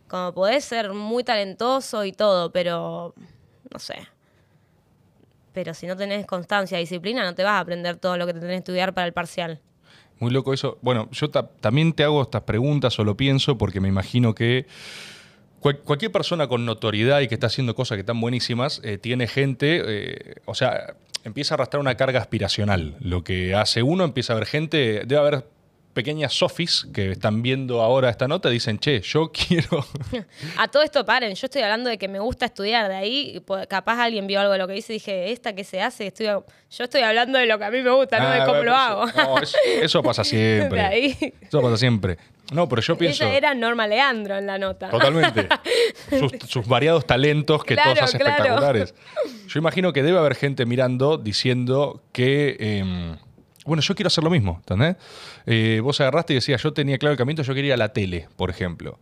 Como 0.07 0.35
podés 0.35 0.67
ser 0.67 0.93
muy 0.93 1.25
talentoso 1.25 2.05
y 2.05 2.13
todo, 2.13 2.53
pero 2.53 3.15
no 3.73 3.79
sé. 3.79 4.07
Pero 5.55 5.73
si 5.73 5.87
no 5.87 5.97
tenés 5.97 6.27
constancia, 6.27 6.77
disciplina, 6.77 7.25
no 7.25 7.35
te 7.35 7.43
vas 7.43 7.55
a 7.55 7.61
aprender 7.61 7.97
todo 7.97 8.19
lo 8.19 8.27
que 8.27 8.35
te 8.35 8.41
tenés 8.41 8.57
que 8.57 8.59
estudiar 8.59 8.93
para 8.93 9.07
el 9.07 9.15
parcial. 9.15 9.61
Muy 10.21 10.31
loco 10.31 10.53
eso. 10.53 10.77
Bueno, 10.83 11.09
yo 11.11 11.31
también 11.31 11.95
te 11.95 12.05
hago 12.05 12.21
estas 12.21 12.43
preguntas 12.43 12.99
o 12.99 13.05
lo 13.05 13.17
pienso 13.17 13.57
porque 13.57 13.81
me 13.81 13.89
imagino 13.89 14.35
que 14.35 14.67
cualquier 15.61 16.13
persona 16.13 16.49
con 16.49 16.65
notoriedad 16.65 17.21
y 17.21 17.29
que 17.29 17.35
está 17.35 17.49
haciendo 17.49 17.75
cosas 17.75 17.97
que 17.97 18.01
están 18.01 18.21
buenísimas, 18.21 18.81
eh, 18.85 18.99
tiene 18.99 19.27
gente, 19.27 19.83
eh, 19.85 20.35
o 20.45 20.55
sea, 20.55 20.95
empieza 21.25 21.55
a 21.55 21.57
arrastrar 21.57 21.81
una 21.81 21.97
carga 21.97 22.21
aspiracional. 22.21 22.97
Lo 23.01 23.25
que 23.25 23.55
hace 23.55 23.83
uno, 23.83 24.05
empieza 24.05 24.33
a 24.33 24.37
ver 24.37 24.47
gente, 24.47 25.03
debe 25.07 25.19
haber 25.19 25.45
pequeñas 25.99 26.33
sofis 26.33 26.87
que 26.95 27.11
están 27.11 27.43
viendo 27.43 27.81
ahora 27.81 28.09
esta 28.09 28.29
nota 28.29 28.49
dicen, 28.49 28.79
che, 28.79 29.01
yo 29.01 29.33
quiero... 29.49 29.85
A 30.57 30.69
todo 30.69 30.85
esto 30.85 31.05
paren, 31.05 31.35
yo 31.35 31.47
estoy 31.47 31.63
hablando 31.63 31.91
de 31.91 31.99
que 31.99 32.07
me 32.07 32.21
gusta 32.21 32.47
estudiar, 32.47 32.89
de 32.89 32.95
ahí 32.95 33.45
capaz 33.69 34.01
alguien 34.01 34.29
vio 34.29 34.39
algo 34.39 34.53
de 34.53 34.59
lo 34.59 34.69
que 34.69 34.75
dice 34.75 34.93
y 34.93 34.97
dije, 34.97 35.33
esta 35.33 35.55
que 35.55 35.65
se 35.65 35.83
hace, 35.83 36.07
estoy... 36.07 36.27
yo 36.27 36.45
estoy 36.85 37.03
hablando 37.03 37.37
de 37.37 37.47
lo 37.47 37.59
que 37.59 37.65
a 37.65 37.71
mí 37.73 37.83
me 37.83 37.91
gusta, 37.91 38.21
no 38.21 38.31
de 38.31 38.41
ah, 38.43 38.47
cómo 38.47 38.63
lo 38.63 38.75
hago. 38.77 39.07
eso, 39.83 40.01
pasa 40.01 40.23
siempre. 40.23 41.35
Eso 41.43 41.61
pasa 41.61 41.77
siempre. 41.77 42.17
No, 42.53 42.69
pero 42.69 42.81
yo 42.83 42.97
pienso... 42.97 43.25
Ella 43.25 43.37
era 43.37 43.55
Norma 43.55 43.87
Leandro 43.87 44.37
en 44.39 44.47
la 44.47 44.59
nota. 44.59 44.89
Totalmente. 44.89 45.49
sus, 46.49 46.67
variados 46.67 47.07
talentos 47.07 47.63
que 47.65 47.77
todos 47.77 48.01
hacen 48.01 48.21
espectaculares. 48.21 48.95
Yo 49.47 49.59
imagino 49.59 49.93
que 49.93 50.03
debe 50.03 50.19
haber 50.19 50.35
gente 50.35 50.67
mirando 50.67 51.19
diciendo 51.19 52.03
que... 52.13 52.57
Em, 52.59 53.17
bueno, 53.67 53.83
yo 53.83 53.95
quiero 53.95 54.07
hacer 54.07 54.25
lo 54.25 54.31
mismo, 54.31 54.57
¿entendés? 54.61 54.97
Eh, 55.45 55.81
vos 55.83 56.01
agarraste 56.01 56.33
y 56.33 56.37
decías, 56.37 56.63
yo 56.63 56.73
tenía 56.73 56.97
claro 56.97 57.13
el 57.13 57.19
camino, 57.19 57.43
yo 57.43 57.55
quería 57.55 57.77
la 57.77 57.93
tele, 57.93 58.29
por 58.37 58.49
ejemplo. 58.49 58.99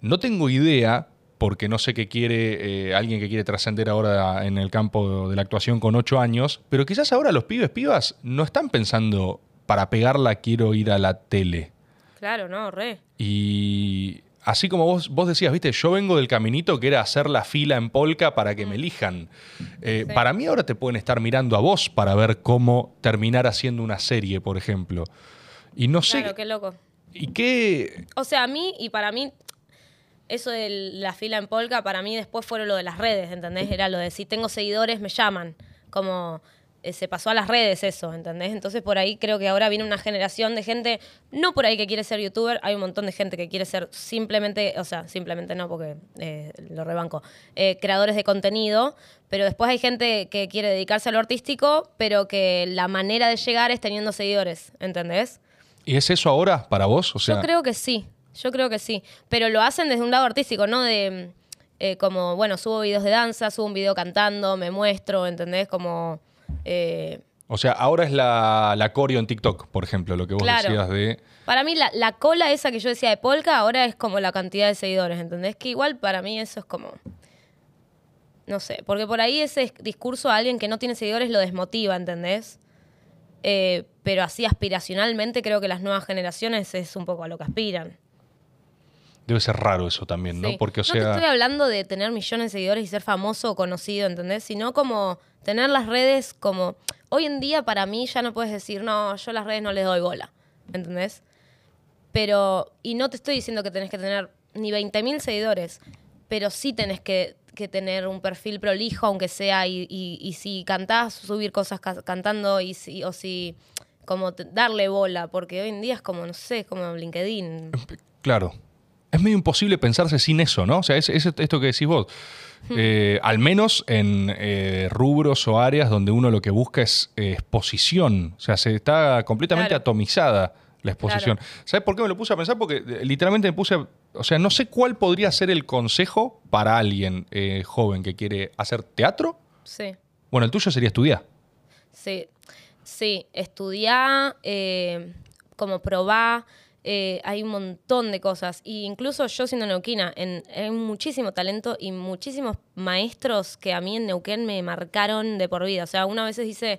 No 0.00 0.20
tengo 0.20 0.48
idea, 0.48 1.08
porque 1.38 1.68
no 1.68 1.78
sé 1.78 1.92
qué 1.92 2.06
quiere 2.06 2.90
eh, 2.90 2.94
alguien 2.94 3.18
que 3.18 3.28
quiere 3.28 3.42
trascender 3.42 3.88
ahora 3.88 4.46
en 4.46 4.58
el 4.58 4.70
campo 4.70 5.28
de 5.28 5.34
la 5.34 5.42
actuación 5.42 5.80
con 5.80 5.96
ocho 5.96 6.20
años, 6.20 6.60
pero 6.68 6.86
quizás 6.86 7.12
ahora 7.12 7.32
los 7.32 7.44
pibes, 7.44 7.70
pibas, 7.70 8.14
no 8.22 8.44
están 8.44 8.70
pensando, 8.70 9.40
para 9.66 9.90
pegarla 9.90 10.36
quiero 10.36 10.72
ir 10.74 10.92
a 10.92 10.98
la 10.98 11.18
tele. 11.18 11.72
Claro, 12.18 12.48
no, 12.48 12.70
re. 12.70 13.00
Y 13.18 14.22
así 14.42 14.68
como 14.68 14.86
vos, 14.86 15.08
vos 15.08 15.28
decías, 15.28 15.52
viste, 15.52 15.70
yo 15.72 15.90
vengo 15.90 16.16
del 16.16 16.28
caminito 16.28 16.80
que 16.80 16.86
era 16.86 17.00
hacer 17.00 17.28
la 17.28 17.44
fila 17.44 17.76
en 17.76 17.90
polka 17.90 18.34
para 18.34 18.54
que 18.54 18.64
me 18.64 18.76
elijan. 18.76 19.28
Eh, 19.82 20.06
para 20.14 20.32
mí 20.32 20.46
ahora 20.46 20.64
te 20.64 20.74
pueden 20.74 20.96
estar 20.96 21.20
mirando 21.20 21.56
a 21.56 21.60
vos 21.60 21.90
para 21.90 22.14
ver 22.14 22.40
cómo 22.42 22.96
terminar 23.02 23.46
haciendo 23.46 23.82
una 23.82 23.98
serie, 23.98 24.40
por 24.40 24.56
ejemplo. 24.56 25.04
Y 25.74 25.88
no 25.88 26.00
sé... 26.00 26.20
Claro, 26.20 26.34
qué 26.34 26.44
loco. 26.46 26.74
¿Y 27.12 27.28
qué...? 27.28 28.06
O 28.16 28.24
sea, 28.24 28.44
a 28.44 28.46
mí 28.46 28.74
y 28.78 28.88
para 28.88 29.12
mí, 29.12 29.32
eso 30.28 30.50
de 30.50 30.70
la 30.70 31.12
fila 31.12 31.36
en 31.36 31.48
polka, 31.48 31.82
para 31.82 32.00
mí 32.00 32.16
después 32.16 32.46
fueron 32.46 32.68
lo 32.68 32.76
de 32.76 32.82
las 32.82 32.98
redes, 32.98 33.30
¿entendés? 33.30 33.70
Era 33.70 33.88
lo 33.88 33.98
de 33.98 34.10
si 34.10 34.24
tengo 34.24 34.48
seguidores 34.48 35.00
me 35.00 35.10
llaman. 35.10 35.54
Como 35.90 36.40
se 36.92 37.08
pasó 37.08 37.30
a 37.30 37.34
las 37.34 37.48
redes 37.48 37.82
eso, 37.84 38.12
¿entendés? 38.12 38.52
Entonces 38.52 38.82
por 38.82 38.98
ahí 38.98 39.16
creo 39.16 39.38
que 39.38 39.48
ahora 39.48 39.68
viene 39.68 39.84
una 39.84 39.98
generación 39.98 40.54
de 40.54 40.62
gente, 40.62 41.00
no 41.30 41.52
por 41.52 41.66
ahí 41.66 41.76
que 41.76 41.86
quiere 41.86 42.04
ser 42.04 42.20
youtuber, 42.20 42.60
hay 42.62 42.74
un 42.74 42.80
montón 42.80 43.06
de 43.06 43.12
gente 43.12 43.36
que 43.36 43.48
quiere 43.48 43.64
ser 43.64 43.88
simplemente, 43.90 44.74
o 44.78 44.84
sea, 44.84 45.08
simplemente 45.08 45.54
no 45.54 45.68
porque 45.68 45.96
eh, 46.18 46.52
lo 46.70 46.84
rebanco, 46.84 47.22
eh, 47.54 47.78
creadores 47.80 48.16
de 48.16 48.24
contenido, 48.24 48.94
pero 49.28 49.44
después 49.44 49.70
hay 49.70 49.78
gente 49.78 50.28
que 50.28 50.48
quiere 50.48 50.68
dedicarse 50.68 51.08
a 51.08 51.12
lo 51.12 51.18
artístico, 51.18 51.90
pero 51.96 52.28
que 52.28 52.66
la 52.68 52.88
manera 52.88 53.28
de 53.28 53.36
llegar 53.36 53.70
es 53.70 53.80
teniendo 53.80 54.12
seguidores, 54.12 54.72
¿entendés? 54.78 55.40
¿Y 55.84 55.96
es 55.96 56.10
eso 56.10 56.28
ahora 56.28 56.68
para 56.68 56.86
vos? 56.86 57.14
O 57.14 57.18
sea... 57.18 57.36
Yo 57.36 57.40
creo 57.40 57.62
que 57.62 57.74
sí, 57.74 58.06
yo 58.34 58.52
creo 58.52 58.68
que 58.68 58.78
sí, 58.78 59.02
pero 59.28 59.48
lo 59.48 59.60
hacen 59.60 59.88
desde 59.88 60.02
un 60.02 60.10
lado 60.10 60.24
artístico, 60.24 60.66
no 60.66 60.82
de... 60.82 61.30
como, 61.98 62.36
bueno, 62.36 62.56
subo 62.56 62.80
videos 62.80 63.02
de 63.02 63.10
danza, 63.10 63.50
subo 63.50 63.66
un 63.66 63.74
video 63.74 63.94
cantando, 63.94 64.56
me 64.56 64.70
muestro, 64.70 65.26
¿entendés? 65.26 65.68
Como 65.68 66.20
eh, 66.68 67.20
o 67.48 67.58
sea, 67.58 67.72
ahora 67.72 68.04
es 68.04 68.10
la, 68.10 68.74
la 68.76 68.92
coreo 68.92 69.20
en 69.20 69.28
TikTok, 69.28 69.68
por 69.68 69.84
ejemplo, 69.84 70.16
lo 70.16 70.26
que 70.26 70.34
vos 70.34 70.42
decías 70.44 70.88
de... 70.88 71.20
Para 71.44 71.62
mí 71.62 71.76
la, 71.76 72.12
cola 72.12 72.50
esa 72.50 72.72
que 72.72 72.80
yo 72.80 72.88
decía 72.88 73.08
de 73.08 73.16
Polka 73.18 73.56
ahora 73.56 73.84
es 73.84 73.94
como 73.94 74.18
la 74.18 74.32
cantidad 74.32 74.66
de 74.66 74.74
seguidores, 74.74 75.20
¿entendés? 75.20 75.54
Que 75.54 75.68
igual 75.68 75.96
para 75.96 76.22
mí 76.22 76.40
eso 76.40 76.58
es 76.58 76.66
como... 76.66 76.92
No 78.48 78.58
sé, 78.58 78.82
porque 78.84 79.06
por 79.06 79.20
ahí 79.20 79.40
ese 79.40 79.72
discurso 79.80 80.28
a 80.28 80.36
alguien 80.36 80.58
que 80.58 80.66
no 80.66 80.78
tiene 80.78 80.96
seguidores 80.96 81.30
lo 81.30 81.38
desmotiva, 81.38 81.94
¿entendés? 81.94 82.58
Eh, 83.44 83.84
pero 84.02 84.24
así 84.24 84.44
aspiracionalmente 84.44 85.42
creo 85.42 85.60
que 85.60 85.68
las 85.68 85.80
nuevas 85.80 86.04
generaciones 86.04 86.74
es 86.74 86.96
un 86.96 87.04
poco 87.06 87.22
a 87.22 87.28
lo 87.28 87.38
que 87.38 87.44
aspiran. 87.44 87.96
Debe 89.26 89.40
ser 89.40 89.56
raro 89.56 89.88
eso 89.88 90.06
también, 90.06 90.40
¿no? 90.40 90.56
Porque, 90.56 90.82
o 90.82 90.84
sea... 90.84 90.94
No 90.94 91.08
te 91.08 91.10
estoy 91.16 91.24
hablando 91.24 91.66
de 91.66 91.84
tener 91.84 92.12
millones 92.12 92.52
de 92.52 92.58
seguidores 92.58 92.84
y 92.84 92.86
ser 92.86 93.02
famoso 93.02 93.50
o 93.50 93.56
conocido, 93.56 94.06
¿entendés? 94.06 94.44
Sino 94.44 94.72
como 94.72 95.18
tener 95.42 95.68
las 95.68 95.86
redes 95.86 96.32
como... 96.32 96.76
Hoy 97.08 97.26
en 97.26 97.40
día 97.40 97.62
para 97.62 97.86
mí 97.86 98.06
ya 98.06 98.22
no 98.22 98.32
puedes 98.32 98.52
decir, 98.52 98.82
no, 98.82 99.16
yo 99.16 99.32
las 99.32 99.44
redes 99.44 99.62
no 99.62 99.72
les 99.72 99.84
doy 99.84 100.00
bola, 100.00 100.32
¿entendés? 100.72 101.22
Pero, 102.12 102.72
y 102.82 102.94
no 102.94 103.10
te 103.10 103.16
estoy 103.16 103.34
diciendo 103.34 103.62
que 103.62 103.70
tenés 103.70 103.90
que 103.90 103.98
tener 103.98 104.30
ni 104.54 104.70
20.000 104.70 105.18
seguidores, 105.18 105.80
pero 106.28 106.50
sí 106.50 106.72
tenés 106.72 107.00
que, 107.00 107.36
tener 107.70 108.06
un 108.06 108.20
perfil 108.20 108.60
prolijo, 108.60 109.06
aunque 109.06 109.28
sea, 109.28 109.66
y, 109.66 109.86
y, 109.88 110.32
si 110.34 110.62
cantás, 110.64 111.14
subir 111.14 111.52
cosas 111.52 111.80
cantando, 111.80 112.60
y 112.60 112.74
si, 112.74 113.02
o 113.02 113.12
si, 113.12 113.56
como 114.04 114.32
darle 114.32 114.88
bola, 114.88 115.28
porque 115.28 115.62
hoy 115.62 115.70
en 115.70 115.80
día 115.80 115.94
es 115.94 116.02
como, 116.02 116.26
no 116.26 116.34
sé, 116.34 116.64
como 116.64 116.94
LinkedIn. 116.94 117.72
Claro, 118.20 118.52
es 119.16 119.22
medio 119.22 119.36
imposible 119.36 119.78
pensarse 119.78 120.18
sin 120.18 120.40
eso, 120.40 120.66
¿no? 120.66 120.78
O 120.78 120.82
sea, 120.82 120.96
es, 120.96 121.08
esto 121.08 121.60
que 121.60 121.66
decís 121.66 121.86
vos. 121.86 122.06
Hmm. 122.68 122.74
Eh, 122.78 123.20
al 123.22 123.38
menos 123.38 123.84
en 123.86 124.34
eh, 124.36 124.88
rubros 124.90 125.46
o 125.48 125.60
áreas 125.60 125.90
donde 125.90 126.10
uno 126.12 126.30
lo 126.30 126.40
que 126.40 126.50
busca 126.50 126.82
es 126.82 127.10
eh, 127.16 127.32
exposición. 127.32 128.34
O 128.36 128.40
sea, 128.40 128.56
se 128.56 128.74
está 128.74 129.24
completamente 129.24 129.74
atomizada 129.74 130.54
la 130.82 130.92
exposición. 130.92 131.38
¿Sabes 131.64 131.84
por 131.84 131.96
qué 131.96 132.02
me 132.02 132.08
lo 132.08 132.16
puse 132.16 132.32
a 132.32 132.36
pensar? 132.36 132.58
Porque 132.58 132.80
literalmente 133.02 133.48
me 133.48 133.52
puse. 133.52 133.76
o 134.14 134.24
sea, 134.24 134.38
no 134.38 134.50
sé 134.50 134.66
cuál 134.66 134.96
podría 134.96 135.32
ser 135.32 135.50
el 135.50 135.66
consejo 135.66 136.40
para 136.50 136.78
alguien 136.78 137.26
joven 137.64 138.02
que 138.02 138.14
quiere 138.14 138.52
hacer 138.56 138.82
teatro. 138.82 139.38
Sí. 139.64 139.94
Bueno, 140.30 140.44
el 140.44 140.50
tuyo 140.50 140.70
sería 140.70 140.88
estudiar. 140.88 141.24
Sí. 141.92 142.28
Sí, 142.84 143.26
estudiar, 143.32 144.36
como 145.56 145.80
probar 145.80 146.44
eh, 146.88 147.20
hay 147.24 147.42
un 147.42 147.48
montón 147.48 148.12
de 148.12 148.20
cosas. 148.20 148.60
Y 148.62 148.84
incluso 148.84 149.26
yo 149.26 149.48
siendo 149.48 149.66
neuquina, 149.66 150.12
en, 150.14 150.44
hay 150.54 150.70
muchísimo 150.70 151.32
talento 151.32 151.76
y 151.80 151.90
muchísimos 151.90 152.58
maestros 152.76 153.56
que 153.56 153.74
a 153.74 153.80
mí 153.80 153.96
en 153.96 154.06
Neuquén 154.06 154.46
me 154.46 154.62
marcaron 154.62 155.36
de 155.36 155.48
por 155.48 155.64
vida. 155.64 155.82
O 155.82 155.88
sea, 155.88 156.06
una 156.06 156.24
vez 156.24 156.36
dice, 156.36 156.78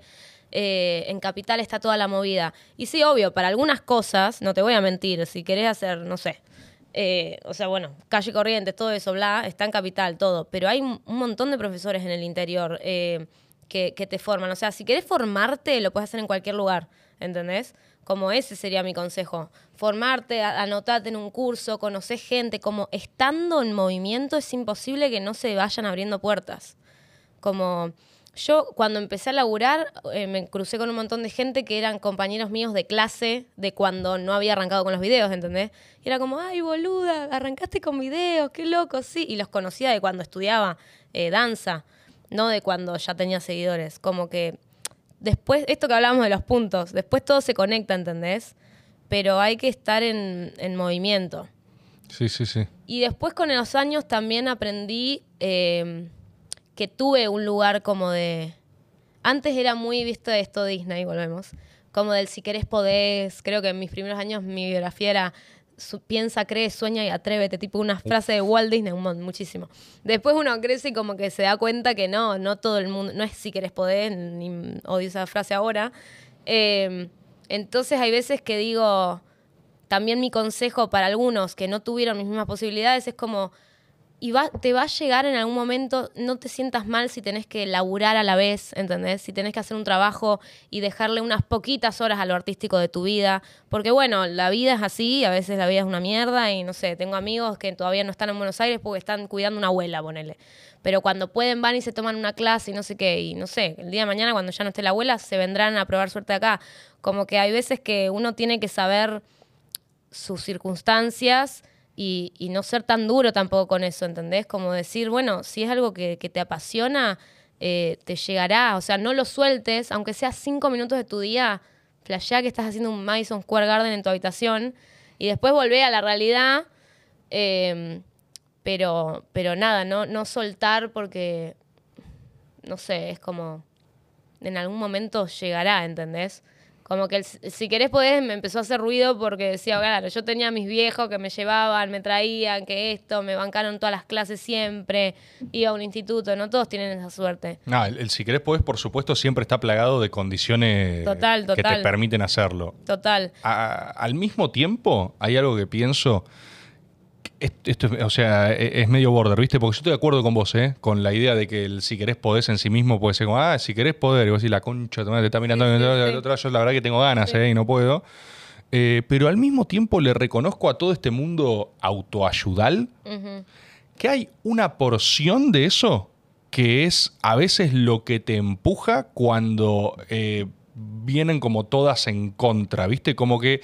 eh, 0.53 1.03
en 1.08 1.20
Capital 1.20 1.60
está 1.60 1.82
toda 1.82 1.97
la 1.97 2.08
movida. 2.08 2.53
Y 2.78 2.86
sí, 2.86 3.03
obvio, 3.03 3.34
para 3.34 3.49
algunas 3.49 3.82
cosas, 3.82 4.41
no 4.41 4.53
te 4.53 4.62
voy 4.62 4.76
a 4.76 4.82
mentir, 4.82 5.26
si 5.26 5.43
querés 5.43 5.68
hacer, 5.68 5.97
no 5.97 6.16
sé, 6.16 6.41
eh, 6.93 7.39
o 7.43 7.53
sea, 7.53 7.68
bueno, 7.68 7.93
calle 8.08 8.32
Corrientes, 8.32 8.78
todo 8.78 8.91
eso, 8.91 9.12
bla, 9.12 9.43
está 9.45 9.66
en 9.66 9.72
Capital, 9.72 10.18
todo. 10.18 10.45
Pero 10.45 10.70
hay 10.70 10.80
un 10.80 11.01
montón 11.05 11.51
de 11.51 11.58
profesores 11.58 12.03
en 12.03 12.12
el 12.12 12.24
interior 12.24 12.80
que, 12.80 13.28
que 13.68 14.08
te 14.08 14.20
forman. 14.20 14.51
O 14.51 14.55
sea, 14.55 14.72
si 14.72 14.86
querés 14.86 15.03
formarte, 15.03 15.82
lo 15.82 15.91
puedes 15.91 16.10
hacer 16.10 16.22
en 16.22 16.28
cualquier 16.28 16.55
lugar, 16.55 16.88
¿entendés? 17.20 17.76
Como 18.08 18.32
ese 18.32 18.55
sería 18.55 18.84
mi 18.84 18.93
consejo. 18.93 19.49
Formarte, 19.76 20.41
anotarte 20.41 21.10
en 21.10 21.18
un 21.18 21.30
curso, 21.30 21.78
conocer 21.78 22.18
gente, 22.18 22.62
como 22.62 22.88
estando 22.93 23.62
en 23.62 23.74
movimiento 23.74 24.38
es 24.38 24.53
imposible 24.53 25.12
que 25.12 25.20
no 25.20 25.34
se 25.34 25.53
vayan 25.55 25.86
abriendo 25.86 26.20
puertas. 26.20 26.78
Como 27.41 27.91
yo 28.34 28.70
cuando 28.76 28.99
empecé 28.99 29.32
a 29.32 29.34
laburar 29.34 29.91
eh, 30.14 30.26
me 30.26 30.47
crucé 30.47 30.78
con 30.78 30.89
un 30.89 30.95
montón 30.95 31.22
de 31.22 31.30
gente 31.30 31.66
que 31.66 31.78
eran 31.78 31.99
compañeros 31.99 32.49
míos 32.49 32.74
de 32.74 32.88
clase 32.88 33.47
de 33.58 33.74
cuando 33.74 34.18
no 34.18 34.34
había 34.34 34.53
arrancado 34.53 34.86
con 34.86 34.93
los 34.93 35.01
videos, 35.01 35.30
¿entendés? 35.34 35.72
Y 36.01 36.08
era 36.08 36.18
como, 36.18 36.39
ay, 36.39 36.62
boluda, 36.62 37.26
arrancaste 37.26 37.82
con 37.82 37.99
videos, 37.99 38.51
qué 38.51 38.66
loco, 38.68 39.03
sí. 39.03 39.26
Y 39.28 39.36
los 39.36 39.49
conocía 39.49 39.91
de 39.91 39.99
cuando 39.99 40.24
estudiaba 40.24 40.78
eh, 41.12 41.30
danza, 41.30 41.84
no 42.30 42.47
de 42.47 42.62
cuando 42.62 42.95
ya 42.95 43.16
tenía 43.16 43.41
seguidores. 43.41 43.99
Como 43.99 44.30
que 44.30 44.58
después, 45.20 45.65
esto 45.68 45.88
que 45.88 45.93
hablamos 45.93 46.24
de 46.24 46.30
los 46.30 46.43
puntos, 46.43 46.93
después 46.93 47.24
todo 47.24 47.41
se 47.41 47.53
conecta, 47.53 47.93
¿entendés? 47.93 48.55
Pero 49.09 49.39
hay 49.39 49.57
que 49.57 49.68
estar 49.68 50.03
en, 50.03 50.76
movimiento. 50.76 51.47
Sí, 52.09 52.30
sí, 52.30 52.45
sí. 52.45 52.68
Y 52.86 53.01
después 53.01 53.34
con 53.34 53.53
los 53.53 53.76
años 53.76 54.07
también 54.07 54.47
aprendí 54.47 55.24
em, 55.39 56.09
que 56.76 56.88
tuve 56.88 57.28
un 57.28 57.45
lugar 57.45 57.82
como 57.82 58.11
de... 58.11 58.53
Antes 59.24 59.57
era 59.57 59.76
muy 59.76 60.03
visto 60.03 60.32
esto 60.32 60.63
Disney, 60.63 61.03
volvemos. 61.03 61.51
Como 61.91 62.13
del 62.13 62.28
si 62.28 62.41
querés 62.41 62.65
podés. 62.65 63.41
Creo 63.41 63.61
que 63.61 63.70
en 63.70 63.80
mis 63.80 63.91
primeros 63.91 64.20
años 64.20 64.43
mi 64.43 64.68
biografía 64.68 65.09
era 65.09 65.34
piensa, 66.07 66.45
cree, 66.45 66.69
sueña 66.69 67.05
y 67.05 67.09
atrévete, 67.09 67.57
tipo 67.57 67.80
una 67.80 67.99
frase 67.99 68.34
de 68.34 68.41
Walt 68.41 68.71
Disney, 68.71 68.93
muchísimo. 68.93 69.69
Después 70.03 70.36
uno 70.36 70.59
crece 70.59 70.89
y 70.89 70.93
como 70.93 71.15
que 71.15 71.30
se 71.30 71.43
da 71.43 71.57
cuenta 71.57 71.93
que 71.93 72.07
no, 72.07 72.39
no 72.39 72.57
todo 72.57 72.80
el 72.80 72.88
mundo, 72.88 73.13
no 73.13 73.23
es 73.23 73.34
si 73.34 73.51
querés 73.51 73.71
poder, 73.71 74.15
ni 74.15 74.80
odio 74.86 75.07
esa 75.07 75.28
frase 75.28 75.53
ahora. 75.53 75.91
Em, 76.45 77.09
entonces 77.49 77.99
hay 77.99 78.11
veces 78.11 78.41
que 78.41 78.57
digo, 78.57 79.21
también 79.88 80.19
mi 80.19 80.32
consejo 80.32 80.89
para 80.89 81.05
algunos 81.05 81.55
que 81.55 81.67
no 81.67 81.82
tuvieron 81.82 82.17
mis 82.17 82.28
mismas 82.28 82.47
posibilidades 82.47 83.07
es 83.07 83.13
como, 83.13 83.51
y 84.20 84.32
va, 84.32 84.49
te 84.49 84.74
va 84.74 84.82
a 84.84 84.88
llegar 84.88 85.28
en 85.28 85.36
algún 85.36 85.53
momento, 85.53 86.09
no 86.15 86.38
te 86.38 86.49
sientas 86.49 86.88
mal 86.88 87.09
si 87.09 87.22
tenés 87.22 87.45
que 87.45 87.68
laburar 87.68 88.18
a 88.18 88.24
la 88.24 88.36
vez, 88.36 88.74
¿entendés? 88.76 89.22
Si 89.22 89.32
tenés 89.32 89.53
que 89.53 89.59
hacer 89.59 89.78
un 89.78 89.84
trabajo 89.84 90.39
y 90.72 90.80
dejarle 90.80 91.22
unas 91.22 91.43
poquitas 91.43 92.01
horas 92.01 92.20
a 92.20 92.26
lo 92.26 92.34
artístico 92.34 92.80
de 92.80 92.89
tu 92.89 93.03
vida, 93.03 93.43
porque 93.70 93.91
bueno, 93.91 94.26
la 94.26 94.49
vida 94.49 94.74
es 94.74 94.82
así, 94.82 95.24
a 95.24 95.30
veces 95.30 95.59
la 95.59 95.68
vida 95.68 95.82
es 95.82 95.86
una 95.86 95.99
mierda 95.99 96.51
y 96.51 96.63
no 96.63 96.74
sé, 96.74 96.95
tengo 96.95 97.15
amigos 97.15 97.59
que 97.59 97.72
todavía 97.74 98.03
no 98.03 98.09
están 98.09 98.30
en 98.30 98.38
Buenos 98.38 98.59
Aires 98.59 98.80
porque 98.82 98.97
están 98.97 99.28
cuidando 99.28 99.59
una 99.59 99.68
abuela, 99.68 100.01
ponele. 100.01 100.38
Pero 100.82 101.01
cuando 101.01 101.32
pueden 101.32 101.61
van 101.61 101.76
y 101.76 101.82
se 101.82 101.91
toman 101.91 102.15
una 102.15 102.34
clase 102.34 102.72
y 102.72 102.74
no 102.74 102.82
sé 102.82 102.97
qué, 102.97 103.22
y 103.22 103.36
no 103.36 103.45
sé, 103.45 103.76
el 103.78 103.91
día 103.91 104.01
de 104.01 104.07
mañana 104.07 104.32
cuando 104.32 104.51
ya 104.51 104.63
no 104.63 104.70
esté 104.70 104.82
la 104.82 104.89
abuela 104.89 105.20
se 105.20 105.38
vendrán 105.38 105.78
a 105.78 105.86
probar 105.86 106.09
suerte 106.09 106.34
acá. 106.34 106.59
Como 107.01 107.28
que 107.28 107.38
hay 107.38 107.51
veces 107.51 107.80
que 107.80 108.09
uno 108.09 108.34
tiene 108.34 108.59
que 108.59 108.68
saber 108.68 109.22
sus 110.09 110.43
circunstancias 110.43 111.63
y, 112.00 112.50
no 112.52 112.62
ser 112.62 112.84
tan 112.84 113.08
duro 113.08 113.34
tampoco 113.34 113.68
con 113.68 113.84
eso, 113.84 114.06
¿entendés? 114.06 114.45
Como 114.45 114.72
decir, 114.72 115.10
bueno, 115.10 115.43
si 115.43 115.64
es 115.64 115.70
algo 115.72 115.93
que, 115.93 116.16
te 116.18 116.39
apasiona, 116.39 117.18
eh, 117.60 117.98
te 118.06 118.16
llegará, 118.16 118.78
o 118.78 118.82
sea, 118.82 119.00
no 119.00 119.14
lo 119.14 119.26
sueltes, 119.26 119.91
aunque 119.91 120.14
sea 120.14 120.32
cinco 120.32 120.70
minutos 120.70 120.95
de 120.95 121.04
tu 121.04 121.20
día, 121.20 121.60
flashea 122.04 122.43
que 122.43 122.48
estás 122.48 122.68
haciendo 122.68 122.91
un 122.91 123.04
Madison 123.04 123.41
Square 123.41 123.66
Garden 123.66 123.93
en 123.93 124.04
tu 124.04 124.10
habitación 124.10 124.76
y 125.18 125.28
después 125.28 125.54
volvé 125.54 125.84
a 125.84 125.89
la 125.89 126.02
realidad, 126.02 126.66
em, 127.32 128.04
pero, 128.62 129.26
pero 129.34 129.56
nada, 129.56 129.84
no, 129.84 130.06
no 130.06 130.26
soltar 130.26 130.91
porque, 130.91 131.56
no 132.62 132.78
sé, 132.78 133.10
es 133.10 133.20
como, 133.20 133.64
en 134.41 134.56
algún 134.56 134.78
momento 134.78 135.26
llegará, 135.26 135.84
¿entendés? 135.84 136.43
Como 136.88 137.10
que 137.10 137.22
si 137.24 137.68
querés 137.68 137.90
podés 137.90 138.24
me 138.24 138.34
empezó 138.34 138.60
a 138.60 138.62
hacer 138.62 138.80
ruido 138.80 139.20
porque 139.20 139.50
decía, 139.50 139.78
claro, 139.78 140.08
yo 140.08 140.24
tenía 140.24 140.48
a 140.48 140.52
mis 140.52 140.70
viejos 140.70 141.10
que 141.10 141.18
me 141.18 141.30
llevaban, 141.30 141.92
me 141.92 142.00
traían, 142.00 142.66
que 142.66 142.94
esto, 142.94 143.22
me 143.24 143.36
bancaron 143.36 143.78
todas 143.78 143.92
las 143.92 144.06
clases 144.06 144.40
siempre, 144.40 145.14
iba 145.52 145.72
a 145.72 145.74
un 145.74 145.82
instituto, 145.82 146.34
no 146.38 146.50
todos 146.50 146.70
tienen 146.70 146.98
esa 146.98 147.10
suerte. 147.10 147.60
No, 147.66 147.84
el, 147.84 148.10
si 148.10 148.24
querés 148.24 148.40
podés, 148.40 148.64
por 148.64 148.78
supuesto, 148.78 149.16
siempre 149.16 149.42
está 149.42 149.60
plagado 149.60 150.00
de 150.00 150.10
condiciones 150.10 151.06
que 151.06 151.64
te 151.64 151.76
permiten 151.84 152.22
hacerlo. 152.22 152.74
Total. 152.86 153.34
al 153.44 154.14
mismo 154.14 154.52
tiempo, 154.52 155.14
hay 155.20 155.36
algo 155.36 155.58
que 155.58 155.68
pienso 155.68 156.24
esto, 157.40 157.90
o 158.04 158.10
sea, 158.10 158.52
e, 158.54 158.82
es 158.82 158.88
medio 158.88 159.12
border, 159.12 159.40
¿viste? 159.40 159.60
Porque 159.60 159.76
yo 159.76 159.80
estoy 159.80 159.92
de 159.92 159.98
acuerdo 159.98 160.24
con 160.24 160.34
vos, 160.34 160.56
¿eh? 160.56 160.76
Con 160.82 161.04
la 161.04 161.14
idea 161.14 161.36
de 161.36 161.48
que 161.48 161.66
el 161.66 161.82
si 161.82 161.98
querés 161.98 162.16
podés 162.16 162.50
en 162.50 162.58
sí 162.58 162.70
mismo 162.70 163.00
puede 163.00 163.14
ser 163.14 163.26
como, 163.26 163.40
ah, 163.40 163.60
si 163.60 163.74
querés 163.74 163.94
poder, 163.94 164.28
y 164.28 164.32
vos 164.32 164.42
decís, 164.42 164.52
la 164.52 164.62
concha, 164.62 165.06
te 165.06 165.26
está 165.26 165.40
mirando 165.40 165.66
el 165.66 166.16
otro 166.16 166.36
yo 166.36 166.50
la 166.50 166.60
verdad 166.60 166.74
que 166.74 166.82
tengo 166.82 167.00
ganas, 167.00 167.34
¿eh? 167.34 167.50
Y 167.50 167.54
no 167.54 167.66
puedo. 167.66 168.04
Eh, 168.72 169.02
pero 169.08 169.28
al 169.28 169.38
mismo 169.38 169.66
tiempo 169.66 170.02
le 170.02 170.14
reconozco 170.14 170.70
a 170.70 170.78
todo 170.78 170.92
este 170.92 171.10
mundo 171.10 171.74
autoayudal 171.80 172.90
que 173.98 174.10
hay 174.10 174.30
una 174.44 174.78
porción 174.78 175.52
de 175.52 175.66
eso 175.66 176.10
que 176.50 176.84
es 176.84 177.18
a 177.22 177.36
veces 177.36 177.74
lo 177.74 178.04
que 178.04 178.20
te 178.20 178.36
empuja 178.36 179.04
cuando 179.14 179.98
eh, 180.10 180.46
vienen 180.76 181.40
como 181.40 181.66
todas 181.66 182.08
en 182.08 182.32
contra, 182.32 182.88
¿viste? 182.88 183.16
Como 183.16 183.40
que 183.40 183.62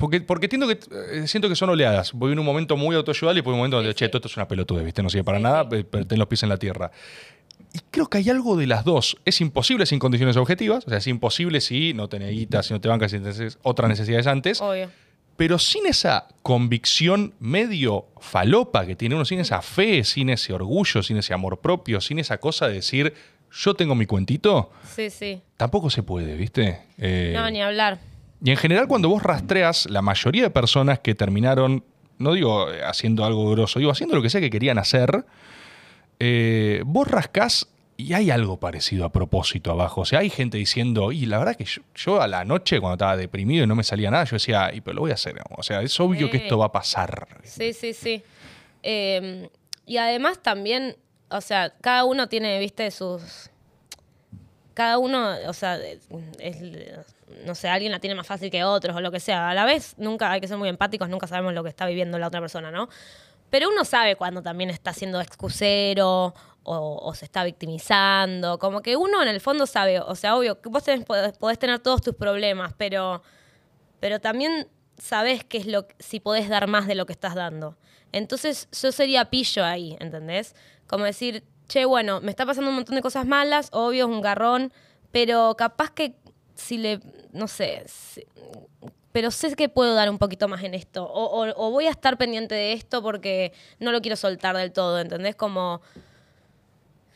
porque, 0.00 0.22
porque 0.22 0.46
entiendo 0.46 0.66
que, 0.66 0.80
eh, 1.12 1.28
siento 1.28 1.48
que 1.48 1.54
son 1.54 1.68
oleadas. 1.68 2.12
Voy 2.14 2.32
en 2.32 2.38
un 2.38 2.46
momento 2.46 2.76
muy 2.76 2.96
autoayudal 2.96 3.36
y 3.36 3.42
por 3.42 3.52
un 3.52 3.58
momento 3.58 3.76
donde, 3.76 3.94
che, 3.94 4.08
todo 4.08 4.18
esto 4.18 4.28
es 4.28 4.36
una 4.36 4.48
pelotude, 4.48 4.82
¿viste? 4.82 5.02
No 5.02 5.10
sirve 5.10 5.24
para 5.24 5.38
nada, 5.38 5.68
pero 5.68 6.06
ten 6.06 6.18
los 6.18 6.26
pies 6.26 6.42
en 6.42 6.48
la 6.48 6.56
tierra. 6.56 6.90
Y 7.74 7.80
creo 7.90 8.08
que 8.08 8.16
hay 8.16 8.30
algo 8.30 8.56
de 8.56 8.66
las 8.66 8.84
dos. 8.84 9.18
Es 9.26 9.42
imposible 9.42 9.84
sin 9.84 9.98
condiciones 9.98 10.38
objetivas, 10.38 10.86
o 10.86 10.88
sea, 10.88 10.98
es 10.98 11.06
imposible 11.06 11.60
si 11.60 11.92
no 11.92 12.08
tenés 12.08 12.30
guita, 12.30 12.62
si 12.62 12.72
no 12.72 12.80
te 12.80 12.88
bancas, 12.88 13.10
si 13.10 13.18
tenés 13.18 13.58
otras 13.62 13.90
necesidades 13.90 14.26
antes. 14.26 14.62
Obvio. 14.62 14.90
Pero 15.36 15.58
sin 15.58 15.86
esa 15.86 16.28
convicción 16.42 17.34
medio 17.38 18.06
falopa 18.20 18.86
que 18.86 18.96
tiene 18.96 19.14
uno, 19.16 19.26
sin 19.26 19.38
esa 19.38 19.60
fe, 19.60 20.02
sin 20.04 20.30
ese 20.30 20.54
orgullo, 20.54 21.02
sin 21.02 21.18
ese 21.18 21.34
amor 21.34 21.60
propio, 21.60 22.00
sin 22.00 22.18
esa 22.18 22.38
cosa 22.38 22.68
de 22.68 22.74
decir, 22.74 23.14
yo 23.52 23.74
tengo 23.74 23.94
mi 23.94 24.06
cuentito. 24.06 24.72
Sí, 24.94 25.10
sí. 25.10 25.42
Tampoco 25.58 25.90
se 25.90 26.02
puede, 26.02 26.36
¿viste? 26.36 26.80
Eh, 26.96 27.32
no, 27.34 27.50
ni 27.50 27.60
hablar. 27.60 27.98
Y 28.42 28.50
en 28.50 28.56
general 28.56 28.88
cuando 28.88 29.08
vos 29.08 29.22
rastreas 29.22 29.88
la 29.90 30.02
mayoría 30.02 30.44
de 30.44 30.50
personas 30.50 30.98
que 31.00 31.14
terminaron, 31.14 31.84
no 32.18 32.32
digo 32.32 32.66
haciendo 32.86 33.24
algo 33.24 33.50
grosso, 33.50 33.78
digo 33.78 33.90
haciendo 33.90 34.16
lo 34.16 34.22
que 34.22 34.30
sea 34.30 34.40
que 34.40 34.50
querían 34.50 34.78
hacer, 34.78 35.24
eh, 36.18 36.82
vos 36.84 37.08
rascás 37.08 37.68
y 38.00 38.14
hay 38.14 38.30
algo 38.30 38.58
parecido 38.58 39.04
a 39.04 39.12
propósito 39.12 39.70
abajo. 39.70 40.02
O 40.02 40.04
sea, 40.04 40.20
hay 40.20 40.30
gente 40.30 40.56
diciendo, 40.56 41.12
y 41.12 41.26
la 41.26 41.38
verdad 41.38 41.56
que 41.56 41.66
yo, 41.94 42.20
a 42.20 42.26
la 42.28 42.44
noche 42.44 42.80
cuando 42.80 42.94
estaba 42.94 43.16
deprimido 43.16 43.64
y 43.64 43.66
no 43.66 43.74
me 43.74 43.84
salía 43.84 44.10
nada, 44.10 44.24
yo 44.24 44.36
decía, 44.36 44.70
y 44.72 44.80
pero 44.80 44.94
lo 44.94 45.00
voy 45.02 45.10
a 45.10 45.14
hacer. 45.14 45.36
O 45.50 45.62
sea, 45.62 45.82
es 45.82 45.98
obvio 46.00 46.30
que 46.30 46.38
esto 46.38 46.56
va 46.56 46.66
a 46.66 46.72
pasar. 46.72 47.28
Sí, 47.44 47.72
sí, 47.72 47.92
sí. 47.92 48.22
Em, 48.82 49.48
y 49.84 49.98
además 49.98 50.42
también, 50.42 50.96
o 51.28 51.40
sea, 51.40 51.74
cada 51.80 52.04
uno 52.04 52.28
tiene, 52.28 52.58
viste, 52.58 52.90
sus... 52.90 53.50
Cada 54.74 54.98
uno, 54.98 55.34
o 55.46 55.52
sea, 55.52 55.78
no 57.44 57.54
sé, 57.54 57.68
alguien 57.68 57.92
la 57.92 57.98
tiene 57.98 58.14
más 58.14 58.26
fácil 58.26 58.50
que 58.50 58.64
otros 58.64 58.96
o 58.96 59.00
lo 59.00 59.10
que 59.10 59.20
sea. 59.20 59.50
A 59.50 59.54
la 59.54 59.64
vez, 59.64 59.94
nunca 59.98 60.30
hay 60.30 60.40
que 60.40 60.48
ser 60.48 60.56
muy 60.56 60.68
empáticos, 60.68 61.08
nunca 61.08 61.26
sabemos 61.26 61.54
lo 61.54 61.62
que 61.62 61.68
está 61.68 61.86
viviendo 61.86 62.18
la 62.18 62.28
otra 62.28 62.40
persona, 62.40 62.70
¿no? 62.70 62.88
Pero 63.50 63.68
uno 63.68 63.84
sabe 63.84 64.16
cuando 64.16 64.42
también 64.42 64.70
está 64.70 64.92
siendo 64.92 65.20
excusero 65.20 66.34
o, 66.62 67.12
se 67.14 67.24
está 67.24 67.42
victimizando. 67.42 68.58
Como 68.58 68.80
que 68.80 68.96
uno 68.96 69.22
en 69.22 69.28
el 69.28 69.40
fondo 69.40 69.66
sabe, 69.66 69.98
o 69.98 70.14
sea, 70.14 70.36
obvio, 70.36 70.60
que 70.60 70.68
vos 70.68 70.84
podés, 71.38 71.58
tener 71.58 71.80
todos 71.80 72.00
tus 72.00 72.14
problemas, 72.14 72.74
pero, 72.76 73.22
pero 73.98 74.20
también 74.20 74.68
sabés 74.98 75.44
qué 75.44 75.58
es 75.58 75.66
lo 75.66 75.88
si 75.98 76.20
podés 76.20 76.48
dar 76.48 76.68
más 76.68 76.86
de 76.86 76.94
lo 76.94 77.06
que 77.06 77.12
estás 77.12 77.34
dando. 77.34 77.76
Entonces 78.12 78.68
yo 78.72 78.92
sería 78.92 79.30
pillo 79.30 79.64
ahí, 79.64 79.96
¿entendés? 79.98 80.54
Como 80.86 81.04
decir, 81.04 81.44
che, 81.70 81.84
bueno, 81.84 82.20
me 82.20 82.30
está 82.30 82.44
pasando 82.44 82.68
un 82.68 82.76
montón 82.76 82.96
de 82.96 83.02
cosas 83.02 83.26
malas, 83.26 83.68
obvio, 83.72 84.06
es 84.06 84.10
un 84.10 84.20
garrón, 84.20 84.72
pero 85.12 85.54
capaz 85.56 85.90
que 85.92 86.14
si 86.56 86.78
le, 86.78 87.00
no 87.32 87.46
sé, 87.46 87.84
pero 89.12 89.30
sé 89.30 89.54
que 89.54 89.68
puedo 89.68 89.94
dar 89.94 90.10
un 90.10 90.18
poquito 90.18 90.48
más 90.48 90.64
en 90.64 90.74
esto, 90.74 91.08
o, 91.08 91.70
voy 91.70 91.86
a 91.86 91.90
estar 91.90 92.18
pendiente 92.18 92.56
de 92.56 92.72
esto 92.72 93.02
porque 93.02 93.52
no 93.78 93.92
lo 93.92 94.00
quiero 94.00 94.16
soltar 94.16 94.56
del 94.56 94.72
todo, 94.72 94.98
¿entendés? 94.98 95.36
Como, 95.36 95.80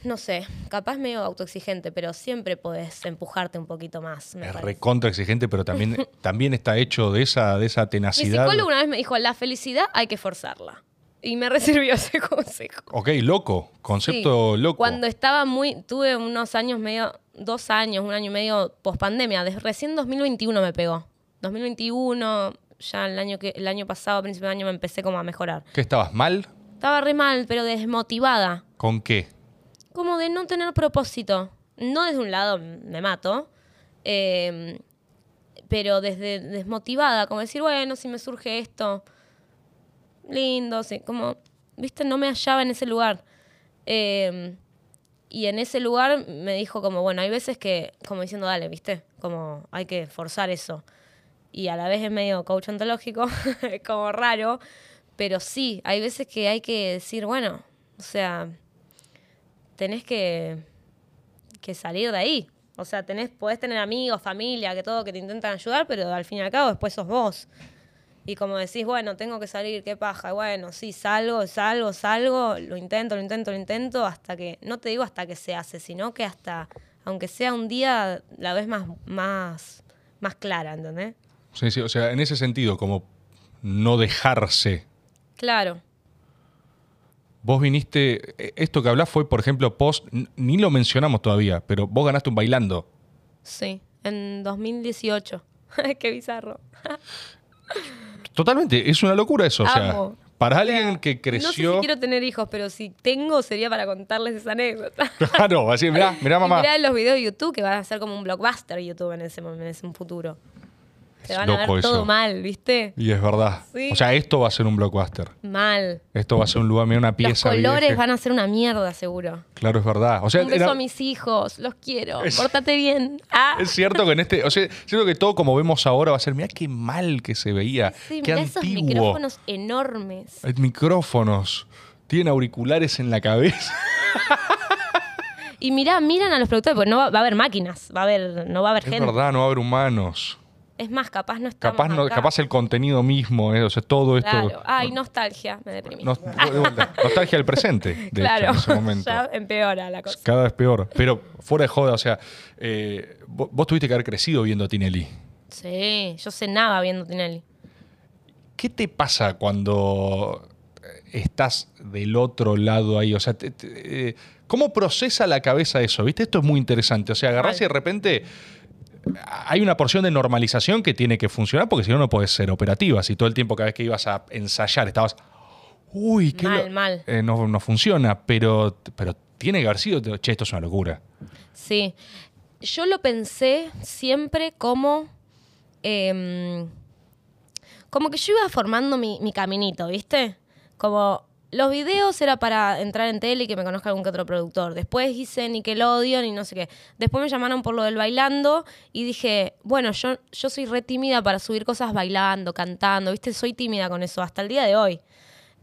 no 0.05 0.17
sé, 0.17 0.47
capaz 0.69 0.99
medio 0.99 1.25
autoexigente, 1.25 1.91
pero 1.91 2.13
siempre 2.13 2.57
puedes 2.57 3.05
empujarte 3.05 3.59
un 3.59 3.67
poquito 3.67 4.03
más. 4.03 4.37
es 4.37 4.55
recontra 4.61 5.11
exigente, 5.11 5.49
pero 5.49 5.65
también, 5.65 5.97
también 6.21 6.55
está 6.55 6.79
hecho 6.79 7.11
de 7.11 7.23
esa, 7.23 7.59
de 7.59 7.67
esa 7.67 7.89
tenacidad. 7.89 8.45
Mi 8.45 8.51
psicólogo 8.51 8.69
una 8.69 8.79
vez 8.79 8.89
me 8.89 8.99
dijo, 8.99 9.19
la 9.19 9.35
felicidad 9.35 9.87
hay 9.93 10.07
que 10.07 10.17
forzarla. 10.17 10.85
Y 11.25 11.37
me 11.37 11.49
recibió 11.49 11.95
ese 11.95 12.21
consejo. 12.21 12.83
Ok, 12.93 13.09
loco, 13.23 13.73
concepto 13.81 14.57
loco. 14.57 14.77
Cuando 14.77 15.07
estaba 15.07 15.45
muy, 15.47 15.83
tuve 15.83 16.17
unos 16.17 16.55
años 16.55 16.79
medio, 16.79 17.19
dos 17.33 17.71
años, 17.71 18.05
un 18.05 18.13
año 18.13 18.27
y 18.27 18.35
medio 18.35 18.75
post 18.83 18.99
pandemia. 18.99 19.43
Recién 19.59 19.97
2021 19.97 20.61
me 20.61 20.73
pegó. 20.73 21.09
2021, 21.41 22.53
ya 22.79 23.07
el 23.07 23.19
año, 23.19 23.39
que, 23.39 23.55
el 23.57 23.67
año 23.67 23.87
pasado, 23.87 24.19
a 24.19 24.23
principio 24.23 24.49
de 24.49 24.53
año, 24.53 24.67
me 24.67 24.73
empecé 24.73 25.03
como 25.03 25.19
a 25.19 25.23
mejorar. 25.23 25.65
¿Qué 25.73 25.81
estabas 25.81 26.13
mal? 26.13 26.47
Estaba 26.75 27.01
re 27.01 27.15
mal, 27.15 27.47
pero 27.49 27.65
desmotivada. 27.65 28.65
¿Con 28.77 29.01
qué? 29.01 29.29
Como 29.95 30.19
de 30.19 30.29
no 30.29 30.47
tener 30.47 30.73
propósito. 30.75 31.51
No 31.79 32.05
desde 32.05 32.19
un 32.19 32.31
lado 32.31 32.59
me 32.59 33.01
mato, 33.01 33.51
em, 34.05 34.79
pero 35.69 36.01
desde 36.01 36.39
desmotivada, 36.41 37.27
como 37.27 37.41
decir, 37.41 37.63
bueno, 37.63 37.97
si 37.97 38.09
me 38.09 38.19
surge 38.19 38.59
esto, 38.59 39.03
lindo, 40.29 40.83
sí, 40.83 41.01
como, 41.01 41.37
viste, 41.77 42.05
no 42.05 42.19
me 42.19 42.29
hallaba 42.29 42.63
en 42.63 42.71
ese 42.71 42.87
lugar. 42.87 43.25
Em, 43.87 44.57
y 45.29 45.47
en 45.47 45.59
ese 45.59 45.81
lugar 45.81 46.27
me 46.29 46.55
dijo 46.55 46.81
como, 46.81 47.03
bueno, 47.03 47.23
hay 47.23 47.31
veces 47.31 47.59
que, 47.59 47.93
como 48.07 48.23
diciendo, 48.23 48.47
dale, 48.47 48.69
viste, 48.69 49.03
como 49.21 49.67
hay 49.71 49.87
que 49.87 50.07
forzar 50.07 50.51
eso. 50.51 50.85
Y 51.53 51.69
a 51.69 51.77
la 51.77 51.89
vez 51.89 52.03
es 52.03 52.11
medio 52.11 52.45
coach 52.45 52.69
ontológico, 52.69 53.27
como 53.87 54.13
raro, 54.13 54.61
pero 55.17 55.41
sí, 55.41 55.81
hay 55.85 56.01
veces 56.01 56.27
que 56.27 56.49
hay 56.49 56.61
que 56.61 56.95
decir, 56.95 57.27
bueno, 57.27 57.63
o 57.99 58.03
sea, 58.03 58.49
tenés 59.77 60.05
que, 60.05 60.59
que 61.61 61.75
salir 61.75 62.11
de 62.13 62.19
ahí. 62.19 62.49
O 62.77 62.85
sea, 62.85 63.05
tenés, 63.05 63.31
podés 63.31 63.61
tener 63.61 63.79
amigos, 63.79 64.21
familia, 64.21 64.75
que 64.75 64.83
todo, 64.83 65.05
que 65.05 65.13
te 65.13 65.19
intentan 65.19 65.55
ayudar, 65.55 65.87
pero 65.87 66.13
al 66.13 66.25
fin 66.25 66.39
y 66.39 66.41
al 66.41 66.51
cabo 66.51 66.71
después 66.71 66.93
sos 66.93 67.07
vos. 67.07 67.49
Y 68.27 68.37
como 68.37 68.57
decís, 68.57 68.87
bueno, 68.87 69.17
tengo 69.17 69.39
que 69.39 69.47
salir, 69.47 69.83
qué 69.83 69.97
paja. 69.97 70.33
Bueno, 70.33 70.73
sí, 70.73 70.93
salgo, 70.93 71.47
salgo, 71.47 71.93
salgo, 71.93 72.59
lo 72.59 72.77
intento, 72.77 73.17
lo 73.17 73.21
intento, 73.21 73.51
lo 73.51 73.57
intento, 73.57 74.07
hasta 74.07 74.37
que, 74.37 74.59
no 74.63 74.79
te 74.79 74.89
digo 74.89 75.03
hasta 75.03 75.27
que 75.27 75.37
se 75.37 75.55
hace, 75.55 75.79
sino 75.79 76.15
que 76.15 76.25
hasta, 76.25 76.69
aunque 77.05 77.29
sea 77.29 77.53
un 77.53 77.69
día, 77.69 78.23
la 78.39 78.55
vez 78.55 78.67
más, 78.67 78.87
más, 79.05 79.85
más 80.21 80.35
clara, 80.37 80.73
¿entendés? 80.73 81.15
Sí, 81.53 81.71
sí, 81.71 81.81
o 81.83 81.89
sea, 81.89 82.13
en 82.13 82.21
ese 82.21 82.37
sentido, 82.37 82.79
como 82.79 83.05
no 83.63 83.99
dejarse. 83.99 84.87
Claro. 85.37 85.83
Vos 87.43 87.61
viniste, 87.61 88.35
e, 88.43 88.55
esto 88.57 88.83
que 88.83 88.89
hablás 88.89 89.11
fue, 89.11 89.29
por 89.29 89.39
ejemplo, 89.39 89.77
post, 89.77 90.07
ni 90.37 90.57
lo 90.57 90.71
mencionamos 90.71 91.21
todavía, 91.21 91.61
pero 91.61 91.87
vos 91.87 92.07
ganaste 92.07 92.31
un 92.31 92.37
bailando. 92.37 92.89
Sí, 93.43 93.83
en 94.03 94.43
2018. 94.43 95.45
Qué 95.99 96.11
bizarro. 96.11 96.59
Totalmente, 98.35 98.91
es 98.91 99.03
una 99.03 99.15
locura 99.15 99.47
eso. 99.47 99.63
O 99.63 99.69
sea, 99.69 100.11
Para 100.39 100.59
alguien 100.59 100.99
que 100.99 101.15
No 101.15 101.17
sé 101.17 101.21
creció. 101.23 101.75
si 101.75 101.79
quiero 101.87 101.99
tener 101.99 102.23
hijos, 102.25 102.49
pero 102.51 102.69
si 102.69 102.91
tengo 102.91 103.41
sería 103.43 103.71
para 103.71 103.87
contarles 103.87 104.35
esa 104.35 104.53
anécdota. 104.53 105.11
Claro, 105.37 105.71
así, 105.71 105.91
mirá, 105.91 106.17
mirá, 106.21 106.39
mamá. 106.39 106.61
mirá 106.61 106.77
los 106.79 106.93
videos 106.95 107.15
de 107.15 107.23
YouTube 107.23 107.55
que 107.55 107.63
van 107.63 107.75
a 107.75 107.85
ser 107.85 108.01
como 108.01 108.17
un 108.17 108.25
blockbuster 108.25 108.79
YouTube 108.81 109.13
en 109.13 109.23
ese, 109.23 109.41
momento, 109.41 109.63
en 109.63 109.71
ese 109.71 109.89
futuro. 109.93 110.37
Se 111.25 111.33
Es 111.33 111.39
van 111.39 111.49
a 111.51 111.67
ver 111.67 111.81
todo 111.83 112.05
mal, 112.05 112.43
¿viste? 112.43 112.93
Y 112.97 113.11
es 113.11 113.21
verdad. 113.21 113.63
Sí. 113.75 113.91
O 113.93 113.97
sea, 113.97 114.13
esto 114.15 114.41
va 114.41 114.49
a 114.49 114.51
ser 114.51 114.67
un 114.67 114.77
blockbuster. 114.77 115.31
Mal. 115.43 116.03
Esto 116.13 116.37
va 116.39 116.45
a 116.45 116.47
ser 116.47 116.61
un 116.61 116.69
lugar, 116.69 116.87
mira, 116.87 116.99
una 116.99 117.09
Los 117.09 117.17
pieza 117.17 117.51
colores 117.51 117.81
vieja. 117.81 117.97
van 117.97 118.11
a 118.11 118.17
ser 118.19 118.31
una 118.33 118.47
mierda, 118.47 118.93
seguro. 118.93 119.43
Claro, 119.55 119.79
es 119.79 119.85
verdad. 119.85 120.21
O 120.23 120.31
sea, 120.31 120.43
un 120.43 120.49
beso 120.49 120.63
era- 120.65 120.73
a 120.73 120.75
mis 120.75 121.01
hijos, 121.01 121.59
los 121.59 121.75
quiero. 121.77 122.23
Es- 122.25 122.37
Pórtate 122.37 122.77
bien. 122.77 123.21
Ah. 123.31 123.57
es 123.59 123.71
cierto 123.71 124.05
que 124.05 124.13
en 124.13 124.21
este, 124.21 124.45
o 124.45 124.51
sea, 124.51 124.69
siento 124.87 125.07
que 125.07 125.15
todo 125.15 125.35
como 125.35 125.57
vemos 125.57 125.87
ahora 125.87 126.11
va 126.13 126.17
a 126.19 126.21
ser, 126.21 126.35
mira 126.35 126.49
qué 126.49 126.69
mal 126.69 127.23
que 127.23 127.35
se 127.35 127.53
veía, 127.53 127.93
Sí, 128.09 128.21
qué 128.23 128.33
mirá 128.33 128.45
esos 128.45 128.57
antiguo. 128.59 128.85
micrófonos 128.85 129.41
enormes. 129.47 130.45
Hay 130.45 130.53
micrófonos, 130.59 131.67
tienen 132.07 132.29
auriculares 132.29 133.01
en 133.01 133.11
la 133.11 133.21
cabeza. 133.21 133.75
Y 135.61 135.71
mirá, 135.71 135.99
miran 136.01 136.31
a 136.33 136.39
los 136.39 136.49
productores, 136.49 136.77
porque 136.77 136.91
no 136.91 136.99
va, 136.99 137.09
va 137.11 137.19
a 137.19 137.23
haber 137.23 137.37
máquinas, 137.37 137.91
va 137.97 138.01
a 138.01 138.05
haber, 138.05 138.51
no 138.51 138.63
va 138.63 138.69
a 138.69 138.73
haber 138.73 138.85
Es 138.85 138.91
gente. 138.91 139.07
verdad, 139.07 139.33
no 139.33 139.39
va 139.39 139.45
a 139.45 139.47
haber 139.47 139.59
humanos. 139.59 140.39
Es 140.77 140.91
más, 140.91 141.09
capaz 141.09 141.39
no 141.39 141.49
estamos 141.49 141.77
Capaz, 141.77 141.89
no, 141.95 142.03
acá. 142.03 142.17
capaz 142.17 142.39
el 142.41 142.49
contenido 142.49 143.03
mismo, 143.05 143.55
eh, 143.55 143.63
o 143.63 143.71
sea, 143.71 143.81
todo 143.83 144.19
esto. 144.19 144.61
Ay, 144.65 144.91
nostalgia, 144.91 145.61
me 145.65 145.71
deprimí. 145.73 146.03
Nos- 146.03 146.21
nostalgia 147.05 147.39
del 147.39 147.45
presente, 147.45 148.09
de 148.11 148.21
claro, 148.21 148.47
hecho, 148.47 148.53
en 148.53 148.59
ese 148.59 148.75
momento. 148.75 149.05
ya 149.11 149.31
empeora 149.33 149.89
la 149.91 150.03
cosa. 150.03 150.19
Cada 150.25 150.43
vez 150.43 150.53
peor. 150.53 150.89
Pero 150.97 151.23
fuera 151.39 151.63
de 151.63 151.69
joda, 151.69 151.93
o 151.93 151.99
sea, 151.99 152.19
eh, 152.59 153.21
vos, 153.29 153.49
vos 153.53 153.67
tuviste 153.69 153.87
que 153.87 153.95
haber 153.95 154.05
crecido 154.05 154.43
viendo 154.43 154.65
a 154.65 154.69
Tinelli. 154.69 155.07
Sí, 155.49 156.17
yo 156.19 156.31
cenaba 156.33 156.81
viendo 156.81 157.07
Tinelli. 157.07 157.45
¿Qué 158.57 158.69
te 158.69 158.89
pasa 158.89 159.35
cuando 159.35 160.49
estás 161.13 161.69
del 161.79 162.17
otro 162.17 162.57
lado 162.57 162.99
ahí? 162.99 163.15
O 163.15 163.21
sea, 163.21 163.35
te- 163.35 163.53
te- 163.53 164.09
eh, 164.09 164.17
¿cómo 164.49 164.73
procesa 164.73 165.27
la 165.29 165.41
cabeza 165.41 165.81
eso? 165.83 166.03
¿Viste? 166.05 166.25
Esto 166.25 166.39
es 166.41 166.45
muy 166.45 166.59
interesante. 166.59 167.13
O 167.13 167.15
sea, 167.15 167.31
agarrás 167.31 167.61
y 167.61 167.65
de 167.65 167.69
repente 167.69 168.25
hay 169.47 169.61
una 169.61 169.77
porción 169.77 170.05
de 170.05 170.11
normalización 170.11 170.83
que 170.83 170.95
tiene 170.95 171.19
que 171.19 171.29
funcionar 171.29 171.69
porque 171.69 171.85
si 171.85 171.91
no, 171.91 171.99
no 171.99 172.09
puedes 172.09 172.31
ser 172.31 172.51
operativa. 172.51 173.03
Si 173.03 173.17
todo 173.17 173.29
el 173.29 173.35
tiempo, 173.35 173.57
cada 173.57 173.67
vez 173.67 173.75
que 173.75 173.83
ibas 173.83 174.07
a 174.07 174.25
ensayar, 174.31 174.89
estabas. 174.89 175.17
Uy, 175.93 176.33
qué. 176.33 176.49
Mal, 176.49 176.65
lo-". 176.67 176.73
mal. 176.73 177.03
Eh, 177.07 177.23
no, 177.23 177.47
no 177.47 177.61
funciona, 177.61 178.21
pero, 178.27 178.79
pero 178.97 179.17
tiene 179.39 179.61
que 179.61 179.67
haber 179.67 179.79
sido. 179.79 180.01
Che, 180.19 180.33
esto 180.33 180.45
es 180.45 180.53
una 180.53 180.61
locura. 180.61 181.01
Sí. 181.53 181.95
Yo 182.61 182.87
lo 182.87 183.01
pensé 183.01 183.71
siempre 183.83 184.55
como. 184.57 185.09
em, 185.83 186.69
como 187.91 188.11
que 188.11 188.17
yo 188.17 188.33
iba 188.37 188.49
formando 188.49 188.97
mi, 188.97 189.19
mi 189.21 189.33
caminito, 189.33 189.87
¿viste? 189.89 190.37
Como. 190.77 191.25
Los 191.55 191.71
videos 191.71 192.21
era 192.21 192.37
para 192.37 192.81
entrar 192.81 193.09
en 193.09 193.21
tele 193.21 193.45
y 193.45 193.47
que 193.47 193.55
me 193.55 193.63
conozca 193.63 193.89
algún 193.89 194.03
que 194.03 194.09
otro 194.09 194.27
productor. 194.27 194.75
Después 194.75 195.15
hice 195.15 195.49
Nickelodeon 195.49 196.25
y 196.25 196.33
no 196.33 196.45
sé 196.45 196.57
qué. 196.57 196.69
Después 196.99 197.23
me 197.23 197.29
llamaron 197.29 197.63
por 197.63 197.77
lo 197.77 197.85
del 197.85 197.95
bailando 197.95 198.65
y 198.93 199.05
dije, 199.05 199.55
bueno, 199.63 199.93
yo, 199.93 200.19
yo 200.33 200.51
soy 200.51 200.67
re 200.67 200.83
tímida 200.83 201.23
para 201.23 201.39
subir 201.39 201.65
cosas 201.65 201.93
bailando, 201.93 202.53
cantando, 202.53 203.13
¿viste? 203.13 203.33
Soy 203.33 203.53
tímida 203.53 203.89
con 203.89 204.03
eso 204.03 204.21
hasta 204.21 204.43
el 204.43 204.49
día 204.49 204.65
de 204.65 204.75
hoy. 204.75 205.01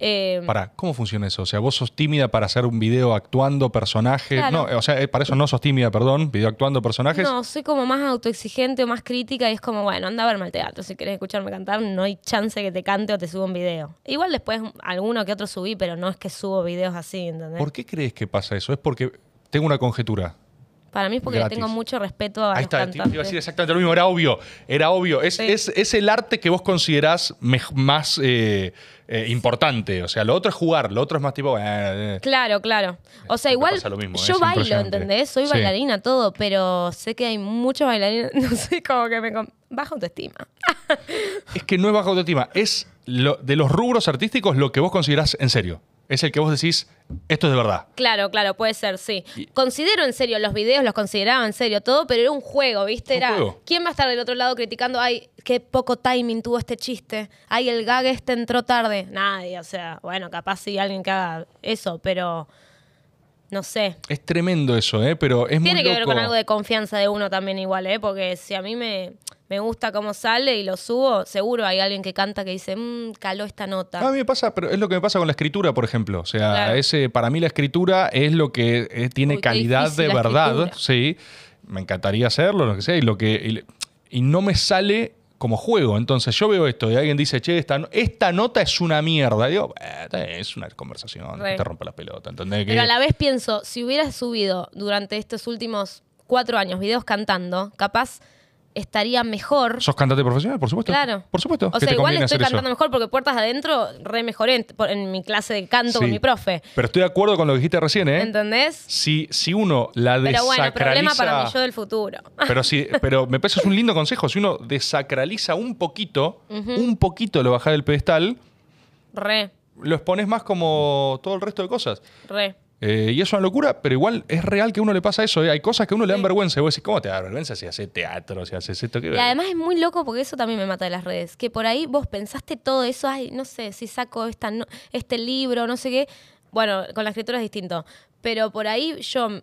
Eh, 0.04 0.42
Para, 0.48 0.72
¿cómo 0.72 0.96
funciona 0.96 1.28
eso? 1.28 1.44
O 1.44 1.46
sea, 1.46 1.60
vos 1.60 1.76
sos 1.76 1.96
tímida 1.96 2.28
para 2.30 2.48
hacer 2.48 2.66
un 2.66 2.80
video 2.80 3.14
actuando 3.14 3.72
personajes. 3.72 4.40
Claro. 4.40 4.68
No, 4.68 4.78
o 4.78 4.82
sea, 4.82 5.00
eh, 5.00 5.08
para 5.08 5.22
eso 5.24 5.36
no 5.36 5.46
sos 5.46 5.62
tímida, 5.62 5.92
perdón, 5.92 6.32
video 6.32 6.50
actuando 6.50 6.82
personajes. 6.82 7.24
No, 7.24 7.44
soy 7.44 7.62
como 7.62 7.86
más 7.86 8.02
autoexigente 8.02 8.84
o 8.84 8.88
más 8.88 9.04
crítica 9.04 9.48
y 9.52 9.54
es 9.54 9.62
como, 9.62 9.84
bueno, 9.84 10.08
anda 10.08 10.24
a 10.24 10.26
verme 10.26 10.46
al 10.46 10.52
teatro. 10.52 10.82
Si 10.82 10.96
querés 10.96 11.14
escucharme 11.14 11.52
cantar, 11.52 11.84
no 11.84 12.02
hay 12.02 12.16
chance 12.16 12.60
que 12.64 12.72
te 12.72 12.82
cante 12.82 13.14
o 13.14 13.20
te 13.20 13.28
suba 13.28 13.46
un 13.46 13.54
video. 13.54 13.94
Igual 14.06 14.32
después 14.32 14.60
alguno 14.82 15.24
que 15.24 15.34
otro 15.34 15.46
subí, 15.46 15.76
pero 15.76 15.96
no 15.96 16.10
es 16.10 16.18
que 16.18 16.32
subo 16.32 16.64
videos 16.64 16.96
así, 16.96 17.28
¿entendés? 17.28 17.60
¿Por 17.60 17.72
qué 17.72 17.86
crees 17.86 18.14
que 18.14 18.26
pasa 18.26 18.56
eso? 18.56 18.74
Es 18.74 18.80
porque 18.80 19.12
tengo 19.52 19.68
una 19.68 19.78
conjetura. 19.78 20.36
Para 20.92 21.08
mí 21.10 21.18
es 21.18 21.22
porque 21.22 21.40
le 21.40 21.48
tengo 21.50 21.68
mucho 21.70 21.98
respeto 22.00 22.44
a 22.44 22.52
Ahí 22.52 22.56
los 22.58 22.74
está, 22.74 22.86
te 22.92 22.98
iba 22.98 23.06
a 23.06 23.08
decir 23.24 23.38
exactamente 23.38 23.74
lo 23.74 23.80
mismo, 23.80 23.94
era 23.94 24.06
obvio, 24.06 24.40
era 24.68 24.92
obvio. 24.92 25.22
Es, 25.22 25.36
Sí. 25.38 25.44
es, 25.50 25.70
es 25.70 25.94
el 25.94 26.10
arte 26.10 26.40
que 26.42 26.50
vos 26.50 26.62
considerás 26.62 27.34
más 27.40 28.20
eh, 28.22 28.74
eh, 29.08 29.26
importante. 29.30 30.04
O 30.04 30.08
sea, 30.10 30.24
lo 30.26 30.36
otro 30.36 30.50
es 30.50 30.56
jugar, 30.56 30.92
lo 30.92 31.02
otro 31.02 31.18
es 31.18 31.22
más 31.24 31.34
tipo. 31.34 31.58
eh, 31.58 31.62
eh. 31.64 32.20
Claro, 32.22 32.62
claro. 32.62 32.98
O 33.28 33.38
sea, 33.38 33.52
igual 33.52 33.76
mismo, 33.98 34.18
yo 34.24 34.38
bailo. 34.40 34.80
¿entendés? 34.80 35.30
Soy 35.30 35.46
Sí. 35.46 35.52
bailarina, 35.54 36.02
todo, 36.02 36.34
pero 36.34 36.92
sé 36.92 37.16
que 37.16 37.26
hay 37.26 37.38
muchos 37.38 37.88
bailarines, 37.88 38.32
no 38.52 38.56
sé, 38.56 38.84
como 38.84 39.08
que 39.08 39.22
me... 39.22 39.32
Baja 39.70 39.96
autoestima. 39.96 40.36
Es 41.56 41.64
que 41.64 41.78
no 41.78 41.88
es 41.88 41.94
baja 41.94 42.10
autoestima, 42.10 42.50
es 42.54 42.88
lo- 43.06 43.36
de 43.42 43.56
los 43.56 43.72
rubros 43.72 44.10
artísticos 44.10 44.58
lo 44.58 44.72
que 44.74 44.82
vos 44.82 44.92
considerás 44.92 45.38
en 45.40 45.50
serio. 45.50 45.82
Es 46.12 46.24
el 46.24 46.32
que 46.34 46.42
vos 46.42 46.52
decís, 46.52 46.90
esto 47.30 47.48
es 47.48 47.52
de 47.52 47.58
verdad. 47.58 47.88
Claro, 47.96 48.30
claro, 48.32 48.54
puede 48.56 48.74
ser, 48.74 48.98
sí. 48.98 49.24
Y- 49.38 49.46
Considero 49.48 50.04
en 50.04 50.12
serio 50.12 50.38
los 50.40 50.54
videos, 50.54 50.84
los 50.84 50.94
consideraba 50.94 51.46
en 51.46 51.54
serio 51.54 51.80
todo, 51.80 52.06
pero 52.06 52.22
era 52.22 52.32
un 52.32 52.42
juego, 52.42 52.84
¿viste? 52.84 53.16
Era, 53.16 53.30
juego. 53.30 53.62
¿quién 53.66 53.84
va 53.86 53.88
a 53.88 53.92
estar 53.92 54.10
del 54.10 54.20
otro 54.20 54.36
lado 54.36 54.54
criticando, 54.56 55.00
ay, 55.00 55.30
qué 55.46 55.62
poco 55.62 55.96
timing 55.98 56.42
tuvo 56.42 56.58
este 56.60 56.76
chiste? 56.76 57.30
Ay, 57.48 57.70
el 57.70 57.86
gag 57.86 58.06
este 58.08 58.34
entró 58.34 58.64
tarde. 58.64 59.08
Nadie, 59.10 59.58
o 59.58 59.64
sea, 59.64 60.00
bueno, 60.04 60.30
capaz 60.30 60.58
sí 60.58 60.78
alguien 60.78 61.02
que 61.02 61.12
haga 61.12 61.48
eso, 61.62 62.00
pero 62.00 62.50
no 63.50 63.64
sé. 63.64 63.96
Es 64.10 64.26
tremendo 64.26 64.76
eso, 64.76 65.02
¿eh? 65.02 65.16
Pero 65.16 65.48
es 65.48 65.62
Tiene 65.64 65.82
muy 65.82 65.84
que 65.84 65.90
ver 65.90 66.04
con 66.04 66.20
algo 66.20 66.34
de 66.34 66.44
confianza 66.44 66.98
de 66.98 67.08
uno 67.08 67.30
también 67.30 67.58
igual, 67.58 67.88
¿eh? 67.88 68.02
Porque 68.02 68.36
si 68.36 68.54
a 68.54 68.62
mí 68.62 68.76
me, 68.76 69.14
me 69.52 69.60
gusta 69.60 69.92
cómo 69.92 70.14
sale 70.14 70.56
y 70.56 70.64
lo 70.64 70.78
subo, 70.78 71.26
seguro 71.26 71.66
hay 71.66 71.82
alguien 71.82 72.02
que 72.02 72.14
canta 72.14 72.46
que 72.46 72.52
dice, 72.52 72.78
mmm, 72.78 73.12
caló 73.20 73.44
esta 73.44 73.68
nota. 73.68 74.00
No, 74.00 74.08
a 74.08 74.12
mí 74.12 74.18
me 74.20 74.24
pasa, 74.24 74.56
pero 74.56 74.70
es 74.70 74.80
lo 74.80 74.88
que 74.88 74.96
me 74.96 75.02
pasa 75.02 75.20
con 75.20 75.28
la 75.28 75.32
escritura, 75.32 75.74
por 75.74 75.84
ejemplo. 75.84 76.22
O 76.22 76.26
sea, 76.26 76.40
Claro. 76.54 76.74
ese, 76.76 77.10
para 77.10 77.30
mí 77.30 77.42
la 77.42 77.48
escritura 77.48 78.08
es 78.08 78.32
lo 78.32 78.54
que 78.54 78.88
eh, 78.90 79.10
tiene 79.14 79.36
Uy, 79.36 79.42
calidad 79.42 79.92
de 79.92 80.08
verdad. 80.08 80.72
Sí, 80.78 81.18
me 81.68 81.82
encantaría 81.82 82.28
hacerlo, 82.28 82.66
lo 82.66 82.76
que 82.78 82.82
sea, 82.82 82.96
y 82.96 83.02
lo 83.02 83.18
que 83.18 83.66
y, 84.10 84.18
y 84.18 84.22
no 84.22 84.42
me 84.42 84.56
sale 84.56 85.16
como 85.38 85.58
juego. 85.58 85.98
Entonces 85.98 86.34
yo 86.34 86.48
veo 86.48 86.66
esto 86.66 86.90
y 86.90 86.96
alguien 86.96 87.18
dice, 87.18 87.42
che, 87.42 87.58
esta, 87.58 87.90
esta 87.92 88.32
nota 88.32 88.62
es 88.62 88.80
una 88.80 89.02
mierda. 89.02 89.50
Y 89.50 89.52
digo, 89.52 89.74
"Eh, 89.82 90.38
es 90.40 90.56
una 90.56 90.70
conversación, 90.70 91.26
no 91.38 91.44
te 91.44 91.62
rompa 91.62 91.84
la 91.84 91.92
pelota. 91.92 92.30
¿entendés? 92.30 92.66
Pero 92.66 92.82
a 92.84 92.86
la 92.86 93.00
vez 93.00 93.14
pienso, 93.18 93.60
si 93.66 93.84
hubieras 93.84 94.16
subido 94.16 94.70
durante 94.72 95.18
estos 95.18 95.46
últimos 95.46 96.04
cuatro 96.26 96.58
años 96.58 96.80
videos 96.80 97.04
cantando, 97.04 97.74
capaz 97.76 98.22
estaría 98.76 99.24
mejor. 99.24 99.82
¿Sos 99.82 99.96
cantante 99.96 100.24
profesional? 100.24 100.60
Por 100.60 100.70
supuesto. 100.70 100.92
Claro. 100.92 101.24
Por 101.30 101.42
supuesto. 101.42 101.70
O 101.74 101.80
sea, 101.80 101.92
igual 101.92 102.16
estoy 102.16 102.38
eso. 102.38 102.44
cantando 102.44 102.70
mejor 102.70 102.92
porque 102.92 103.08
puertas 103.08 103.36
adentro 103.38 103.88
re 104.04 104.24
mejoré 104.24 104.66
en, 104.90 105.12
mi 105.12 105.24
clase 105.24 105.54
de 105.54 105.68
canto 105.68 106.00
con 106.00 106.08
Sí. 106.08 106.12
mi 106.12 106.20
profe. 106.20 106.62
Pero 106.76 106.86
estoy 106.86 107.02
de 107.02 107.08
acuerdo 107.08 107.38
con 107.38 107.48
lo 107.48 107.54
que 107.54 107.60
dijiste 107.60 107.80
recién, 107.80 108.08
¿eh? 108.08 108.22
¿Entendés? 108.22 108.76
Si, 108.88 109.28
si 109.32 109.54
uno 109.54 109.90
la 109.96 110.20
Pero 110.22 110.46
bueno, 110.46 110.64
desacraliza... 110.64 110.74
problema 110.74 111.16
para 111.16 111.44
mi 111.44 111.52
yo 111.52 111.60
del 111.60 111.74
futuro. 111.74 112.20
Pero 112.48 112.64
sí, 112.64 112.88
pero 113.02 113.28
me 113.28 113.40
parece 113.40 113.60
es 113.60 113.66
un 113.66 113.76
lindo 113.76 113.94
consejo. 113.94 114.28
Si 114.30 114.40
uno 114.40 114.58
desacraliza 114.58 115.56
un 115.56 115.76
poquito, 115.76 116.42
un 116.50 116.98
poquito 116.98 117.44
lo 117.44 117.52
bajás 117.52 117.72
del 117.72 117.84
pedestal, 117.84 118.38
Re, 119.14 119.52
lo 119.82 119.96
expones 119.96 120.28
más 120.28 120.44
como 120.44 121.20
todo 121.24 121.36
el 121.36 121.42
resto 121.42 121.62
de 121.62 121.68
cosas. 121.68 122.02
re. 122.28 122.56
Eh, 122.84 123.12
y 123.14 123.22
es 123.22 123.32
una 123.32 123.42
locura, 123.44 123.80
pero 123.82 123.94
igual 123.94 124.26
es 124.28 124.44
real 124.44 124.74
que 124.74 124.80
a 124.80 124.84
uno 124.84 124.92
le 124.92 125.02
pasa 125.04 125.24
eso. 125.24 125.44
¿eh? 125.44 125.52
Hay 125.52 125.60
cosas 125.60 125.86
que 125.88 125.94
a 125.94 125.96
uno 125.96 126.06
le 126.08 126.14
dan 126.14 126.20
Sí. 126.20 126.24
vergüenza. 126.24 126.60
Y 126.60 126.64
vos 126.64 126.74
decís, 126.74 126.84
¿cómo 126.84 127.00
te 127.02 127.10
da 127.10 127.22
vergüenza 127.22 127.56
si 127.56 127.68
haces 127.68 127.94
teatro, 127.94 128.44
si 128.46 128.56
haces 128.56 128.82
esto? 128.82 129.00
¿Qué 129.00 129.14
Y 129.14 129.18
además 129.18 129.46
es 129.50 129.56
muy 129.56 129.80
loco 129.80 130.04
porque 130.04 130.22
eso 130.22 130.36
también 130.36 130.60
me 130.60 130.66
mata 130.66 130.86
de 130.86 130.92
las 130.92 131.04
redes. 131.04 131.38
Que 131.38 131.50
por 131.52 131.68
ahí 131.68 131.86
vos 131.86 132.08
pensaste 132.08 132.58
todo 132.58 132.84
eso, 132.84 133.08
ay, 133.08 133.30
no 133.32 133.46
sé, 133.46 133.72
si 133.72 133.86
saco 133.86 134.26
esta 134.26 134.50
no- 134.50 134.66
este 134.92 135.18
libro, 135.20 135.68
no 135.68 135.78
sé 135.78 135.92
qué. 135.92 136.08
Bueno, 136.52 136.84
con 136.96 137.04
la 137.04 137.12
escritura 137.12 137.38
es 137.38 137.44
distinto. 137.44 137.86
Pero 138.22 138.50
por 138.52 138.66
ahí 138.68 139.00
yo, 139.02 139.30
mm, 139.30 139.42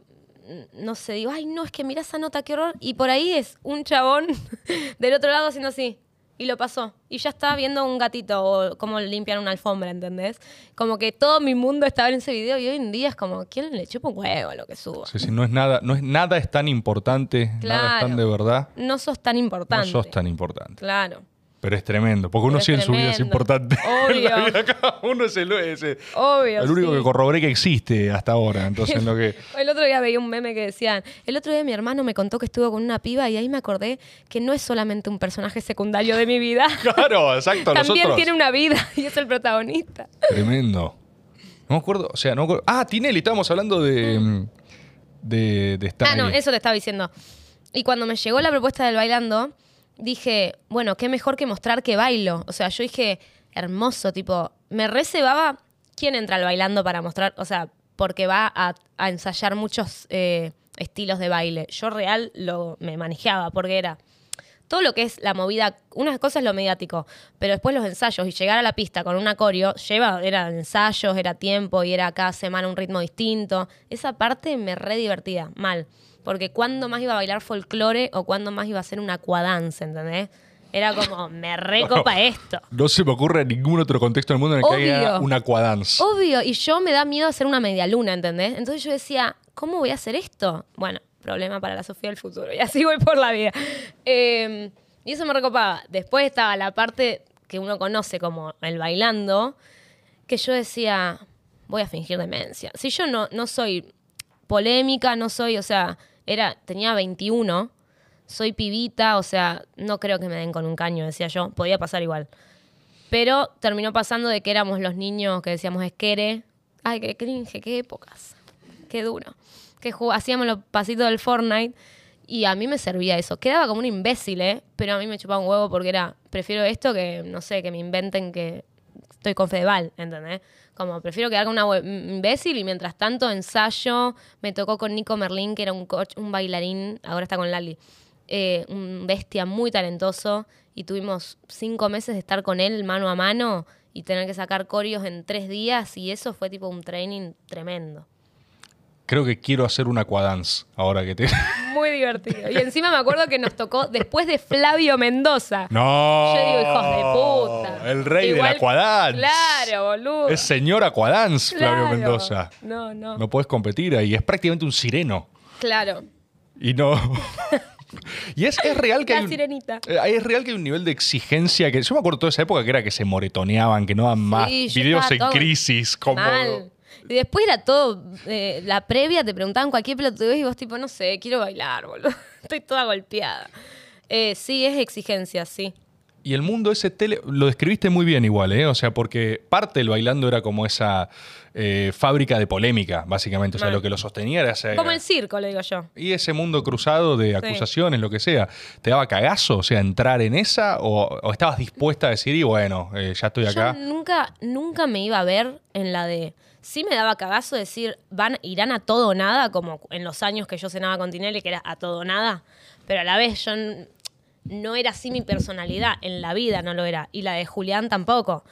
no 0.73 0.95
sé, 0.97 1.13
digo, 1.13 1.31
ay, 1.31 1.47
no, 1.47 1.63
es 1.65 1.71
que 1.71 1.85
mira 1.85 2.01
esa 2.01 2.19
nota, 2.19 2.43
qué 2.43 2.55
horror. 2.55 2.75
Y 2.81 2.95
por 2.95 3.09
ahí 3.09 3.33
es 3.33 3.57
un 3.63 3.85
chabón 3.85 4.27
del 4.99 5.15
otro 5.15 5.31
lado 5.31 5.47
haciendo 5.47 5.69
así. 5.69 5.99
Y 6.39 6.47
lo 6.47 6.57
pasó. 6.57 6.95
Y 7.09 7.19
ya 7.19 7.31
estaba 7.31 7.57
viendo 7.57 7.85
un 7.85 7.99
gatito 7.99 8.45
o 8.45 8.79
cómo 8.79 9.01
limpian 9.01 9.41
una 9.41 9.51
alfombra, 9.51 9.91
¿entendés? 9.91 10.41
Como 10.77 10.97
que 10.97 11.11
todo 11.11 11.41
mi 11.41 11.57
mundo 11.57 11.85
estaba 11.85 12.09
en 12.09 12.15
ese 12.15 12.33
video 12.33 12.59
y 12.59 12.69
hoy 12.69 12.77
en 12.77 12.93
día 12.93 13.09
es 13.09 13.17
como, 13.17 13.45
¿quién 13.47 13.73
le 13.73 13.87
chupa 13.89 14.09
un 14.09 14.17
huevo 14.17 14.51
a 14.51 14.55
lo 14.55 14.65
que 14.67 14.77
subo? 14.77 15.05
Sí, 15.07 15.19
sí, 15.19 15.33
no 15.33 15.43
es 15.43 15.51
nada, 15.51 15.81
no 15.83 15.95
es 15.95 16.03
nada 16.03 16.37
es 16.37 16.49
tan 16.49 16.69
importante, 16.69 17.51
nada 17.63 17.97
es 17.97 18.07
tan 18.07 18.17
de 18.17 18.25
verdad. 18.25 18.69
No 18.77 18.99
sos 18.99 19.19
tan 19.21 19.37
importante. 19.37 19.87
No 19.87 19.93
sos 19.93 20.11
tan 20.11 20.29
importante. 20.29 20.77
Claro. 20.77 21.23
Pero 21.61 21.75
es 21.77 21.83
tremendo, 21.83 22.31
porque 22.31 22.45
uno 22.47 22.59
Pero 22.59 22.65
sigue 22.65 22.79
en 22.79 22.83
su 22.85 22.93
vida 22.93 23.11
es 23.11 23.19
importante. 23.19 23.77
La 23.85 24.07
Obvio. 24.07 24.45
vida 24.47 24.65
cada 24.65 25.01
uno 25.03 25.25
es 25.25 25.37
el, 25.37 25.51
es 25.51 25.83
el- 25.83 25.99
Obvio. 26.15 26.63
el 26.63 26.71
único 26.71 26.93
sí. 26.93 26.97
que 26.99 27.03
corroboré 27.03 27.41
que 27.41 27.51
existe 27.51 28.13
hasta 28.13 28.31
ahora. 28.33 28.67
Entonces, 28.69 29.03
lo 29.03 29.17
que. 29.17 29.35
El 29.59 29.69
otro 29.69 29.85
día 29.85 30.01
veía 30.01 30.21
un 30.21 30.29
meme 30.29 30.55
que 30.55 30.61
decían, 30.67 31.03
el 31.27 31.37
otro 31.37 31.51
día 31.53 31.65
mi 31.65 31.73
hermano 31.73 32.05
me 32.05 32.15
contó 32.15 32.39
que 32.39 32.47
estuvo 32.47 32.71
con 32.71 32.85
una 32.85 33.01
piba 33.01 33.29
y 33.29 33.37
ahí 33.37 33.49
me 33.49 33.59
acordé 33.59 33.99
que 34.29 34.41
no 34.41 34.53
es 34.53 34.63
solamente 34.63 35.11
un 35.11 35.19
personaje 35.19 35.61
secundario 35.61 36.17
de 36.17 36.27
mi 36.27 36.39
vida, 36.39 36.69
Claro, 36.83 37.35
exacto. 37.35 37.73
también 37.73 37.89
nosotros. 37.97 38.17
tiene 38.17 38.33
una 38.33 38.53
vida 38.53 38.77
y 38.95 39.07
es 39.07 39.17
el 39.17 39.27
protagonista. 39.27 40.09
Tremendo. 40.29 40.95
No 41.69 41.75
me 41.75 41.77
acuerdo, 41.77 42.09
o 42.13 42.17
sea, 42.17 42.37
no 42.37 42.43
me 42.43 42.45
acuerdo. 42.45 42.63
Ah, 42.69 42.87
Tinelli, 42.87 43.19
estábamos 43.19 43.51
hablando 43.51 43.83
de. 43.83 44.47
de, 45.23 45.77
de 45.79 45.87
estar 45.89 46.09
Ah, 46.09 46.15
no, 46.17 46.29
eso 46.29 46.51
te 46.51 46.57
estaba 46.57 46.73
diciendo. 46.75 47.11
Y 47.73 47.83
cuando 47.83 48.07
me 48.07 48.15
llegó 48.17 48.41
la 48.41 48.51
propuesta 48.51 48.87
del 48.87 48.95
bailando, 48.95 49.51
dije, 49.99 50.55
bueno, 50.69 50.97
qué 50.97 51.09
mejor 51.09 51.37
que 51.37 51.47
mostrar 51.47 51.83
que 51.83 51.97
bailo. 51.97 52.45
O 52.47 52.53
sea, 52.53 52.69
yo 52.69 52.83
dije, 52.83 53.19
hermoso, 53.53 54.13
tipo, 54.13 54.53
me 54.71 54.87
reservaba 54.87 55.59
quién 55.97 56.15
entra 56.15 56.37
al 56.37 56.45
bailando 56.45 56.85
para 56.85 57.03
mostrar, 57.03 57.35
o 57.37 57.45
sea, 57.45 57.69
porque 57.97 58.27
va 58.27 58.53
a, 58.55 58.75
ensayar 59.09 59.57
muchos 59.57 60.07
eh, 60.11 60.53
estilos 60.77 61.19
de 61.19 61.29
baile. 61.29 61.67
Yo 61.71 61.91
real 61.91 62.31
lo 62.35 62.77
me 62.81 62.97
manejaba 62.97 63.51
porque 63.51 63.79
era 63.79 63.99
todo 64.69 64.83
lo 64.83 64.93
que 64.93 65.03
es 65.03 65.21
la 65.21 65.35
movida, 65.35 65.77
una 65.95 66.19
cosa 66.19 66.39
es 66.39 66.45
lo 66.45 66.55
mediático, 66.55 67.07
pero 67.39 67.55
después 67.55 67.75
los 67.75 67.85
ensayos 67.85 68.27
y 68.27 68.33
llegar 68.33 68.59
a 68.59 68.63
la 68.63 68.75
pista 68.75 69.03
con 69.03 69.17
un 69.17 69.27
acorio, 69.27 69.75
lleva, 69.75 70.21
era 70.23 70.49
ensayos, 70.51 71.17
era 71.17 71.35
tiempo 71.35 71.83
y 71.83 71.93
era 71.93 72.13
cada 72.13 72.33
semana 72.33 72.69
un 72.69 72.77
ritmo 72.77 73.01
distinto. 73.01 73.69
Esa 73.91 74.13
parte 74.13 74.57
me 74.57 74.75
re 74.75 74.97
divertida, 74.97 75.51
mal. 75.57 75.87
Porque 76.29 76.51
cuando 76.51 76.91
más 76.91 77.01
iba 77.01 77.15
a 77.15 77.17
bailar 77.17 77.41
folclore 77.41 78.11
o 78.13 78.25
cuando 78.25 78.51
más 78.51 78.67
iba 78.67 78.77
a 78.77 78.81
hacer 78.83 79.01
una 79.01 79.15
aquadance, 79.15 79.83
¿entendés? 79.83 80.29
Era 80.75 80.95
como, 80.95 81.31
me 81.31 81.57
recopa 81.57 82.21
esto. 82.21 82.61
No 82.71 82.87
se 82.87 83.03
me 83.03 83.13
ocurre 83.13 83.47
ningún 83.47 83.81
otro 83.81 83.99
contexto 83.99 84.35
del 84.35 84.39
mundo 84.39 84.59
en 84.59 84.63
el 84.63 84.69
que 84.69 84.93
haya 84.93 85.21
una 85.21 85.37
aquadance. 85.37 86.03
Obvio, 86.03 86.43
y 86.43 86.53
yo 86.53 86.83
me 86.83 86.93
da 86.93 87.07
miedo 87.07 87.29
hacer 87.29 87.47
una 87.47 87.61
media 87.61 87.87
luna, 87.87 88.13
¿entendés? 88.13 88.59
Entonces 88.59 88.85
yo 88.85 88.91
decía, 88.91 89.37
¿cómo 89.55 89.79
voy 89.79 89.89
a 89.89 89.95
hacer 89.95 90.17
esto? 90.17 90.67
Bueno, 90.77 91.01
problema 91.23 91.61
para 91.61 91.75
la 91.75 91.83
Sofía 91.83 92.11
del 92.11 92.19
futuro, 92.19 92.53
y 92.53 92.59
así 92.59 92.85
voy 92.85 92.99
por 92.99 93.17
la 93.17 93.33
vida. 93.33 93.53
Eh, 94.05 94.71
y 95.07 95.13
eso 95.13 95.25
me 95.25 95.33
recopaba. 95.33 95.83
Después 95.89 96.27
estaba 96.27 96.59
la 96.59 96.73
parte 96.73 97.23
que 97.47 97.59
uno 97.59 97.79
conoce 97.79 98.19
como 98.19 98.53
el 98.61 98.77
bailando, 98.77 99.57
que 100.27 100.37
yo 100.37 100.53
decía, 100.53 101.21
voy 101.69 101.81
a 101.81 101.87
fingir 101.87 102.19
demencia. 102.19 102.71
Si 102.75 102.91
yo 102.91 103.07
no, 103.07 103.29
no 103.33 103.47
soy 103.47 103.95
polémica, 104.47 105.17
no 105.17 105.31
soy, 105.31 105.57
o 105.57 105.63
sea, 105.63 105.97
era, 106.29 106.59
tenía 106.67 106.95
21, 106.95 107.71
soy 108.27 108.53
pibita, 108.53 109.17
o 109.17 109.23
sea, 109.23 109.65
no 109.77 109.99
creo 109.99 110.19
que 110.19 110.29
me 110.29 110.35
den 110.35 110.53
con 110.53 110.67
un 110.67 110.77
caño, 110.77 111.07
decía 111.07 111.29
yo, 111.29 111.51
podía 111.51 111.79
pasar 111.79 112.03
igual. 112.03 112.29
Pero 113.09 113.49
terminó 113.61 113.93
pasando 113.93 114.29
de 114.29 114.43
que 114.43 114.51
éramos 114.51 114.81
los 114.81 114.95
niños 114.95 115.41
que 115.41 115.51
decíamos 115.51 115.83
esquere. 115.83 116.43
Ay, 116.85 117.01
qué 117.01 117.17
cringe, 117.17 117.61
qué 117.63 117.79
épocas. 117.79 118.37
Qué 118.91 119.03
duro. 119.03 119.35
Que 119.81 119.95
hacíamos 120.13 120.47
los 120.47 120.59
pasitos 120.71 121.07
del 121.07 121.19
Fortnite 121.19 121.75
y 122.27 122.45
a 122.45 122.55
mí 122.55 122.69
me 122.69 122.77
servía 122.77 123.17
eso. 123.17 123.39
Quedaba 123.39 123.67
como 123.67 123.79
un 123.79 123.87
imbécil, 123.87 124.43
¿eh? 124.43 124.63
Pero 124.77 124.95
a 124.95 124.99
mí 124.99 125.07
me 125.07 125.17
chupaba 125.17 125.41
un 125.41 125.49
huevo 125.49 125.71
porque 125.71 125.89
era, 125.89 126.15
prefiero 126.29 126.63
esto 126.65 126.93
que, 126.93 127.23
no 127.25 127.41
sé, 127.41 127.63
que 127.63 127.71
me 127.71 127.79
inventen 127.79 128.33
que 128.33 128.67
estoy 129.13 129.33
con 129.33 129.49
Fedeval, 129.49 129.93
¿entendés? 129.97 130.43
Como 130.79 131.01
prefiero 131.01 131.29
quedar 131.29 131.45
con 131.45 131.59
una 131.59 131.79
imbécil 131.79 132.57
y 132.57 132.63
mientras 132.63 132.97
tanto 132.97 133.29
ensayo. 133.29 134.15
Me 134.41 134.53
tocó 134.53 134.79
con 134.79 134.95
Nico 134.95 135.17
Merlín, 135.17 135.57
que 135.57 135.63
era 135.63 135.73
un, 135.73 135.87
coach, 135.87 136.17
un 136.17 136.31
bailarín, 136.31 137.01
ahora 137.03 137.25
está 137.25 137.37
con 137.37 137.51
Lali. 137.51 137.77
eh, 138.29 138.65
un 138.69 139.07
bestia 139.07 139.45
muy 139.45 139.73
talentoso 139.73 140.47
y 140.75 140.85
tuvimos 140.85 141.39
cinco 141.49 141.89
meses 141.89 142.15
de 142.15 142.21
estar 142.21 142.43
con 142.45 142.61
él 142.61 142.85
mano 142.85 143.09
a 143.09 143.17
mano 143.17 143.67
y 143.93 144.05
tener 144.05 144.27
que 144.27 144.35
sacar 144.35 144.69
corios 144.69 145.05
en 145.05 145.25
tres 145.25 145.49
días 145.49 145.97
y 145.97 146.13
eso 146.13 146.33
fue 146.33 146.49
tipo 146.49 146.69
un 146.69 146.83
training 146.83 147.33
tremendo. 147.47 148.07
Creo 149.09 149.25
que 149.25 149.41
quiero 149.41 149.65
hacer 149.65 149.89
una 149.89 150.03
aquadance 150.03 150.67
ahora 150.77 151.03
que 151.03 151.15
te. 151.15 151.27
Muy 151.73 151.89
divertido. 151.91 152.51
Y 152.51 152.59
encima 152.59 152.91
me 152.91 152.99
acuerdo 152.99 153.27
que 153.27 153.39
nos 153.39 153.55
tocó 153.57 153.87
después 153.87 154.27
de 154.27 154.39
Flavio 154.39 154.99
Mendoza. 154.99 155.67
¡No! 155.71 156.35
Yo 156.37 156.47
digo, 156.47 156.61
hijos 156.61 156.85
de 156.85 157.03
puta. 157.73 157.91
El 157.91 158.05
rey 158.05 158.29
Igual- 158.33 158.49
del 158.49 158.57
aquadance. 158.59 159.19
Claro, 159.19 159.85
boludo. 159.87 160.29
Es 160.29 160.41
señor 160.41 160.85
aquadance, 160.85 161.57
Flavio 161.57 161.85
Claro. 161.87 161.97
Mendoza. 161.97 162.51
No, 162.61 162.93
no. 162.93 163.17
No 163.17 163.31
puedes 163.31 163.47
competir 163.47 163.97
ahí. 163.97 164.15
Es 164.15 164.21
prácticamente 164.23 164.67
un 164.67 164.73
sireno. 164.73 165.27
Claro. 165.59 166.03
Y 166.61 166.75
no. 166.75 167.01
y 168.37 168.45
es, 168.45 168.59
es 168.63 168.77
real 168.77 169.07
que 169.07 169.15
La 169.15 169.21
hay. 169.21 169.29
sirenita. 169.29 169.81
eh, 169.87 169.99
Es 170.17 170.23
real 170.23 170.45
que 170.45 170.51
hay 170.51 170.57
un 170.57 170.65
nivel 170.65 170.85
de 170.85 170.91
exigencia 170.91 171.73
que. 171.73 171.81
Yo 171.81 171.95
me 171.95 172.01
acuerdo 172.01 172.19
toda 172.19 172.29
esa 172.31 172.43
época 172.43 172.63
que 172.63 172.69
era 172.71 172.83
que 172.83 172.91
se 172.91 173.07
moretoneaban, 173.07 173.87
que 173.87 173.95
no 173.95 174.03
daban 174.03 174.21
más 174.21 174.51
yo 174.51 174.83
videos 174.83 175.11
en 175.11 175.19
todo 175.19 175.31
crisis. 175.31 175.97
Como. 175.97 176.17
Mal. 176.17 176.71
Y 177.09 177.15
después 177.15 177.45
era 177.45 177.65
todo, 177.65 178.03
eh, 178.27 178.63
la 178.65 178.87
previa 178.87 179.25
te 179.25 179.35
preguntaban 179.35 179.71
cualquier 179.71 179.97
pelotudez 179.97 180.39
y 180.39 180.45
vos 180.45 180.57
tipo, 180.57 180.79
no 180.79 180.89
sé, 180.89 181.19
quiero 181.21 181.41
bailar, 181.41 181.87
boludo. 181.87 182.11
Estoy 182.43 182.61
toda 182.61 182.85
golpeada. 182.85 183.51
Eh, 184.09 184.35
sí, 184.35 184.65
es 184.65 184.79
exigencia, 184.79 185.45
sí. 185.45 185.75
Y 186.23 186.35
el 186.35 186.43
mundo 186.43 186.73
ese 186.73 186.91
tele, 186.91 187.21
lo 187.27 187.47
describiste 187.47 187.91
muy 187.91 188.05
bien 188.05 188.25
igual, 188.25 188.53
¿eh? 188.53 188.67
O 188.67 188.75
sea, 188.75 188.93
porque 188.93 189.41
parte 189.49 189.81
del 189.81 189.89
bailando 189.89 190.29
era 190.29 190.43
como 190.43 190.67
esa 190.67 191.09
eh, 191.55 191.93
fábrica 191.97 192.39
de 192.39 192.47
polémica, 192.47 193.05
básicamente. 193.07 193.57
O 193.57 193.61
sea, 193.61 193.71
lo 193.71 193.81
que 193.81 193.89
lo 193.89 193.97
sostenía 193.97 194.41
era 194.41 194.53
ese... 194.53 194.75
Como 194.75 194.91
el 194.91 195.01
circo, 195.01 195.41
le 195.41 195.49
digo 195.49 195.61
yo. 195.61 195.87
Y 195.97 196.13
ese 196.13 196.33
mundo 196.33 196.63
cruzado 196.63 197.17
de 197.17 197.37
acusaciones, 197.37 198.01
lo 198.01 198.11
que 198.11 198.21
sea, 198.21 198.49
¿te 198.83 198.91
daba 198.91 199.07
cagazo? 199.07 199.59
O 199.59 199.63
sea, 199.63 199.81
entrar 199.81 200.21
en 200.21 200.35
esa 200.35 200.79
o, 200.81 201.19
o 201.23 201.33
estabas 201.33 201.57
dispuesta 201.57 202.09
a 202.09 202.11
decir, 202.11 202.35
y 202.35 202.43
bueno, 202.43 202.91
eh, 202.95 203.15
ya 203.19 203.29
estoy 203.29 203.47
acá. 203.47 203.75
Yo 203.75 203.87
nunca, 203.87 204.35
nunca 204.41 204.87
me 204.87 205.03
iba 205.03 205.21
a 205.21 205.25
ver 205.25 205.61
en 205.73 205.93
la 205.93 206.07
de. 206.07 206.35
Sí 206.69 206.85
me 206.85 206.95
daba 206.95 207.17
cagazo 207.17 207.57
decir, 207.57 207.99
van, 208.11 208.37
irán 208.43 208.73
a 208.73 208.81
todo 208.81 209.09
o 209.09 209.15
nada, 209.15 209.51
como 209.51 209.81
en 209.89 210.05
los 210.05 210.23
años 210.23 210.47
que 210.47 210.59
yo 210.59 210.69
cenaba 210.69 210.99
con 210.99 211.11
Tinelli, 211.11 211.41
que 211.41 211.49
era 211.49 211.63
a 211.65 211.77
todo 211.77 212.01
o 212.01 212.05
nada. 212.05 212.45
Pero 212.87 213.01
a 213.01 213.05
la 213.05 213.17
vez 213.17 213.43
yo 213.43 213.53
no 214.45 214.77
era 214.77 214.91
así 214.91 215.11
mi 215.11 215.23
personalidad, 215.23 215.95
en 216.03 216.21
la 216.21 216.35
vida 216.35 216.61
no 216.61 216.75
lo 216.75 216.85
era. 216.85 217.09
Y 217.11 217.23
la 217.23 217.33
de 217.33 217.47
Julián 217.47 217.89
tampoco. 217.89 218.45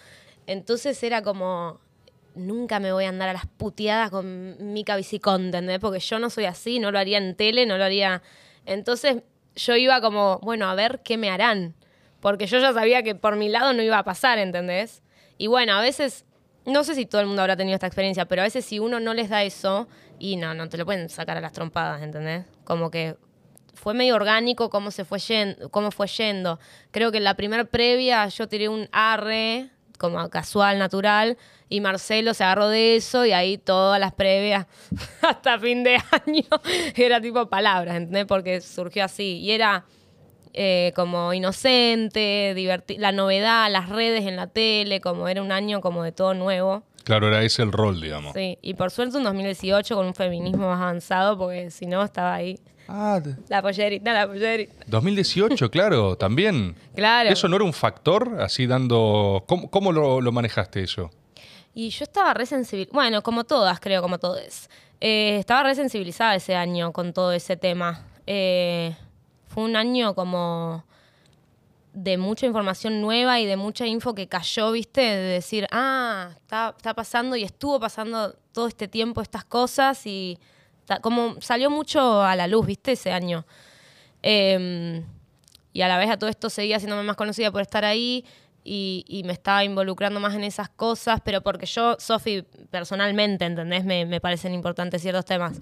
Entonces 0.46 1.02
era 1.02 1.20
como. 1.20 1.78
Nunca 2.34 2.80
me 2.80 2.90
voy 2.90 3.04
a 3.04 3.10
andar 3.10 3.28
a 3.28 3.32
las 3.34 3.44
puteadas 3.44 4.10
con 4.10 4.72
Mica 4.72 4.96
Bicicón, 4.96 5.44
¿entendés? 5.44 5.78
Porque 5.78 6.00
yo 6.00 6.18
no 6.18 6.30
soy 6.30 6.46
así, 6.46 6.78
no 6.78 6.92
lo 6.92 6.98
haría 6.98 7.18
en 7.18 7.36
tele, 7.36 7.66
no 7.66 7.76
lo 7.76 7.84
haría. 7.84 8.22
Entonces 8.64 9.24
yo 9.56 9.76
iba 9.76 10.00
como, 10.00 10.38
bueno, 10.38 10.70
a 10.70 10.74
ver 10.74 11.02
qué 11.04 11.18
me 11.18 11.28
harán. 11.28 11.74
Porque 12.20 12.46
yo 12.46 12.60
ya 12.60 12.72
sabía 12.72 13.02
que 13.02 13.14
por 13.14 13.36
mi 13.36 13.50
lado 13.50 13.74
no 13.74 13.82
iba 13.82 13.98
a 13.98 14.04
pasar, 14.04 14.38
¿entendés? 14.38 15.02
Y 15.36 15.48
bueno, 15.48 15.74
a 15.74 15.82
veces, 15.82 16.24
no 16.66 16.84
sé 16.84 16.94
si 16.94 17.06
todo 17.06 17.20
el 17.20 17.26
mundo 17.26 17.42
habrá 17.42 17.56
tenido 17.56 17.74
esta 17.74 17.86
experiencia, 17.86 18.26
pero 18.26 18.42
a 18.42 18.44
veces 18.44 18.64
si 18.64 18.78
uno 18.78 19.00
no 19.00 19.14
les 19.14 19.28
da 19.28 19.42
eso, 19.44 19.88
y 20.18 20.36
no, 20.36 20.54
no 20.54 20.68
te 20.68 20.76
lo 20.76 20.84
pueden 20.84 21.08
sacar 21.08 21.36
a 21.36 21.40
las 21.40 21.52
trompadas, 21.52 22.02
¿entendés? 22.02 22.44
Como 22.64 22.90
que 22.90 23.16
fue 23.74 23.94
medio 23.94 24.14
orgánico 24.14 24.70
cómo 24.70 24.90
se 24.90 25.04
fue 25.04 25.18
yendo, 25.18 25.68
cómo 25.70 25.90
fue 25.90 26.06
yendo. 26.08 26.58
Creo 26.90 27.12
que 27.12 27.18
en 27.18 27.24
la 27.24 27.34
primera 27.34 27.64
previa 27.64 28.26
yo 28.28 28.48
tiré 28.48 28.68
un 28.68 28.88
arre, 28.92 29.70
como 29.98 30.28
casual, 30.28 30.78
natural, 30.78 31.36
y 31.68 31.80
Marcelo 31.80 32.34
se 32.34 32.44
agarró 32.44 32.68
de 32.68 32.96
eso, 32.96 33.24
y 33.24 33.32
ahí 33.32 33.58
todas 33.58 34.00
las 34.00 34.12
previas, 34.12 34.66
hasta 35.22 35.58
fin 35.58 35.84
de 35.84 35.98
año, 36.26 36.44
era 36.96 37.20
tipo 37.20 37.48
palabras, 37.48 37.96
¿entendés? 37.96 38.26
Porque 38.26 38.60
surgió 38.60 39.04
así. 39.04 39.38
Y 39.38 39.52
era 39.52 39.84
eh, 40.58 40.92
como 40.96 41.32
inocente, 41.34 42.54
la 42.98 43.12
novedad, 43.12 43.70
las 43.70 43.88
redes 43.90 44.26
en 44.26 44.36
la 44.36 44.46
tele, 44.46 45.00
como 45.00 45.28
era 45.28 45.42
un 45.42 45.52
año 45.52 45.80
como 45.80 46.02
de 46.02 46.12
todo 46.12 46.34
nuevo. 46.34 46.82
Claro, 47.04 47.28
era 47.28 47.42
ese 47.44 47.62
el 47.62 47.70
rol, 47.70 48.00
digamos. 48.00 48.32
Sí, 48.34 48.58
y 48.62 48.74
por 48.74 48.90
suerte 48.90 49.16
un 49.16 49.22
2018 49.24 49.94
con 49.94 50.06
un 50.06 50.14
feminismo 50.14 50.66
más 50.68 50.80
avanzado, 50.80 51.38
porque 51.38 51.70
si 51.70 51.86
no 51.86 52.02
estaba 52.02 52.34
ahí. 52.34 52.58
Ah, 52.88 53.20
La 53.48 53.62
pollerita, 53.62 54.12
la 54.12 54.26
pollerita. 54.26 54.72
2018, 54.86 55.70
claro, 55.70 56.16
también. 56.16 56.74
Claro. 56.94 57.30
¿Eso 57.30 57.48
no 57.48 57.56
era 57.56 57.64
un 57.64 57.72
factor? 57.72 58.40
Así 58.40 58.66
dando... 58.66 59.44
¿Cómo, 59.46 59.70
cómo 59.70 59.92
lo, 59.92 60.20
lo 60.20 60.32
manejaste 60.32 60.82
eso? 60.82 61.10
Y 61.74 61.90
yo 61.90 62.04
estaba 62.04 62.32
resensibilizada, 62.32 62.94
bueno, 62.94 63.22
como 63.22 63.44
todas, 63.44 63.78
creo, 63.80 64.00
como 64.02 64.18
todos. 64.18 64.68
Eh, 65.00 65.36
estaba 65.38 65.64
resensibilizada 65.64 66.34
ese 66.36 66.56
año 66.56 66.92
con 66.92 67.12
todo 67.12 67.32
ese 67.32 67.56
tema. 67.56 68.04
Eh, 68.26 68.96
fue 69.56 69.64
un 69.64 69.74
año 69.74 70.14
como 70.14 70.84
de 71.94 72.18
mucha 72.18 72.44
información 72.44 73.00
nueva 73.00 73.40
y 73.40 73.46
de 73.46 73.56
mucha 73.56 73.86
info 73.86 74.14
que 74.14 74.28
cayó, 74.28 74.70
¿viste? 74.70 75.00
De 75.00 75.16
decir, 75.16 75.66
ah, 75.70 76.28
está, 76.36 76.74
está 76.76 76.92
pasando 76.92 77.36
y 77.36 77.42
estuvo 77.42 77.80
pasando 77.80 78.34
todo 78.52 78.68
este 78.68 78.86
tiempo 78.86 79.22
estas 79.22 79.46
cosas 79.46 80.06
y 80.06 80.38
como 81.00 81.40
salió 81.40 81.70
mucho 81.70 82.20
a 82.22 82.36
la 82.36 82.46
luz, 82.46 82.66
¿viste? 82.66 82.92
Ese 82.92 83.12
año. 83.12 83.46
Eh, 84.22 85.02
y 85.72 85.80
a 85.80 85.88
la 85.88 85.96
vez 85.96 86.10
a 86.10 86.18
todo 86.18 86.28
esto 86.28 86.50
seguía 86.50 86.76
haciéndome 86.76 87.04
más 87.04 87.16
conocida 87.16 87.50
por 87.50 87.62
estar 87.62 87.86
ahí 87.86 88.26
y, 88.62 89.06
y 89.08 89.22
me 89.22 89.32
estaba 89.32 89.64
involucrando 89.64 90.20
más 90.20 90.34
en 90.34 90.44
esas 90.44 90.68
cosas, 90.68 91.22
pero 91.24 91.40
porque 91.40 91.64
yo, 91.64 91.96
Sofi, 91.98 92.42
personalmente, 92.70 93.46
¿entendés? 93.46 93.86
Me, 93.86 94.04
me 94.04 94.20
parecen 94.20 94.52
importantes 94.52 95.00
ciertos 95.00 95.24
temas. 95.24 95.58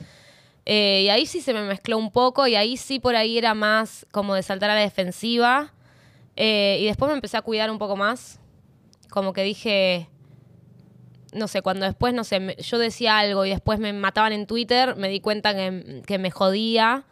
Eh, 0.66 1.02
y 1.04 1.08
ahí 1.10 1.26
sí 1.26 1.40
se 1.40 1.52
me 1.52 1.62
mezcló 1.62 1.98
un 1.98 2.10
poco 2.10 2.46
y 2.46 2.56
ahí 2.56 2.76
sí 2.76 2.98
por 2.98 3.16
ahí 3.16 3.36
era 3.36 3.54
más 3.54 4.06
como 4.10 4.34
de 4.34 4.42
saltar 4.42 4.70
a 4.70 4.74
la 4.74 4.80
defensiva. 4.80 5.72
Eh, 6.36 6.78
y 6.80 6.86
después 6.86 7.08
me 7.08 7.14
empecé 7.14 7.36
a 7.36 7.42
cuidar 7.42 7.70
un 7.70 7.78
poco 7.78 7.96
más. 7.96 8.40
Como 9.10 9.32
que 9.32 9.42
dije, 9.42 10.08
no 11.32 11.48
sé, 11.48 11.62
cuando 11.62 11.86
después, 11.86 12.14
no 12.14 12.24
sé, 12.24 12.56
yo 12.58 12.78
decía 12.78 13.18
algo 13.18 13.44
y 13.44 13.50
después 13.50 13.78
me 13.78 13.92
mataban 13.92 14.32
en 14.32 14.46
Twitter, 14.46 14.96
me 14.96 15.08
di 15.08 15.20
cuenta 15.20 15.54
que 15.54 16.18
me 16.18 16.30
jodía 16.30 17.04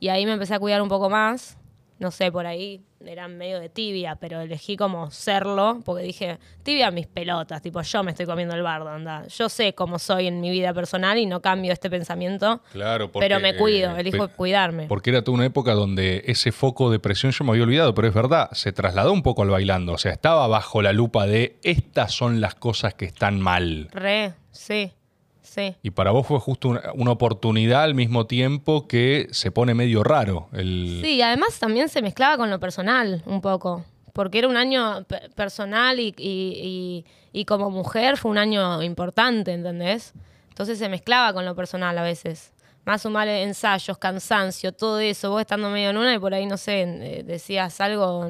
y 0.00 0.08
ahí 0.08 0.26
me 0.26 0.32
empecé 0.32 0.54
a 0.54 0.58
cuidar 0.58 0.82
un 0.82 0.88
poco 0.88 1.08
más. 1.10 1.56
no 1.98 2.10
sé, 2.10 2.30
por 2.30 2.46
ahí 2.46 2.84
era 3.04 3.28
medio 3.28 3.60
de 3.60 3.68
tibia, 3.68 4.16
pero 4.16 4.40
elegí 4.40 4.76
como 4.76 5.10
serlo, 5.10 5.80
porque 5.84 6.02
dije, 6.02 6.38
tibia 6.62 6.90
mis 6.90 7.06
pelotas, 7.06 7.62
tipo, 7.62 7.82
yo 7.82 8.02
me 8.02 8.12
estoy 8.12 8.26
comiendo 8.26 8.54
el 8.54 8.62
bardo, 8.62 8.88
anda. 8.88 9.26
Yo 9.28 9.48
sé 9.48 9.74
cómo 9.74 9.98
soy 9.98 10.26
en 10.26 10.40
mi 10.40 10.50
vida 10.50 10.72
personal 10.72 11.18
y 11.18 11.26
no 11.26 11.40
cambio 11.40 11.72
este 11.72 11.90
pensamiento, 11.90 12.62
Claro, 12.72 13.10
porque, 13.10 13.28
pero 13.28 13.40
me 13.40 13.56
cuido, 13.56 13.96
eh, 13.96 14.00
elijo 14.00 14.28
cuidarme. 14.28 14.86
Porque 14.86 15.10
era 15.10 15.22
toda 15.22 15.36
una 15.36 15.46
época 15.46 15.72
donde 15.72 16.22
ese 16.26 16.52
foco 16.52 16.90
de 16.90 16.98
presión 16.98 17.32
yo 17.32 17.44
me 17.44 17.52
había 17.52 17.64
olvidado, 17.64 17.94
pero 17.94 18.08
es 18.08 18.14
verdad, 18.14 18.50
se 18.52 18.72
trasladó 18.72 19.12
un 19.12 19.22
poco 19.22 19.42
al 19.42 19.50
bailando. 19.50 19.92
O 19.92 19.98
sea, 19.98 20.12
estaba 20.12 20.46
bajo 20.46 20.82
la 20.82 20.92
lupa 20.92 21.26
de 21.26 21.58
estas 21.62 22.12
son 22.12 22.40
las 22.40 22.54
cosas 22.54 22.94
que 22.94 23.04
están 23.04 23.40
mal. 23.40 23.88
Re, 23.92 24.34
sí, 24.50 24.92
sí. 25.46 25.74
Y 25.82 25.90
para 25.90 26.10
vos 26.10 26.26
fue 26.26 26.38
justo 26.40 26.68
una, 26.68 26.82
una 26.94 27.12
oportunidad 27.12 27.82
al 27.84 27.94
mismo 27.94 28.26
tiempo 28.26 28.86
que 28.88 29.28
se 29.30 29.50
pone 29.50 29.74
medio 29.74 30.02
raro. 30.02 30.48
El... 30.52 31.00
Sí, 31.04 31.14
y 31.16 31.22
además 31.22 31.58
también 31.58 31.88
se 31.88 32.02
mezclaba 32.02 32.36
con 32.36 32.50
lo 32.50 32.58
personal 32.60 33.22
un 33.26 33.40
poco, 33.40 33.84
porque 34.12 34.38
era 34.38 34.48
un 34.48 34.56
año 34.56 35.04
pe- 35.04 35.28
personal 35.34 36.00
y, 36.00 36.14
y- 36.18 37.04
y- 37.32 37.40
y 37.40 37.44
como 37.44 37.70
mujer 37.70 38.16
fue 38.16 38.30
un 38.30 38.38
año 38.38 38.82
importante, 38.82 39.52
¿entendés? 39.52 40.12
Entonces 40.48 40.78
se 40.78 40.88
mezclaba 40.88 41.32
con 41.32 41.44
lo 41.44 41.54
personal 41.54 41.96
a 41.98 42.02
veces. 42.02 42.52
Más 42.86 43.02
sumar 43.02 43.26
ensayos, 43.28 43.98
cansancio, 43.98 44.72
todo 44.72 45.00
eso, 45.00 45.30
vos 45.30 45.40
estando 45.40 45.68
medio 45.70 45.90
en 45.90 45.96
una 45.96 46.14
y 46.14 46.18
por 46.18 46.32
ahí, 46.32 46.46
no 46.46 46.56
sé, 46.56 46.82
eh, 46.82 47.22
decías 47.24 47.80
algo 47.80 48.28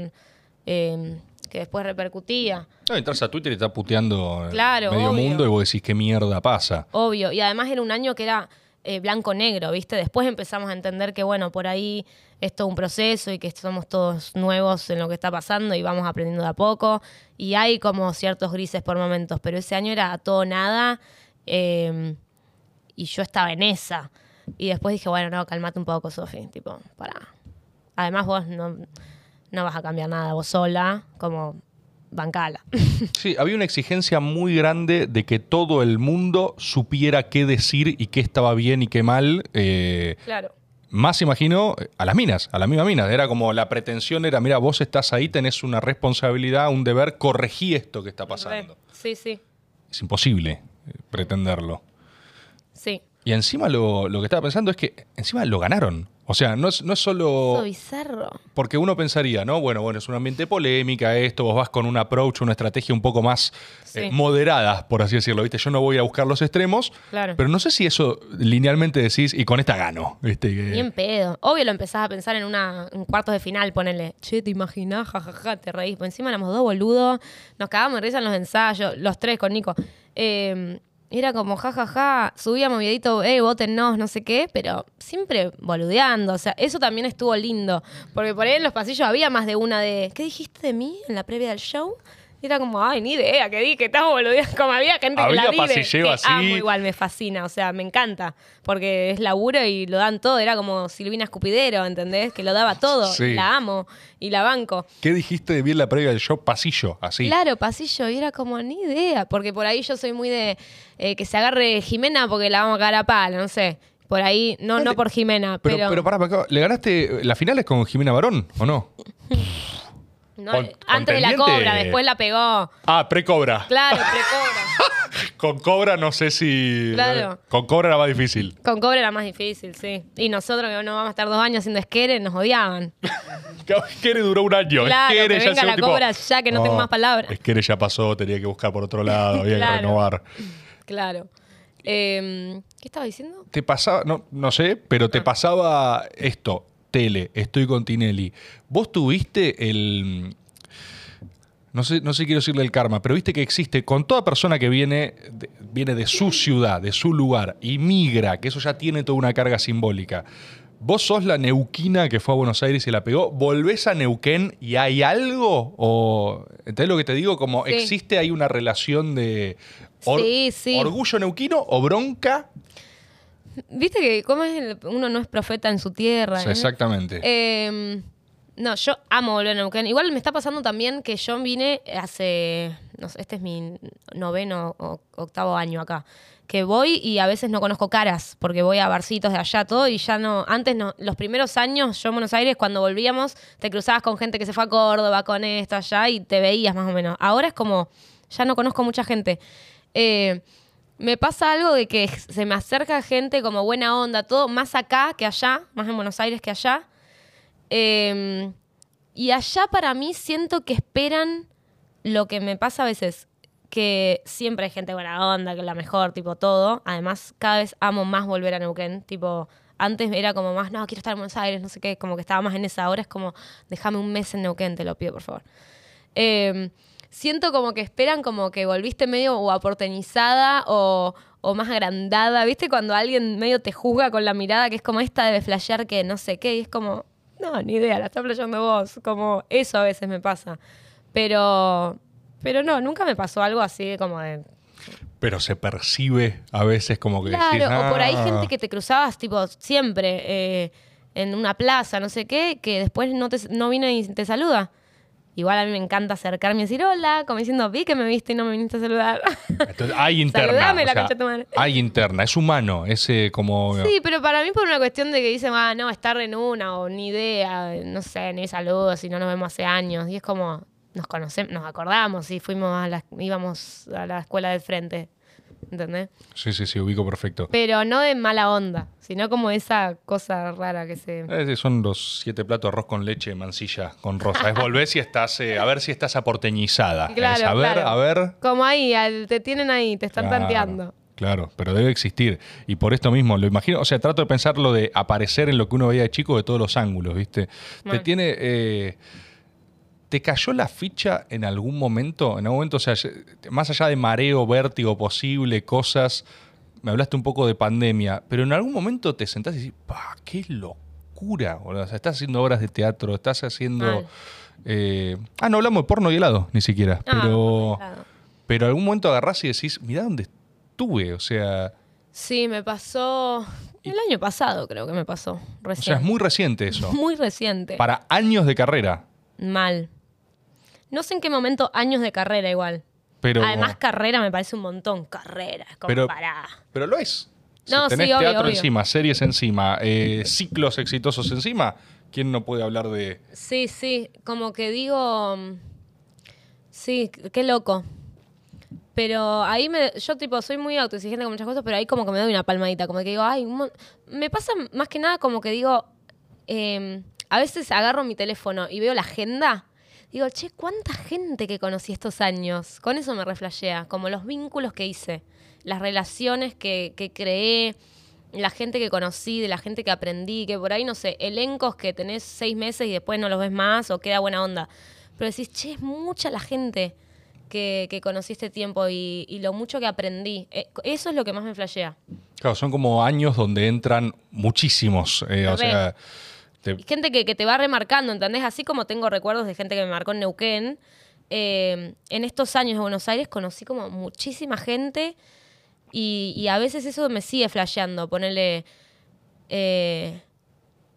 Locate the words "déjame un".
223.68-224.10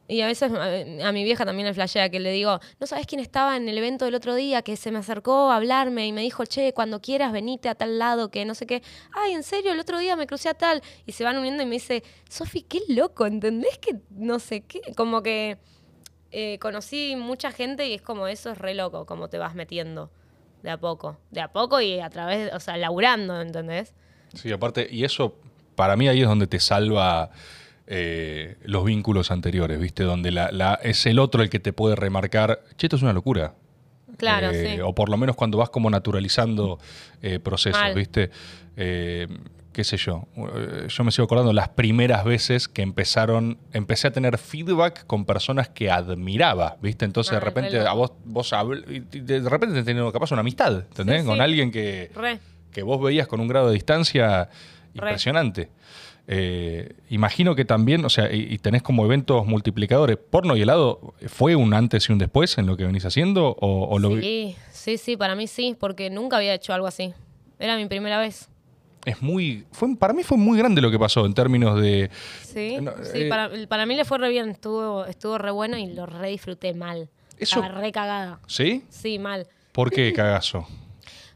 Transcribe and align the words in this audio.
y 0.10 0.22
a 0.22 0.28
veces 0.28 0.52
a, 0.52 1.08
a 1.08 1.12
mi 1.12 1.24
vieja 1.24 1.46
también 1.46 1.68
le 1.68 1.74
flashea 1.74 2.10
que 2.10 2.20
le 2.20 2.32
digo, 2.32 2.60
¿no 2.80 2.88
sabes 2.88 3.06
quién 3.06 3.22
estaba 3.22 3.56
en 3.56 3.70
el 3.70 3.78
evento 3.78 4.06
del 4.06 4.16
otro 4.16 4.34
día? 4.34 4.64
Que 4.64 4.76
se 4.76 4.92
me 4.92 4.98
acercó 4.98 5.52
a 5.52 5.56
hablarme 5.56 6.08
y 6.08 6.12
me 6.12 6.22
dijo, 6.22 6.46
che, 6.46 6.74
cuando 6.74 7.00
quieras 7.00 7.32
venite 7.32 7.70
a 7.70 7.76
tal 7.76 8.00
lado, 8.00 8.32
que 8.32 8.44
no 8.44 8.56
sé 8.56 8.66
qué. 8.66 8.82
Ay, 9.14 9.34
en 9.34 9.44
serio, 9.44 9.72
el 9.72 9.80
otro 9.80 10.00
día 10.00 10.16
me 10.16 10.26
crucé 10.26 10.50
a 10.50 10.56
tal. 10.56 10.82
Y 11.06 11.12
se 11.12 11.24
van 11.24 11.38
uniendo 11.38 11.62
y 11.62 11.68
me 11.68 11.74
dice, 11.74 12.04
Sofi, 12.28 12.64
qué 12.64 12.82
loco, 12.88 13.28
¿entendés 13.28 13.78
que 13.78 14.00
no 14.10 14.40
sé 14.40 14.62
qué? 14.62 14.82
Como 14.98 15.22
que 15.22 15.60
eh, 16.32 16.58
conocí 16.60 17.16
mucha 17.16 17.52
gente 17.52 17.88
y 17.88 17.94
es 17.94 18.02
como 18.02 18.28
eso 18.28 18.50
es 18.50 18.58
re 18.58 18.74
loco, 18.74 19.06
como 19.06 19.30
te 19.30 19.38
vas 19.38 19.54
metiendo 19.54 20.10
de 20.64 20.72
a 20.72 20.78
poco. 20.78 21.18
De 21.30 21.42
a 21.42 21.52
poco 21.52 21.82
y 21.82 22.00
a 22.00 22.10
través, 22.10 22.52
o 22.54 22.60
sea, 22.60 22.78
laburando, 22.78 23.40
¿entendés? 23.40 23.94
sí, 24.34 24.52
aparte, 24.52 24.88
y 24.90 25.04
eso, 25.04 25.36
para 25.76 25.96
mí 25.96 26.08
ahí 26.08 26.22
es 26.22 26.28
donde 26.28 26.48
te 26.48 26.60
salva 26.60 27.32
eh, 27.92 28.58
los 28.64 28.86
vínculos 28.86 29.32
anteriores, 29.32 29.80
¿viste? 29.80 30.04
Donde 30.04 30.32
la, 30.32 30.52
la- 30.52 30.76
es 30.84 31.06
el 31.08 31.18
otro 31.20 31.42
el 31.42 31.50
que 31.50 31.60
te 31.60 31.74
puede 31.74 31.96
remarcar, 31.96 32.62
che, 32.78 32.86
esto 32.86 32.96
es 32.96 33.02
una 33.02 33.14
locura. 33.14 33.56
Claro, 34.18 34.52
Eh, 34.52 34.76
sí. 34.76 34.82
O 34.82 34.94
por 34.94 35.10
lo 35.10 35.18
menos 35.18 35.36
cuando 35.36 35.58
vas 35.58 35.70
como 35.70 35.90
naturalizando 35.90 36.78
eh, 37.22 37.40
procesos, 37.40 37.82
Mal. 37.82 37.96
¿viste? 37.96 38.30
Qué 39.74 39.84
sé 39.84 39.98
yo. 39.98 40.28
Eh, 40.36 40.88
Yo 40.90 41.04
me 41.04 41.12
sigo 41.12 41.26
acordando 41.26 41.54
las 41.54 41.70
primeras 41.70 42.26
veces 42.26 42.68
que 42.68 42.82
empezaron, 42.82 43.60
empecé 43.72 44.08
a 44.08 44.12
tener 44.12 44.38
feedback 44.38 45.06
con 45.06 45.26
personas 45.26 45.70
que 45.70 45.90
admiraba, 45.92 46.78
¿viste? 46.82 47.06
Entonces 47.06 47.34
de 47.34 47.40
repente 47.40 47.80
a 47.80 47.94
vos, 47.94 48.12
vos 48.26 48.50
de 48.52 49.40
repente 49.50 49.76
te 49.76 49.84
teniendo 49.84 50.12
capaz 50.12 50.32
una 50.32 50.42
amistad, 50.42 50.80
¿entendés? 50.90 51.22
Sí, 51.22 51.28
Con 51.28 51.40
alguien 51.40 51.72
que, 51.72 52.12
Re. 52.16 52.40
que 52.72 52.84
vos 52.84 53.02
veías 53.02 53.28
con 53.28 53.40
un 53.40 53.48
grado 53.48 53.68
de 53.68 53.74
distancia 53.76 54.50
Re. 54.96 55.12
Eh, 56.32 56.94
imagino 57.10 57.56
que 57.56 57.66
también, 57.66 58.06
o 58.06 58.10
sea, 58.10 58.32
y, 58.32 58.42
y 58.54 58.60
tenés 58.60 58.84
como 58.84 59.04
eventos 59.04 59.48
multiplicadores. 59.48 60.16
¿Porno 60.18 60.56
y 60.56 60.62
helado 60.62 61.16
fue 61.28 61.56
un 61.56 61.74
antes 61.74 62.08
y 62.08 62.12
un 62.12 62.20
después 62.20 62.58
en 62.60 62.68
lo 62.68 62.78
que 62.78 62.86
venís 62.86 63.04
haciendo? 63.06 63.48
¿O, 63.60 63.88
o 63.90 63.98
lo 63.98 64.10
vi- 64.10 64.22
Sí, 64.22 64.56
sí, 64.72 64.98
sí, 65.00 65.18
para 65.18 65.34
mí 65.34 65.48
sí, 65.48 65.76
porque 65.80 66.12
nunca 66.12 66.38
había 66.38 66.54
hecho 66.54 66.72
algo 66.74 66.86
así. 66.86 67.14
Era 67.58 67.76
mi 67.78 67.88
primera 67.88 68.20
vez. 68.20 68.48
es 69.06 69.22
muy. 69.24 69.66
Fue, 69.72 69.96
para 69.98 70.14
mí 70.14 70.22
fue 70.22 70.38
muy 70.38 70.56
grande 70.60 70.82
lo 70.82 70.92
que 70.92 71.00
pasó 71.00 71.26
en 71.26 71.34
términos 71.34 71.82
de. 71.82 72.12
Sí, 72.44 72.78
No, 72.80 72.92
sí 73.02 73.22
eh, 73.24 73.28
para, 73.30 73.50
para 73.68 73.88
mí 73.88 73.96
le 73.96 74.06
fue 74.06 74.20
re 74.20 74.30
bien, 74.30 74.50
estuvo, 74.50 75.06
estuvo 75.06 75.40
re 75.40 75.50
bueno 75.50 75.78
y 75.80 75.88
lo 75.88 76.06
re 76.06 76.30
disfruté 76.30 76.76
mal. 76.76 77.10
Eso- 77.40 77.60
Estaba 77.60 77.80
re 77.82 77.92
cagada. 77.92 78.40
¿Sí? 78.46 78.84
Sí, 78.90 79.18
mal. 79.18 79.48
¿Por 79.72 79.90
qué 79.90 80.14
cagazo? 80.14 80.68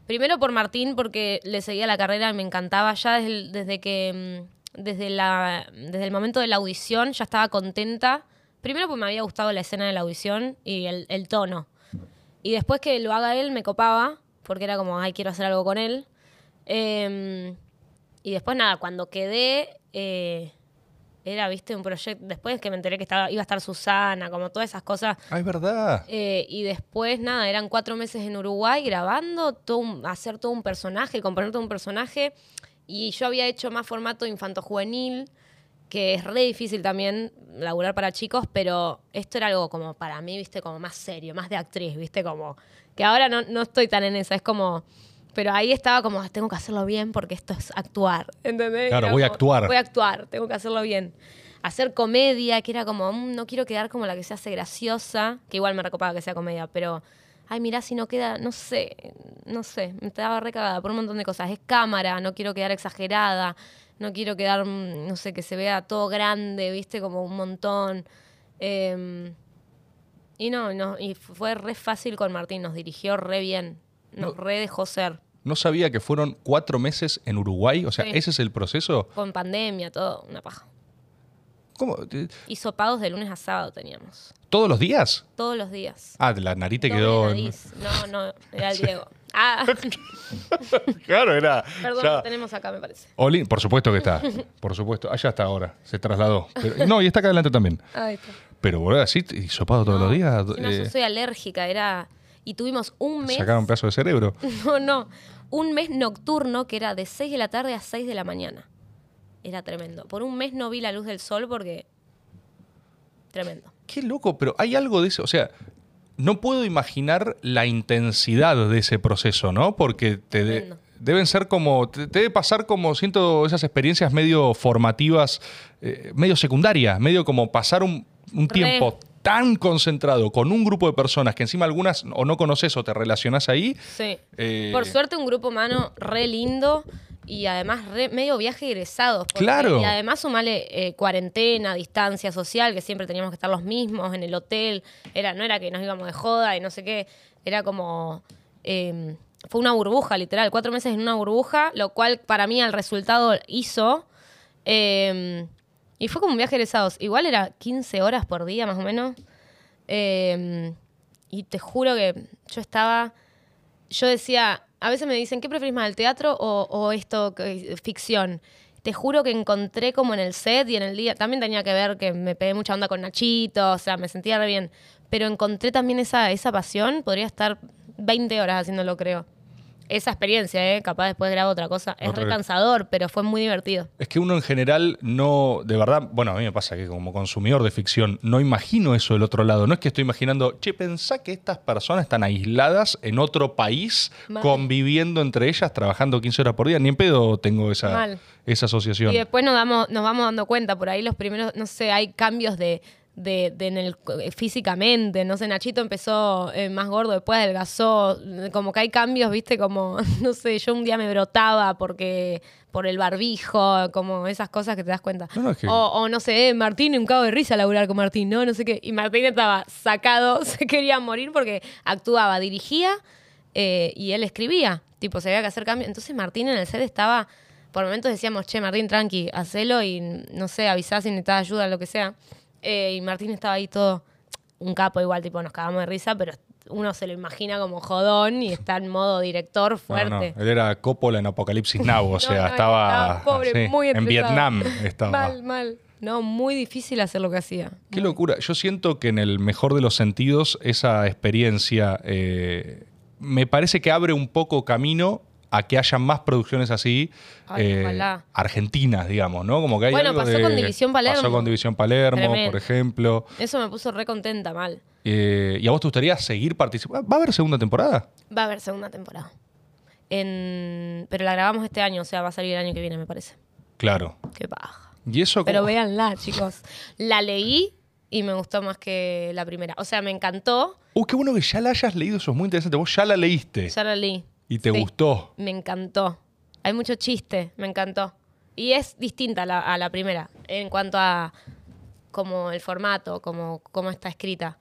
Primero 0.06 0.38
por 0.38 0.52
Martín, 0.52 0.94
porque 0.94 1.40
le 1.44 1.62
seguía 1.62 1.86
la 1.88 1.96
carrera 1.96 2.30
y 2.30 2.34
me 2.34 2.42
encantaba 2.42 2.94
ya 2.94 3.20
desde, 3.20 3.80
que. 3.80 4.44
Desde, 4.74 5.08
la, 5.10 5.66
desde 5.72 6.04
el 6.04 6.10
momento 6.10 6.40
de 6.40 6.46
la 6.48 6.56
audición 6.56 7.12
ya 7.12 7.24
estaba 7.24 7.48
contenta. 7.48 8.24
Primero 8.60 8.88
porque 8.88 9.00
me 9.00 9.06
había 9.06 9.22
gustado 9.22 9.52
la 9.52 9.60
escena 9.60 9.86
de 9.86 9.92
la 9.92 10.00
audición 10.00 10.56
y 10.64 10.86
el, 10.86 11.06
el 11.08 11.28
tono. 11.28 11.66
Y 12.42 12.52
después 12.52 12.80
que 12.80 12.98
lo 12.98 13.12
haga 13.12 13.36
él 13.36 13.50
me 13.52 13.62
copaba, 13.62 14.20
porque 14.42 14.64
era 14.64 14.76
como, 14.76 14.98
ay, 14.98 15.12
quiero 15.12 15.30
hacer 15.30 15.46
algo 15.46 15.64
con 15.64 15.78
él. 15.78 16.06
Eh, 16.66 17.54
y 18.22 18.32
después 18.32 18.56
nada, 18.56 18.76
cuando 18.78 19.08
quedé, 19.10 19.68
eh, 19.92 20.52
era, 21.24 21.48
viste, 21.48 21.74
un 21.76 21.82
proyecto. 21.82 22.24
Después 22.26 22.60
que 22.60 22.70
me 22.70 22.76
enteré 22.76 22.96
que 22.98 23.04
estaba, 23.04 23.30
iba 23.30 23.40
a 23.40 23.42
estar 23.42 23.60
Susana, 23.60 24.30
como 24.30 24.50
todas 24.50 24.70
esas 24.70 24.82
cosas. 24.82 25.16
Ah, 25.30 25.38
es 25.38 25.44
verdad. 25.44 26.04
Eh, 26.08 26.46
y 26.48 26.62
después, 26.64 27.20
nada, 27.20 27.48
eran 27.48 27.68
cuatro 27.68 27.96
meses 27.96 28.22
en 28.22 28.36
Uruguay 28.36 28.82
grabando, 28.84 29.52
todo 29.54 29.78
un- 29.78 30.06
hacer 30.06 30.38
todo 30.38 30.52
un 30.52 30.62
personaje, 30.62 31.20
componer 31.22 31.50
todo 31.50 31.62
un 31.62 31.68
personaje. 31.68 32.34
Y 32.86 33.10
yo 33.12 33.26
había 33.26 33.46
hecho 33.46 33.70
más 33.70 33.86
formato 33.86 34.26
infanto-juvenil, 34.26 35.30
que 35.88 36.14
es 36.14 36.24
re 36.24 36.42
difícil 36.42 36.82
también 36.82 37.32
laburar 37.56 37.94
para 37.94 38.10
chicos, 38.12 38.46
pero 38.52 39.00
esto 39.12 39.38
era 39.38 39.46
algo 39.48 39.68
como 39.68 39.94
para 39.94 40.20
mí, 40.20 40.36
viste, 40.36 40.60
como 40.60 40.78
más 40.78 40.94
serio, 40.94 41.34
más 41.34 41.48
de 41.48 41.56
actriz, 41.56 41.96
viste, 41.96 42.24
como 42.24 42.56
que 42.96 43.04
ahora 43.04 43.28
no, 43.28 43.42
no 43.42 43.62
estoy 43.62 43.88
tan 43.88 44.04
en 44.04 44.16
esa, 44.16 44.34
es 44.34 44.42
como... 44.42 44.84
Pero 45.34 45.52
ahí 45.52 45.72
estaba 45.72 46.00
como, 46.00 46.28
tengo 46.30 46.48
que 46.48 46.54
hacerlo 46.54 46.84
bien 46.86 47.10
porque 47.10 47.34
esto 47.34 47.54
es 47.54 47.72
actuar, 47.74 48.26
¿entendés? 48.44 48.88
Claro, 48.88 49.10
voy 49.10 49.22
a 49.24 49.26
como, 49.28 49.34
actuar. 49.34 49.66
Voy 49.66 49.76
a 49.76 49.80
actuar, 49.80 50.26
tengo 50.28 50.46
que 50.46 50.54
hacerlo 50.54 50.80
bien. 50.82 51.12
Hacer 51.62 51.92
comedia, 51.92 52.62
que 52.62 52.70
era 52.70 52.84
como, 52.84 53.12
"Mm, 53.12 53.34
no 53.34 53.44
quiero 53.44 53.66
quedar 53.66 53.88
como 53.88 54.06
la 54.06 54.14
que 54.14 54.22
se 54.22 54.32
hace 54.32 54.52
graciosa, 54.52 55.40
que 55.50 55.56
igual 55.56 55.74
me 55.74 55.82
recopaba 55.82 56.14
que 56.14 56.22
sea 56.22 56.34
comedia, 56.34 56.68
pero, 56.68 57.02
ay, 57.48 57.60
mirá, 57.60 57.80
si 57.82 57.94
no 57.94 58.06
queda, 58.06 58.38
no 58.38 58.52
sé, 58.52 58.96
no 59.46 59.62
sé, 59.62 59.94
me 60.00 60.08
estaba 60.08 60.40
recagada 60.40 60.80
por 60.80 60.90
un 60.90 60.98
montón 60.98 61.18
de 61.18 61.24
cosas. 61.24 61.50
Es 61.50 61.60
cámara, 61.66 62.20
no 62.20 62.34
quiero 62.34 62.54
quedar 62.54 62.70
exagerada, 62.70 63.56
no 63.98 64.12
quiero 64.12 64.36
quedar, 64.36 64.64
mm, 64.64 65.06
no 65.08 65.16
sé, 65.16 65.32
que 65.32 65.42
se 65.42 65.56
vea 65.56 65.82
todo 65.82 66.08
grande, 66.08 66.70
viste, 66.70 67.00
como 67.00 67.22
un 67.24 67.36
montón. 67.36 68.04
Em, 68.58 69.34
y 70.38 70.50
no, 70.50 70.72
no, 70.74 70.98
y 70.98 71.14
fue 71.14 71.54
re 71.54 71.74
fácil 71.74 72.16
con 72.16 72.32
Martín, 72.32 72.62
nos 72.62 72.74
dirigió 72.74 73.16
re 73.16 73.40
bien, 73.40 73.78
nos 74.12 74.36
No. 74.36 74.42
re 74.42 74.58
dejó 74.58 74.86
ser. 74.86 75.20
No 75.44 75.56
sabía 75.56 75.90
que 75.90 76.00
fueron 76.00 76.38
cuatro 76.42 76.78
meses 76.78 77.20
en 77.26 77.36
Uruguay. 77.36 77.84
O 77.84 77.92
sea, 77.92 78.06
Sí. 78.06 78.12
ese 78.14 78.30
es 78.30 78.38
el 78.38 78.50
proceso. 78.50 79.08
Con 79.14 79.32
pandemia, 79.32 79.90
todo, 79.90 80.22
una 80.30 80.40
paja. 80.40 80.66
¿Cómo? 81.78 81.96
Hisopados 82.46 83.00
de 83.00 83.10
lunes 83.10 83.30
a 83.30 83.36
sábado 83.36 83.72
teníamos, 83.72 84.32
¿Todos 84.48 84.68
los 84.68 84.78
días? 84.78 85.24
todos 85.34 85.56
los 85.56 85.70
días. 85.72 86.14
Ah, 86.18 86.32
la 86.36 86.54
nariz 86.54 86.80
te 86.80 86.90
quedó. 86.90 87.26
nariz. 87.28 87.72
No, 87.82 88.06
no, 88.06 88.34
era 88.52 88.70
el 88.70 88.78
Diego. 88.82 89.06
Ah, 89.32 89.66
claro, 91.06 91.34
era. 91.34 91.64
perdón, 91.82 92.02
ya- 92.04 92.12
lo 92.16 92.22
tenemos 92.22 92.52
acá, 92.54 92.70
me 92.72 92.80
parece. 92.80 93.08
Oli- 93.16 93.44
por 93.44 93.60
supuesto 93.60 93.90
que 93.90 93.98
está. 93.98 94.22
Por 94.60 94.74
supuesto. 94.76 95.10
Allá 95.12 95.30
está 95.30 95.42
ahora. 95.44 95.74
Se 95.84 95.98
trasladó. 95.98 96.46
Pero- 96.54 96.86
no, 96.86 97.02
y 97.02 97.06
está 97.06 97.18
acá 97.18 97.28
adelante 97.28 97.50
también. 97.50 97.80
Ahí 97.94 98.14
está. 98.14 98.28
Pero, 98.60 98.80
boludo, 98.80 99.02
así, 99.02 99.24
hisopado 99.32 99.84
todos 99.84 99.98
No, 100.00 100.06
los 100.06 100.14
días. 100.14 100.40
encima 100.48 100.70
yo 100.70 100.82
eh, 100.84 100.90
soy 100.90 101.02
alérgica, 101.02 101.66
era. 101.66 102.08
Y 102.44 102.54
tuvimos 102.54 102.94
un 102.98 103.24
mes. 103.24 103.36
sacaron 103.38 103.60
un 103.62 103.66
pedazo 103.66 103.86
de 103.86 103.92
cerebro. 103.92 104.34
No, 104.64 104.78
no. 104.78 105.08
Un 105.50 105.72
mes 105.72 105.90
nocturno 105.90 106.66
que 106.66 106.76
era 106.76 106.94
de 106.94 107.04
6 107.06 107.30
de 107.32 107.38
la 107.38 107.48
tarde 107.48 107.74
a 107.74 107.80
6 107.80 108.06
de 108.06 108.14
la 108.14 108.22
mañana. 108.24 108.68
Era 109.44 109.62
tremendo. 109.62 110.04
Por 110.06 110.22
un 110.22 110.36
mes 110.36 110.52
no 110.54 110.70
vi 110.70 110.80
la 110.80 110.90
luz 110.90 111.06
del 111.06 111.20
sol 111.20 111.46
porque. 111.48 111.86
Tremendo. 113.30 113.72
Qué 113.86 114.02
loco, 114.02 114.38
pero 114.38 114.54
hay 114.58 114.74
algo 114.74 115.02
de 115.02 115.08
eso. 115.08 115.22
O 115.22 115.26
sea, 115.26 115.50
no 116.16 116.40
puedo 116.40 116.64
imaginar 116.64 117.36
la 117.42 117.66
intensidad 117.66 118.68
de 118.68 118.78
ese 118.78 118.98
proceso, 118.98 119.52
¿no? 119.52 119.76
Porque 119.76 120.16
te 120.16 120.44
de- 120.44 120.74
deben 120.98 121.26
ser 121.26 121.48
como. 121.48 121.88
Te, 121.88 122.06
te 122.06 122.20
debe 122.20 122.30
pasar 122.30 122.66
como, 122.66 122.94
siento 122.94 123.44
esas 123.44 123.62
experiencias 123.64 124.12
medio 124.12 124.54
formativas, 124.54 125.40
eh, 125.82 126.12
medio 126.14 126.36
secundarias, 126.36 126.98
medio 127.00 127.24
como 127.24 127.50
pasar 127.52 127.82
un, 127.82 128.06
tiempo 128.52 128.98
tan 129.22 129.56
concentrado 129.56 130.30
con 130.30 130.52
un 130.52 130.64
grupo 130.64 130.86
de 130.86 130.92
personas 130.92 131.34
que 131.34 131.42
encima 131.44 131.64
algunas 131.64 132.04
o 132.14 132.24
no 132.24 132.36
conoces 132.36 132.76
o 132.76 132.84
te 132.84 132.92
relacionás 132.94 133.48
ahí. 133.48 133.76
Sí. 133.96 134.18
Eh, 134.36 134.70
Por 134.72 134.86
suerte, 134.86 135.16
un 135.16 135.24
grupo 135.26 135.48
humano 135.48 135.92
re 135.96 136.26
lindo 136.26 136.84
y 137.26 137.46
además 137.46 137.84
re- 137.88 138.08
medio 138.10 138.36
viaje 138.36 138.66
egresados. 138.66 139.26
porque- 139.26 139.44
Claro. 139.44 139.80
Y 139.80 139.84
además 139.84 140.20
sumale 140.20 140.66
eh, 140.70 140.94
cuarentena, 140.94 141.74
distancia 141.74 142.32
social, 142.32 142.74
que 142.74 142.80
siempre 142.80 143.06
teníamos 143.06 143.30
que 143.30 143.34
estar 143.36 143.48
los 143.50 143.62
mismos 143.62 144.14
en 144.14 144.22
el 144.22 144.34
hotel. 144.34 144.82
Era, 145.14 145.32
no 145.34 145.42
era 145.44 145.58
que 145.60 145.70
nos 145.70 145.82
íbamos 145.82 146.06
de 146.06 146.12
joda 146.12 146.56
y 146.56 146.60
no 146.60 146.70
sé 146.70 146.84
qué. 146.84 147.06
Era 147.44 147.62
como. 147.62 148.22
eh, 148.62 149.16
fue 149.50 149.60
una 149.60 149.72
burbuja, 149.72 150.16
literal. 150.16 150.50
Cuatro 150.50 150.72
meses 150.72 150.94
en 150.94 151.00
una 151.00 151.14
burbuja, 151.14 151.70
lo 151.74 151.90
cual 151.90 152.18
para 152.18 152.46
mí 152.46 152.60
el 152.62 152.72
resultado 152.72 153.34
hizo. 153.46 154.06
eh, 154.64 155.46
y 155.98 156.08
fue 156.08 156.20
como 156.20 156.32
un 156.32 156.38
viaje 156.38 156.56
egresados. 156.56 156.96
Igual 156.98 157.24
era 157.26 157.50
15 157.58 158.02
horas 158.02 158.26
por 158.26 158.44
día, 158.44 158.66
más 158.66 158.78
o 158.78 158.82
menos. 158.82 159.14
Eh, 159.88 160.72
y 161.30 161.42
te 161.44 161.58
juro 161.58 161.94
que 161.94 162.14
yo 162.50 162.60
estaba 162.60 163.12
yo 163.90 164.06
decía, 164.08 164.62
a 164.84 164.90
veces 164.90 165.08
me 165.08 165.14
dicen, 165.14 165.40
¿qué 165.40 165.48
preferís 165.48 165.72
más, 165.72 165.88
el 165.88 165.96
teatro 165.96 166.36
o, 166.38 166.92
esto, 166.92 167.34
que- 167.34 167.74
ficción? 167.82 168.42
Te 168.82 168.92
juro 168.92 169.22
que 169.24 169.30
encontré 169.30 169.94
como 169.94 170.12
en 170.12 170.20
el 170.20 170.34
set 170.34 170.68
y 170.68 170.76
en 170.76 170.82
el 170.82 170.94
día, 170.94 171.14
también 171.14 171.40
tenía 171.40 171.64
que 171.64 171.72
ver 171.72 171.96
que 171.96 172.12
me 172.12 172.34
pegué 172.34 172.52
mucha 172.52 172.74
onda 172.74 172.86
con 172.86 173.00
Nachito, 173.00 173.72
o 173.72 173.78
sea, 173.78 173.96
me 173.96 174.08
sentía 174.08 174.38
bien, 174.44 174.70
pero 175.08 175.26
encontré 175.26 175.72
también 175.72 176.00
esa, 176.00 176.30
esa 176.32 176.52
pasión, 176.52 177.02
podría 177.02 177.24
estar 177.24 177.56
20 177.96 178.42
horas 178.42 178.60
haciéndolo, 178.60 178.98
creo. 178.98 179.24
Esa 179.88 180.10
experiencia, 180.10 180.76
¿eh? 180.76 180.82
capaz 180.82 181.06
después 181.06 181.30
grabo 181.30 181.50
otra 181.50 181.68
cosa. 181.68 181.96
Es 182.00 182.08
Otra 182.08 182.22
re 182.22 182.26
vez. 182.26 182.34
cansador, 182.36 182.88
pero 182.90 183.08
fue 183.08 183.22
muy 183.22 183.42
divertido. 183.42 183.88
Es 183.98 184.08
que 184.08 184.18
uno 184.18 184.34
en 184.34 184.42
general 184.42 184.98
no, 185.02 185.60
de 185.64 185.76
verdad, 185.76 186.08
bueno, 186.12 186.32
a 186.32 186.34
mí 186.34 186.44
me 186.44 186.52
pasa 186.52 186.76
que 186.76 186.86
como 186.86 187.12
consumidor 187.12 187.62
de 187.62 187.70
ficción 187.70 188.18
no 188.22 188.40
imagino 188.40 188.94
eso 188.94 189.14
del 189.14 189.22
otro 189.22 189.44
lado. 189.44 189.66
No 189.66 189.74
es 189.74 189.80
que 189.80 189.88
estoy 189.88 190.02
imaginando, 190.02 190.58
che, 190.60 190.72
pensá 190.74 191.18
que 191.22 191.32
estas 191.32 191.58
personas 191.58 192.04
están 192.04 192.22
aisladas 192.22 192.98
en 193.02 193.18
otro 193.18 193.54
país, 193.56 194.10
Mal. 194.28 194.42
conviviendo 194.42 195.20
entre 195.20 195.48
ellas, 195.48 195.72
trabajando 195.72 196.20
15 196.20 196.42
horas 196.42 196.54
por 196.54 196.68
día. 196.68 196.78
Ni 196.78 196.88
en 196.88 196.96
pedo 196.96 197.38
tengo 197.38 197.70
esa, 197.70 197.90
Mal. 197.90 198.18
esa 198.46 198.66
asociación. 198.66 199.12
Y 199.12 199.18
después 199.18 199.44
nos, 199.44 199.54
damos, 199.54 199.88
nos 199.90 200.02
vamos 200.02 200.24
dando 200.24 200.46
cuenta, 200.46 200.76
por 200.76 200.88
ahí 200.88 201.02
los 201.02 201.14
primeros, 201.14 201.54
no 201.56 201.66
sé, 201.66 201.92
hay 201.92 202.12
cambios 202.12 202.56
de, 202.56 202.80
de, 203.16 203.52
de 203.56 203.66
en 203.68 203.78
el, 203.78 203.96
eh, 204.20 204.30
físicamente, 204.32 205.24
no 205.24 205.36
sé, 205.36 205.46
Nachito 205.46 205.80
empezó 205.80 206.52
eh, 206.52 206.68
más 206.68 206.88
gordo, 206.88 207.12
después 207.12 207.38
adelgazó, 207.38 208.18
como 208.52 208.72
que 208.72 208.80
hay 208.80 208.88
cambios, 208.90 209.30
viste, 209.30 209.56
como, 209.58 209.98
no 210.20 210.32
sé, 210.32 210.58
yo 210.58 210.74
un 210.74 210.84
día 210.84 210.96
me 210.98 211.08
brotaba 211.08 211.74
porque 211.78 212.42
por 212.72 212.88
el 212.88 212.98
barbijo, 212.98 213.90
como 213.92 214.26
esas 214.26 214.48
cosas 214.48 214.74
que 214.74 214.82
te 214.82 214.90
das 214.90 215.00
cuenta. 215.00 215.28
No, 215.36 215.42
no, 215.42 215.50
es 215.52 215.58
que- 215.58 215.68
o, 215.68 215.72
o 215.92 216.08
no 216.08 216.18
sé, 216.18 216.48
eh, 216.48 216.54
Martín, 216.54 216.98
un 216.98 217.06
cago 217.06 217.22
de 217.22 217.30
risa 217.30 217.56
laburar 217.56 217.86
con 217.86 217.96
Martín, 217.96 218.28
no, 218.30 218.44
no 218.44 218.52
sé 218.52 218.64
qué. 218.64 218.80
Y 218.82 218.90
Martín 218.92 219.24
estaba 219.24 219.64
sacado, 219.68 220.44
se 220.44 220.66
quería 220.66 220.98
morir 220.98 221.30
porque 221.32 221.62
actuaba, 221.84 222.40
dirigía 222.40 222.90
eh, 223.54 223.92
y 223.94 224.10
él 224.12 224.24
escribía. 224.24 224.82
Tipo, 224.98 225.20
se 225.20 225.28
había 225.28 225.40
que 225.42 225.46
hacer 225.48 225.64
cambios. 225.64 225.86
Entonces 225.86 226.16
Martín 226.16 226.48
en 226.48 226.58
el 226.58 226.66
set 226.66 226.80
estaba, 226.80 227.28
por 227.70 227.84
momentos 227.84 228.10
decíamos, 228.10 228.44
che, 228.46 228.60
Martín, 228.60 228.88
tranqui, 228.88 229.30
hacelo 229.32 229.80
y 229.82 230.00
no 230.32 230.48
sé, 230.48 230.68
avisá 230.68 231.00
si 231.00 231.10
necesitas 231.10 231.42
ayuda, 231.42 231.68
lo 231.68 231.78
que 231.78 231.86
sea. 231.86 232.14
Eh, 232.64 232.94
y 232.96 233.00
Martín 233.00 233.30
estaba 233.30 233.54
ahí 233.54 233.68
todo, 233.68 234.02
un 234.58 234.74
capo 234.74 235.00
igual, 235.00 235.22
tipo, 235.22 235.42
nos 235.42 235.52
cagamos 235.52 235.80
de 235.80 235.86
risa, 235.86 236.14
pero 236.16 236.32
uno 236.70 236.94
se 236.94 237.06
lo 237.06 237.12
imagina 237.12 237.58
como 237.58 237.80
jodón 237.80 238.42
y 238.42 238.52
está 238.52 238.78
en 238.78 238.88
modo 238.88 239.20
director 239.20 239.78
fuerte. 239.86 240.32
no, 240.34 240.42
él 240.42 240.48
era 240.48 240.74
Coppola 240.80 241.18
en 241.18 241.26
Apocalipsis 241.26 241.80
Now, 241.84 242.10
o 242.10 242.20
sea, 242.20 242.40
No, 242.42 242.46
estaba, 242.48 243.22
pobre, 243.22 243.52
sí, 243.52 243.68
muy 243.68 243.88
en. 243.90 244.06
Vietnam. 244.06 244.62
Estaba. 244.84 245.10
Mal, 245.10 245.42
mal. 245.42 245.78
No, 246.00 246.20
muy 246.20 246.54
difícil 246.54 247.00
hacer 247.00 247.20
lo 247.20 247.30
que 247.30 247.38
hacía. 247.38 247.72
Qué 247.90 248.00
locura. 248.02 248.38
Yo 248.38 248.54
siento 248.54 248.98
que 248.98 249.08
en 249.08 249.18
el 249.18 249.38
mejor 249.38 249.74
de 249.74 249.80
los 249.80 249.94
sentidos, 249.94 250.58
esa 250.62 251.06
experiencia 251.06 251.98
eh, 252.04 252.84
me 253.20 253.46
parece 253.46 253.80
que 253.80 253.90
abre 253.90 254.12
un 254.12 254.28
poco 254.28 254.64
camino 254.66 255.22
a 255.56 255.62
que 255.62 255.78
haya 255.78 255.98
más 255.98 256.20
producciones 256.20 256.70
así, 256.70 257.10
Ay, 257.46 257.64
eh, 257.66 258.18
argentinas, 258.32 259.06
digamos, 259.08 259.44
¿no? 259.44 259.60
Como 259.60 259.78
que 259.78 259.86
hay 259.86 259.92
Bueno, 259.92 260.10
algo 260.10 260.22
pasó 260.22 260.32
de- 260.32 260.42
con 260.42 260.56
División 260.56 260.92
Palermo. 260.92 261.20
Pasó 261.22 261.30
con 261.30 261.44
División 261.44 261.74
Palermo, 261.76 262.18
Tremendo. 262.20 262.50
por 262.50 262.60
ejemplo. 262.60 263.26
Eso 263.38 263.58
me 263.60 263.68
puso 263.68 263.92
re 263.92 264.04
contenta, 264.04 264.52
mal. 264.52 264.80
Eh, 265.04 265.58
¿Y 265.60 265.68
a 265.68 265.70
vos 265.70 265.80
te 265.80 265.86
gustaría 265.88 266.16
seguir 266.16 266.56
participando? 266.56 267.08
¿Va 267.08 267.16
a 267.16 267.18
haber 267.18 267.32
segunda 267.32 267.58
temporada? 267.58 268.08
Va 268.36 268.42
a 268.42 268.44
haber 268.46 268.60
segunda 268.60 268.90
temporada. 268.90 269.30
En... 270.10 271.06
Pero 271.10 271.24
la 271.24 271.32
grabamos 271.34 271.64
este 271.64 271.82
año, 271.82 272.02
o 272.02 272.04
sea, 272.04 272.22
va 272.22 272.28
a 272.28 272.32
salir 272.32 272.52
el 272.52 272.58
año 272.64 272.74
que 272.74 272.80
viene, 272.80 272.96
me 272.98 273.06
parece. 273.06 273.34
Claro. 273.76 274.16
Qué 274.34 274.48
paja. 274.48 274.92
¿Y 275.10 275.20
eso 275.22 275.44
Pero 275.44 275.64
véanla, 275.64 276.14
chicos. 276.16 276.62
La 276.98 277.20
leí 277.22 277.74
y 278.10 278.22
me 278.22 278.32
gustó 278.32 278.62
más 278.62 278.78
que 278.78 279.32
la 279.34 279.44
primera. 279.44 279.74
O 279.78 279.84
sea, 279.84 280.02
me 280.02 280.10
encantó. 280.10 280.78
Uh, 280.94 281.04
qué 281.04 281.16
bueno 281.16 281.34
que 281.34 281.40
ya 281.40 281.60
la 281.60 281.70
hayas 281.70 281.94
leído, 281.94 282.16
eso 282.18 282.30
es 282.30 282.36
muy 282.36 282.46
interesante. 282.46 282.76
Vos 282.76 282.94
ya 282.94 283.04
la 283.04 283.16
leíste 283.16 283.68
Ya 283.68 283.84
la 283.84 283.96
leí. 283.96 284.24
Y 284.48 284.58
te 284.58 284.72
Sí. 284.72 284.80
gustó. 284.80 285.34
Me 285.36 285.50
encantó. 285.50 286.18
Hay 286.62 286.72
mucho 286.72 286.94
chiste, 286.94 287.52
me 287.56 287.66
encantó. 287.66 288.14
Y 288.56 288.72
es 288.72 288.96
distinta 288.98 289.42
a 289.42 289.46
la, 289.46 289.60
a 289.60 289.76
la 289.78 289.90
primera 289.90 290.30
en 290.48 290.68
cuanto 290.70 290.96
a 290.98 291.32
como 292.10 292.50
el 292.52 292.60
formato, 292.60 293.20
como 293.20 293.60
cómo 293.72 293.90
está 293.90 294.08
escrita. 294.08 294.56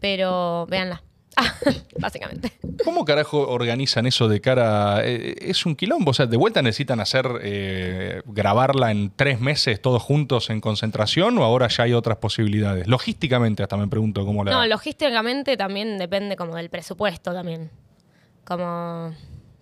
Pero 0.00 0.66
véanla. 0.66 1.02
Básicamente. 1.98 2.52
¿Cómo 2.84 3.04
carajo 3.04 3.46
organizan 3.48 4.06
eso 4.06 4.26
de 4.28 4.40
cara? 4.40 5.04
eh, 5.04 5.34
es 5.40 5.66
un 5.66 5.76
quilombo, 5.76 6.10
o 6.10 6.14
sea, 6.14 6.24
de 6.26 6.36
vuelta 6.36 6.62
necesitan 6.62 6.98
hacer, 7.00 7.26
eh, 7.42 8.22
grabarla 8.24 8.90
en 8.90 9.12
tres 9.14 9.38
meses 9.40 9.80
todos 9.82 10.02
juntos 10.02 10.48
en 10.50 10.60
concentración 10.62 11.36
o 11.38 11.44
ahora 11.44 11.68
ya 11.68 11.84
hay 11.84 11.92
otras 11.92 12.16
posibilidades. 12.18 12.86
Logísticamente 12.86 13.62
hasta 13.62 13.76
me 13.76 13.86
pregunto 13.86 14.24
cómo 14.24 14.44
la... 14.44 14.50
No, 14.52 14.66
logísticamente 14.66 15.56
también 15.58 15.98
depende 15.98 16.36
como 16.36 16.56
del 16.56 16.70
presupuesto 16.70 17.32
también. 17.34 17.70
Como, 18.46 19.12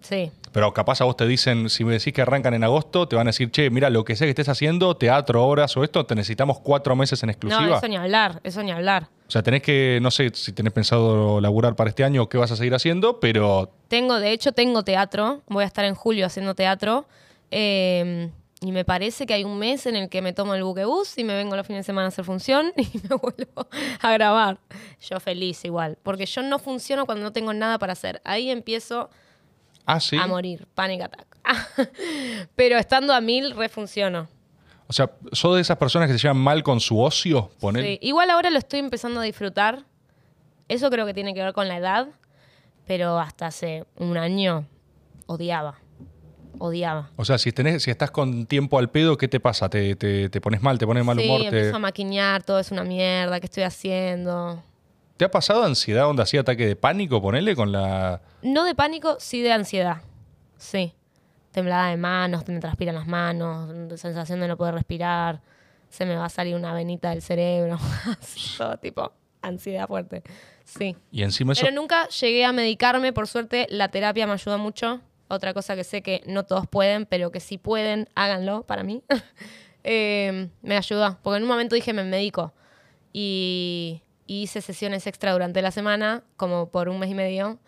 sí. 0.01 0.31
Pero 0.52 0.73
capaz 0.73 1.01
a 1.01 1.05
vos 1.05 1.16
te 1.16 1.27
dicen, 1.27 1.69
si 1.69 1.85
me 1.85 1.94
decís 1.94 2.12
que 2.12 2.23
arrancan 2.23 2.55
en 2.55 2.62
agosto, 2.62 3.09
te 3.09 3.16
van 3.16 3.27
a 3.27 3.31
decir, 3.31 3.51
che, 3.51 3.70
mira, 3.70 3.90
lo 3.90 4.05
que 4.05 4.15
sé 4.15 4.27
que 4.27 4.31
estés 4.31 4.48
haciendo, 4.48 4.97
teatro, 4.97 5.44
obras 5.44 5.77
o 5.77 5.82
esto, 5.82 6.06
te 6.06 6.15
necesitamos 6.15 6.61
cuatro 6.61 6.94
meses 6.94 7.23
en 7.23 7.31
exclusiva. 7.31 7.66
No, 7.66 7.77
eso 7.78 7.89
ni 7.89 7.97
hablar, 7.97 8.40
eso 8.44 8.62
ni 8.62 8.70
hablar. 8.70 9.09
O 9.27 9.31
sea, 9.31 9.43
tenés 9.43 9.62
que, 9.62 9.98
no 10.02 10.11
sé 10.11 10.31
si 10.35 10.52
tenés 10.52 10.73
pensado 10.73 11.40
laburar 11.40 11.74
para 11.74 11.90
este 11.90 12.05
año 12.05 12.23
o 12.23 12.28
qué 12.28 12.36
vas 12.36 12.52
a 12.52 12.56
seguir 12.56 12.74
haciendo, 12.74 13.19
pero 13.20 13.70
Tengo, 13.89 14.20
de 14.20 14.32
hecho, 14.32 14.52
tengo 14.52 14.85
teatro. 14.85 15.43
Voy 15.48 15.65
a 15.65 15.66
estar 15.66 15.85
en 15.86 15.94
julio 15.94 16.27
haciendo 16.27 16.55
teatro. 16.55 17.06
Eh, 17.51 18.31
y 18.66 18.73
me 18.73 18.85
parece 18.86 19.27
que 19.27 19.35
hay 19.35 19.45
un 19.45 19.59
mes 19.59 19.85
en 19.85 19.95
el 19.95 20.09
que 20.09 20.23
me 20.23 20.32
tomo 20.32 20.55
el 20.55 20.65
buquebús 20.65 21.19
y 21.19 21.24
me 21.24 21.35
vengo 21.36 21.55
los 21.55 21.66
fines 21.66 21.81
de 21.81 21.85
semana 21.85 22.07
a 22.07 22.09
hacer 22.09 22.24
función 22.24 22.73
y 22.77 22.89
me 23.09 23.15
vuelvo 23.16 23.69
a 24.01 24.12
grabar. 24.12 24.59
Yo 25.01 25.20
feliz 25.20 25.62
igual. 25.66 25.99
Porque 26.03 26.24
yo 26.24 26.43
no 26.43 26.59
funciono 26.59 27.05
cuando 27.05 27.24
no 27.24 27.32
tengo 27.32 27.53
nada 27.53 27.78
para 27.78 27.93
hacer. 27.93 28.23
Ahí 28.24 28.51
empiezo 28.51 29.11
Ah, 29.85 30.01
sí. 30.01 30.16
a 30.16 30.27
morir. 30.27 30.66
Panic 30.74 31.03
attack. 31.03 31.27
Pero 32.57 32.78
estando 32.78 33.12
a 33.12 33.20
mil, 33.20 33.51
refunciono. 33.55 34.28
O 34.86 34.93
sea, 34.95 35.11
¿sos 35.32 35.55
de 35.57 35.61
esas 35.61 35.77
personas 35.77 36.09
que 36.09 36.15
se 36.15 36.20
llevan 36.20 36.39
mal 36.39 36.62
con 36.62 36.81
su 36.81 36.99
ocio? 37.01 37.51
Poner... 37.61 37.85
Sí. 37.85 37.99
Igual 38.01 38.31
ahora 38.31 38.49
lo 38.51 38.59
estoy 38.59 38.78
empezando 38.81 39.20
a 39.20 39.24
disfrutar. 39.24 39.85
Eso 40.69 40.89
creo 40.89 41.05
que 41.05 41.12
tiene 41.12 41.35
que 41.35 41.43
ver 41.43 41.53
con 41.53 41.69
la 41.69 41.77
edad. 41.77 42.09
Pero 42.86 43.19
hasta 43.19 43.47
hace 43.47 43.85
un 43.97 44.16
año 44.16 44.66
odiaba. 45.27 45.78
Odiaba. 46.59 47.10
O 47.16 47.24
sea, 47.24 47.39
si, 47.39 47.52
tenés, 47.52 47.82
si 47.82 47.90
estás 47.90 48.10
con 48.10 48.47
tiempo 48.47 48.78
al 48.78 48.90
pedo, 48.90 49.16
¿qué 49.16 49.28
te 49.28 49.40
pasa? 49.40 49.68
¿Te, 49.68 49.97
te, 49.97 50.28
te 50.28 50.40
pones 50.40 50.62
mal? 50.62 50.78
¿Te 50.78 50.86
pones 50.86 51.05
mal 51.05 51.18
sí, 51.18 51.24
humor? 51.24 51.40
te- 51.40 51.47
empiezo 51.47 51.76
a 51.76 51.78
maquinear, 51.78 52.43
todo 52.43 52.59
es 52.59 52.70
una 52.70 52.85
mierda, 52.85 53.40
¿qué 53.40 53.47
estoy 53.47 53.62
haciendo? 53.62 54.62
¿Te 55.16 55.24
ha 55.24 55.31
pasado 55.31 55.62
ansiedad, 55.64 56.09
onda 56.09 56.24
así, 56.24 56.36
ataque 56.36 56.66
de 56.66 56.76
pánico, 56.76 57.22
ponele 57.22 57.55
con 57.55 57.70
la... 57.70 58.20
No 58.43 58.64
de 58.64 58.74
pánico, 58.74 59.16
sí 59.20 59.43
de 59.43 59.52
ansiedad. 59.52 59.98
Sí. 60.56 60.93
Temblada 61.52 61.90
de 61.90 61.97
manos, 61.97 62.48
me 62.48 62.59
transpiran 62.59 62.97
las 62.97 63.06
manos, 63.06 64.01
sensación 64.01 64.40
de 64.40 64.48
no 64.48 64.56
poder 64.56 64.74
respirar, 64.74 65.40
se 65.89 66.05
me 66.05 66.16
va 66.16 66.24
a 66.24 66.28
salir 66.28 66.56
una 66.56 66.74
venita 66.74 67.10
del 67.10 67.22
cerebro. 67.22 67.78
Todo 68.59 68.76
tipo, 68.78 69.12
ansiedad 69.40 69.86
fuerte. 69.86 70.24
Sí. 70.64 70.97
Y 71.12 71.22
encima 71.22 71.52
eso... 71.52 71.62
Pero 71.64 71.72
nunca 71.81 72.09
llegué 72.09 72.44
a 72.44 72.52
medicarme, 72.52 73.12
por 73.12 73.28
suerte 73.28 73.66
la 73.70 73.89
terapia 73.89 74.26
me 74.26 74.32
ayuda 74.32 74.56
mucho. 74.56 75.01
Otra 75.28 75.55
cosa 75.55 75.74
que 75.76 75.84
sé 75.84 76.02
que 76.02 76.22
no 76.26 76.44
todos 76.44 76.66
pueden, 76.66 77.06
pero 77.06 77.30
que 77.30 77.40
si 77.40 77.59
pueden, 77.59 78.09
háganlo 78.14 78.62
para 78.64 78.82
mí. 78.82 79.02
Eh, 79.86 80.48
me 80.62 80.78
ayudó, 80.78 81.18
porque 81.22 81.36
en 81.36 81.42
un 81.42 81.48
momento 81.51 81.74
dije 81.74 81.92
me 81.92 82.05
medico 82.05 82.55
y, 83.12 84.01
y 84.26 84.44
hice 84.44 84.62
sesiones 84.62 85.06
extra 85.06 85.32
durante 85.32 85.60
la 85.60 85.70
semana, 85.70 86.22
como 86.38 86.70
por 86.70 86.88
un 86.88 86.98
mes 86.98 87.10
y 87.10 87.14
medio, 87.14 87.59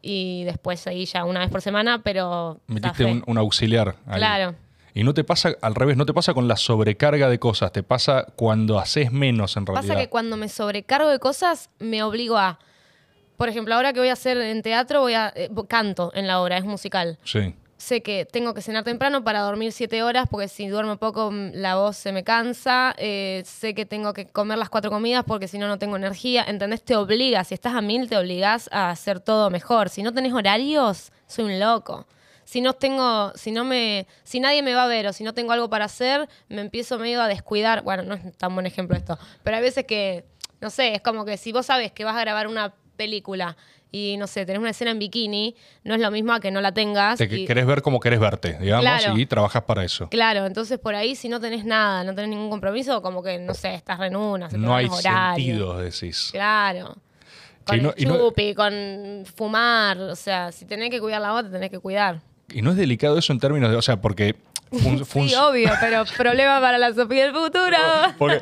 y 0.00 0.44
después 0.44 0.80
seguí 0.80 1.04
ya 1.04 1.24
una 1.24 1.40
vez 1.40 1.50
por 1.50 1.60
semana, 1.60 2.02
pero... 2.02 2.60
Metiste 2.66 3.04
un, 3.04 3.22
un 3.26 3.38
auxiliar. 3.38 3.96
ahí. 4.06 4.16
Claro. 4.16 4.54
Y 4.94 5.04
no 5.04 5.12
te 5.12 5.24
pasa, 5.24 5.54
al 5.60 5.74
revés, 5.74 5.98
no 5.98 6.06
te 6.06 6.14
pasa 6.14 6.32
con 6.32 6.48
la 6.48 6.56
sobrecarga 6.56 7.28
de 7.28 7.38
cosas, 7.38 7.70
te 7.70 7.82
pasa 7.82 8.24
cuando 8.34 8.78
haces 8.78 9.12
menos 9.12 9.56
en 9.58 9.66
realidad. 9.66 9.86
Pasa 9.86 10.00
que 10.00 10.08
cuando 10.08 10.38
me 10.38 10.48
sobrecargo 10.48 11.10
de 11.10 11.18
cosas, 11.18 11.68
me 11.78 12.02
obligo 12.02 12.38
a... 12.38 12.58
Por 13.36 13.48
ejemplo, 13.48 13.74
ahora 13.74 13.92
que 13.92 14.00
voy 14.00 14.08
a 14.08 14.14
hacer 14.14 14.38
en 14.38 14.62
teatro, 14.62 15.00
voy 15.00 15.14
a 15.14 15.32
eh, 15.34 15.50
canto 15.68 16.10
en 16.14 16.26
la 16.26 16.40
obra, 16.40 16.56
es 16.56 16.64
musical. 16.64 17.18
Sí. 17.24 17.54
sé 17.76 18.02
que 18.02 18.24
tengo 18.24 18.54
que 18.54 18.62
cenar 18.62 18.84
temprano 18.84 19.22
para 19.22 19.40
dormir 19.40 19.72
siete 19.72 20.02
horas, 20.02 20.26
porque 20.30 20.48
si 20.48 20.66
duermo 20.68 20.96
poco 20.96 21.30
mm, 21.30 21.50
la 21.54 21.76
voz 21.76 21.96
se 21.96 22.12
me 22.12 22.24
cansa. 22.24 22.94
Eh, 22.98 23.42
sé 23.44 23.74
que 23.74 23.84
tengo 23.84 24.14
que 24.14 24.26
comer 24.26 24.58
las 24.58 24.70
cuatro 24.70 24.90
comidas 24.90 25.24
porque 25.26 25.48
si 25.48 25.58
no, 25.58 25.68
no 25.68 25.78
tengo 25.78 25.96
energía. 25.96 26.44
¿Entendés? 26.46 26.82
Te 26.82 26.96
obliga. 26.96 27.44
Si 27.44 27.54
estás 27.54 27.74
a 27.74 27.80
mil, 27.82 28.08
te 28.08 28.16
obligas 28.16 28.68
a 28.72 28.90
hacer 28.90 29.20
todo 29.20 29.50
mejor. 29.50 29.90
Si 29.90 30.02
no 30.02 30.12
tenés 30.14 30.32
horarios, 30.32 31.12
soy 31.26 31.44
un 31.44 31.60
loco. 31.60 32.06
Si 32.46 32.60
no 32.60 32.74
tengo, 32.74 33.32
si 33.34 33.50
no 33.50 33.64
me, 33.64 34.06
si 34.22 34.38
nadie 34.38 34.62
me 34.62 34.72
va 34.72 34.84
a 34.84 34.86
ver 34.86 35.08
o 35.08 35.12
si 35.12 35.24
no 35.24 35.34
tengo 35.34 35.50
algo 35.50 35.68
para 35.68 35.86
hacer, 35.86 36.28
me 36.48 36.60
empiezo 36.60 36.96
medio 36.96 37.20
a 37.20 37.26
descuidar. 37.26 37.82
Bueno, 37.82 38.04
no 38.04 38.14
es 38.14 38.38
tan 38.38 38.54
buen 38.54 38.66
ejemplo 38.66 38.96
esto, 38.96 39.18
pero 39.42 39.56
hay 39.56 39.62
veces 39.64 39.84
que, 39.84 40.24
no 40.60 40.70
sé, 40.70 40.94
es 40.94 41.02
como 41.02 41.24
que 41.24 41.38
si 41.38 41.50
vos 41.50 41.66
sabes 41.66 41.90
que 41.90 42.04
vas 42.04 42.14
a 42.14 42.20
grabar 42.20 42.46
una 42.46 42.72
película 42.96 43.56
y 43.92 44.16
no 44.18 44.26
sé, 44.26 44.44
tenés 44.44 44.60
una 44.60 44.70
escena 44.70 44.90
en 44.90 44.98
bikini, 44.98 45.54
no 45.84 45.94
es 45.94 46.00
lo 46.00 46.10
mismo 46.10 46.32
a 46.32 46.40
que 46.40 46.50
no 46.50 46.60
la 46.60 46.72
tengas. 46.72 47.18
Te 47.18 47.24
y- 47.24 47.46
querés 47.46 47.64
ver 47.66 47.82
como 47.82 48.00
querés 48.00 48.18
verte, 48.20 48.58
digamos, 48.60 48.82
Claro. 48.82 49.16
y 49.18 49.26
trabajas 49.26 49.62
para 49.62 49.84
eso. 49.84 50.08
Claro, 50.08 50.44
entonces 50.46 50.78
por 50.78 50.94
ahí 50.94 51.14
si 51.14 51.28
no 51.28 51.40
tenés 51.40 51.64
nada, 51.64 52.02
no 52.04 52.14
tenés 52.14 52.30
ningún 52.30 52.50
compromiso, 52.50 53.00
como 53.00 53.22
que, 53.22 53.38
no 53.38 53.54
sé, 53.54 53.74
estás 53.74 53.98
re 53.98 54.08
en 54.08 54.16
una, 54.16 54.50
se 54.50 54.58
No 54.58 54.74
hay 54.74 54.88
sentido, 54.88 55.78
decís. 55.78 56.30
Claro. 56.32 56.96
Con 57.64 57.78
y 57.78 57.80
no- 57.80 57.88
el 57.96 58.02
y 58.02 58.06
no- 58.06 58.16
chupi, 58.18 58.54
con 58.54 58.72
fumar, 59.34 59.98
o 59.98 60.16
sea, 60.16 60.52
si 60.52 60.64
tenés 60.66 60.90
que 60.90 61.00
cuidar 61.00 61.20
la 61.20 61.32
voz, 61.32 61.44
te 61.44 61.50
tenés 61.50 61.70
que 61.70 61.78
cuidar. 61.78 62.20
Y 62.52 62.62
no 62.62 62.70
es 62.70 62.76
delicado 62.76 63.18
eso 63.18 63.32
en 63.32 63.40
términos 63.40 63.70
de, 63.70 63.76
o 63.76 63.82
sea, 63.82 64.00
porque... 64.00 64.36
fun- 64.70 65.04
fun- 65.06 65.28
Sí, 65.28 65.34
obvio, 65.34 65.70
pero 65.80 66.04
problema 66.16 66.60
para 66.60 66.78
la 66.78 66.92
Sofía 66.92 67.24
del 67.24 67.32
futuro. 67.34 67.76
porque 68.18 68.40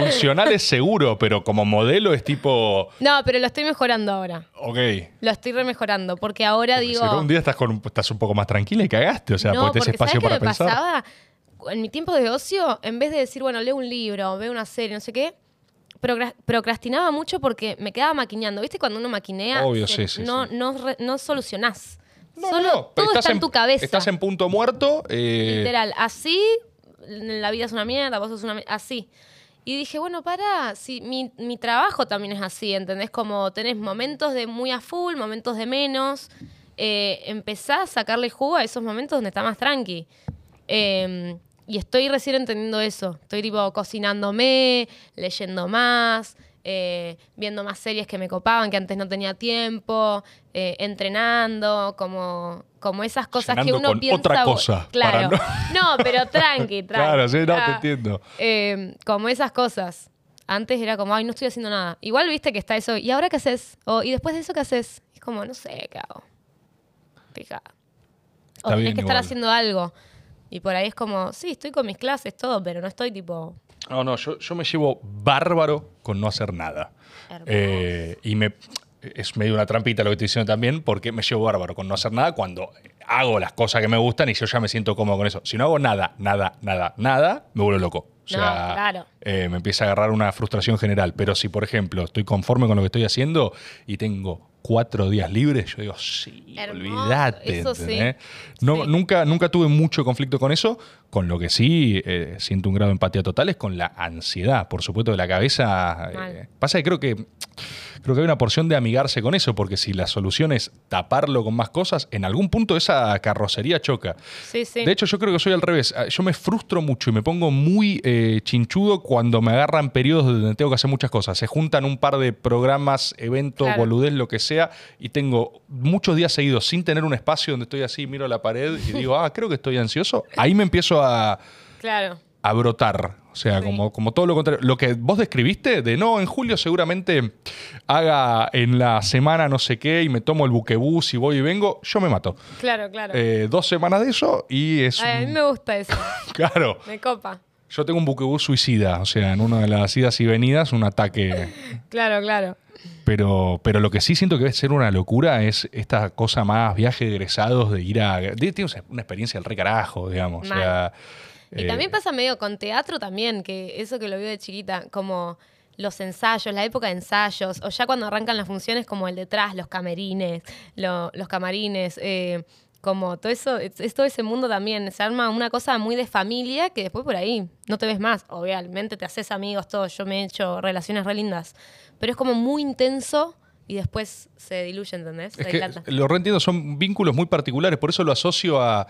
funcional 0.00 0.52
es 0.52 0.62
seguro, 0.62 1.18
pero 1.18 1.42
como 1.44 1.64
modelo 1.64 2.12
es 2.14 2.22
tipo, 2.24 2.88
No, 3.00 3.20
pero 3.24 3.38
lo 3.38 3.46
estoy 3.46 3.64
mejorando 3.64 4.12
ahora. 4.12 4.48
ok. 4.54 4.78
Lo 5.20 5.30
estoy 5.30 5.52
remejorando, 5.52 6.16
porque 6.16 6.44
ahora 6.44 6.74
Porque 6.76 6.86
digo... 6.88 7.08
si 7.08 7.14
un 7.16 7.28
día 7.28 7.38
estás, 7.38 7.56
con, 7.56 7.70
un- 7.70 7.82
estás 7.84 8.10
un 8.10 8.18
poco 8.18 8.34
más 8.34 8.46
tranquila 8.46 8.84
y 8.84 8.88
cagaste, 8.88 9.34
o 9.34 9.38
sea, 9.38 9.52
no, 9.52 9.62
porque 9.62 9.78
porque 9.78 9.90
espacio 9.92 10.20
¿sabes 10.20 10.22
para 10.24 10.38
qué 10.38 10.44
me 10.44 10.48
pensar. 10.48 10.66
pasaba? 10.68 11.04
En 11.72 11.80
mi 11.80 11.88
tiempo 11.88 12.14
de 12.14 12.28
ocio, 12.28 12.78
en 12.82 12.98
vez 12.98 13.10
de 13.10 13.18
decir, 13.18 13.40
bueno, 13.42 13.60
leo 13.60 13.76
un 13.76 13.88
libro, 13.88 14.36
veo 14.36 14.50
una 14.52 14.66
serie, 14.66 14.94
no 14.94 15.00
sé 15.00 15.12
qué, 15.12 15.34
procra- 16.02 16.34
procrastinaba 16.44 17.10
mucho 17.10 17.40
porque 17.40 17.76
me 17.80 17.92
quedaba 17.92 18.12
maquineando. 18.14 18.60
¿Viste 18.60 18.78
cuando 18.78 18.98
uno 18.98 19.08
maquinea? 19.08 19.64
Obvio, 19.64 19.86
se- 19.86 20.06
sí, 20.08 20.16
sí, 20.16 20.22
no, 20.22 20.46
sí. 20.46 20.54
No, 20.54 20.74
no 20.98 21.18
solucionás. 21.18 21.98
No, 22.36 22.50
Solo 22.50 22.62
no, 22.68 22.84
todo 22.86 23.12
está 23.14 23.30
en, 23.30 23.38
tu 23.40 23.48
cabeza. 23.50 23.84
Estás 23.84 24.06
en 24.08 24.18
punto 24.18 24.48
muerto. 24.48 25.04
eh, 25.08 25.54
Literal. 25.58 25.94
Así, 25.96 26.40
la 27.06 27.50
vida 27.52 27.64
es 27.66 27.72
una 27.72 27.84
mierda, 27.84 28.18
vos 28.18 28.28
sos 28.28 28.42
una 28.42 28.54
mierda. 28.54 28.74
Así. 28.74 29.08
Y 29.64 29.76
dije, 29.76 29.98
bueno, 29.98 30.22
para, 30.22 30.74
si 30.74 31.00
mi, 31.00 31.30
trabajo 31.58 32.06
también 32.06 32.32
es 32.32 32.42
así, 32.42 32.74
¿entendés? 32.74 33.10
Como 33.10 33.52
tenés 33.52 33.76
momentos 33.76 34.34
de 34.34 34.46
muy 34.46 34.70
a 34.70 34.80
full, 34.80 35.16
momentos 35.16 35.56
de 35.56 35.66
menos. 35.66 36.30
Eh, 36.76 37.22
empezá 37.26 37.82
a 37.82 37.86
sacarle 37.86 38.28
jugo 38.30 38.56
a 38.56 38.64
esos 38.64 38.82
momentos 38.82 39.16
donde 39.16 39.28
está 39.28 39.42
más 39.42 39.56
tranqui. 39.56 40.06
Eh, 40.68 41.38
y 41.66 41.78
estoy 41.78 42.08
recién 42.08 42.36
entendiendo 42.36 42.80
eso. 42.80 43.18
Estoy 43.22 43.42
tipo 43.42 43.72
cocinándome, 43.72 44.88
leyendo 45.16 45.66
más, 45.66 46.36
eh, 46.62 47.16
viendo 47.36 47.64
más 47.64 47.78
series 47.78 48.06
que 48.06 48.18
me 48.18 48.28
copaban, 48.28 48.70
que 48.70 48.76
antes 48.76 48.96
no 48.96 49.08
tenía 49.08 49.34
tiempo, 49.34 50.22
eh, 50.52 50.76
entrenando, 50.78 51.94
como, 51.96 52.64
como 52.84 53.02
esas 53.02 53.26
cosas 53.28 53.56
que 53.64 53.72
uno 53.72 53.88
con 53.88 53.98
piensa. 53.98 54.18
otra 54.18 54.44
cosa, 54.44 54.88
Claro. 54.92 55.30
no... 55.74 55.96
pero 56.04 56.26
tranqui, 56.26 56.82
tranqui. 56.86 56.86
Claro, 56.86 57.26
sí, 57.28 57.38
no, 57.38 57.56
te 57.56 57.70
entiendo. 57.72 58.20
eh, 58.38 58.94
como 59.06 59.30
esas 59.30 59.52
cosas. 59.52 60.10
Antes 60.46 60.78
era 60.82 60.98
como, 60.98 61.14
ay, 61.14 61.24
no 61.24 61.30
estoy 61.30 61.48
haciendo 61.48 61.70
nada. 61.70 61.96
Igual 62.02 62.28
viste 62.28 62.52
que 62.52 62.58
está 62.58 62.76
eso, 62.76 62.98
¿y 62.98 63.10
ahora 63.10 63.30
qué 63.30 63.36
haces? 63.36 63.78
O, 63.86 64.02
¿y 64.02 64.10
después 64.10 64.34
de 64.34 64.42
eso 64.42 64.52
qué 64.52 64.60
haces? 64.60 65.02
Es 65.14 65.20
como, 65.20 65.42
no 65.46 65.54
sé, 65.54 65.88
¿qué 65.90 65.98
hago? 65.98 66.22
Fija. 67.32 67.62
O 68.62 68.68
Está 68.68 68.76
tenés 68.76 68.94
que 68.94 69.00
estar 69.00 69.16
haciendo 69.16 69.48
algo. 69.50 69.94
Y 70.50 70.60
por 70.60 70.76
ahí 70.76 70.86
es 70.86 70.94
como, 70.94 71.32
sí, 71.32 71.52
estoy 71.52 71.70
con 71.70 71.86
mis 71.86 71.96
clases, 71.96 72.36
todo, 72.36 72.62
pero 72.62 72.82
no 72.82 72.86
estoy 72.88 73.10
tipo. 73.10 73.54
No, 73.88 74.04
no, 74.04 74.16
yo, 74.16 74.38
yo 74.38 74.54
me 74.54 74.64
llevo 74.64 75.00
bárbaro 75.02 75.92
con 76.02 76.20
no 76.20 76.26
hacer 76.28 76.52
nada. 76.52 76.92
Eh, 77.46 78.18
y 78.22 78.36
me 78.36 78.54
es 79.14 79.36
medio 79.36 79.54
una 79.54 79.66
trampita 79.66 80.02
lo 80.04 80.10
que 80.10 80.14
estoy 80.14 80.24
diciendo 80.26 80.52
también, 80.52 80.82
porque 80.82 81.12
me 81.12 81.22
llevo 81.22 81.44
bárbaro 81.44 81.74
con 81.74 81.88
no 81.88 81.94
hacer 81.94 82.12
nada 82.12 82.32
cuando 82.32 82.70
hago 83.06 83.38
las 83.38 83.52
cosas 83.52 83.80
que 83.82 83.88
me 83.88 83.96
gustan 83.98 84.28
y 84.30 84.34
yo 84.34 84.46
ya 84.46 84.60
me 84.60 84.68
siento 84.68 84.96
cómodo 84.96 85.18
con 85.18 85.26
eso. 85.26 85.40
Si 85.44 85.56
no 85.58 85.64
hago 85.64 85.78
nada, 85.78 86.14
nada, 86.18 86.54
nada, 86.62 86.94
nada, 86.96 87.46
me 87.54 87.62
vuelvo 87.62 87.78
loco. 87.80 87.98
O 88.24 88.28
sea, 88.28 88.38
No, 88.68 88.74
claro. 88.74 89.06
eh, 89.20 89.48
me 89.50 89.58
empieza 89.58 89.84
a 89.84 89.88
agarrar 89.88 90.10
una 90.10 90.32
frustración 90.32 90.78
general. 90.78 91.12
Pero 91.14 91.34
si, 91.34 91.48
por 91.50 91.62
ejemplo, 91.64 92.04
estoy 92.04 92.24
conforme 92.24 92.66
con 92.66 92.76
lo 92.76 92.82
que 92.82 92.86
estoy 92.86 93.04
haciendo 93.04 93.52
y 93.86 93.98
tengo 93.98 94.48
cuatro 94.62 95.10
días 95.10 95.30
libres, 95.30 95.66
yo 95.76 95.82
digo, 95.82 95.94
sí, 95.98 96.56
olvídate. 96.70 97.58
eso 97.60 97.74
sí. 97.74 97.98
No, 98.62 98.76
Sí. 98.76 98.82
nunca, 98.90 99.26
nunca 99.26 99.50
tuve 99.50 99.68
mucho 99.68 100.06
conflicto 100.06 100.38
con 100.38 100.52
eso. 100.52 100.78
Con 101.14 101.28
lo 101.28 101.38
que 101.38 101.48
sí 101.48 102.02
eh, 102.04 102.34
siento 102.40 102.68
un 102.70 102.74
grado 102.74 102.88
de 102.88 102.94
empatía 102.94 103.22
total 103.22 103.48
es 103.48 103.54
con 103.56 103.78
la 103.78 103.92
ansiedad. 103.96 104.66
Por 104.68 104.82
supuesto, 104.82 105.12
de 105.12 105.16
la 105.16 105.28
cabeza. 105.28 106.10
eh, 106.12 106.48
pasa 106.58 106.78
que 106.78 106.82
creo 106.82 106.98
que 106.98 107.26
creo 108.02 108.14
que 108.16 108.20
hay 108.20 108.24
una 108.24 108.36
porción 108.36 108.68
de 108.68 108.74
amigarse 108.76 109.22
con 109.22 109.34
eso, 109.34 109.54
porque 109.54 109.76
si 109.78 109.92
la 109.94 110.06
solución 110.06 110.52
es 110.52 110.72
taparlo 110.88 111.42
con 111.42 111.54
más 111.54 111.70
cosas, 111.70 112.06
en 112.10 112.24
algún 112.26 112.50
punto 112.50 112.76
esa 112.76 113.18
carrocería 113.20 113.80
choca. 113.80 114.16
Sí, 114.46 114.64
sí. 114.66 114.84
De 114.84 114.92
hecho, 114.92 115.06
yo 115.06 115.18
creo 115.18 115.32
que 115.32 115.38
soy 115.38 115.52
al 115.54 115.62
revés. 115.62 115.94
Ah, 115.96 116.06
Yo 116.08 116.22
me 116.22 116.34
frustro 116.34 116.82
mucho 116.82 117.08
y 117.10 117.12
me 117.14 117.22
pongo 117.22 117.50
muy 117.50 118.00
eh, 118.04 118.40
chinchudo 118.42 119.00
cuando 119.00 119.40
me 119.40 119.52
agarran 119.52 119.88
periodos 119.90 120.26
donde 120.26 120.54
tengo 120.54 120.70
que 120.70 120.74
hacer 120.74 120.90
muchas 120.90 121.10
cosas. 121.10 121.38
Se 121.38 121.46
juntan 121.46 121.84
un 121.86 121.96
par 121.96 122.18
de 122.18 122.32
programas, 122.34 123.14
eventos, 123.18 123.66
Claro. 123.68 123.80
boludez, 123.80 124.12
lo 124.12 124.28
que 124.28 124.38
sea, 124.38 124.70
y 124.98 125.08
tengo 125.10 125.62
muchos 125.68 126.14
días 126.16 126.32
seguidos 126.32 126.66
sin 126.66 126.84
tener 126.84 127.04
un 127.04 127.14
espacio 127.14 127.52
donde 127.52 127.64
estoy 127.64 127.82
así, 127.82 128.06
miro 128.06 128.28
la 128.28 128.42
pared 128.42 128.78
y 128.86 128.92
digo, 128.92 129.16
ah, 129.18 129.32
creo 129.32 129.48
que 129.48 129.54
estoy 129.54 129.78
ansioso. 129.78 130.24
Ahí 130.36 130.54
me 130.54 130.62
empiezo 130.64 131.00
a, 131.02 131.03
claro. 131.80 132.18
a 132.42 132.52
brotar. 132.52 133.16
O 133.32 133.36
sea, 133.36 133.58
Sí. 133.58 133.64
como, 133.64 133.92
como 133.92 134.12
todo 134.12 134.26
lo 134.26 134.34
contrario. 134.36 134.60
Lo 134.62 134.76
que 134.76 134.94
vos 134.94 135.18
describiste 135.18 135.82
de 135.82 135.96
no, 135.96 136.20
en 136.20 136.26
julio 136.26 136.56
seguramente 136.56 137.32
haga 137.88 138.48
en 138.52 138.78
la 138.78 139.02
semana 139.02 139.48
no 139.48 139.58
sé 139.58 139.78
qué 139.80 140.04
y 140.04 140.08
me 140.08 140.20
tomo 140.20 140.44
el 140.44 140.52
buquebús 140.52 141.14
y 141.14 141.16
voy 141.16 141.38
y 141.38 141.40
vengo, 141.40 141.80
yo 141.82 142.00
me 142.00 142.08
mato. 142.08 142.36
Claro, 142.60 142.90
claro. 142.92 143.12
Eh, 143.16 143.48
dos 143.50 143.66
semanas 143.66 144.02
de 144.02 144.10
eso 144.10 144.46
y 144.48 144.82
es. 144.84 145.00
Ay, 145.02 145.24
a 145.24 145.26
mí 145.26 145.32
me 145.32 145.42
gusta 145.42 145.76
eso. 145.76 145.94
Claro. 146.32 146.78
Me 146.86 147.00
copa. 147.00 147.40
Yo 147.76 147.84
tengo 147.84 147.98
un 147.98 148.04
buquebús 148.04 148.42
suicida, 148.44 149.00
o 149.00 149.06
sea, 149.06 149.32
en 149.32 149.40
una 149.40 149.60
de 149.60 149.68
las 149.68 149.96
idas 149.96 150.20
y 150.20 150.26
venidas, 150.26 150.72
un 150.72 150.84
ataque. 150.84 151.48
Claro, 151.88 152.20
claro. 152.22 152.56
Pero, 153.04 153.60
pero 153.62 153.80
lo 153.80 153.90
que 153.90 154.00
sí 154.00 154.14
siento 154.14 154.36
que 154.36 154.44
debe 154.44 154.52
ser 154.52 154.72
una 154.72 154.90
locura 154.90 155.42
es 155.42 155.68
esta 155.72 156.10
cosa 156.10 156.44
más 156.44 156.74
viaje 156.74 157.04
de 157.06 157.12
egresados, 157.12 157.70
de 157.70 157.82
ir 157.82 158.00
a. 158.00 158.20
Tiene 158.34 158.66
una 158.88 159.02
experiencia 159.02 159.38
del 159.38 159.44
re 159.44 159.56
carajo, 159.56 160.10
digamos. 160.10 160.46
O 160.46 160.54
Mal. 160.54 160.58
sea, 160.58 160.92
Y 161.52 161.62
eh, 161.62 161.66
también 161.66 161.90
pasa 161.90 162.12
medio 162.12 162.36
con 162.38 162.58
teatro 162.58 162.98
también, 162.98 163.42
que 163.42 163.80
eso 163.80 163.98
que 163.98 164.08
lo 164.08 164.16
veo 164.18 164.28
de 164.28 164.38
chiquita, 164.38 164.84
como 164.90 165.38
los 165.76 165.98
ensayos, 166.00 166.54
la 166.54 166.64
época 166.64 166.86
de 166.86 166.92
ensayos, 166.94 167.60
o 167.62 167.68
ya 167.68 167.86
cuando 167.86 168.06
arrancan 168.06 168.36
las 168.36 168.46
funciones 168.46 168.86
como 168.86 169.08
el 169.08 169.16
detrás, 169.16 169.54
los 169.54 169.66
camerines, 169.66 170.42
lo- 170.76 171.10
los 171.14 171.26
camarines, 171.28 171.98
eh, 172.02 172.44
como 172.84 173.16
todo 173.16 173.32
eso, 173.32 173.58
es, 173.58 173.80
es 173.80 173.94
todo 173.94 174.06
ese 174.06 174.22
mundo 174.22 174.48
también, 174.48 174.92
se 174.92 175.02
arma 175.02 175.28
una 175.30 175.50
cosa 175.50 175.76
muy 175.78 175.96
de 175.96 176.06
familia 176.06 176.70
que 176.70 176.82
después 176.82 177.04
por 177.04 177.16
ahí 177.16 177.48
no 177.66 177.78
te 177.78 177.86
ves 177.86 177.98
más, 177.98 178.24
obviamente 178.28 178.96
te 178.96 179.04
haces 179.04 179.32
amigos, 179.32 179.66
todo, 179.66 179.86
yo 179.88 180.06
me 180.06 180.20
he 180.20 180.24
hecho 180.26 180.60
relaciones 180.60 181.04
re 181.04 181.14
lindas, 181.14 181.56
pero 181.98 182.12
es 182.12 182.16
como 182.16 182.34
muy 182.34 182.62
intenso 182.62 183.34
y 183.66 183.76
después 183.76 184.28
se 184.36 184.62
diluye, 184.64 184.94
¿entendés? 184.96 185.32
Es 185.32 185.36
Se 185.36 185.44
que 185.46 185.52
dilata. 185.52 185.82
lo 185.86 186.06
reentiendo, 186.06 186.38
son 186.38 186.78
vínculos 186.78 187.16
muy 187.16 187.26
particulares, 187.26 187.78
por 187.78 187.88
eso 187.90 188.04
lo 188.04 188.12
asocio 188.12 188.60
a 188.60 188.86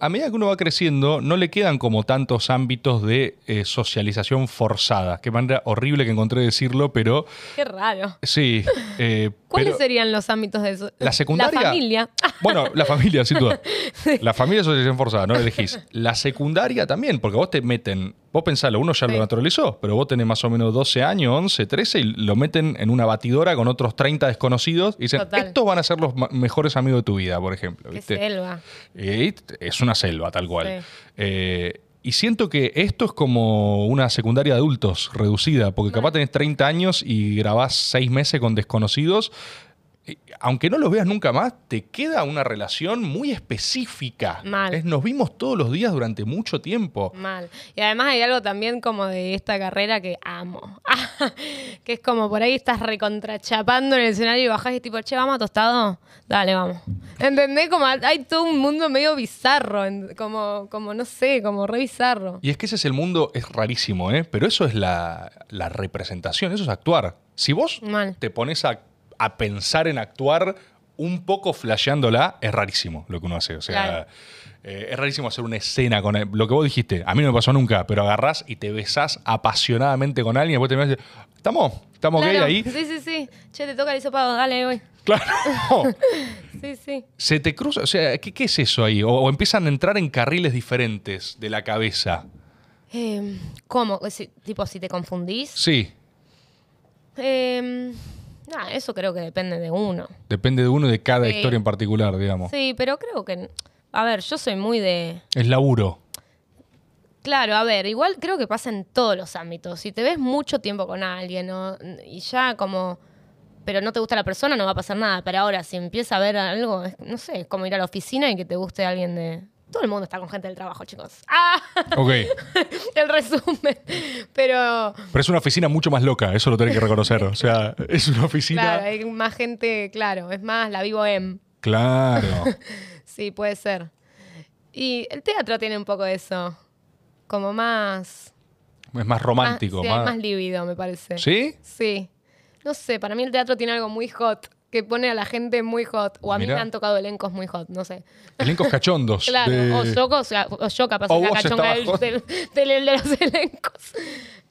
a 0.00 0.08
medida 0.08 0.28
que 0.30 0.36
uno 0.36 0.46
va 0.46 0.56
creciendo, 0.56 1.20
no 1.20 1.36
le 1.36 1.50
quedan 1.50 1.78
como 1.78 2.04
tantos 2.04 2.50
ámbitos 2.50 3.02
de 3.02 3.38
eh, 3.46 3.64
socialización 3.64 4.48
forzada. 4.48 5.18
Qué 5.18 5.30
manera 5.30 5.62
horrible 5.64 6.04
que 6.04 6.10
encontré 6.10 6.40
de 6.40 6.46
decirlo, 6.46 6.92
pero 6.92 7.26
Qué 7.56 7.64
raro. 7.64 8.16
sí. 8.22 8.64
eh, 8.98 9.30
¿Cuáles 9.48 9.68
pero- 9.74 9.78
serían 9.78 10.10
los 10.12 10.28
ámbitos 10.30 10.62
de 10.62 10.70
eso? 10.70 10.90
La 10.98 11.12
secundaria. 11.12 11.60
La 11.60 11.68
familia. 11.68 12.10
Bueno, 12.40 12.66
la 12.74 12.84
familia, 12.84 13.24
sin 13.24 13.38
duda. 13.38 13.60
La 14.20 14.34
familia 14.34 14.60
es 14.60 14.66
asociación 14.66 14.98
forzada, 14.98 15.26
no 15.26 15.34
elegís. 15.34 15.78
La 15.92 16.14
secundaria 16.14 16.86
también, 16.86 17.18
porque 17.20 17.36
vos 17.38 17.48
te 17.50 17.62
meten. 17.62 18.14
Vos 18.34 18.42
pensalo, 18.42 18.80
uno 18.80 18.92
ya 18.92 19.06
Sí. 19.06 19.12
lo 19.12 19.18
naturalizó, 19.20 19.78
pero 19.80 19.94
vos 19.94 20.08
tenés 20.08 20.26
más 20.26 20.42
o 20.44 20.50
menos 20.50 20.74
12 20.74 21.04
años, 21.04 21.32
11, 21.32 21.66
13, 21.66 22.00
y 22.00 22.02
lo 22.02 22.34
meten 22.34 22.76
en 22.80 22.90
una 22.90 23.06
batidora 23.06 23.54
con 23.54 23.68
otros 23.68 23.94
30 23.94 24.26
desconocidos 24.26 24.96
y 24.98 25.02
dicen: 25.04 25.20
Total. 25.20 25.46
Estos 25.46 25.64
van 25.64 25.78
a 25.78 25.82
ser 25.84 26.00
los 26.00 26.12
mejores 26.32 26.76
amigos 26.76 26.98
de 26.98 27.02
tu 27.04 27.14
vida, 27.14 27.40
por 27.40 27.54
ejemplo. 27.54 27.90
Qué 27.90 27.96
¿viste? 27.96 28.16
selva. 28.18 28.60
Y 28.98 29.32
es 29.60 29.80
una 29.80 29.94
selva, 29.94 30.32
tal 30.32 30.48
cual. 30.48 30.80
Sí. 30.80 30.84
Eh, 31.16 31.80
y 32.02 32.12
siento 32.12 32.50
que 32.50 32.72
esto 32.74 33.04
es 33.06 33.12
como 33.12 33.86
una 33.86 34.10
secundaria 34.10 34.54
de 34.54 34.58
adultos 34.58 35.10
reducida, 35.14 35.70
porque 35.74 35.92
capaz 35.92 36.10
tenés 36.12 36.30
30 36.30 36.66
años 36.66 37.02
y 37.06 37.36
grabás 37.36 37.74
6 37.76 38.10
meses 38.10 38.40
con 38.40 38.54
desconocidos. 38.56 39.30
Aunque 40.40 40.68
no 40.68 40.76
los 40.76 40.90
veas 40.90 41.06
nunca 41.06 41.32
más, 41.32 41.54
te 41.68 41.86
queda 41.86 42.24
una 42.24 42.44
relación 42.44 43.02
muy 43.02 43.30
específica. 43.30 44.42
Mal. 44.44 44.74
Es, 44.74 44.84
nos 44.84 45.02
vimos 45.02 45.38
todos 45.38 45.56
los 45.56 45.72
días 45.72 45.92
durante 45.92 46.24
mucho 46.24 46.60
tiempo. 46.60 47.12
Mal. 47.14 47.48
Y 47.74 47.80
además 47.80 48.08
hay 48.08 48.20
algo 48.20 48.42
también 48.42 48.80
como 48.82 49.06
de 49.06 49.34
esta 49.34 49.58
carrera 49.58 50.00
que 50.02 50.18
amo. 50.22 50.80
que 51.84 51.94
es 51.94 52.00
como 52.00 52.28
por 52.28 52.42
ahí 52.42 52.54
estás 52.54 52.80
recontrachapando 52.80 53.96
en 53.96 54.02
el 54.02 54.08
escenario 54.08 54.44
y 54.44 54.48
bajás 54.48 54.74
y 54.74 54.80
tipo, 54.80 55.00
che, 55.00 55.16
vamos 55.16 55.36
a 55.36 55.38
tostado. 55.38 55.98
Dale, 56.26 56.54
vamos. 56.54 56.76
¿Entendés? 57.18 57.70
Como 57.70 57.86
hay 57.86 58.24
todo 58.24 58.42
un 58.42 58.58
mundo 58.58 58.90
medio 58.90 59.16
bizarro. 59.16 59.84
Como, 60.16 60.68
como 60.70 60.92
no 60.92 61.06
sé, 61.06 61.42
como 61.42 61.66
re 61.66 61.78
bizarro. 61.78 62.40
Y 62.42 62.50
es 62.50 62.58
que 62.58 62.66
ese 62.66 62.74
es 62.74 62.84
el 62.84 62.92
mundo, 62.92 63.30
es 63.34 63.48
rarísimo, 63.48 64.10
¿eh? 64.10 64.24
Pero 64.24 64.46
eso 64.46 64.66
es 64.66 64.74
la, 64.74 65.32
la 65.48 65.70
representación, 65.70 66.52
eso 66.52 66.64
es 66.64 66.68
actuar. 66.68 67.16
Si 67.34 67.52
vos 67.52 67.80
Mal. 67.82 68.16
te 68.18 68.30
pones 68.30 68.64
a, 68.64 68.80
a 69.18 69.36
pensar 69.36 69.88
en 69.88 69.98
actuar 69.98 70.54
un 70.96 71.24
poco 71.24 71.52
flasheándola, 71.52 72.36
es 72.40 72.52
rarísimo 72.52 73.04
lo 73.08 73.18
que 73.20 73.26
uno 73.26 73.36
hace. 73.36 73.56
O 73.56 73.60
sea, 73.62 73.82
Claro. 73.84 74.06
eh, 74.62 74.88
es 74.90 74.96
rarísimo 74.98 75.26
hacer 75.28 75.44
una 75.44 75.56
escena 75.56 76.00
con 76.02 76.14
lo 76.32 76.46
que 76.48 76.54
vos 76.54 76.64
dijiste. 76.64 77.02
A 77.06 77.14
mí 77.14 77.22
no 77.22 77.28
me 77.28 77.34
pasó 77.34 77.52
nunca, 77.52 77.86
pero 77.86 78.02
agarrás 78.02 78.44
y 78.46 78.56
te 78.56 78.70
besás 78.70 79.20
apasionadamente 79.24 80.22
con 80.22 80.36
alguien 80.36 80.60
y 80.60 80.62
después 80.62 80.68
te 80.68 80.74
y 80.76 80.96
dices, 80.96 81.04
¿estamos? 81.36 81.72
¿Estamos 81.94 82.24
gay 82.24 82.36
ahí? 82.36 82.62
Sí, 82.62 82.84
sí, 82.84 83.00
sí. 83.00 83.28
Che, 83.52 83.66
te 83.66 83.74
toca 83.74 83.92
el 83.92 83.98
hisopado, 83.98 84.34
dale, 84.34 84.64
voy. 84.66 84.80
Claro. 85.04 85.24
Sí, 86.60 86.76
sí. 86.76 87.04
Se 87.18 87.40
te 87.40 87.54
cruza, 87.54 87.82
o 87.82 87.86
sea, 87.86 88.16
¿qué, 88.16 88.32
qué 88.32 88.44
es 88.44 88.58
eso 88.58 88.84
ahí? 88.86 89.02
O, 89.02 89.10
o 89.10 89.28
empiezan 89.28 89.66
a 89.66 89.68
entrar 89.68 89.98
en 89.98 90.08
carriles 90.08 90.54
diferentes 90.54 91.36
de 91.38 91.50
la 91.50 91.60
cabeza. 91.62 92.24
Eh, 92.90 93.38
¿Cómo? 93.66 94.00
Si- 94.08 94.28
tipo, 94.42 94.64
si 94.64 94.80
te 94.80 94.88
confundís. 94.88 95.50
Sí, 95.50 95.92
Eh, 97.16 97.92
nah, 98.48 98.68
eso 98.70 98.94
creo 98.94 99.12
que 99.14 99.20
depende 99.20 99.58
de 99.58 99.70
uno. 99.70 100.08
depende 100.28 100.62
de 100.62 100.68
uno 100.68 100.88
y 100.88 100.90
de 100.90 101.02
cada 101.02 101.26
Sí. 101.26 101.36
historia 101.36 101.56
en 101.56 101.64
particular, 101.64 102.16
digamos. 102.16 102.50
Sí, 102.50 102.74
pero 102.76 102.98
creo 102.98 103.24
que. 103.24 103.50
A 103.92 104.04
ver, 104.04 104.20
yo 104.20 104.36
soy 104.38 104.56
muy 104.56 104.80
de. 104.80 105.20
Es 105.34 105.46
laburo. 105.46 105.98
Claro, 107.22 107.54
a 107.54 107.64
ver, 107.64 107.86
igual 107.86 108.16
creo 108.20 108.36
que 108.36 108.46
pasa 108.46 108.68
en 108.68 108.84
todos 108.84 109.16
los 109.16 109.34
ámbitos. 109.34 109.80
Si 109.80 109.92
te 109.92 110.02
ves 110.02 110.18
mucho 110.18 110.58
tiempo 110.58 110.86
con 110.86 111.02
alguien 111.02 111.46
¿no? 111.46 111.76
y 112.04 112.20
ya 112.20 112.54
como. 112.56 112.98
Pero 113.64 113.80
no 113.80 113.92
te 113.92 114.00
gusta 114.00 114.14
la 114.14 114.24
persona, 114.24 114.56
no 114.56 114.66
va 114.66 114.72
a 114.72 114.74
pasar 114.74 114.98
nada. 114.98 115.22
Pero 115.22 115.38
ahora, 115.38 115.62
si 115.62 115.78
empieza 115.78 116.16
a 116.16 116.18
ver 116.18 116.36
algo, 116.36 116.84
no 116.98 117.16
sé, 117.16 117.40
es 117.40 117.46
como 117.46 117.64
ir 117.64 117.74
a 117.74 117.78
la 117.78 117.84
oficina 117.86 118.30
y 118.30 118.36
que 118.36 118.44
te 118.44 118.56
guste 118.56 118.84
alguien 118.84 119.14
de. 119.14 119.42
Todo 119.74 119.82
el 119.82 119.90
mundo 119.90 120.04
está 120.04 120.20
con 120.20 120.28
gente 120.28 120.46
del 120.46 120.56
trabajo, 120.56 120.84
chicos. 120.84 121.18
¡Ah! 121.26 121.60
Ok. 121.96 122.10
el 122.94 123.08
resumen. 123.08 123.76
Pero. 124.32 124.94
Pero 124.94 125.20
es 125.20 125.28
una 125.28 125.38
oficina 125.38 125.66
mucho 125.66 125.90
más 125.90 126.04
loca, 126.04 126.32
eso 126.32 126.48
lo 126.48 126.56
tenés 126.56 126.74
que 126.74 126.80
reconocer. 126.80 127.24
O 127.24 127.34
sea, 127.34 127.74
es 127.88 128.06
una 128.06 128.24
oficina. 128.24 128.62
Claro, 128.62 128.84
hay 128.84 129.04
más 129.04 129.34
gente, 129.34 129.90
claro, 129.92 130.30
es 130.30 130.40
más 130.40 130.70
la 130.70 130.80
vivo 130.84 131.04
en. 131.04 131.40
Claro. 131.58 132.44
Sí, 133.04 133.32
puede 133.32 133.56
ser. 133.56 133.90
Y 134.72 135.08
el 135.10 135.24
teatro 135.24 135.58
tiene 135.58 135.76
un 135.76 135.84
poco 135.84 136.04
de 136.04 136.14
eso. 136.14 136.56
Como 137.26 137.52
más. 137.52 138.32
Es 138.96 139.04
más 139.04 139.20
romántico. 139.20 139.78
más, 139.78 139.86
sí, 139.86 139.88
hay 139.88 139.96
más... 139.96 140.04
más 140.04 140.18
lívido, 140.18 140.66
me 140.66 140.76
parece. 140.76 141.18
¿Sí? 141.18 141.56
Sí. 141.62 142.08
No 142.64 142.74
sé, 142.74 143.00
para 143.00 143.16
mí 143.16 143.24
el 143.24 143.32
teatro 143.32 143.56
tiene 143.56 143.72
algo 143.72 143.88
muy 143.88 144.06
hot, 144.06 144.48
que 144.74 144.82
pone 144.82 145.08
a 145.08 145.14
la 145.14 145.24
gente 145.24 145.62
muy 145.62 145.84
hot. 145.84 146.18
O 146.20 146.32
a 146.32 146.38
mí 146.38 146.46
me 146.48 146.54
han 146.54 146.70
tocado 146.72 146.96
elencos 146.96 147.30
muy 147.32 147.46
hot, 147.46 147.68
no 147.68 147.84
sé. 147.84 148.02
Elencos 148.38 148.66
cachondos. 148.68 149.26
Claro, 149.28 149.52
de- 149.52 149.72
o 149.72 149.84
yo, 149.84 150.06
o, 150.06 150.24
sea, 150.24 150.48
o 150.50 150.66
yo 150.68 150.88
capaz 150.88 151.06
O 151.10 151.20
la 151.20 151.30
cachonga 151.30 151.74
del, 151.74 151.86
del, 152.00 152.24
del- 152.54 152.84
de 152.84 152.92
los 152.92 153.04
elencos. 153.20 153.92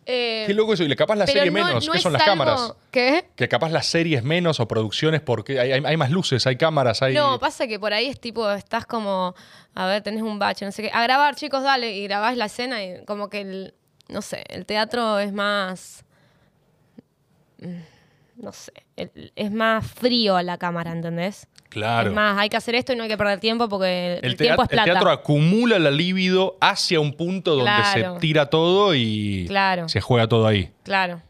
Eh, 0.06 0.44
Qué 0.48 0.54
loco 0.54 0.74
eso. 0.74 0.84
Y 0.84 0.88
le 0.88 0.96
capaz 0.96 1.16
la 1.16 1.28
serie 1.28 1.46
no- 1.52 1.52
menos. 1.66 1.86
no 1.86 1.92
¿Qué 1.94 2.00
son 2.00 2.14
las 2.14 2.22
algo- 2.22 2.32
cámaras? 2.32 2.74
¿Qué? 2.92 3.26
Que 3.36 3.48
capaz 3.50 3.70
las 3.70 3.86
series 3.86 4.24
menos 4.24 4.60
o 4.62 4.68
producciones 4.68 5.20
porque 5.22 5.60
hay, 5.60 5.74
hay- 5.74 5.84
hay 5.86 5.98
más 5.98 6.10
luces, 6.10 6.48
hay 6.48 6.56
cámaras, 6.56 7.02
hay. 7.02 7.14
No, 7.14 7.38
pasa 7.40 7.68
que 7.68 7.78
por 7.80 7.92
ahí 7.94 8.08
es 8.08 8.20
tipo, 8.20 8.50
estás 8.52 8.86
como, 8.86 9.36
a 9.76 9.86
ver, 9.86 10.02
tenés 10.04 10.22
un 10.24 10.40
bache, 10.40 10.66
no 10.66 10.72
sé 10.72 10.84
qué. 10.84 10.92
A 10.94 11.04
grabar, 11.04 11.36
chicos, 11.36 11.64
dale. 11.64 11.96
Y 11.98 12.04
grabás 12.04 12.38
la 12.38 12.46
escena 12.46 12.82
y 12.84 13.04
como 13.06 13.30
que 13.30 13.42
el, 13.42 13.74
no 14.08 14.22
sé, 14.22 14.44
el 14.50 14.66
teatro 14.66 15.20
es 15.20 15.32
más, 15.34 16.04
mm, 17.60 17.68
no 18.44 18.52
sé, 18.52 18.72
es 18.96 19.52
más 19.52 19.86
frío 19.90 20.36
a 20.36 20.44
la 20.44 20.58
cámara, 20.58 20.92
¿entendés? 20.92 21.48
claro. 21.70 22.10
Es 22.10 22.16
más, 22.16 22.38
hay 22.38 22.50
que 22.50 22.58
hacer 22.58 22.76
esto 22.76 22.94
y 22.94 22.96
no 22.96 23.04
hay 23.04 23.10
que 23.10 23.18
perder 23.18 23.40
tiempo 23.40 23.68
porque 23.68 24.20
el, 24.22 24.26
el, 24.26 24.38
tiempo 24.38 24.62
es 24.62 24.68
plata. 24.70 24.84
el 24.84 24.92
teatro 24.92 25.10
acumula 25.10 25.80
la 25.80 25.90
libido 25.90 26.56
hacia 26.62 27.00
un 27.00 27.14
punto 27.14 27.56
donde 27.56 27.72
Claro. 27.72 28.14
se 28.16 28.20
tira 28.20 28.46
todo 28.50 28.94
y 28.94 29.46
Claro. 29.48 29.90
se 29.90 30.00
juega 30.02 30.28
todo 30.28 30.46
ahí. 30.46 30.72
Claro. 30.84 31.22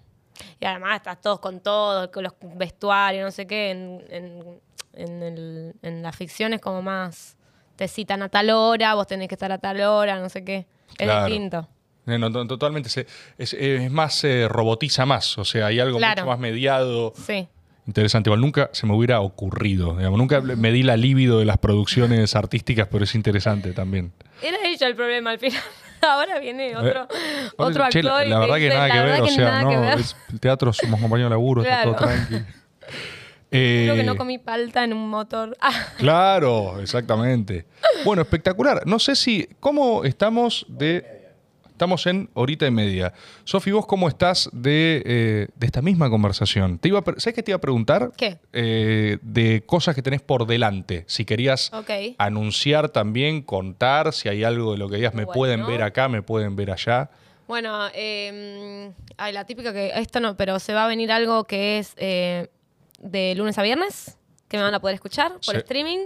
Y 0.59 0.65
además 0.65 0.97
estás 0.97 1.21
todos 1.21 1.39
con 1.39 1.59
todo, 1.61 2.11
con 2.11 2.23
los 2.23 2.33
vestuarios, 2.55 3.23
no 3.23 3.31
sé 3.31 3.47
qué. 3.47 3.71
En, 3.71 4.03
en, 4.09 4.59
en 4.93 5.23
el- 5.23 5.73
en 5.81 6.01
la 6.03 6.11
ficción 6.11 6.53
es 6.53 6.59
como 6.59 6.81
más. 6.81 7.37
Te 7.77 7.87
citan 7.87 8.21
a 8.21 8.29
tal 8.29 8.49
hora, 8.49 8.95
vos 8.95 9.07
tenés 9.07 9.27
que 9.29 9.35
estar 9.35 9.51
a 9.51 9.57
tal 9.59 9.79
hora, 9.81 10.19
no 10.19 10.27
sé 10.29 10.43
qué. 10.43 10.65
Es 10.97 11.05
Claro. 11.05 11.25
distinto. 11.25 11.67
Eh, 12.05 12.17
no, 12.19 12.31
to- 12.31 12.45
totalmente. 12.47 12.89
se- 12.89 13.07
es, 13.37 13.53
es 13.53 13.89
más, 13.91 14.23
eh, 14.23 14.47
robotiza 14.49 15.05
más. 15.05 15.37
O 15.37 15.45
sea, 15.45 15.67
hay 15.67 15.79
algo 15.79 15.97
Claro. 15.97 16.21
mucho 16.23 16.29
más 16.31 16.39
mediado. 16.39 17.13
Sí. 17.25 17.47
Interesante. 17.87 18.29
Igual 18.29 18.41
nunca 18.41 18.69
se 18.73 18.85
me 18.87 18.93
hubiera 18.95 19.19
ocurrido. 19.21 19.95
digamos. 19.97 20.17
Nunca 20.17 20.41
me 20.41 20.71
di 20.71 20.83
la 20.83 20.95
libido 20.97 21.39
de 21.39 21.45
las 21.45 21.57
producciones 21.57 22.35
artísticas, 22.35 22.87
pero 22.91 23.03
es 23.03 23.13
interesante 23.15 23.71
también. 23.73 24.11
Era 24.41 24.57
ella 24.65 24.87
el 24.87 24.95
problema 24.95 25.31
al 25.31 25.39
final. 25.39 25.61
Ahora 26.01 26.37
viene 26.39 26.75
otro, 26.75 27.03
Eh, 27.03 27.49
otro 27.55 27.85
che, 27.89 27.99
actor. 27.99 28.27
la, 28.27 28.39
verdad 28.39 28.55
que 28.55 28.63
dice, 28.65 28.75
nada 28.75 28.87
"La 28.89 28.93
que 28.93 29.01
ver. 29.09 29.21
O 29.21 29.27
sea, 29.27 29.43
nada 29.45 29.69
que 29.69 29.75
no, 29.75 29.81
ver". 29.81 29.99
es- 29.99 30.17
el 30.33 30.39
teatro 30.41 30.73
somos 30.73 30.99
compañeros 30.99 31.29
de 31.29 31.33
laburo, 31.35 31.61
está 31.63 31.83
todo 31.83 31.95
Claro. 31.95 32.13
tranqui. 32.27 32.45
Eh, 33.55 33.83
Creo 33.85 33.95
que 33.95 34.03
no 34.03 34.15
comí 34.17 34.39
palta 34.39 34.83
en 34.83 34.93
un 34.93 35.07
motor. 35.11 35.55
Claro, 35.97 36.79
exactamente. 36.81 37.67
Bueno, 38.03 38.23
espectacular. 38.23 38.81
No 38.87 38.97
sé 38.97 39.15
si. 39.15 39.47
¿Cómo 39.59 40.03
estamos 40.05 40.65
de.? 40.67 41.22
Estamos 41.83 42.07
en 42.07 42.29
horita 42.33 42.65
y 42.65 42.71
media. 42.71 43.11
Sofi, 43.43 43.69
¿vos 43.71 43.85
cómo 43.85 44.07
estás 44.07 44.49
de, 44.53 45.03
eh, 45.05 45.47
de 45.53 45.65
esta 45.65 45.81
misma 45.81 46.09
conversación? 46.09 46.79
Te 46.79 46.87
iba 46.87 46.99
a 46.99 47.03
¿Sabes 47.17 47.33
qué 47.35 47.43
te 47.43 47.51
iba 47.51 47.57
a 47.57 47.59
preguntar? 47.59 48.13
¿Qué? 48.15 48.39
Eh, 48.53 49.17
de 49.21 49.65
cosas 49.65 49.93
que 49.93 50.01
tenés 50.01 50.21
por 50.21 50.47
delante. 50.47 51.03
Si 51.09 51.25
querías 51.25 51.71
anunciar 52.17 52.87
también, 52.87 53.41
contar, 53.41 54.13
si 54.13 54.29
hay 54.29 54.45
algo 54.45 54.71
de 54.71 54.77
lo 54.77 54.87
que 54.87 54.95
digas, 54.95 55.13
me 55.13 55.25
Bueno. 55.25 55.33
pueden 55.37 55.65
ver 55.65 55.81
acá, 55.83 56.07
me 56.07 56.21
pueden 56.21 56.55
ver 56.55 56.71
allá. 56.71 57.09
Bueno, 57.49 57.77
eh, 57.93 58.93
ay, 59.17 59.33
la 59.33 59.43
típica 59.43 59.73
que 59.73 59.91
esto 59.93 60.21
no, 60.21 60.37
pero 60.37 60.59
se 60.59 60.73
va 60.73 60.85
a 60.85 60.87
venir 60.87 61.11
algo 61.11 61.43
que 61.43 61.79
es 61.79 61.95
eh, 61.97 62.47
de 63.01 63.35
lunes 63.35 63.57
a 63.57 63.61
viernes, 63.61 64.17
que 64.47 64.55
me 64.55 64.63
van 64.63 64.73
a 64.73 64.79
poder 64.79 64.93
escuchar 64.95 65.33
por 65.33 65.55
Sí. 65.55 65.57
streaming. 65.57 65.99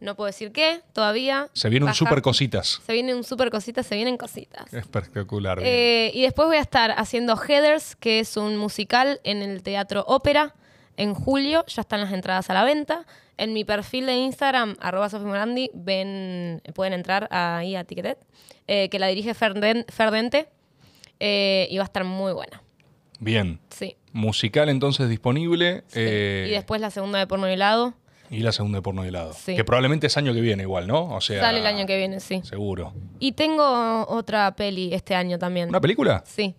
No 0.00 0.14
puedo 0.16 0.26
decir 0.26 0.50
qué 0.52 0.80
todavía. 0.92 1.48
Se 1.52 1.68
viene 1.68 1.84
un 1.84 1.88
Baja. 1.90 1.98
super 1.98 2.22
cositas. 2.22 2.80
Se 2.86 2.92
viene 2.94 3.14
un 3.14 3.22
super 3.24 3.50
cositas, 3.50 3.86
se 3.86 3.94
vienen 3.96 4.16
cositas. 4.16 4.72
Espectacular. 4.72 5.58
Eh, 5.62 6.10
y 6.14 6.22
después 6.22 6.48
voy 6.48 6.56
a 6.56 6.60
estar 6.62 6.92
haciendo 6.96 7.36
Heathers, 7.36 7.96
que 7.96 8.20
es 8.20 8.36
un 8.36 8.56
musical 8.56 9.20
en 9.24 9.42
el 9.42 9.62
Teatro 9.62 10.04
Ópera 10.08 10.54
en 10.96 11.14
julio. 11.14 11.64
Ya 11.66 11.82
están 11.82 12.00
las 12.00 12.12
entradas 12.12 12.48
a 12.50 12.54
la 12.54 12.64
venta. 12.64 13.06
En 13.36 13.52
mi 13.54 13.64
perfil 13.64 14.06
de 14.06 14.14
Instagram, 14.16 14.76
arroba 14.80 15.08
Morandi, 15.18 15.70
ven, 15.72 16.60
pueden 16.74 16.92
entrar 16.92 17.26
ahí 17.30 17.74
a 17.74 17.84
Ticketed, 17.84 18.18
eh, 18.66 18.88
que 18.90 18.98
la 18.98 19.06
dirige 19.06 19.34
Ferden- 19.34 19.86
Ferdente 19.90 20.48
eh, 21.20 21.66
y 21.70 21.76
va 21.78 21.84
a 21.84 21.86
estar 21.86 22.04
muy 22.04 22.32
buena. 22.34 22.62
Bien. 23.18 23.58
Sí. 23.70 23.96
Musical 24.12 24.68
entonces 24.68 25.08
disponible. 25.08 25.84
sí. 25.88 26.00
eh, 26.02 26.46
y 26.48 26.52
después 26.52 26.80
la 26.80 26.90
segunda 26.90 27.18
de 27.18 27.26
porno 27.26 27.48
y 27.48 27.52
helado 27.52 27.94
Y 28.30 28.40
la 28.40 28.52
segunda 28.52 28.78
de 28.78 28.82
porno 28.82 29.02
de 29.02 29.08
helado. 29.08 29.32
Sí. 29.34 29.56
Que 29.56 29.64
probablemente 29.64 30.06
es 30.06 30.16
año 30.16 30.32
que 30.32 30.40
viene 30.40 30.62
igual, 30.62 30.86
¿no? 30.86 31.14
O 31.14 31.20
sea. 31.20 31.40
sale 31.40 31.58
el 31.58 31.66
año 31.66 31.84
que 31.86 31.96
viene, 31.96 32.20
sí. 32.20 32.40
Seguro. 32.44 32.92
Y 33.18 33.32
tengo 33.32 34.06
otra 34.08 34.54
peli 34.54 34.94
este 34.94 35.16
año 35.16 35.38
también. 35.38 35.68
¿Una 35.68 35.80
película? 35.80 36.22
Sí. 36.24 36.54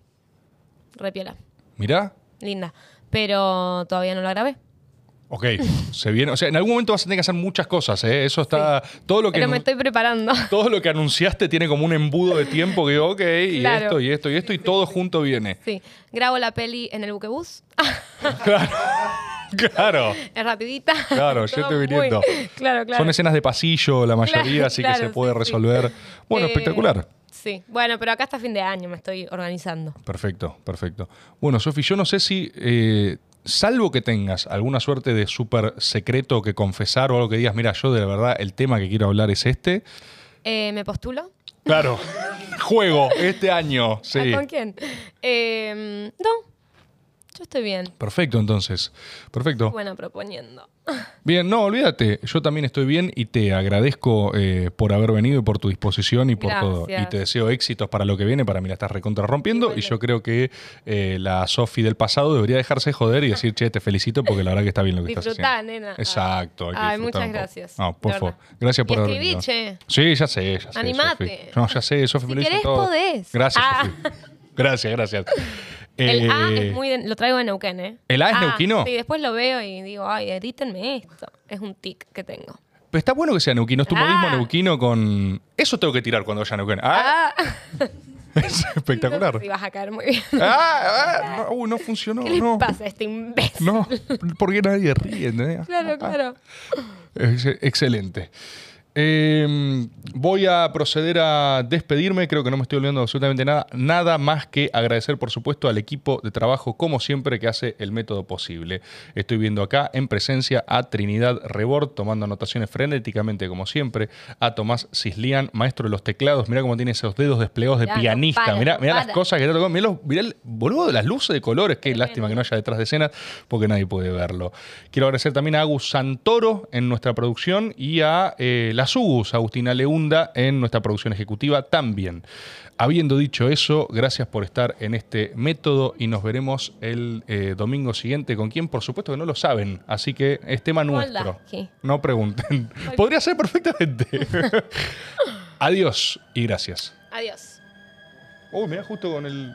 Repiola. 0.96 1.34
Mirá. 1.78 2.12
Linda. 2.40 2.74
Pero 3.10 3.86
todavía 3.86 4.14
no 4.14 4.20
la 4.20 4.30
grabé. 4.30 4.56
Ok, 5.34 5.46
se 5.92 6.12
viene. 6.12 6.30
O 6.30 6.36
sea, 6.36 6.48
en 6.48 6.56
algún 6.56 6.72
momento 6.72 6.92
vas 6.92 7.00
a 7.00 7.04
tener 7.04 7.16
que 7.16 7.20
hacer 7.22 7.34
muchas 7.34 7.66
cosas, 7.66 8.04
¿eh? 8.04 8.26
Eso 8.26 8.42
está. 8.42 8.82
Todo 9.06 9.22
lo 9.22 9.32
que. 9.32 9.38
Pero 9.38 9.48
me 9.48 9.56
estoy 9.56 9.76
preparando. 9.76 10.30
Todo 10.50 10.68
lo 10.68 10.82
que 10.82 10.90
anunciaste 10.90 11.48
tiene 11.48 11.68
como 11.68 11.86
un 11.86 11.94
embudo 11.94 12.36
de 12.36 12.44
tiempo 12.44 12.86
que, 12.86 12.98
ok, 12.98 13.20
y 13.20 13.64
esto, 13.66 13.98
y 13.98 14.10
esto, 14.10 14.30
y 14.30 14.36
esto, 14.36 14.52
y 14.52 14.58
todo 14.58 14.84
junto 14.84 15.22
viene. 15.22 15.56
Sí. 15.64 15.80
Grabo 16.12 16.36
la 16.36 16.52
peli 16.52 16.90
en 16.92 17.02
el 17.04 17.14
buquebús. 17.14 17.62
Claro. 18.44 18.70
Claro. 19.74 20.14
Es 20.34 20.44
rapidita. 20.44 20.92
Claro, 21.08 21.46
yo 21.46 21.70
muy- 21.70 21.86
viniendo. 21.86 22.20
Claro, 22.56 22.84
claro. 22.86 22.98
Son 23.02 23.10
escenas 23.10 23.32
de 23.32 23.42
pasillo, 23.42 24.06
la 24.06 24.16
mayoría, 24.16 24.42
Claro, 24.52 24.66
así 24.66 24.82
que 24.82 24.94
se 24.94 25.08
puede 25.10 25.32
sí, 25.32 25.34
sí. 25.34 25.38
resolver. 25.38 25.92
Bueno, 26.28 26.46
Eh, 26.46 26.50
espectacular. 26.50 27.08
Sí. 27.30 27.62
Bueno, 27.68 27.98
pero 27.98 28.12
acá 28.12 28.24
hasta 28.24 28.38
fin 28.38 28.54
de 28.54 28.60
año 28.60 28.88
me 28.88 28.96
estoy 28.96 29.26
organizando. 29.30 29.92
Perfecto, 30.04 30.56
perfecto. 30.64 31.08
Bueno, 31.40 31.58
Sofi, 31.58 31.82
yo 31.82 31.96
no 31.96 32.04
sé 32.04 32.20
si, 32.20 32.52
eh, 32.54 33.16
salvo 33.44 33.90
que 33.90 34.00
tengas 34.00 34.46
alguna 34.46 34.78
suerte 34.78 35.12
de 35.12 35.26
súper 35.26 35.74
secreto 35.78 36.40
que 36.42 36.54
confesar 36.54 37.10
o 37.10 37.16
algo 37.16 37.28
que 37.28 37.36
digas, 37.38 37.54
mira, 37.56 37.72
yo 37.72 37.92
de 37.92 38.04
verdad 38.06 38.36
el 38.38 38.54
tema 38.54 38.78
que 38.78 38.88
quiero 38.88 39.06
hablar 39.06 39.30
es 39.30 39.44
este. 39.46 39.82
Eh, 40.44 40.70
¿Me 40.72 40.84
postulo? 40.84 41.32
Claro, 41.64 41.98
juego 42.60 43.08
este 43.16 43.50
año. 43.50 43.98
Sí. 44.04 44.18
¿Ah, 44.32 44.36
¿Con 44.36 44.46
quién? 44.46 44.74
Eh, 45.22 46.10
no. 46.22 46.51
Yo 47.42 47.44
estoy 47.44 47.62
bien. 47.64 47.88
Perfecto, 47.98 48.38
entonces. 48.38 48.92
Perfecto. 49.32 49.72
Bueno, 49.72 49.96
proponiendo. 49.96 50.68
Bien, 51.24 51.48
no, 51.48 51.62
olvídate. 51.64 52.20
Yo 52.22 52.40
también 52.42 52.64
estoy 52.64 52.84
bien 52.86 53.10
y 53.14 53.26
te 53.26 53.52
agradezco 53.52 54.32
eh, 54.34 54.70
por 54.74 54.92
haber 54.92 55.10
venido 55.12 55.38
y 55.40 55.42
por 55.42 55.58
tu 55.58 55.68
disposición 55.68 56.30
y 56.30 56.36
por 56.36 56.52
todo. 56.60 56.86
Gracias. 56.86 57.02
Y 57.02 57.10
te 57.10 57.18
deseo 57.18 57.50
éxitos 57.50 57.88
para 57.88 58.04
lo 58.04 58.16
que 58.16 58.24
viene. 58.24 58.44
Para 58.44 58.60
mí 58.60 58.68
la 58.68 58.74
estás 58.74 58.90
recontra 58.92 59.26
rompiendo. 59.26 59.72
Y 59.76 59.80
yo 59.80 59.98
creo 59.98 60.22
que 60.22 60.50
eh, 60.86 61.16
la 61.20 61.46
Sofi 61.48 61.82
del 61.82 61.94
pasado 61.96 62.32
debería 62.34 62.56
dejarse 62.56 62.92
joder 62.92 63.22
y 63.24 63.30
decir, 63.30 63.54
che, 63.54 63.70
te 63.70 63.80
felicito 63.80 64.22
porque 64.24 64.42
la 64.44 64.50
verdad 64.50 64.62
que 64.62 64.68
está 64.68 64.82
bien 64.82 64.94
lo 64.96 65.04
que 65.04 65.12
estás 65.12 65.26
haciendo. 65.26 65.62
nena. 65.64 65.94
Exacto. 65.98 66.68
hay 66.68 66.74
que 66.74 66.80
Ay, 66.80 66.98
muchas 66.98 67.28
gracias. 67.28 67.78
No, 67.78 67.96
por 67.98 68.12
favor. 68.12 68.34
Gracias 68.60 68.86
por 68.86 68.98
y 68.98 69.00
haber 69.00 69.10
escribí, 69.12 69.34
venido. 69.34 69.40
che. 69.40 69.78
Sí, 69.88 70.14
ya 70.14 70.26
sé, 70.28 70.58
ya 70.64 70.72
sé. 70.72 70.78
Animate. 70.78 71.50
No, 71.56 71.66
ya 71.68 71.82
sé, 71.82 72.06
Sofi 72.06 72.26
me 72.26 72.30
Si 72.30 72.34
lo 72.34 72.40
dice 72.40 72.50
querés, 72.50 72.62
todo. 72.62 72.84
podés. 72.86 73.32
Gracias, 73.32 73.64
Ah. 73.66 73.84
Sofi. 73.84 74.16
Gracias, 74.54 74.92
gracias. 74.92 75.24
El 75.96 76.30
A 76.30 76.48
Eh, 76.50 76.68
es 76.68 76.74
muy 76.74 76.88
de- 76.88 77.06
lo 77.06 77.16
traigo 77.16 77.38
de 77.38 77.44
Neuquén, 77.44 77.78
¿eh? 77.80 77.98
¿El 78.08 78.22
A 78.22 78.30
es 78.30 78.36
Ah, 78.36 78.40
neuquino? 78.40 78.84
Sí, 78.84 78.92
después 78.92 79.20
lo 79.20 79.32
veo 79.32 79.60
y 79.60 79.82
digo, 79.82 80.08
ay, 80.08 80.30
edítenme 80.30 80.96
esto. 80.96 81.26
Es 81.48 81.60
un 81.60 81.74
tic 81.74 82.06
que 82.12 82.24
tengo. 82.24 82.58
Pero 82.90 82.98
está 82.98 83.12
bueno 83.12 83.32
que 83.34 83.40
sea 83.40 83.54
neuquino. 83.54 83.82
Es 83.82 83.88
tu 83.88 83.96
modismo 83.96 84.26
Ah. 84.28 84.36
neuquino 84.36 84.78
con... 84.78 85.40
Eso 85.56 85.78
tengo 85.78 85.92
que 85.92 86.02
tirar 86.02 86.24
cuando 86.24 86.40
vaya 86.42 86.54
a 86.54 86.56
Neuquén. 86.58 86.80
Ah, 86.82 87.34
Ah, 87.36 87.86
es 88.34 88.64
espectacular. 88.76 89.34
No 89.42 89.48
vas 89.48 89.62
a 89.62 89.70
caer 89.70 89.90
muy 89.92 90.06
bien. 90.06 90.22
Ah, 90.40 90.80
ah, 91.20 91.46
no, 91.50 91.54
uy, 91.56 91.68
no 91.70 91.78
funcionó. 91.78 92.24
¿Qué 92.24 92.38
no. 92.40 92.58
pasa 92.58 92.84
a 92.84 92.86
este 92.86 93.04
imbécil? 93.04 93.66
No, 93.66 93.86
porque 94.38 94.62
nadie 94.62 94.94
ríe. 94.94 95.28
¿entendés? 95.28 95.66
Claro, 95.66 95.92
Ah, 95.92 95.98
claro. 95.98 96.34
excelente. 97.60 98.30
Eh, 98.94 99.86
voy 100.14 100.46
a 100.46 100.70
proceder 100.72 101.18
a 101.18 101.62
despedirme. 101.66 102.28
Creo 102.28 102.44
que 102.44 102.50
no 102.50 102.56
me 102.56 102.62
estoy 102.62 102.76
olvidando 102.76 103.00
absolutamente 103.00 103.44
nada. 103.44 103.66
Nada 103.72 104.18
más 104.18 104.46
que 104.46 104.70
agradecer, 104.72 105.18
por 105.18 105.30
supuesto, 105.30 105.68
al 105.68 105.78
equipo 105.78 106.20
de 106.22 106.30
trabajo, 106.30 106.76
como 106.76 107.00
siempre, 107.00 107.40
que 107.40 107.48
hace 107.48 107.74
el 107.78 107.90
método 107.92 108.24
posible. 108.26 108.82
Estoy 109.14 109.38
viendo 109.38 109.62
acá 109.62 109.90
en 109.94 110.08
presencia 110.08 110.64
a 110.68 110.82
Trinidad 110.84 111.40
Rebord, 111.44 111.88
tomando 111.90 112.24
anotaciones 112.26 112.68
frenéticamente, 112.70 113.48
como 113.48 113.66
siempre. 113.66 114.08
A 114.40 114.54
Tomás 114.54 114.88
Cislián, 114.92 115.48
maestro 115.52 115.84
de 115.88 115.90
los 115.90 116.02
teclados. 116.04 116.48
Mirá 116.48 116.60
cómo 116.62 116.76
tiene 116.76 116.92
esos 116.92 117.14
dedos 117.16 117.38
desplegados 117.40 117.80
de 117.80 117.86
pianista. 118.00 118.42
para, 118.44 118.78
mirá 118.78 118.94
las 118.94 119.06
cosas 119.14 119.38
que 119.40 119.46
te 119.46 119.52
tocó. 119.52 119.68
Mirá, 119.68 119.88
los- 119.88 120.04
mirá 120.04 120.20
el 120.20 120.36
boludo 120.42 120.86
de 120.86 120.92
las 120.92 121.04
luces 121.06 121.32
de 121.34 121.40
colores. 121.40 121.78
Qué 121.78 121.94
lástima 121.94 122.28
que 122.28 122.34
no 122.34 122.40
haya 122.40 122.56
detrás 122.56 122.76
de 122.78 122.84
escenas, 122.84 123.10
porque 123.48 123.68
nadie 123.68 123.86
puede 123.86 124.10
verlo. 124.10 124.52
Quiero 124.90 125.06
agradecer 125.06 125.32
también 125.32 125.54
a 125.56 125.60
Agus 125.62 125.88
Santoro 125.90 126.68
en 126.72 126.88
nuestra 126.88 127.14
producción 127.14 127.74
y 127.76 128.00
a 128.00 128.34
eh, 128.38 128.72
las 128.82 129.34
Agustina 129.34 129.74
Leunda, 129.74 130.32
en 130.34 130.58
nuestra 130.58 130.80
producción 130.80 131.12
ejecutiva 131.12 131.62
también. 131.62 132.24
Habiendo 132.78 133.16
dicho 133.16 133.48
eso, 133.48 133.86
gracias 133.90 134.26
por 134.26 134.42
estar 134.42 134.74
en 134.80 134.94
este 134.94 135.32
método 135.36 135.94
y 135.98 136.08
nos 136.08 136.22
veremos 136.24 136.72
el 136.80 137.22
eh, 137.28 137.54
domingo 137.56 137.94
siguiente 137.94 138.34
con 138.34 138.50
quien, 138.50 138.66
por 138.66 138.82
supuesto 138.82 139.12
que 139.12 139.18
no 139.18 139.24
lo 139.24 139.36
saben, 139.36 139.82
así 139.86 140.14
que 140.14 140.40
es 140.46 140.62
tema 140.62 140.82
nuestro. 140.82 141.38
No 141.82 142.02
pregunten. 142.02 142.70
Podría 142.96 143.20
ser 143.20 143.36
perfectamente. 143.36 144.26
Adiós 145.60 146.18
y 146.34 146.42
gracias. 146.44 146.92
Adiós. 147.12 147.60
Oh, 148.50 148.66
mira 148.66 148.82
justo 148.82 149.12
con 149.12 149.26
el 149.26 149.54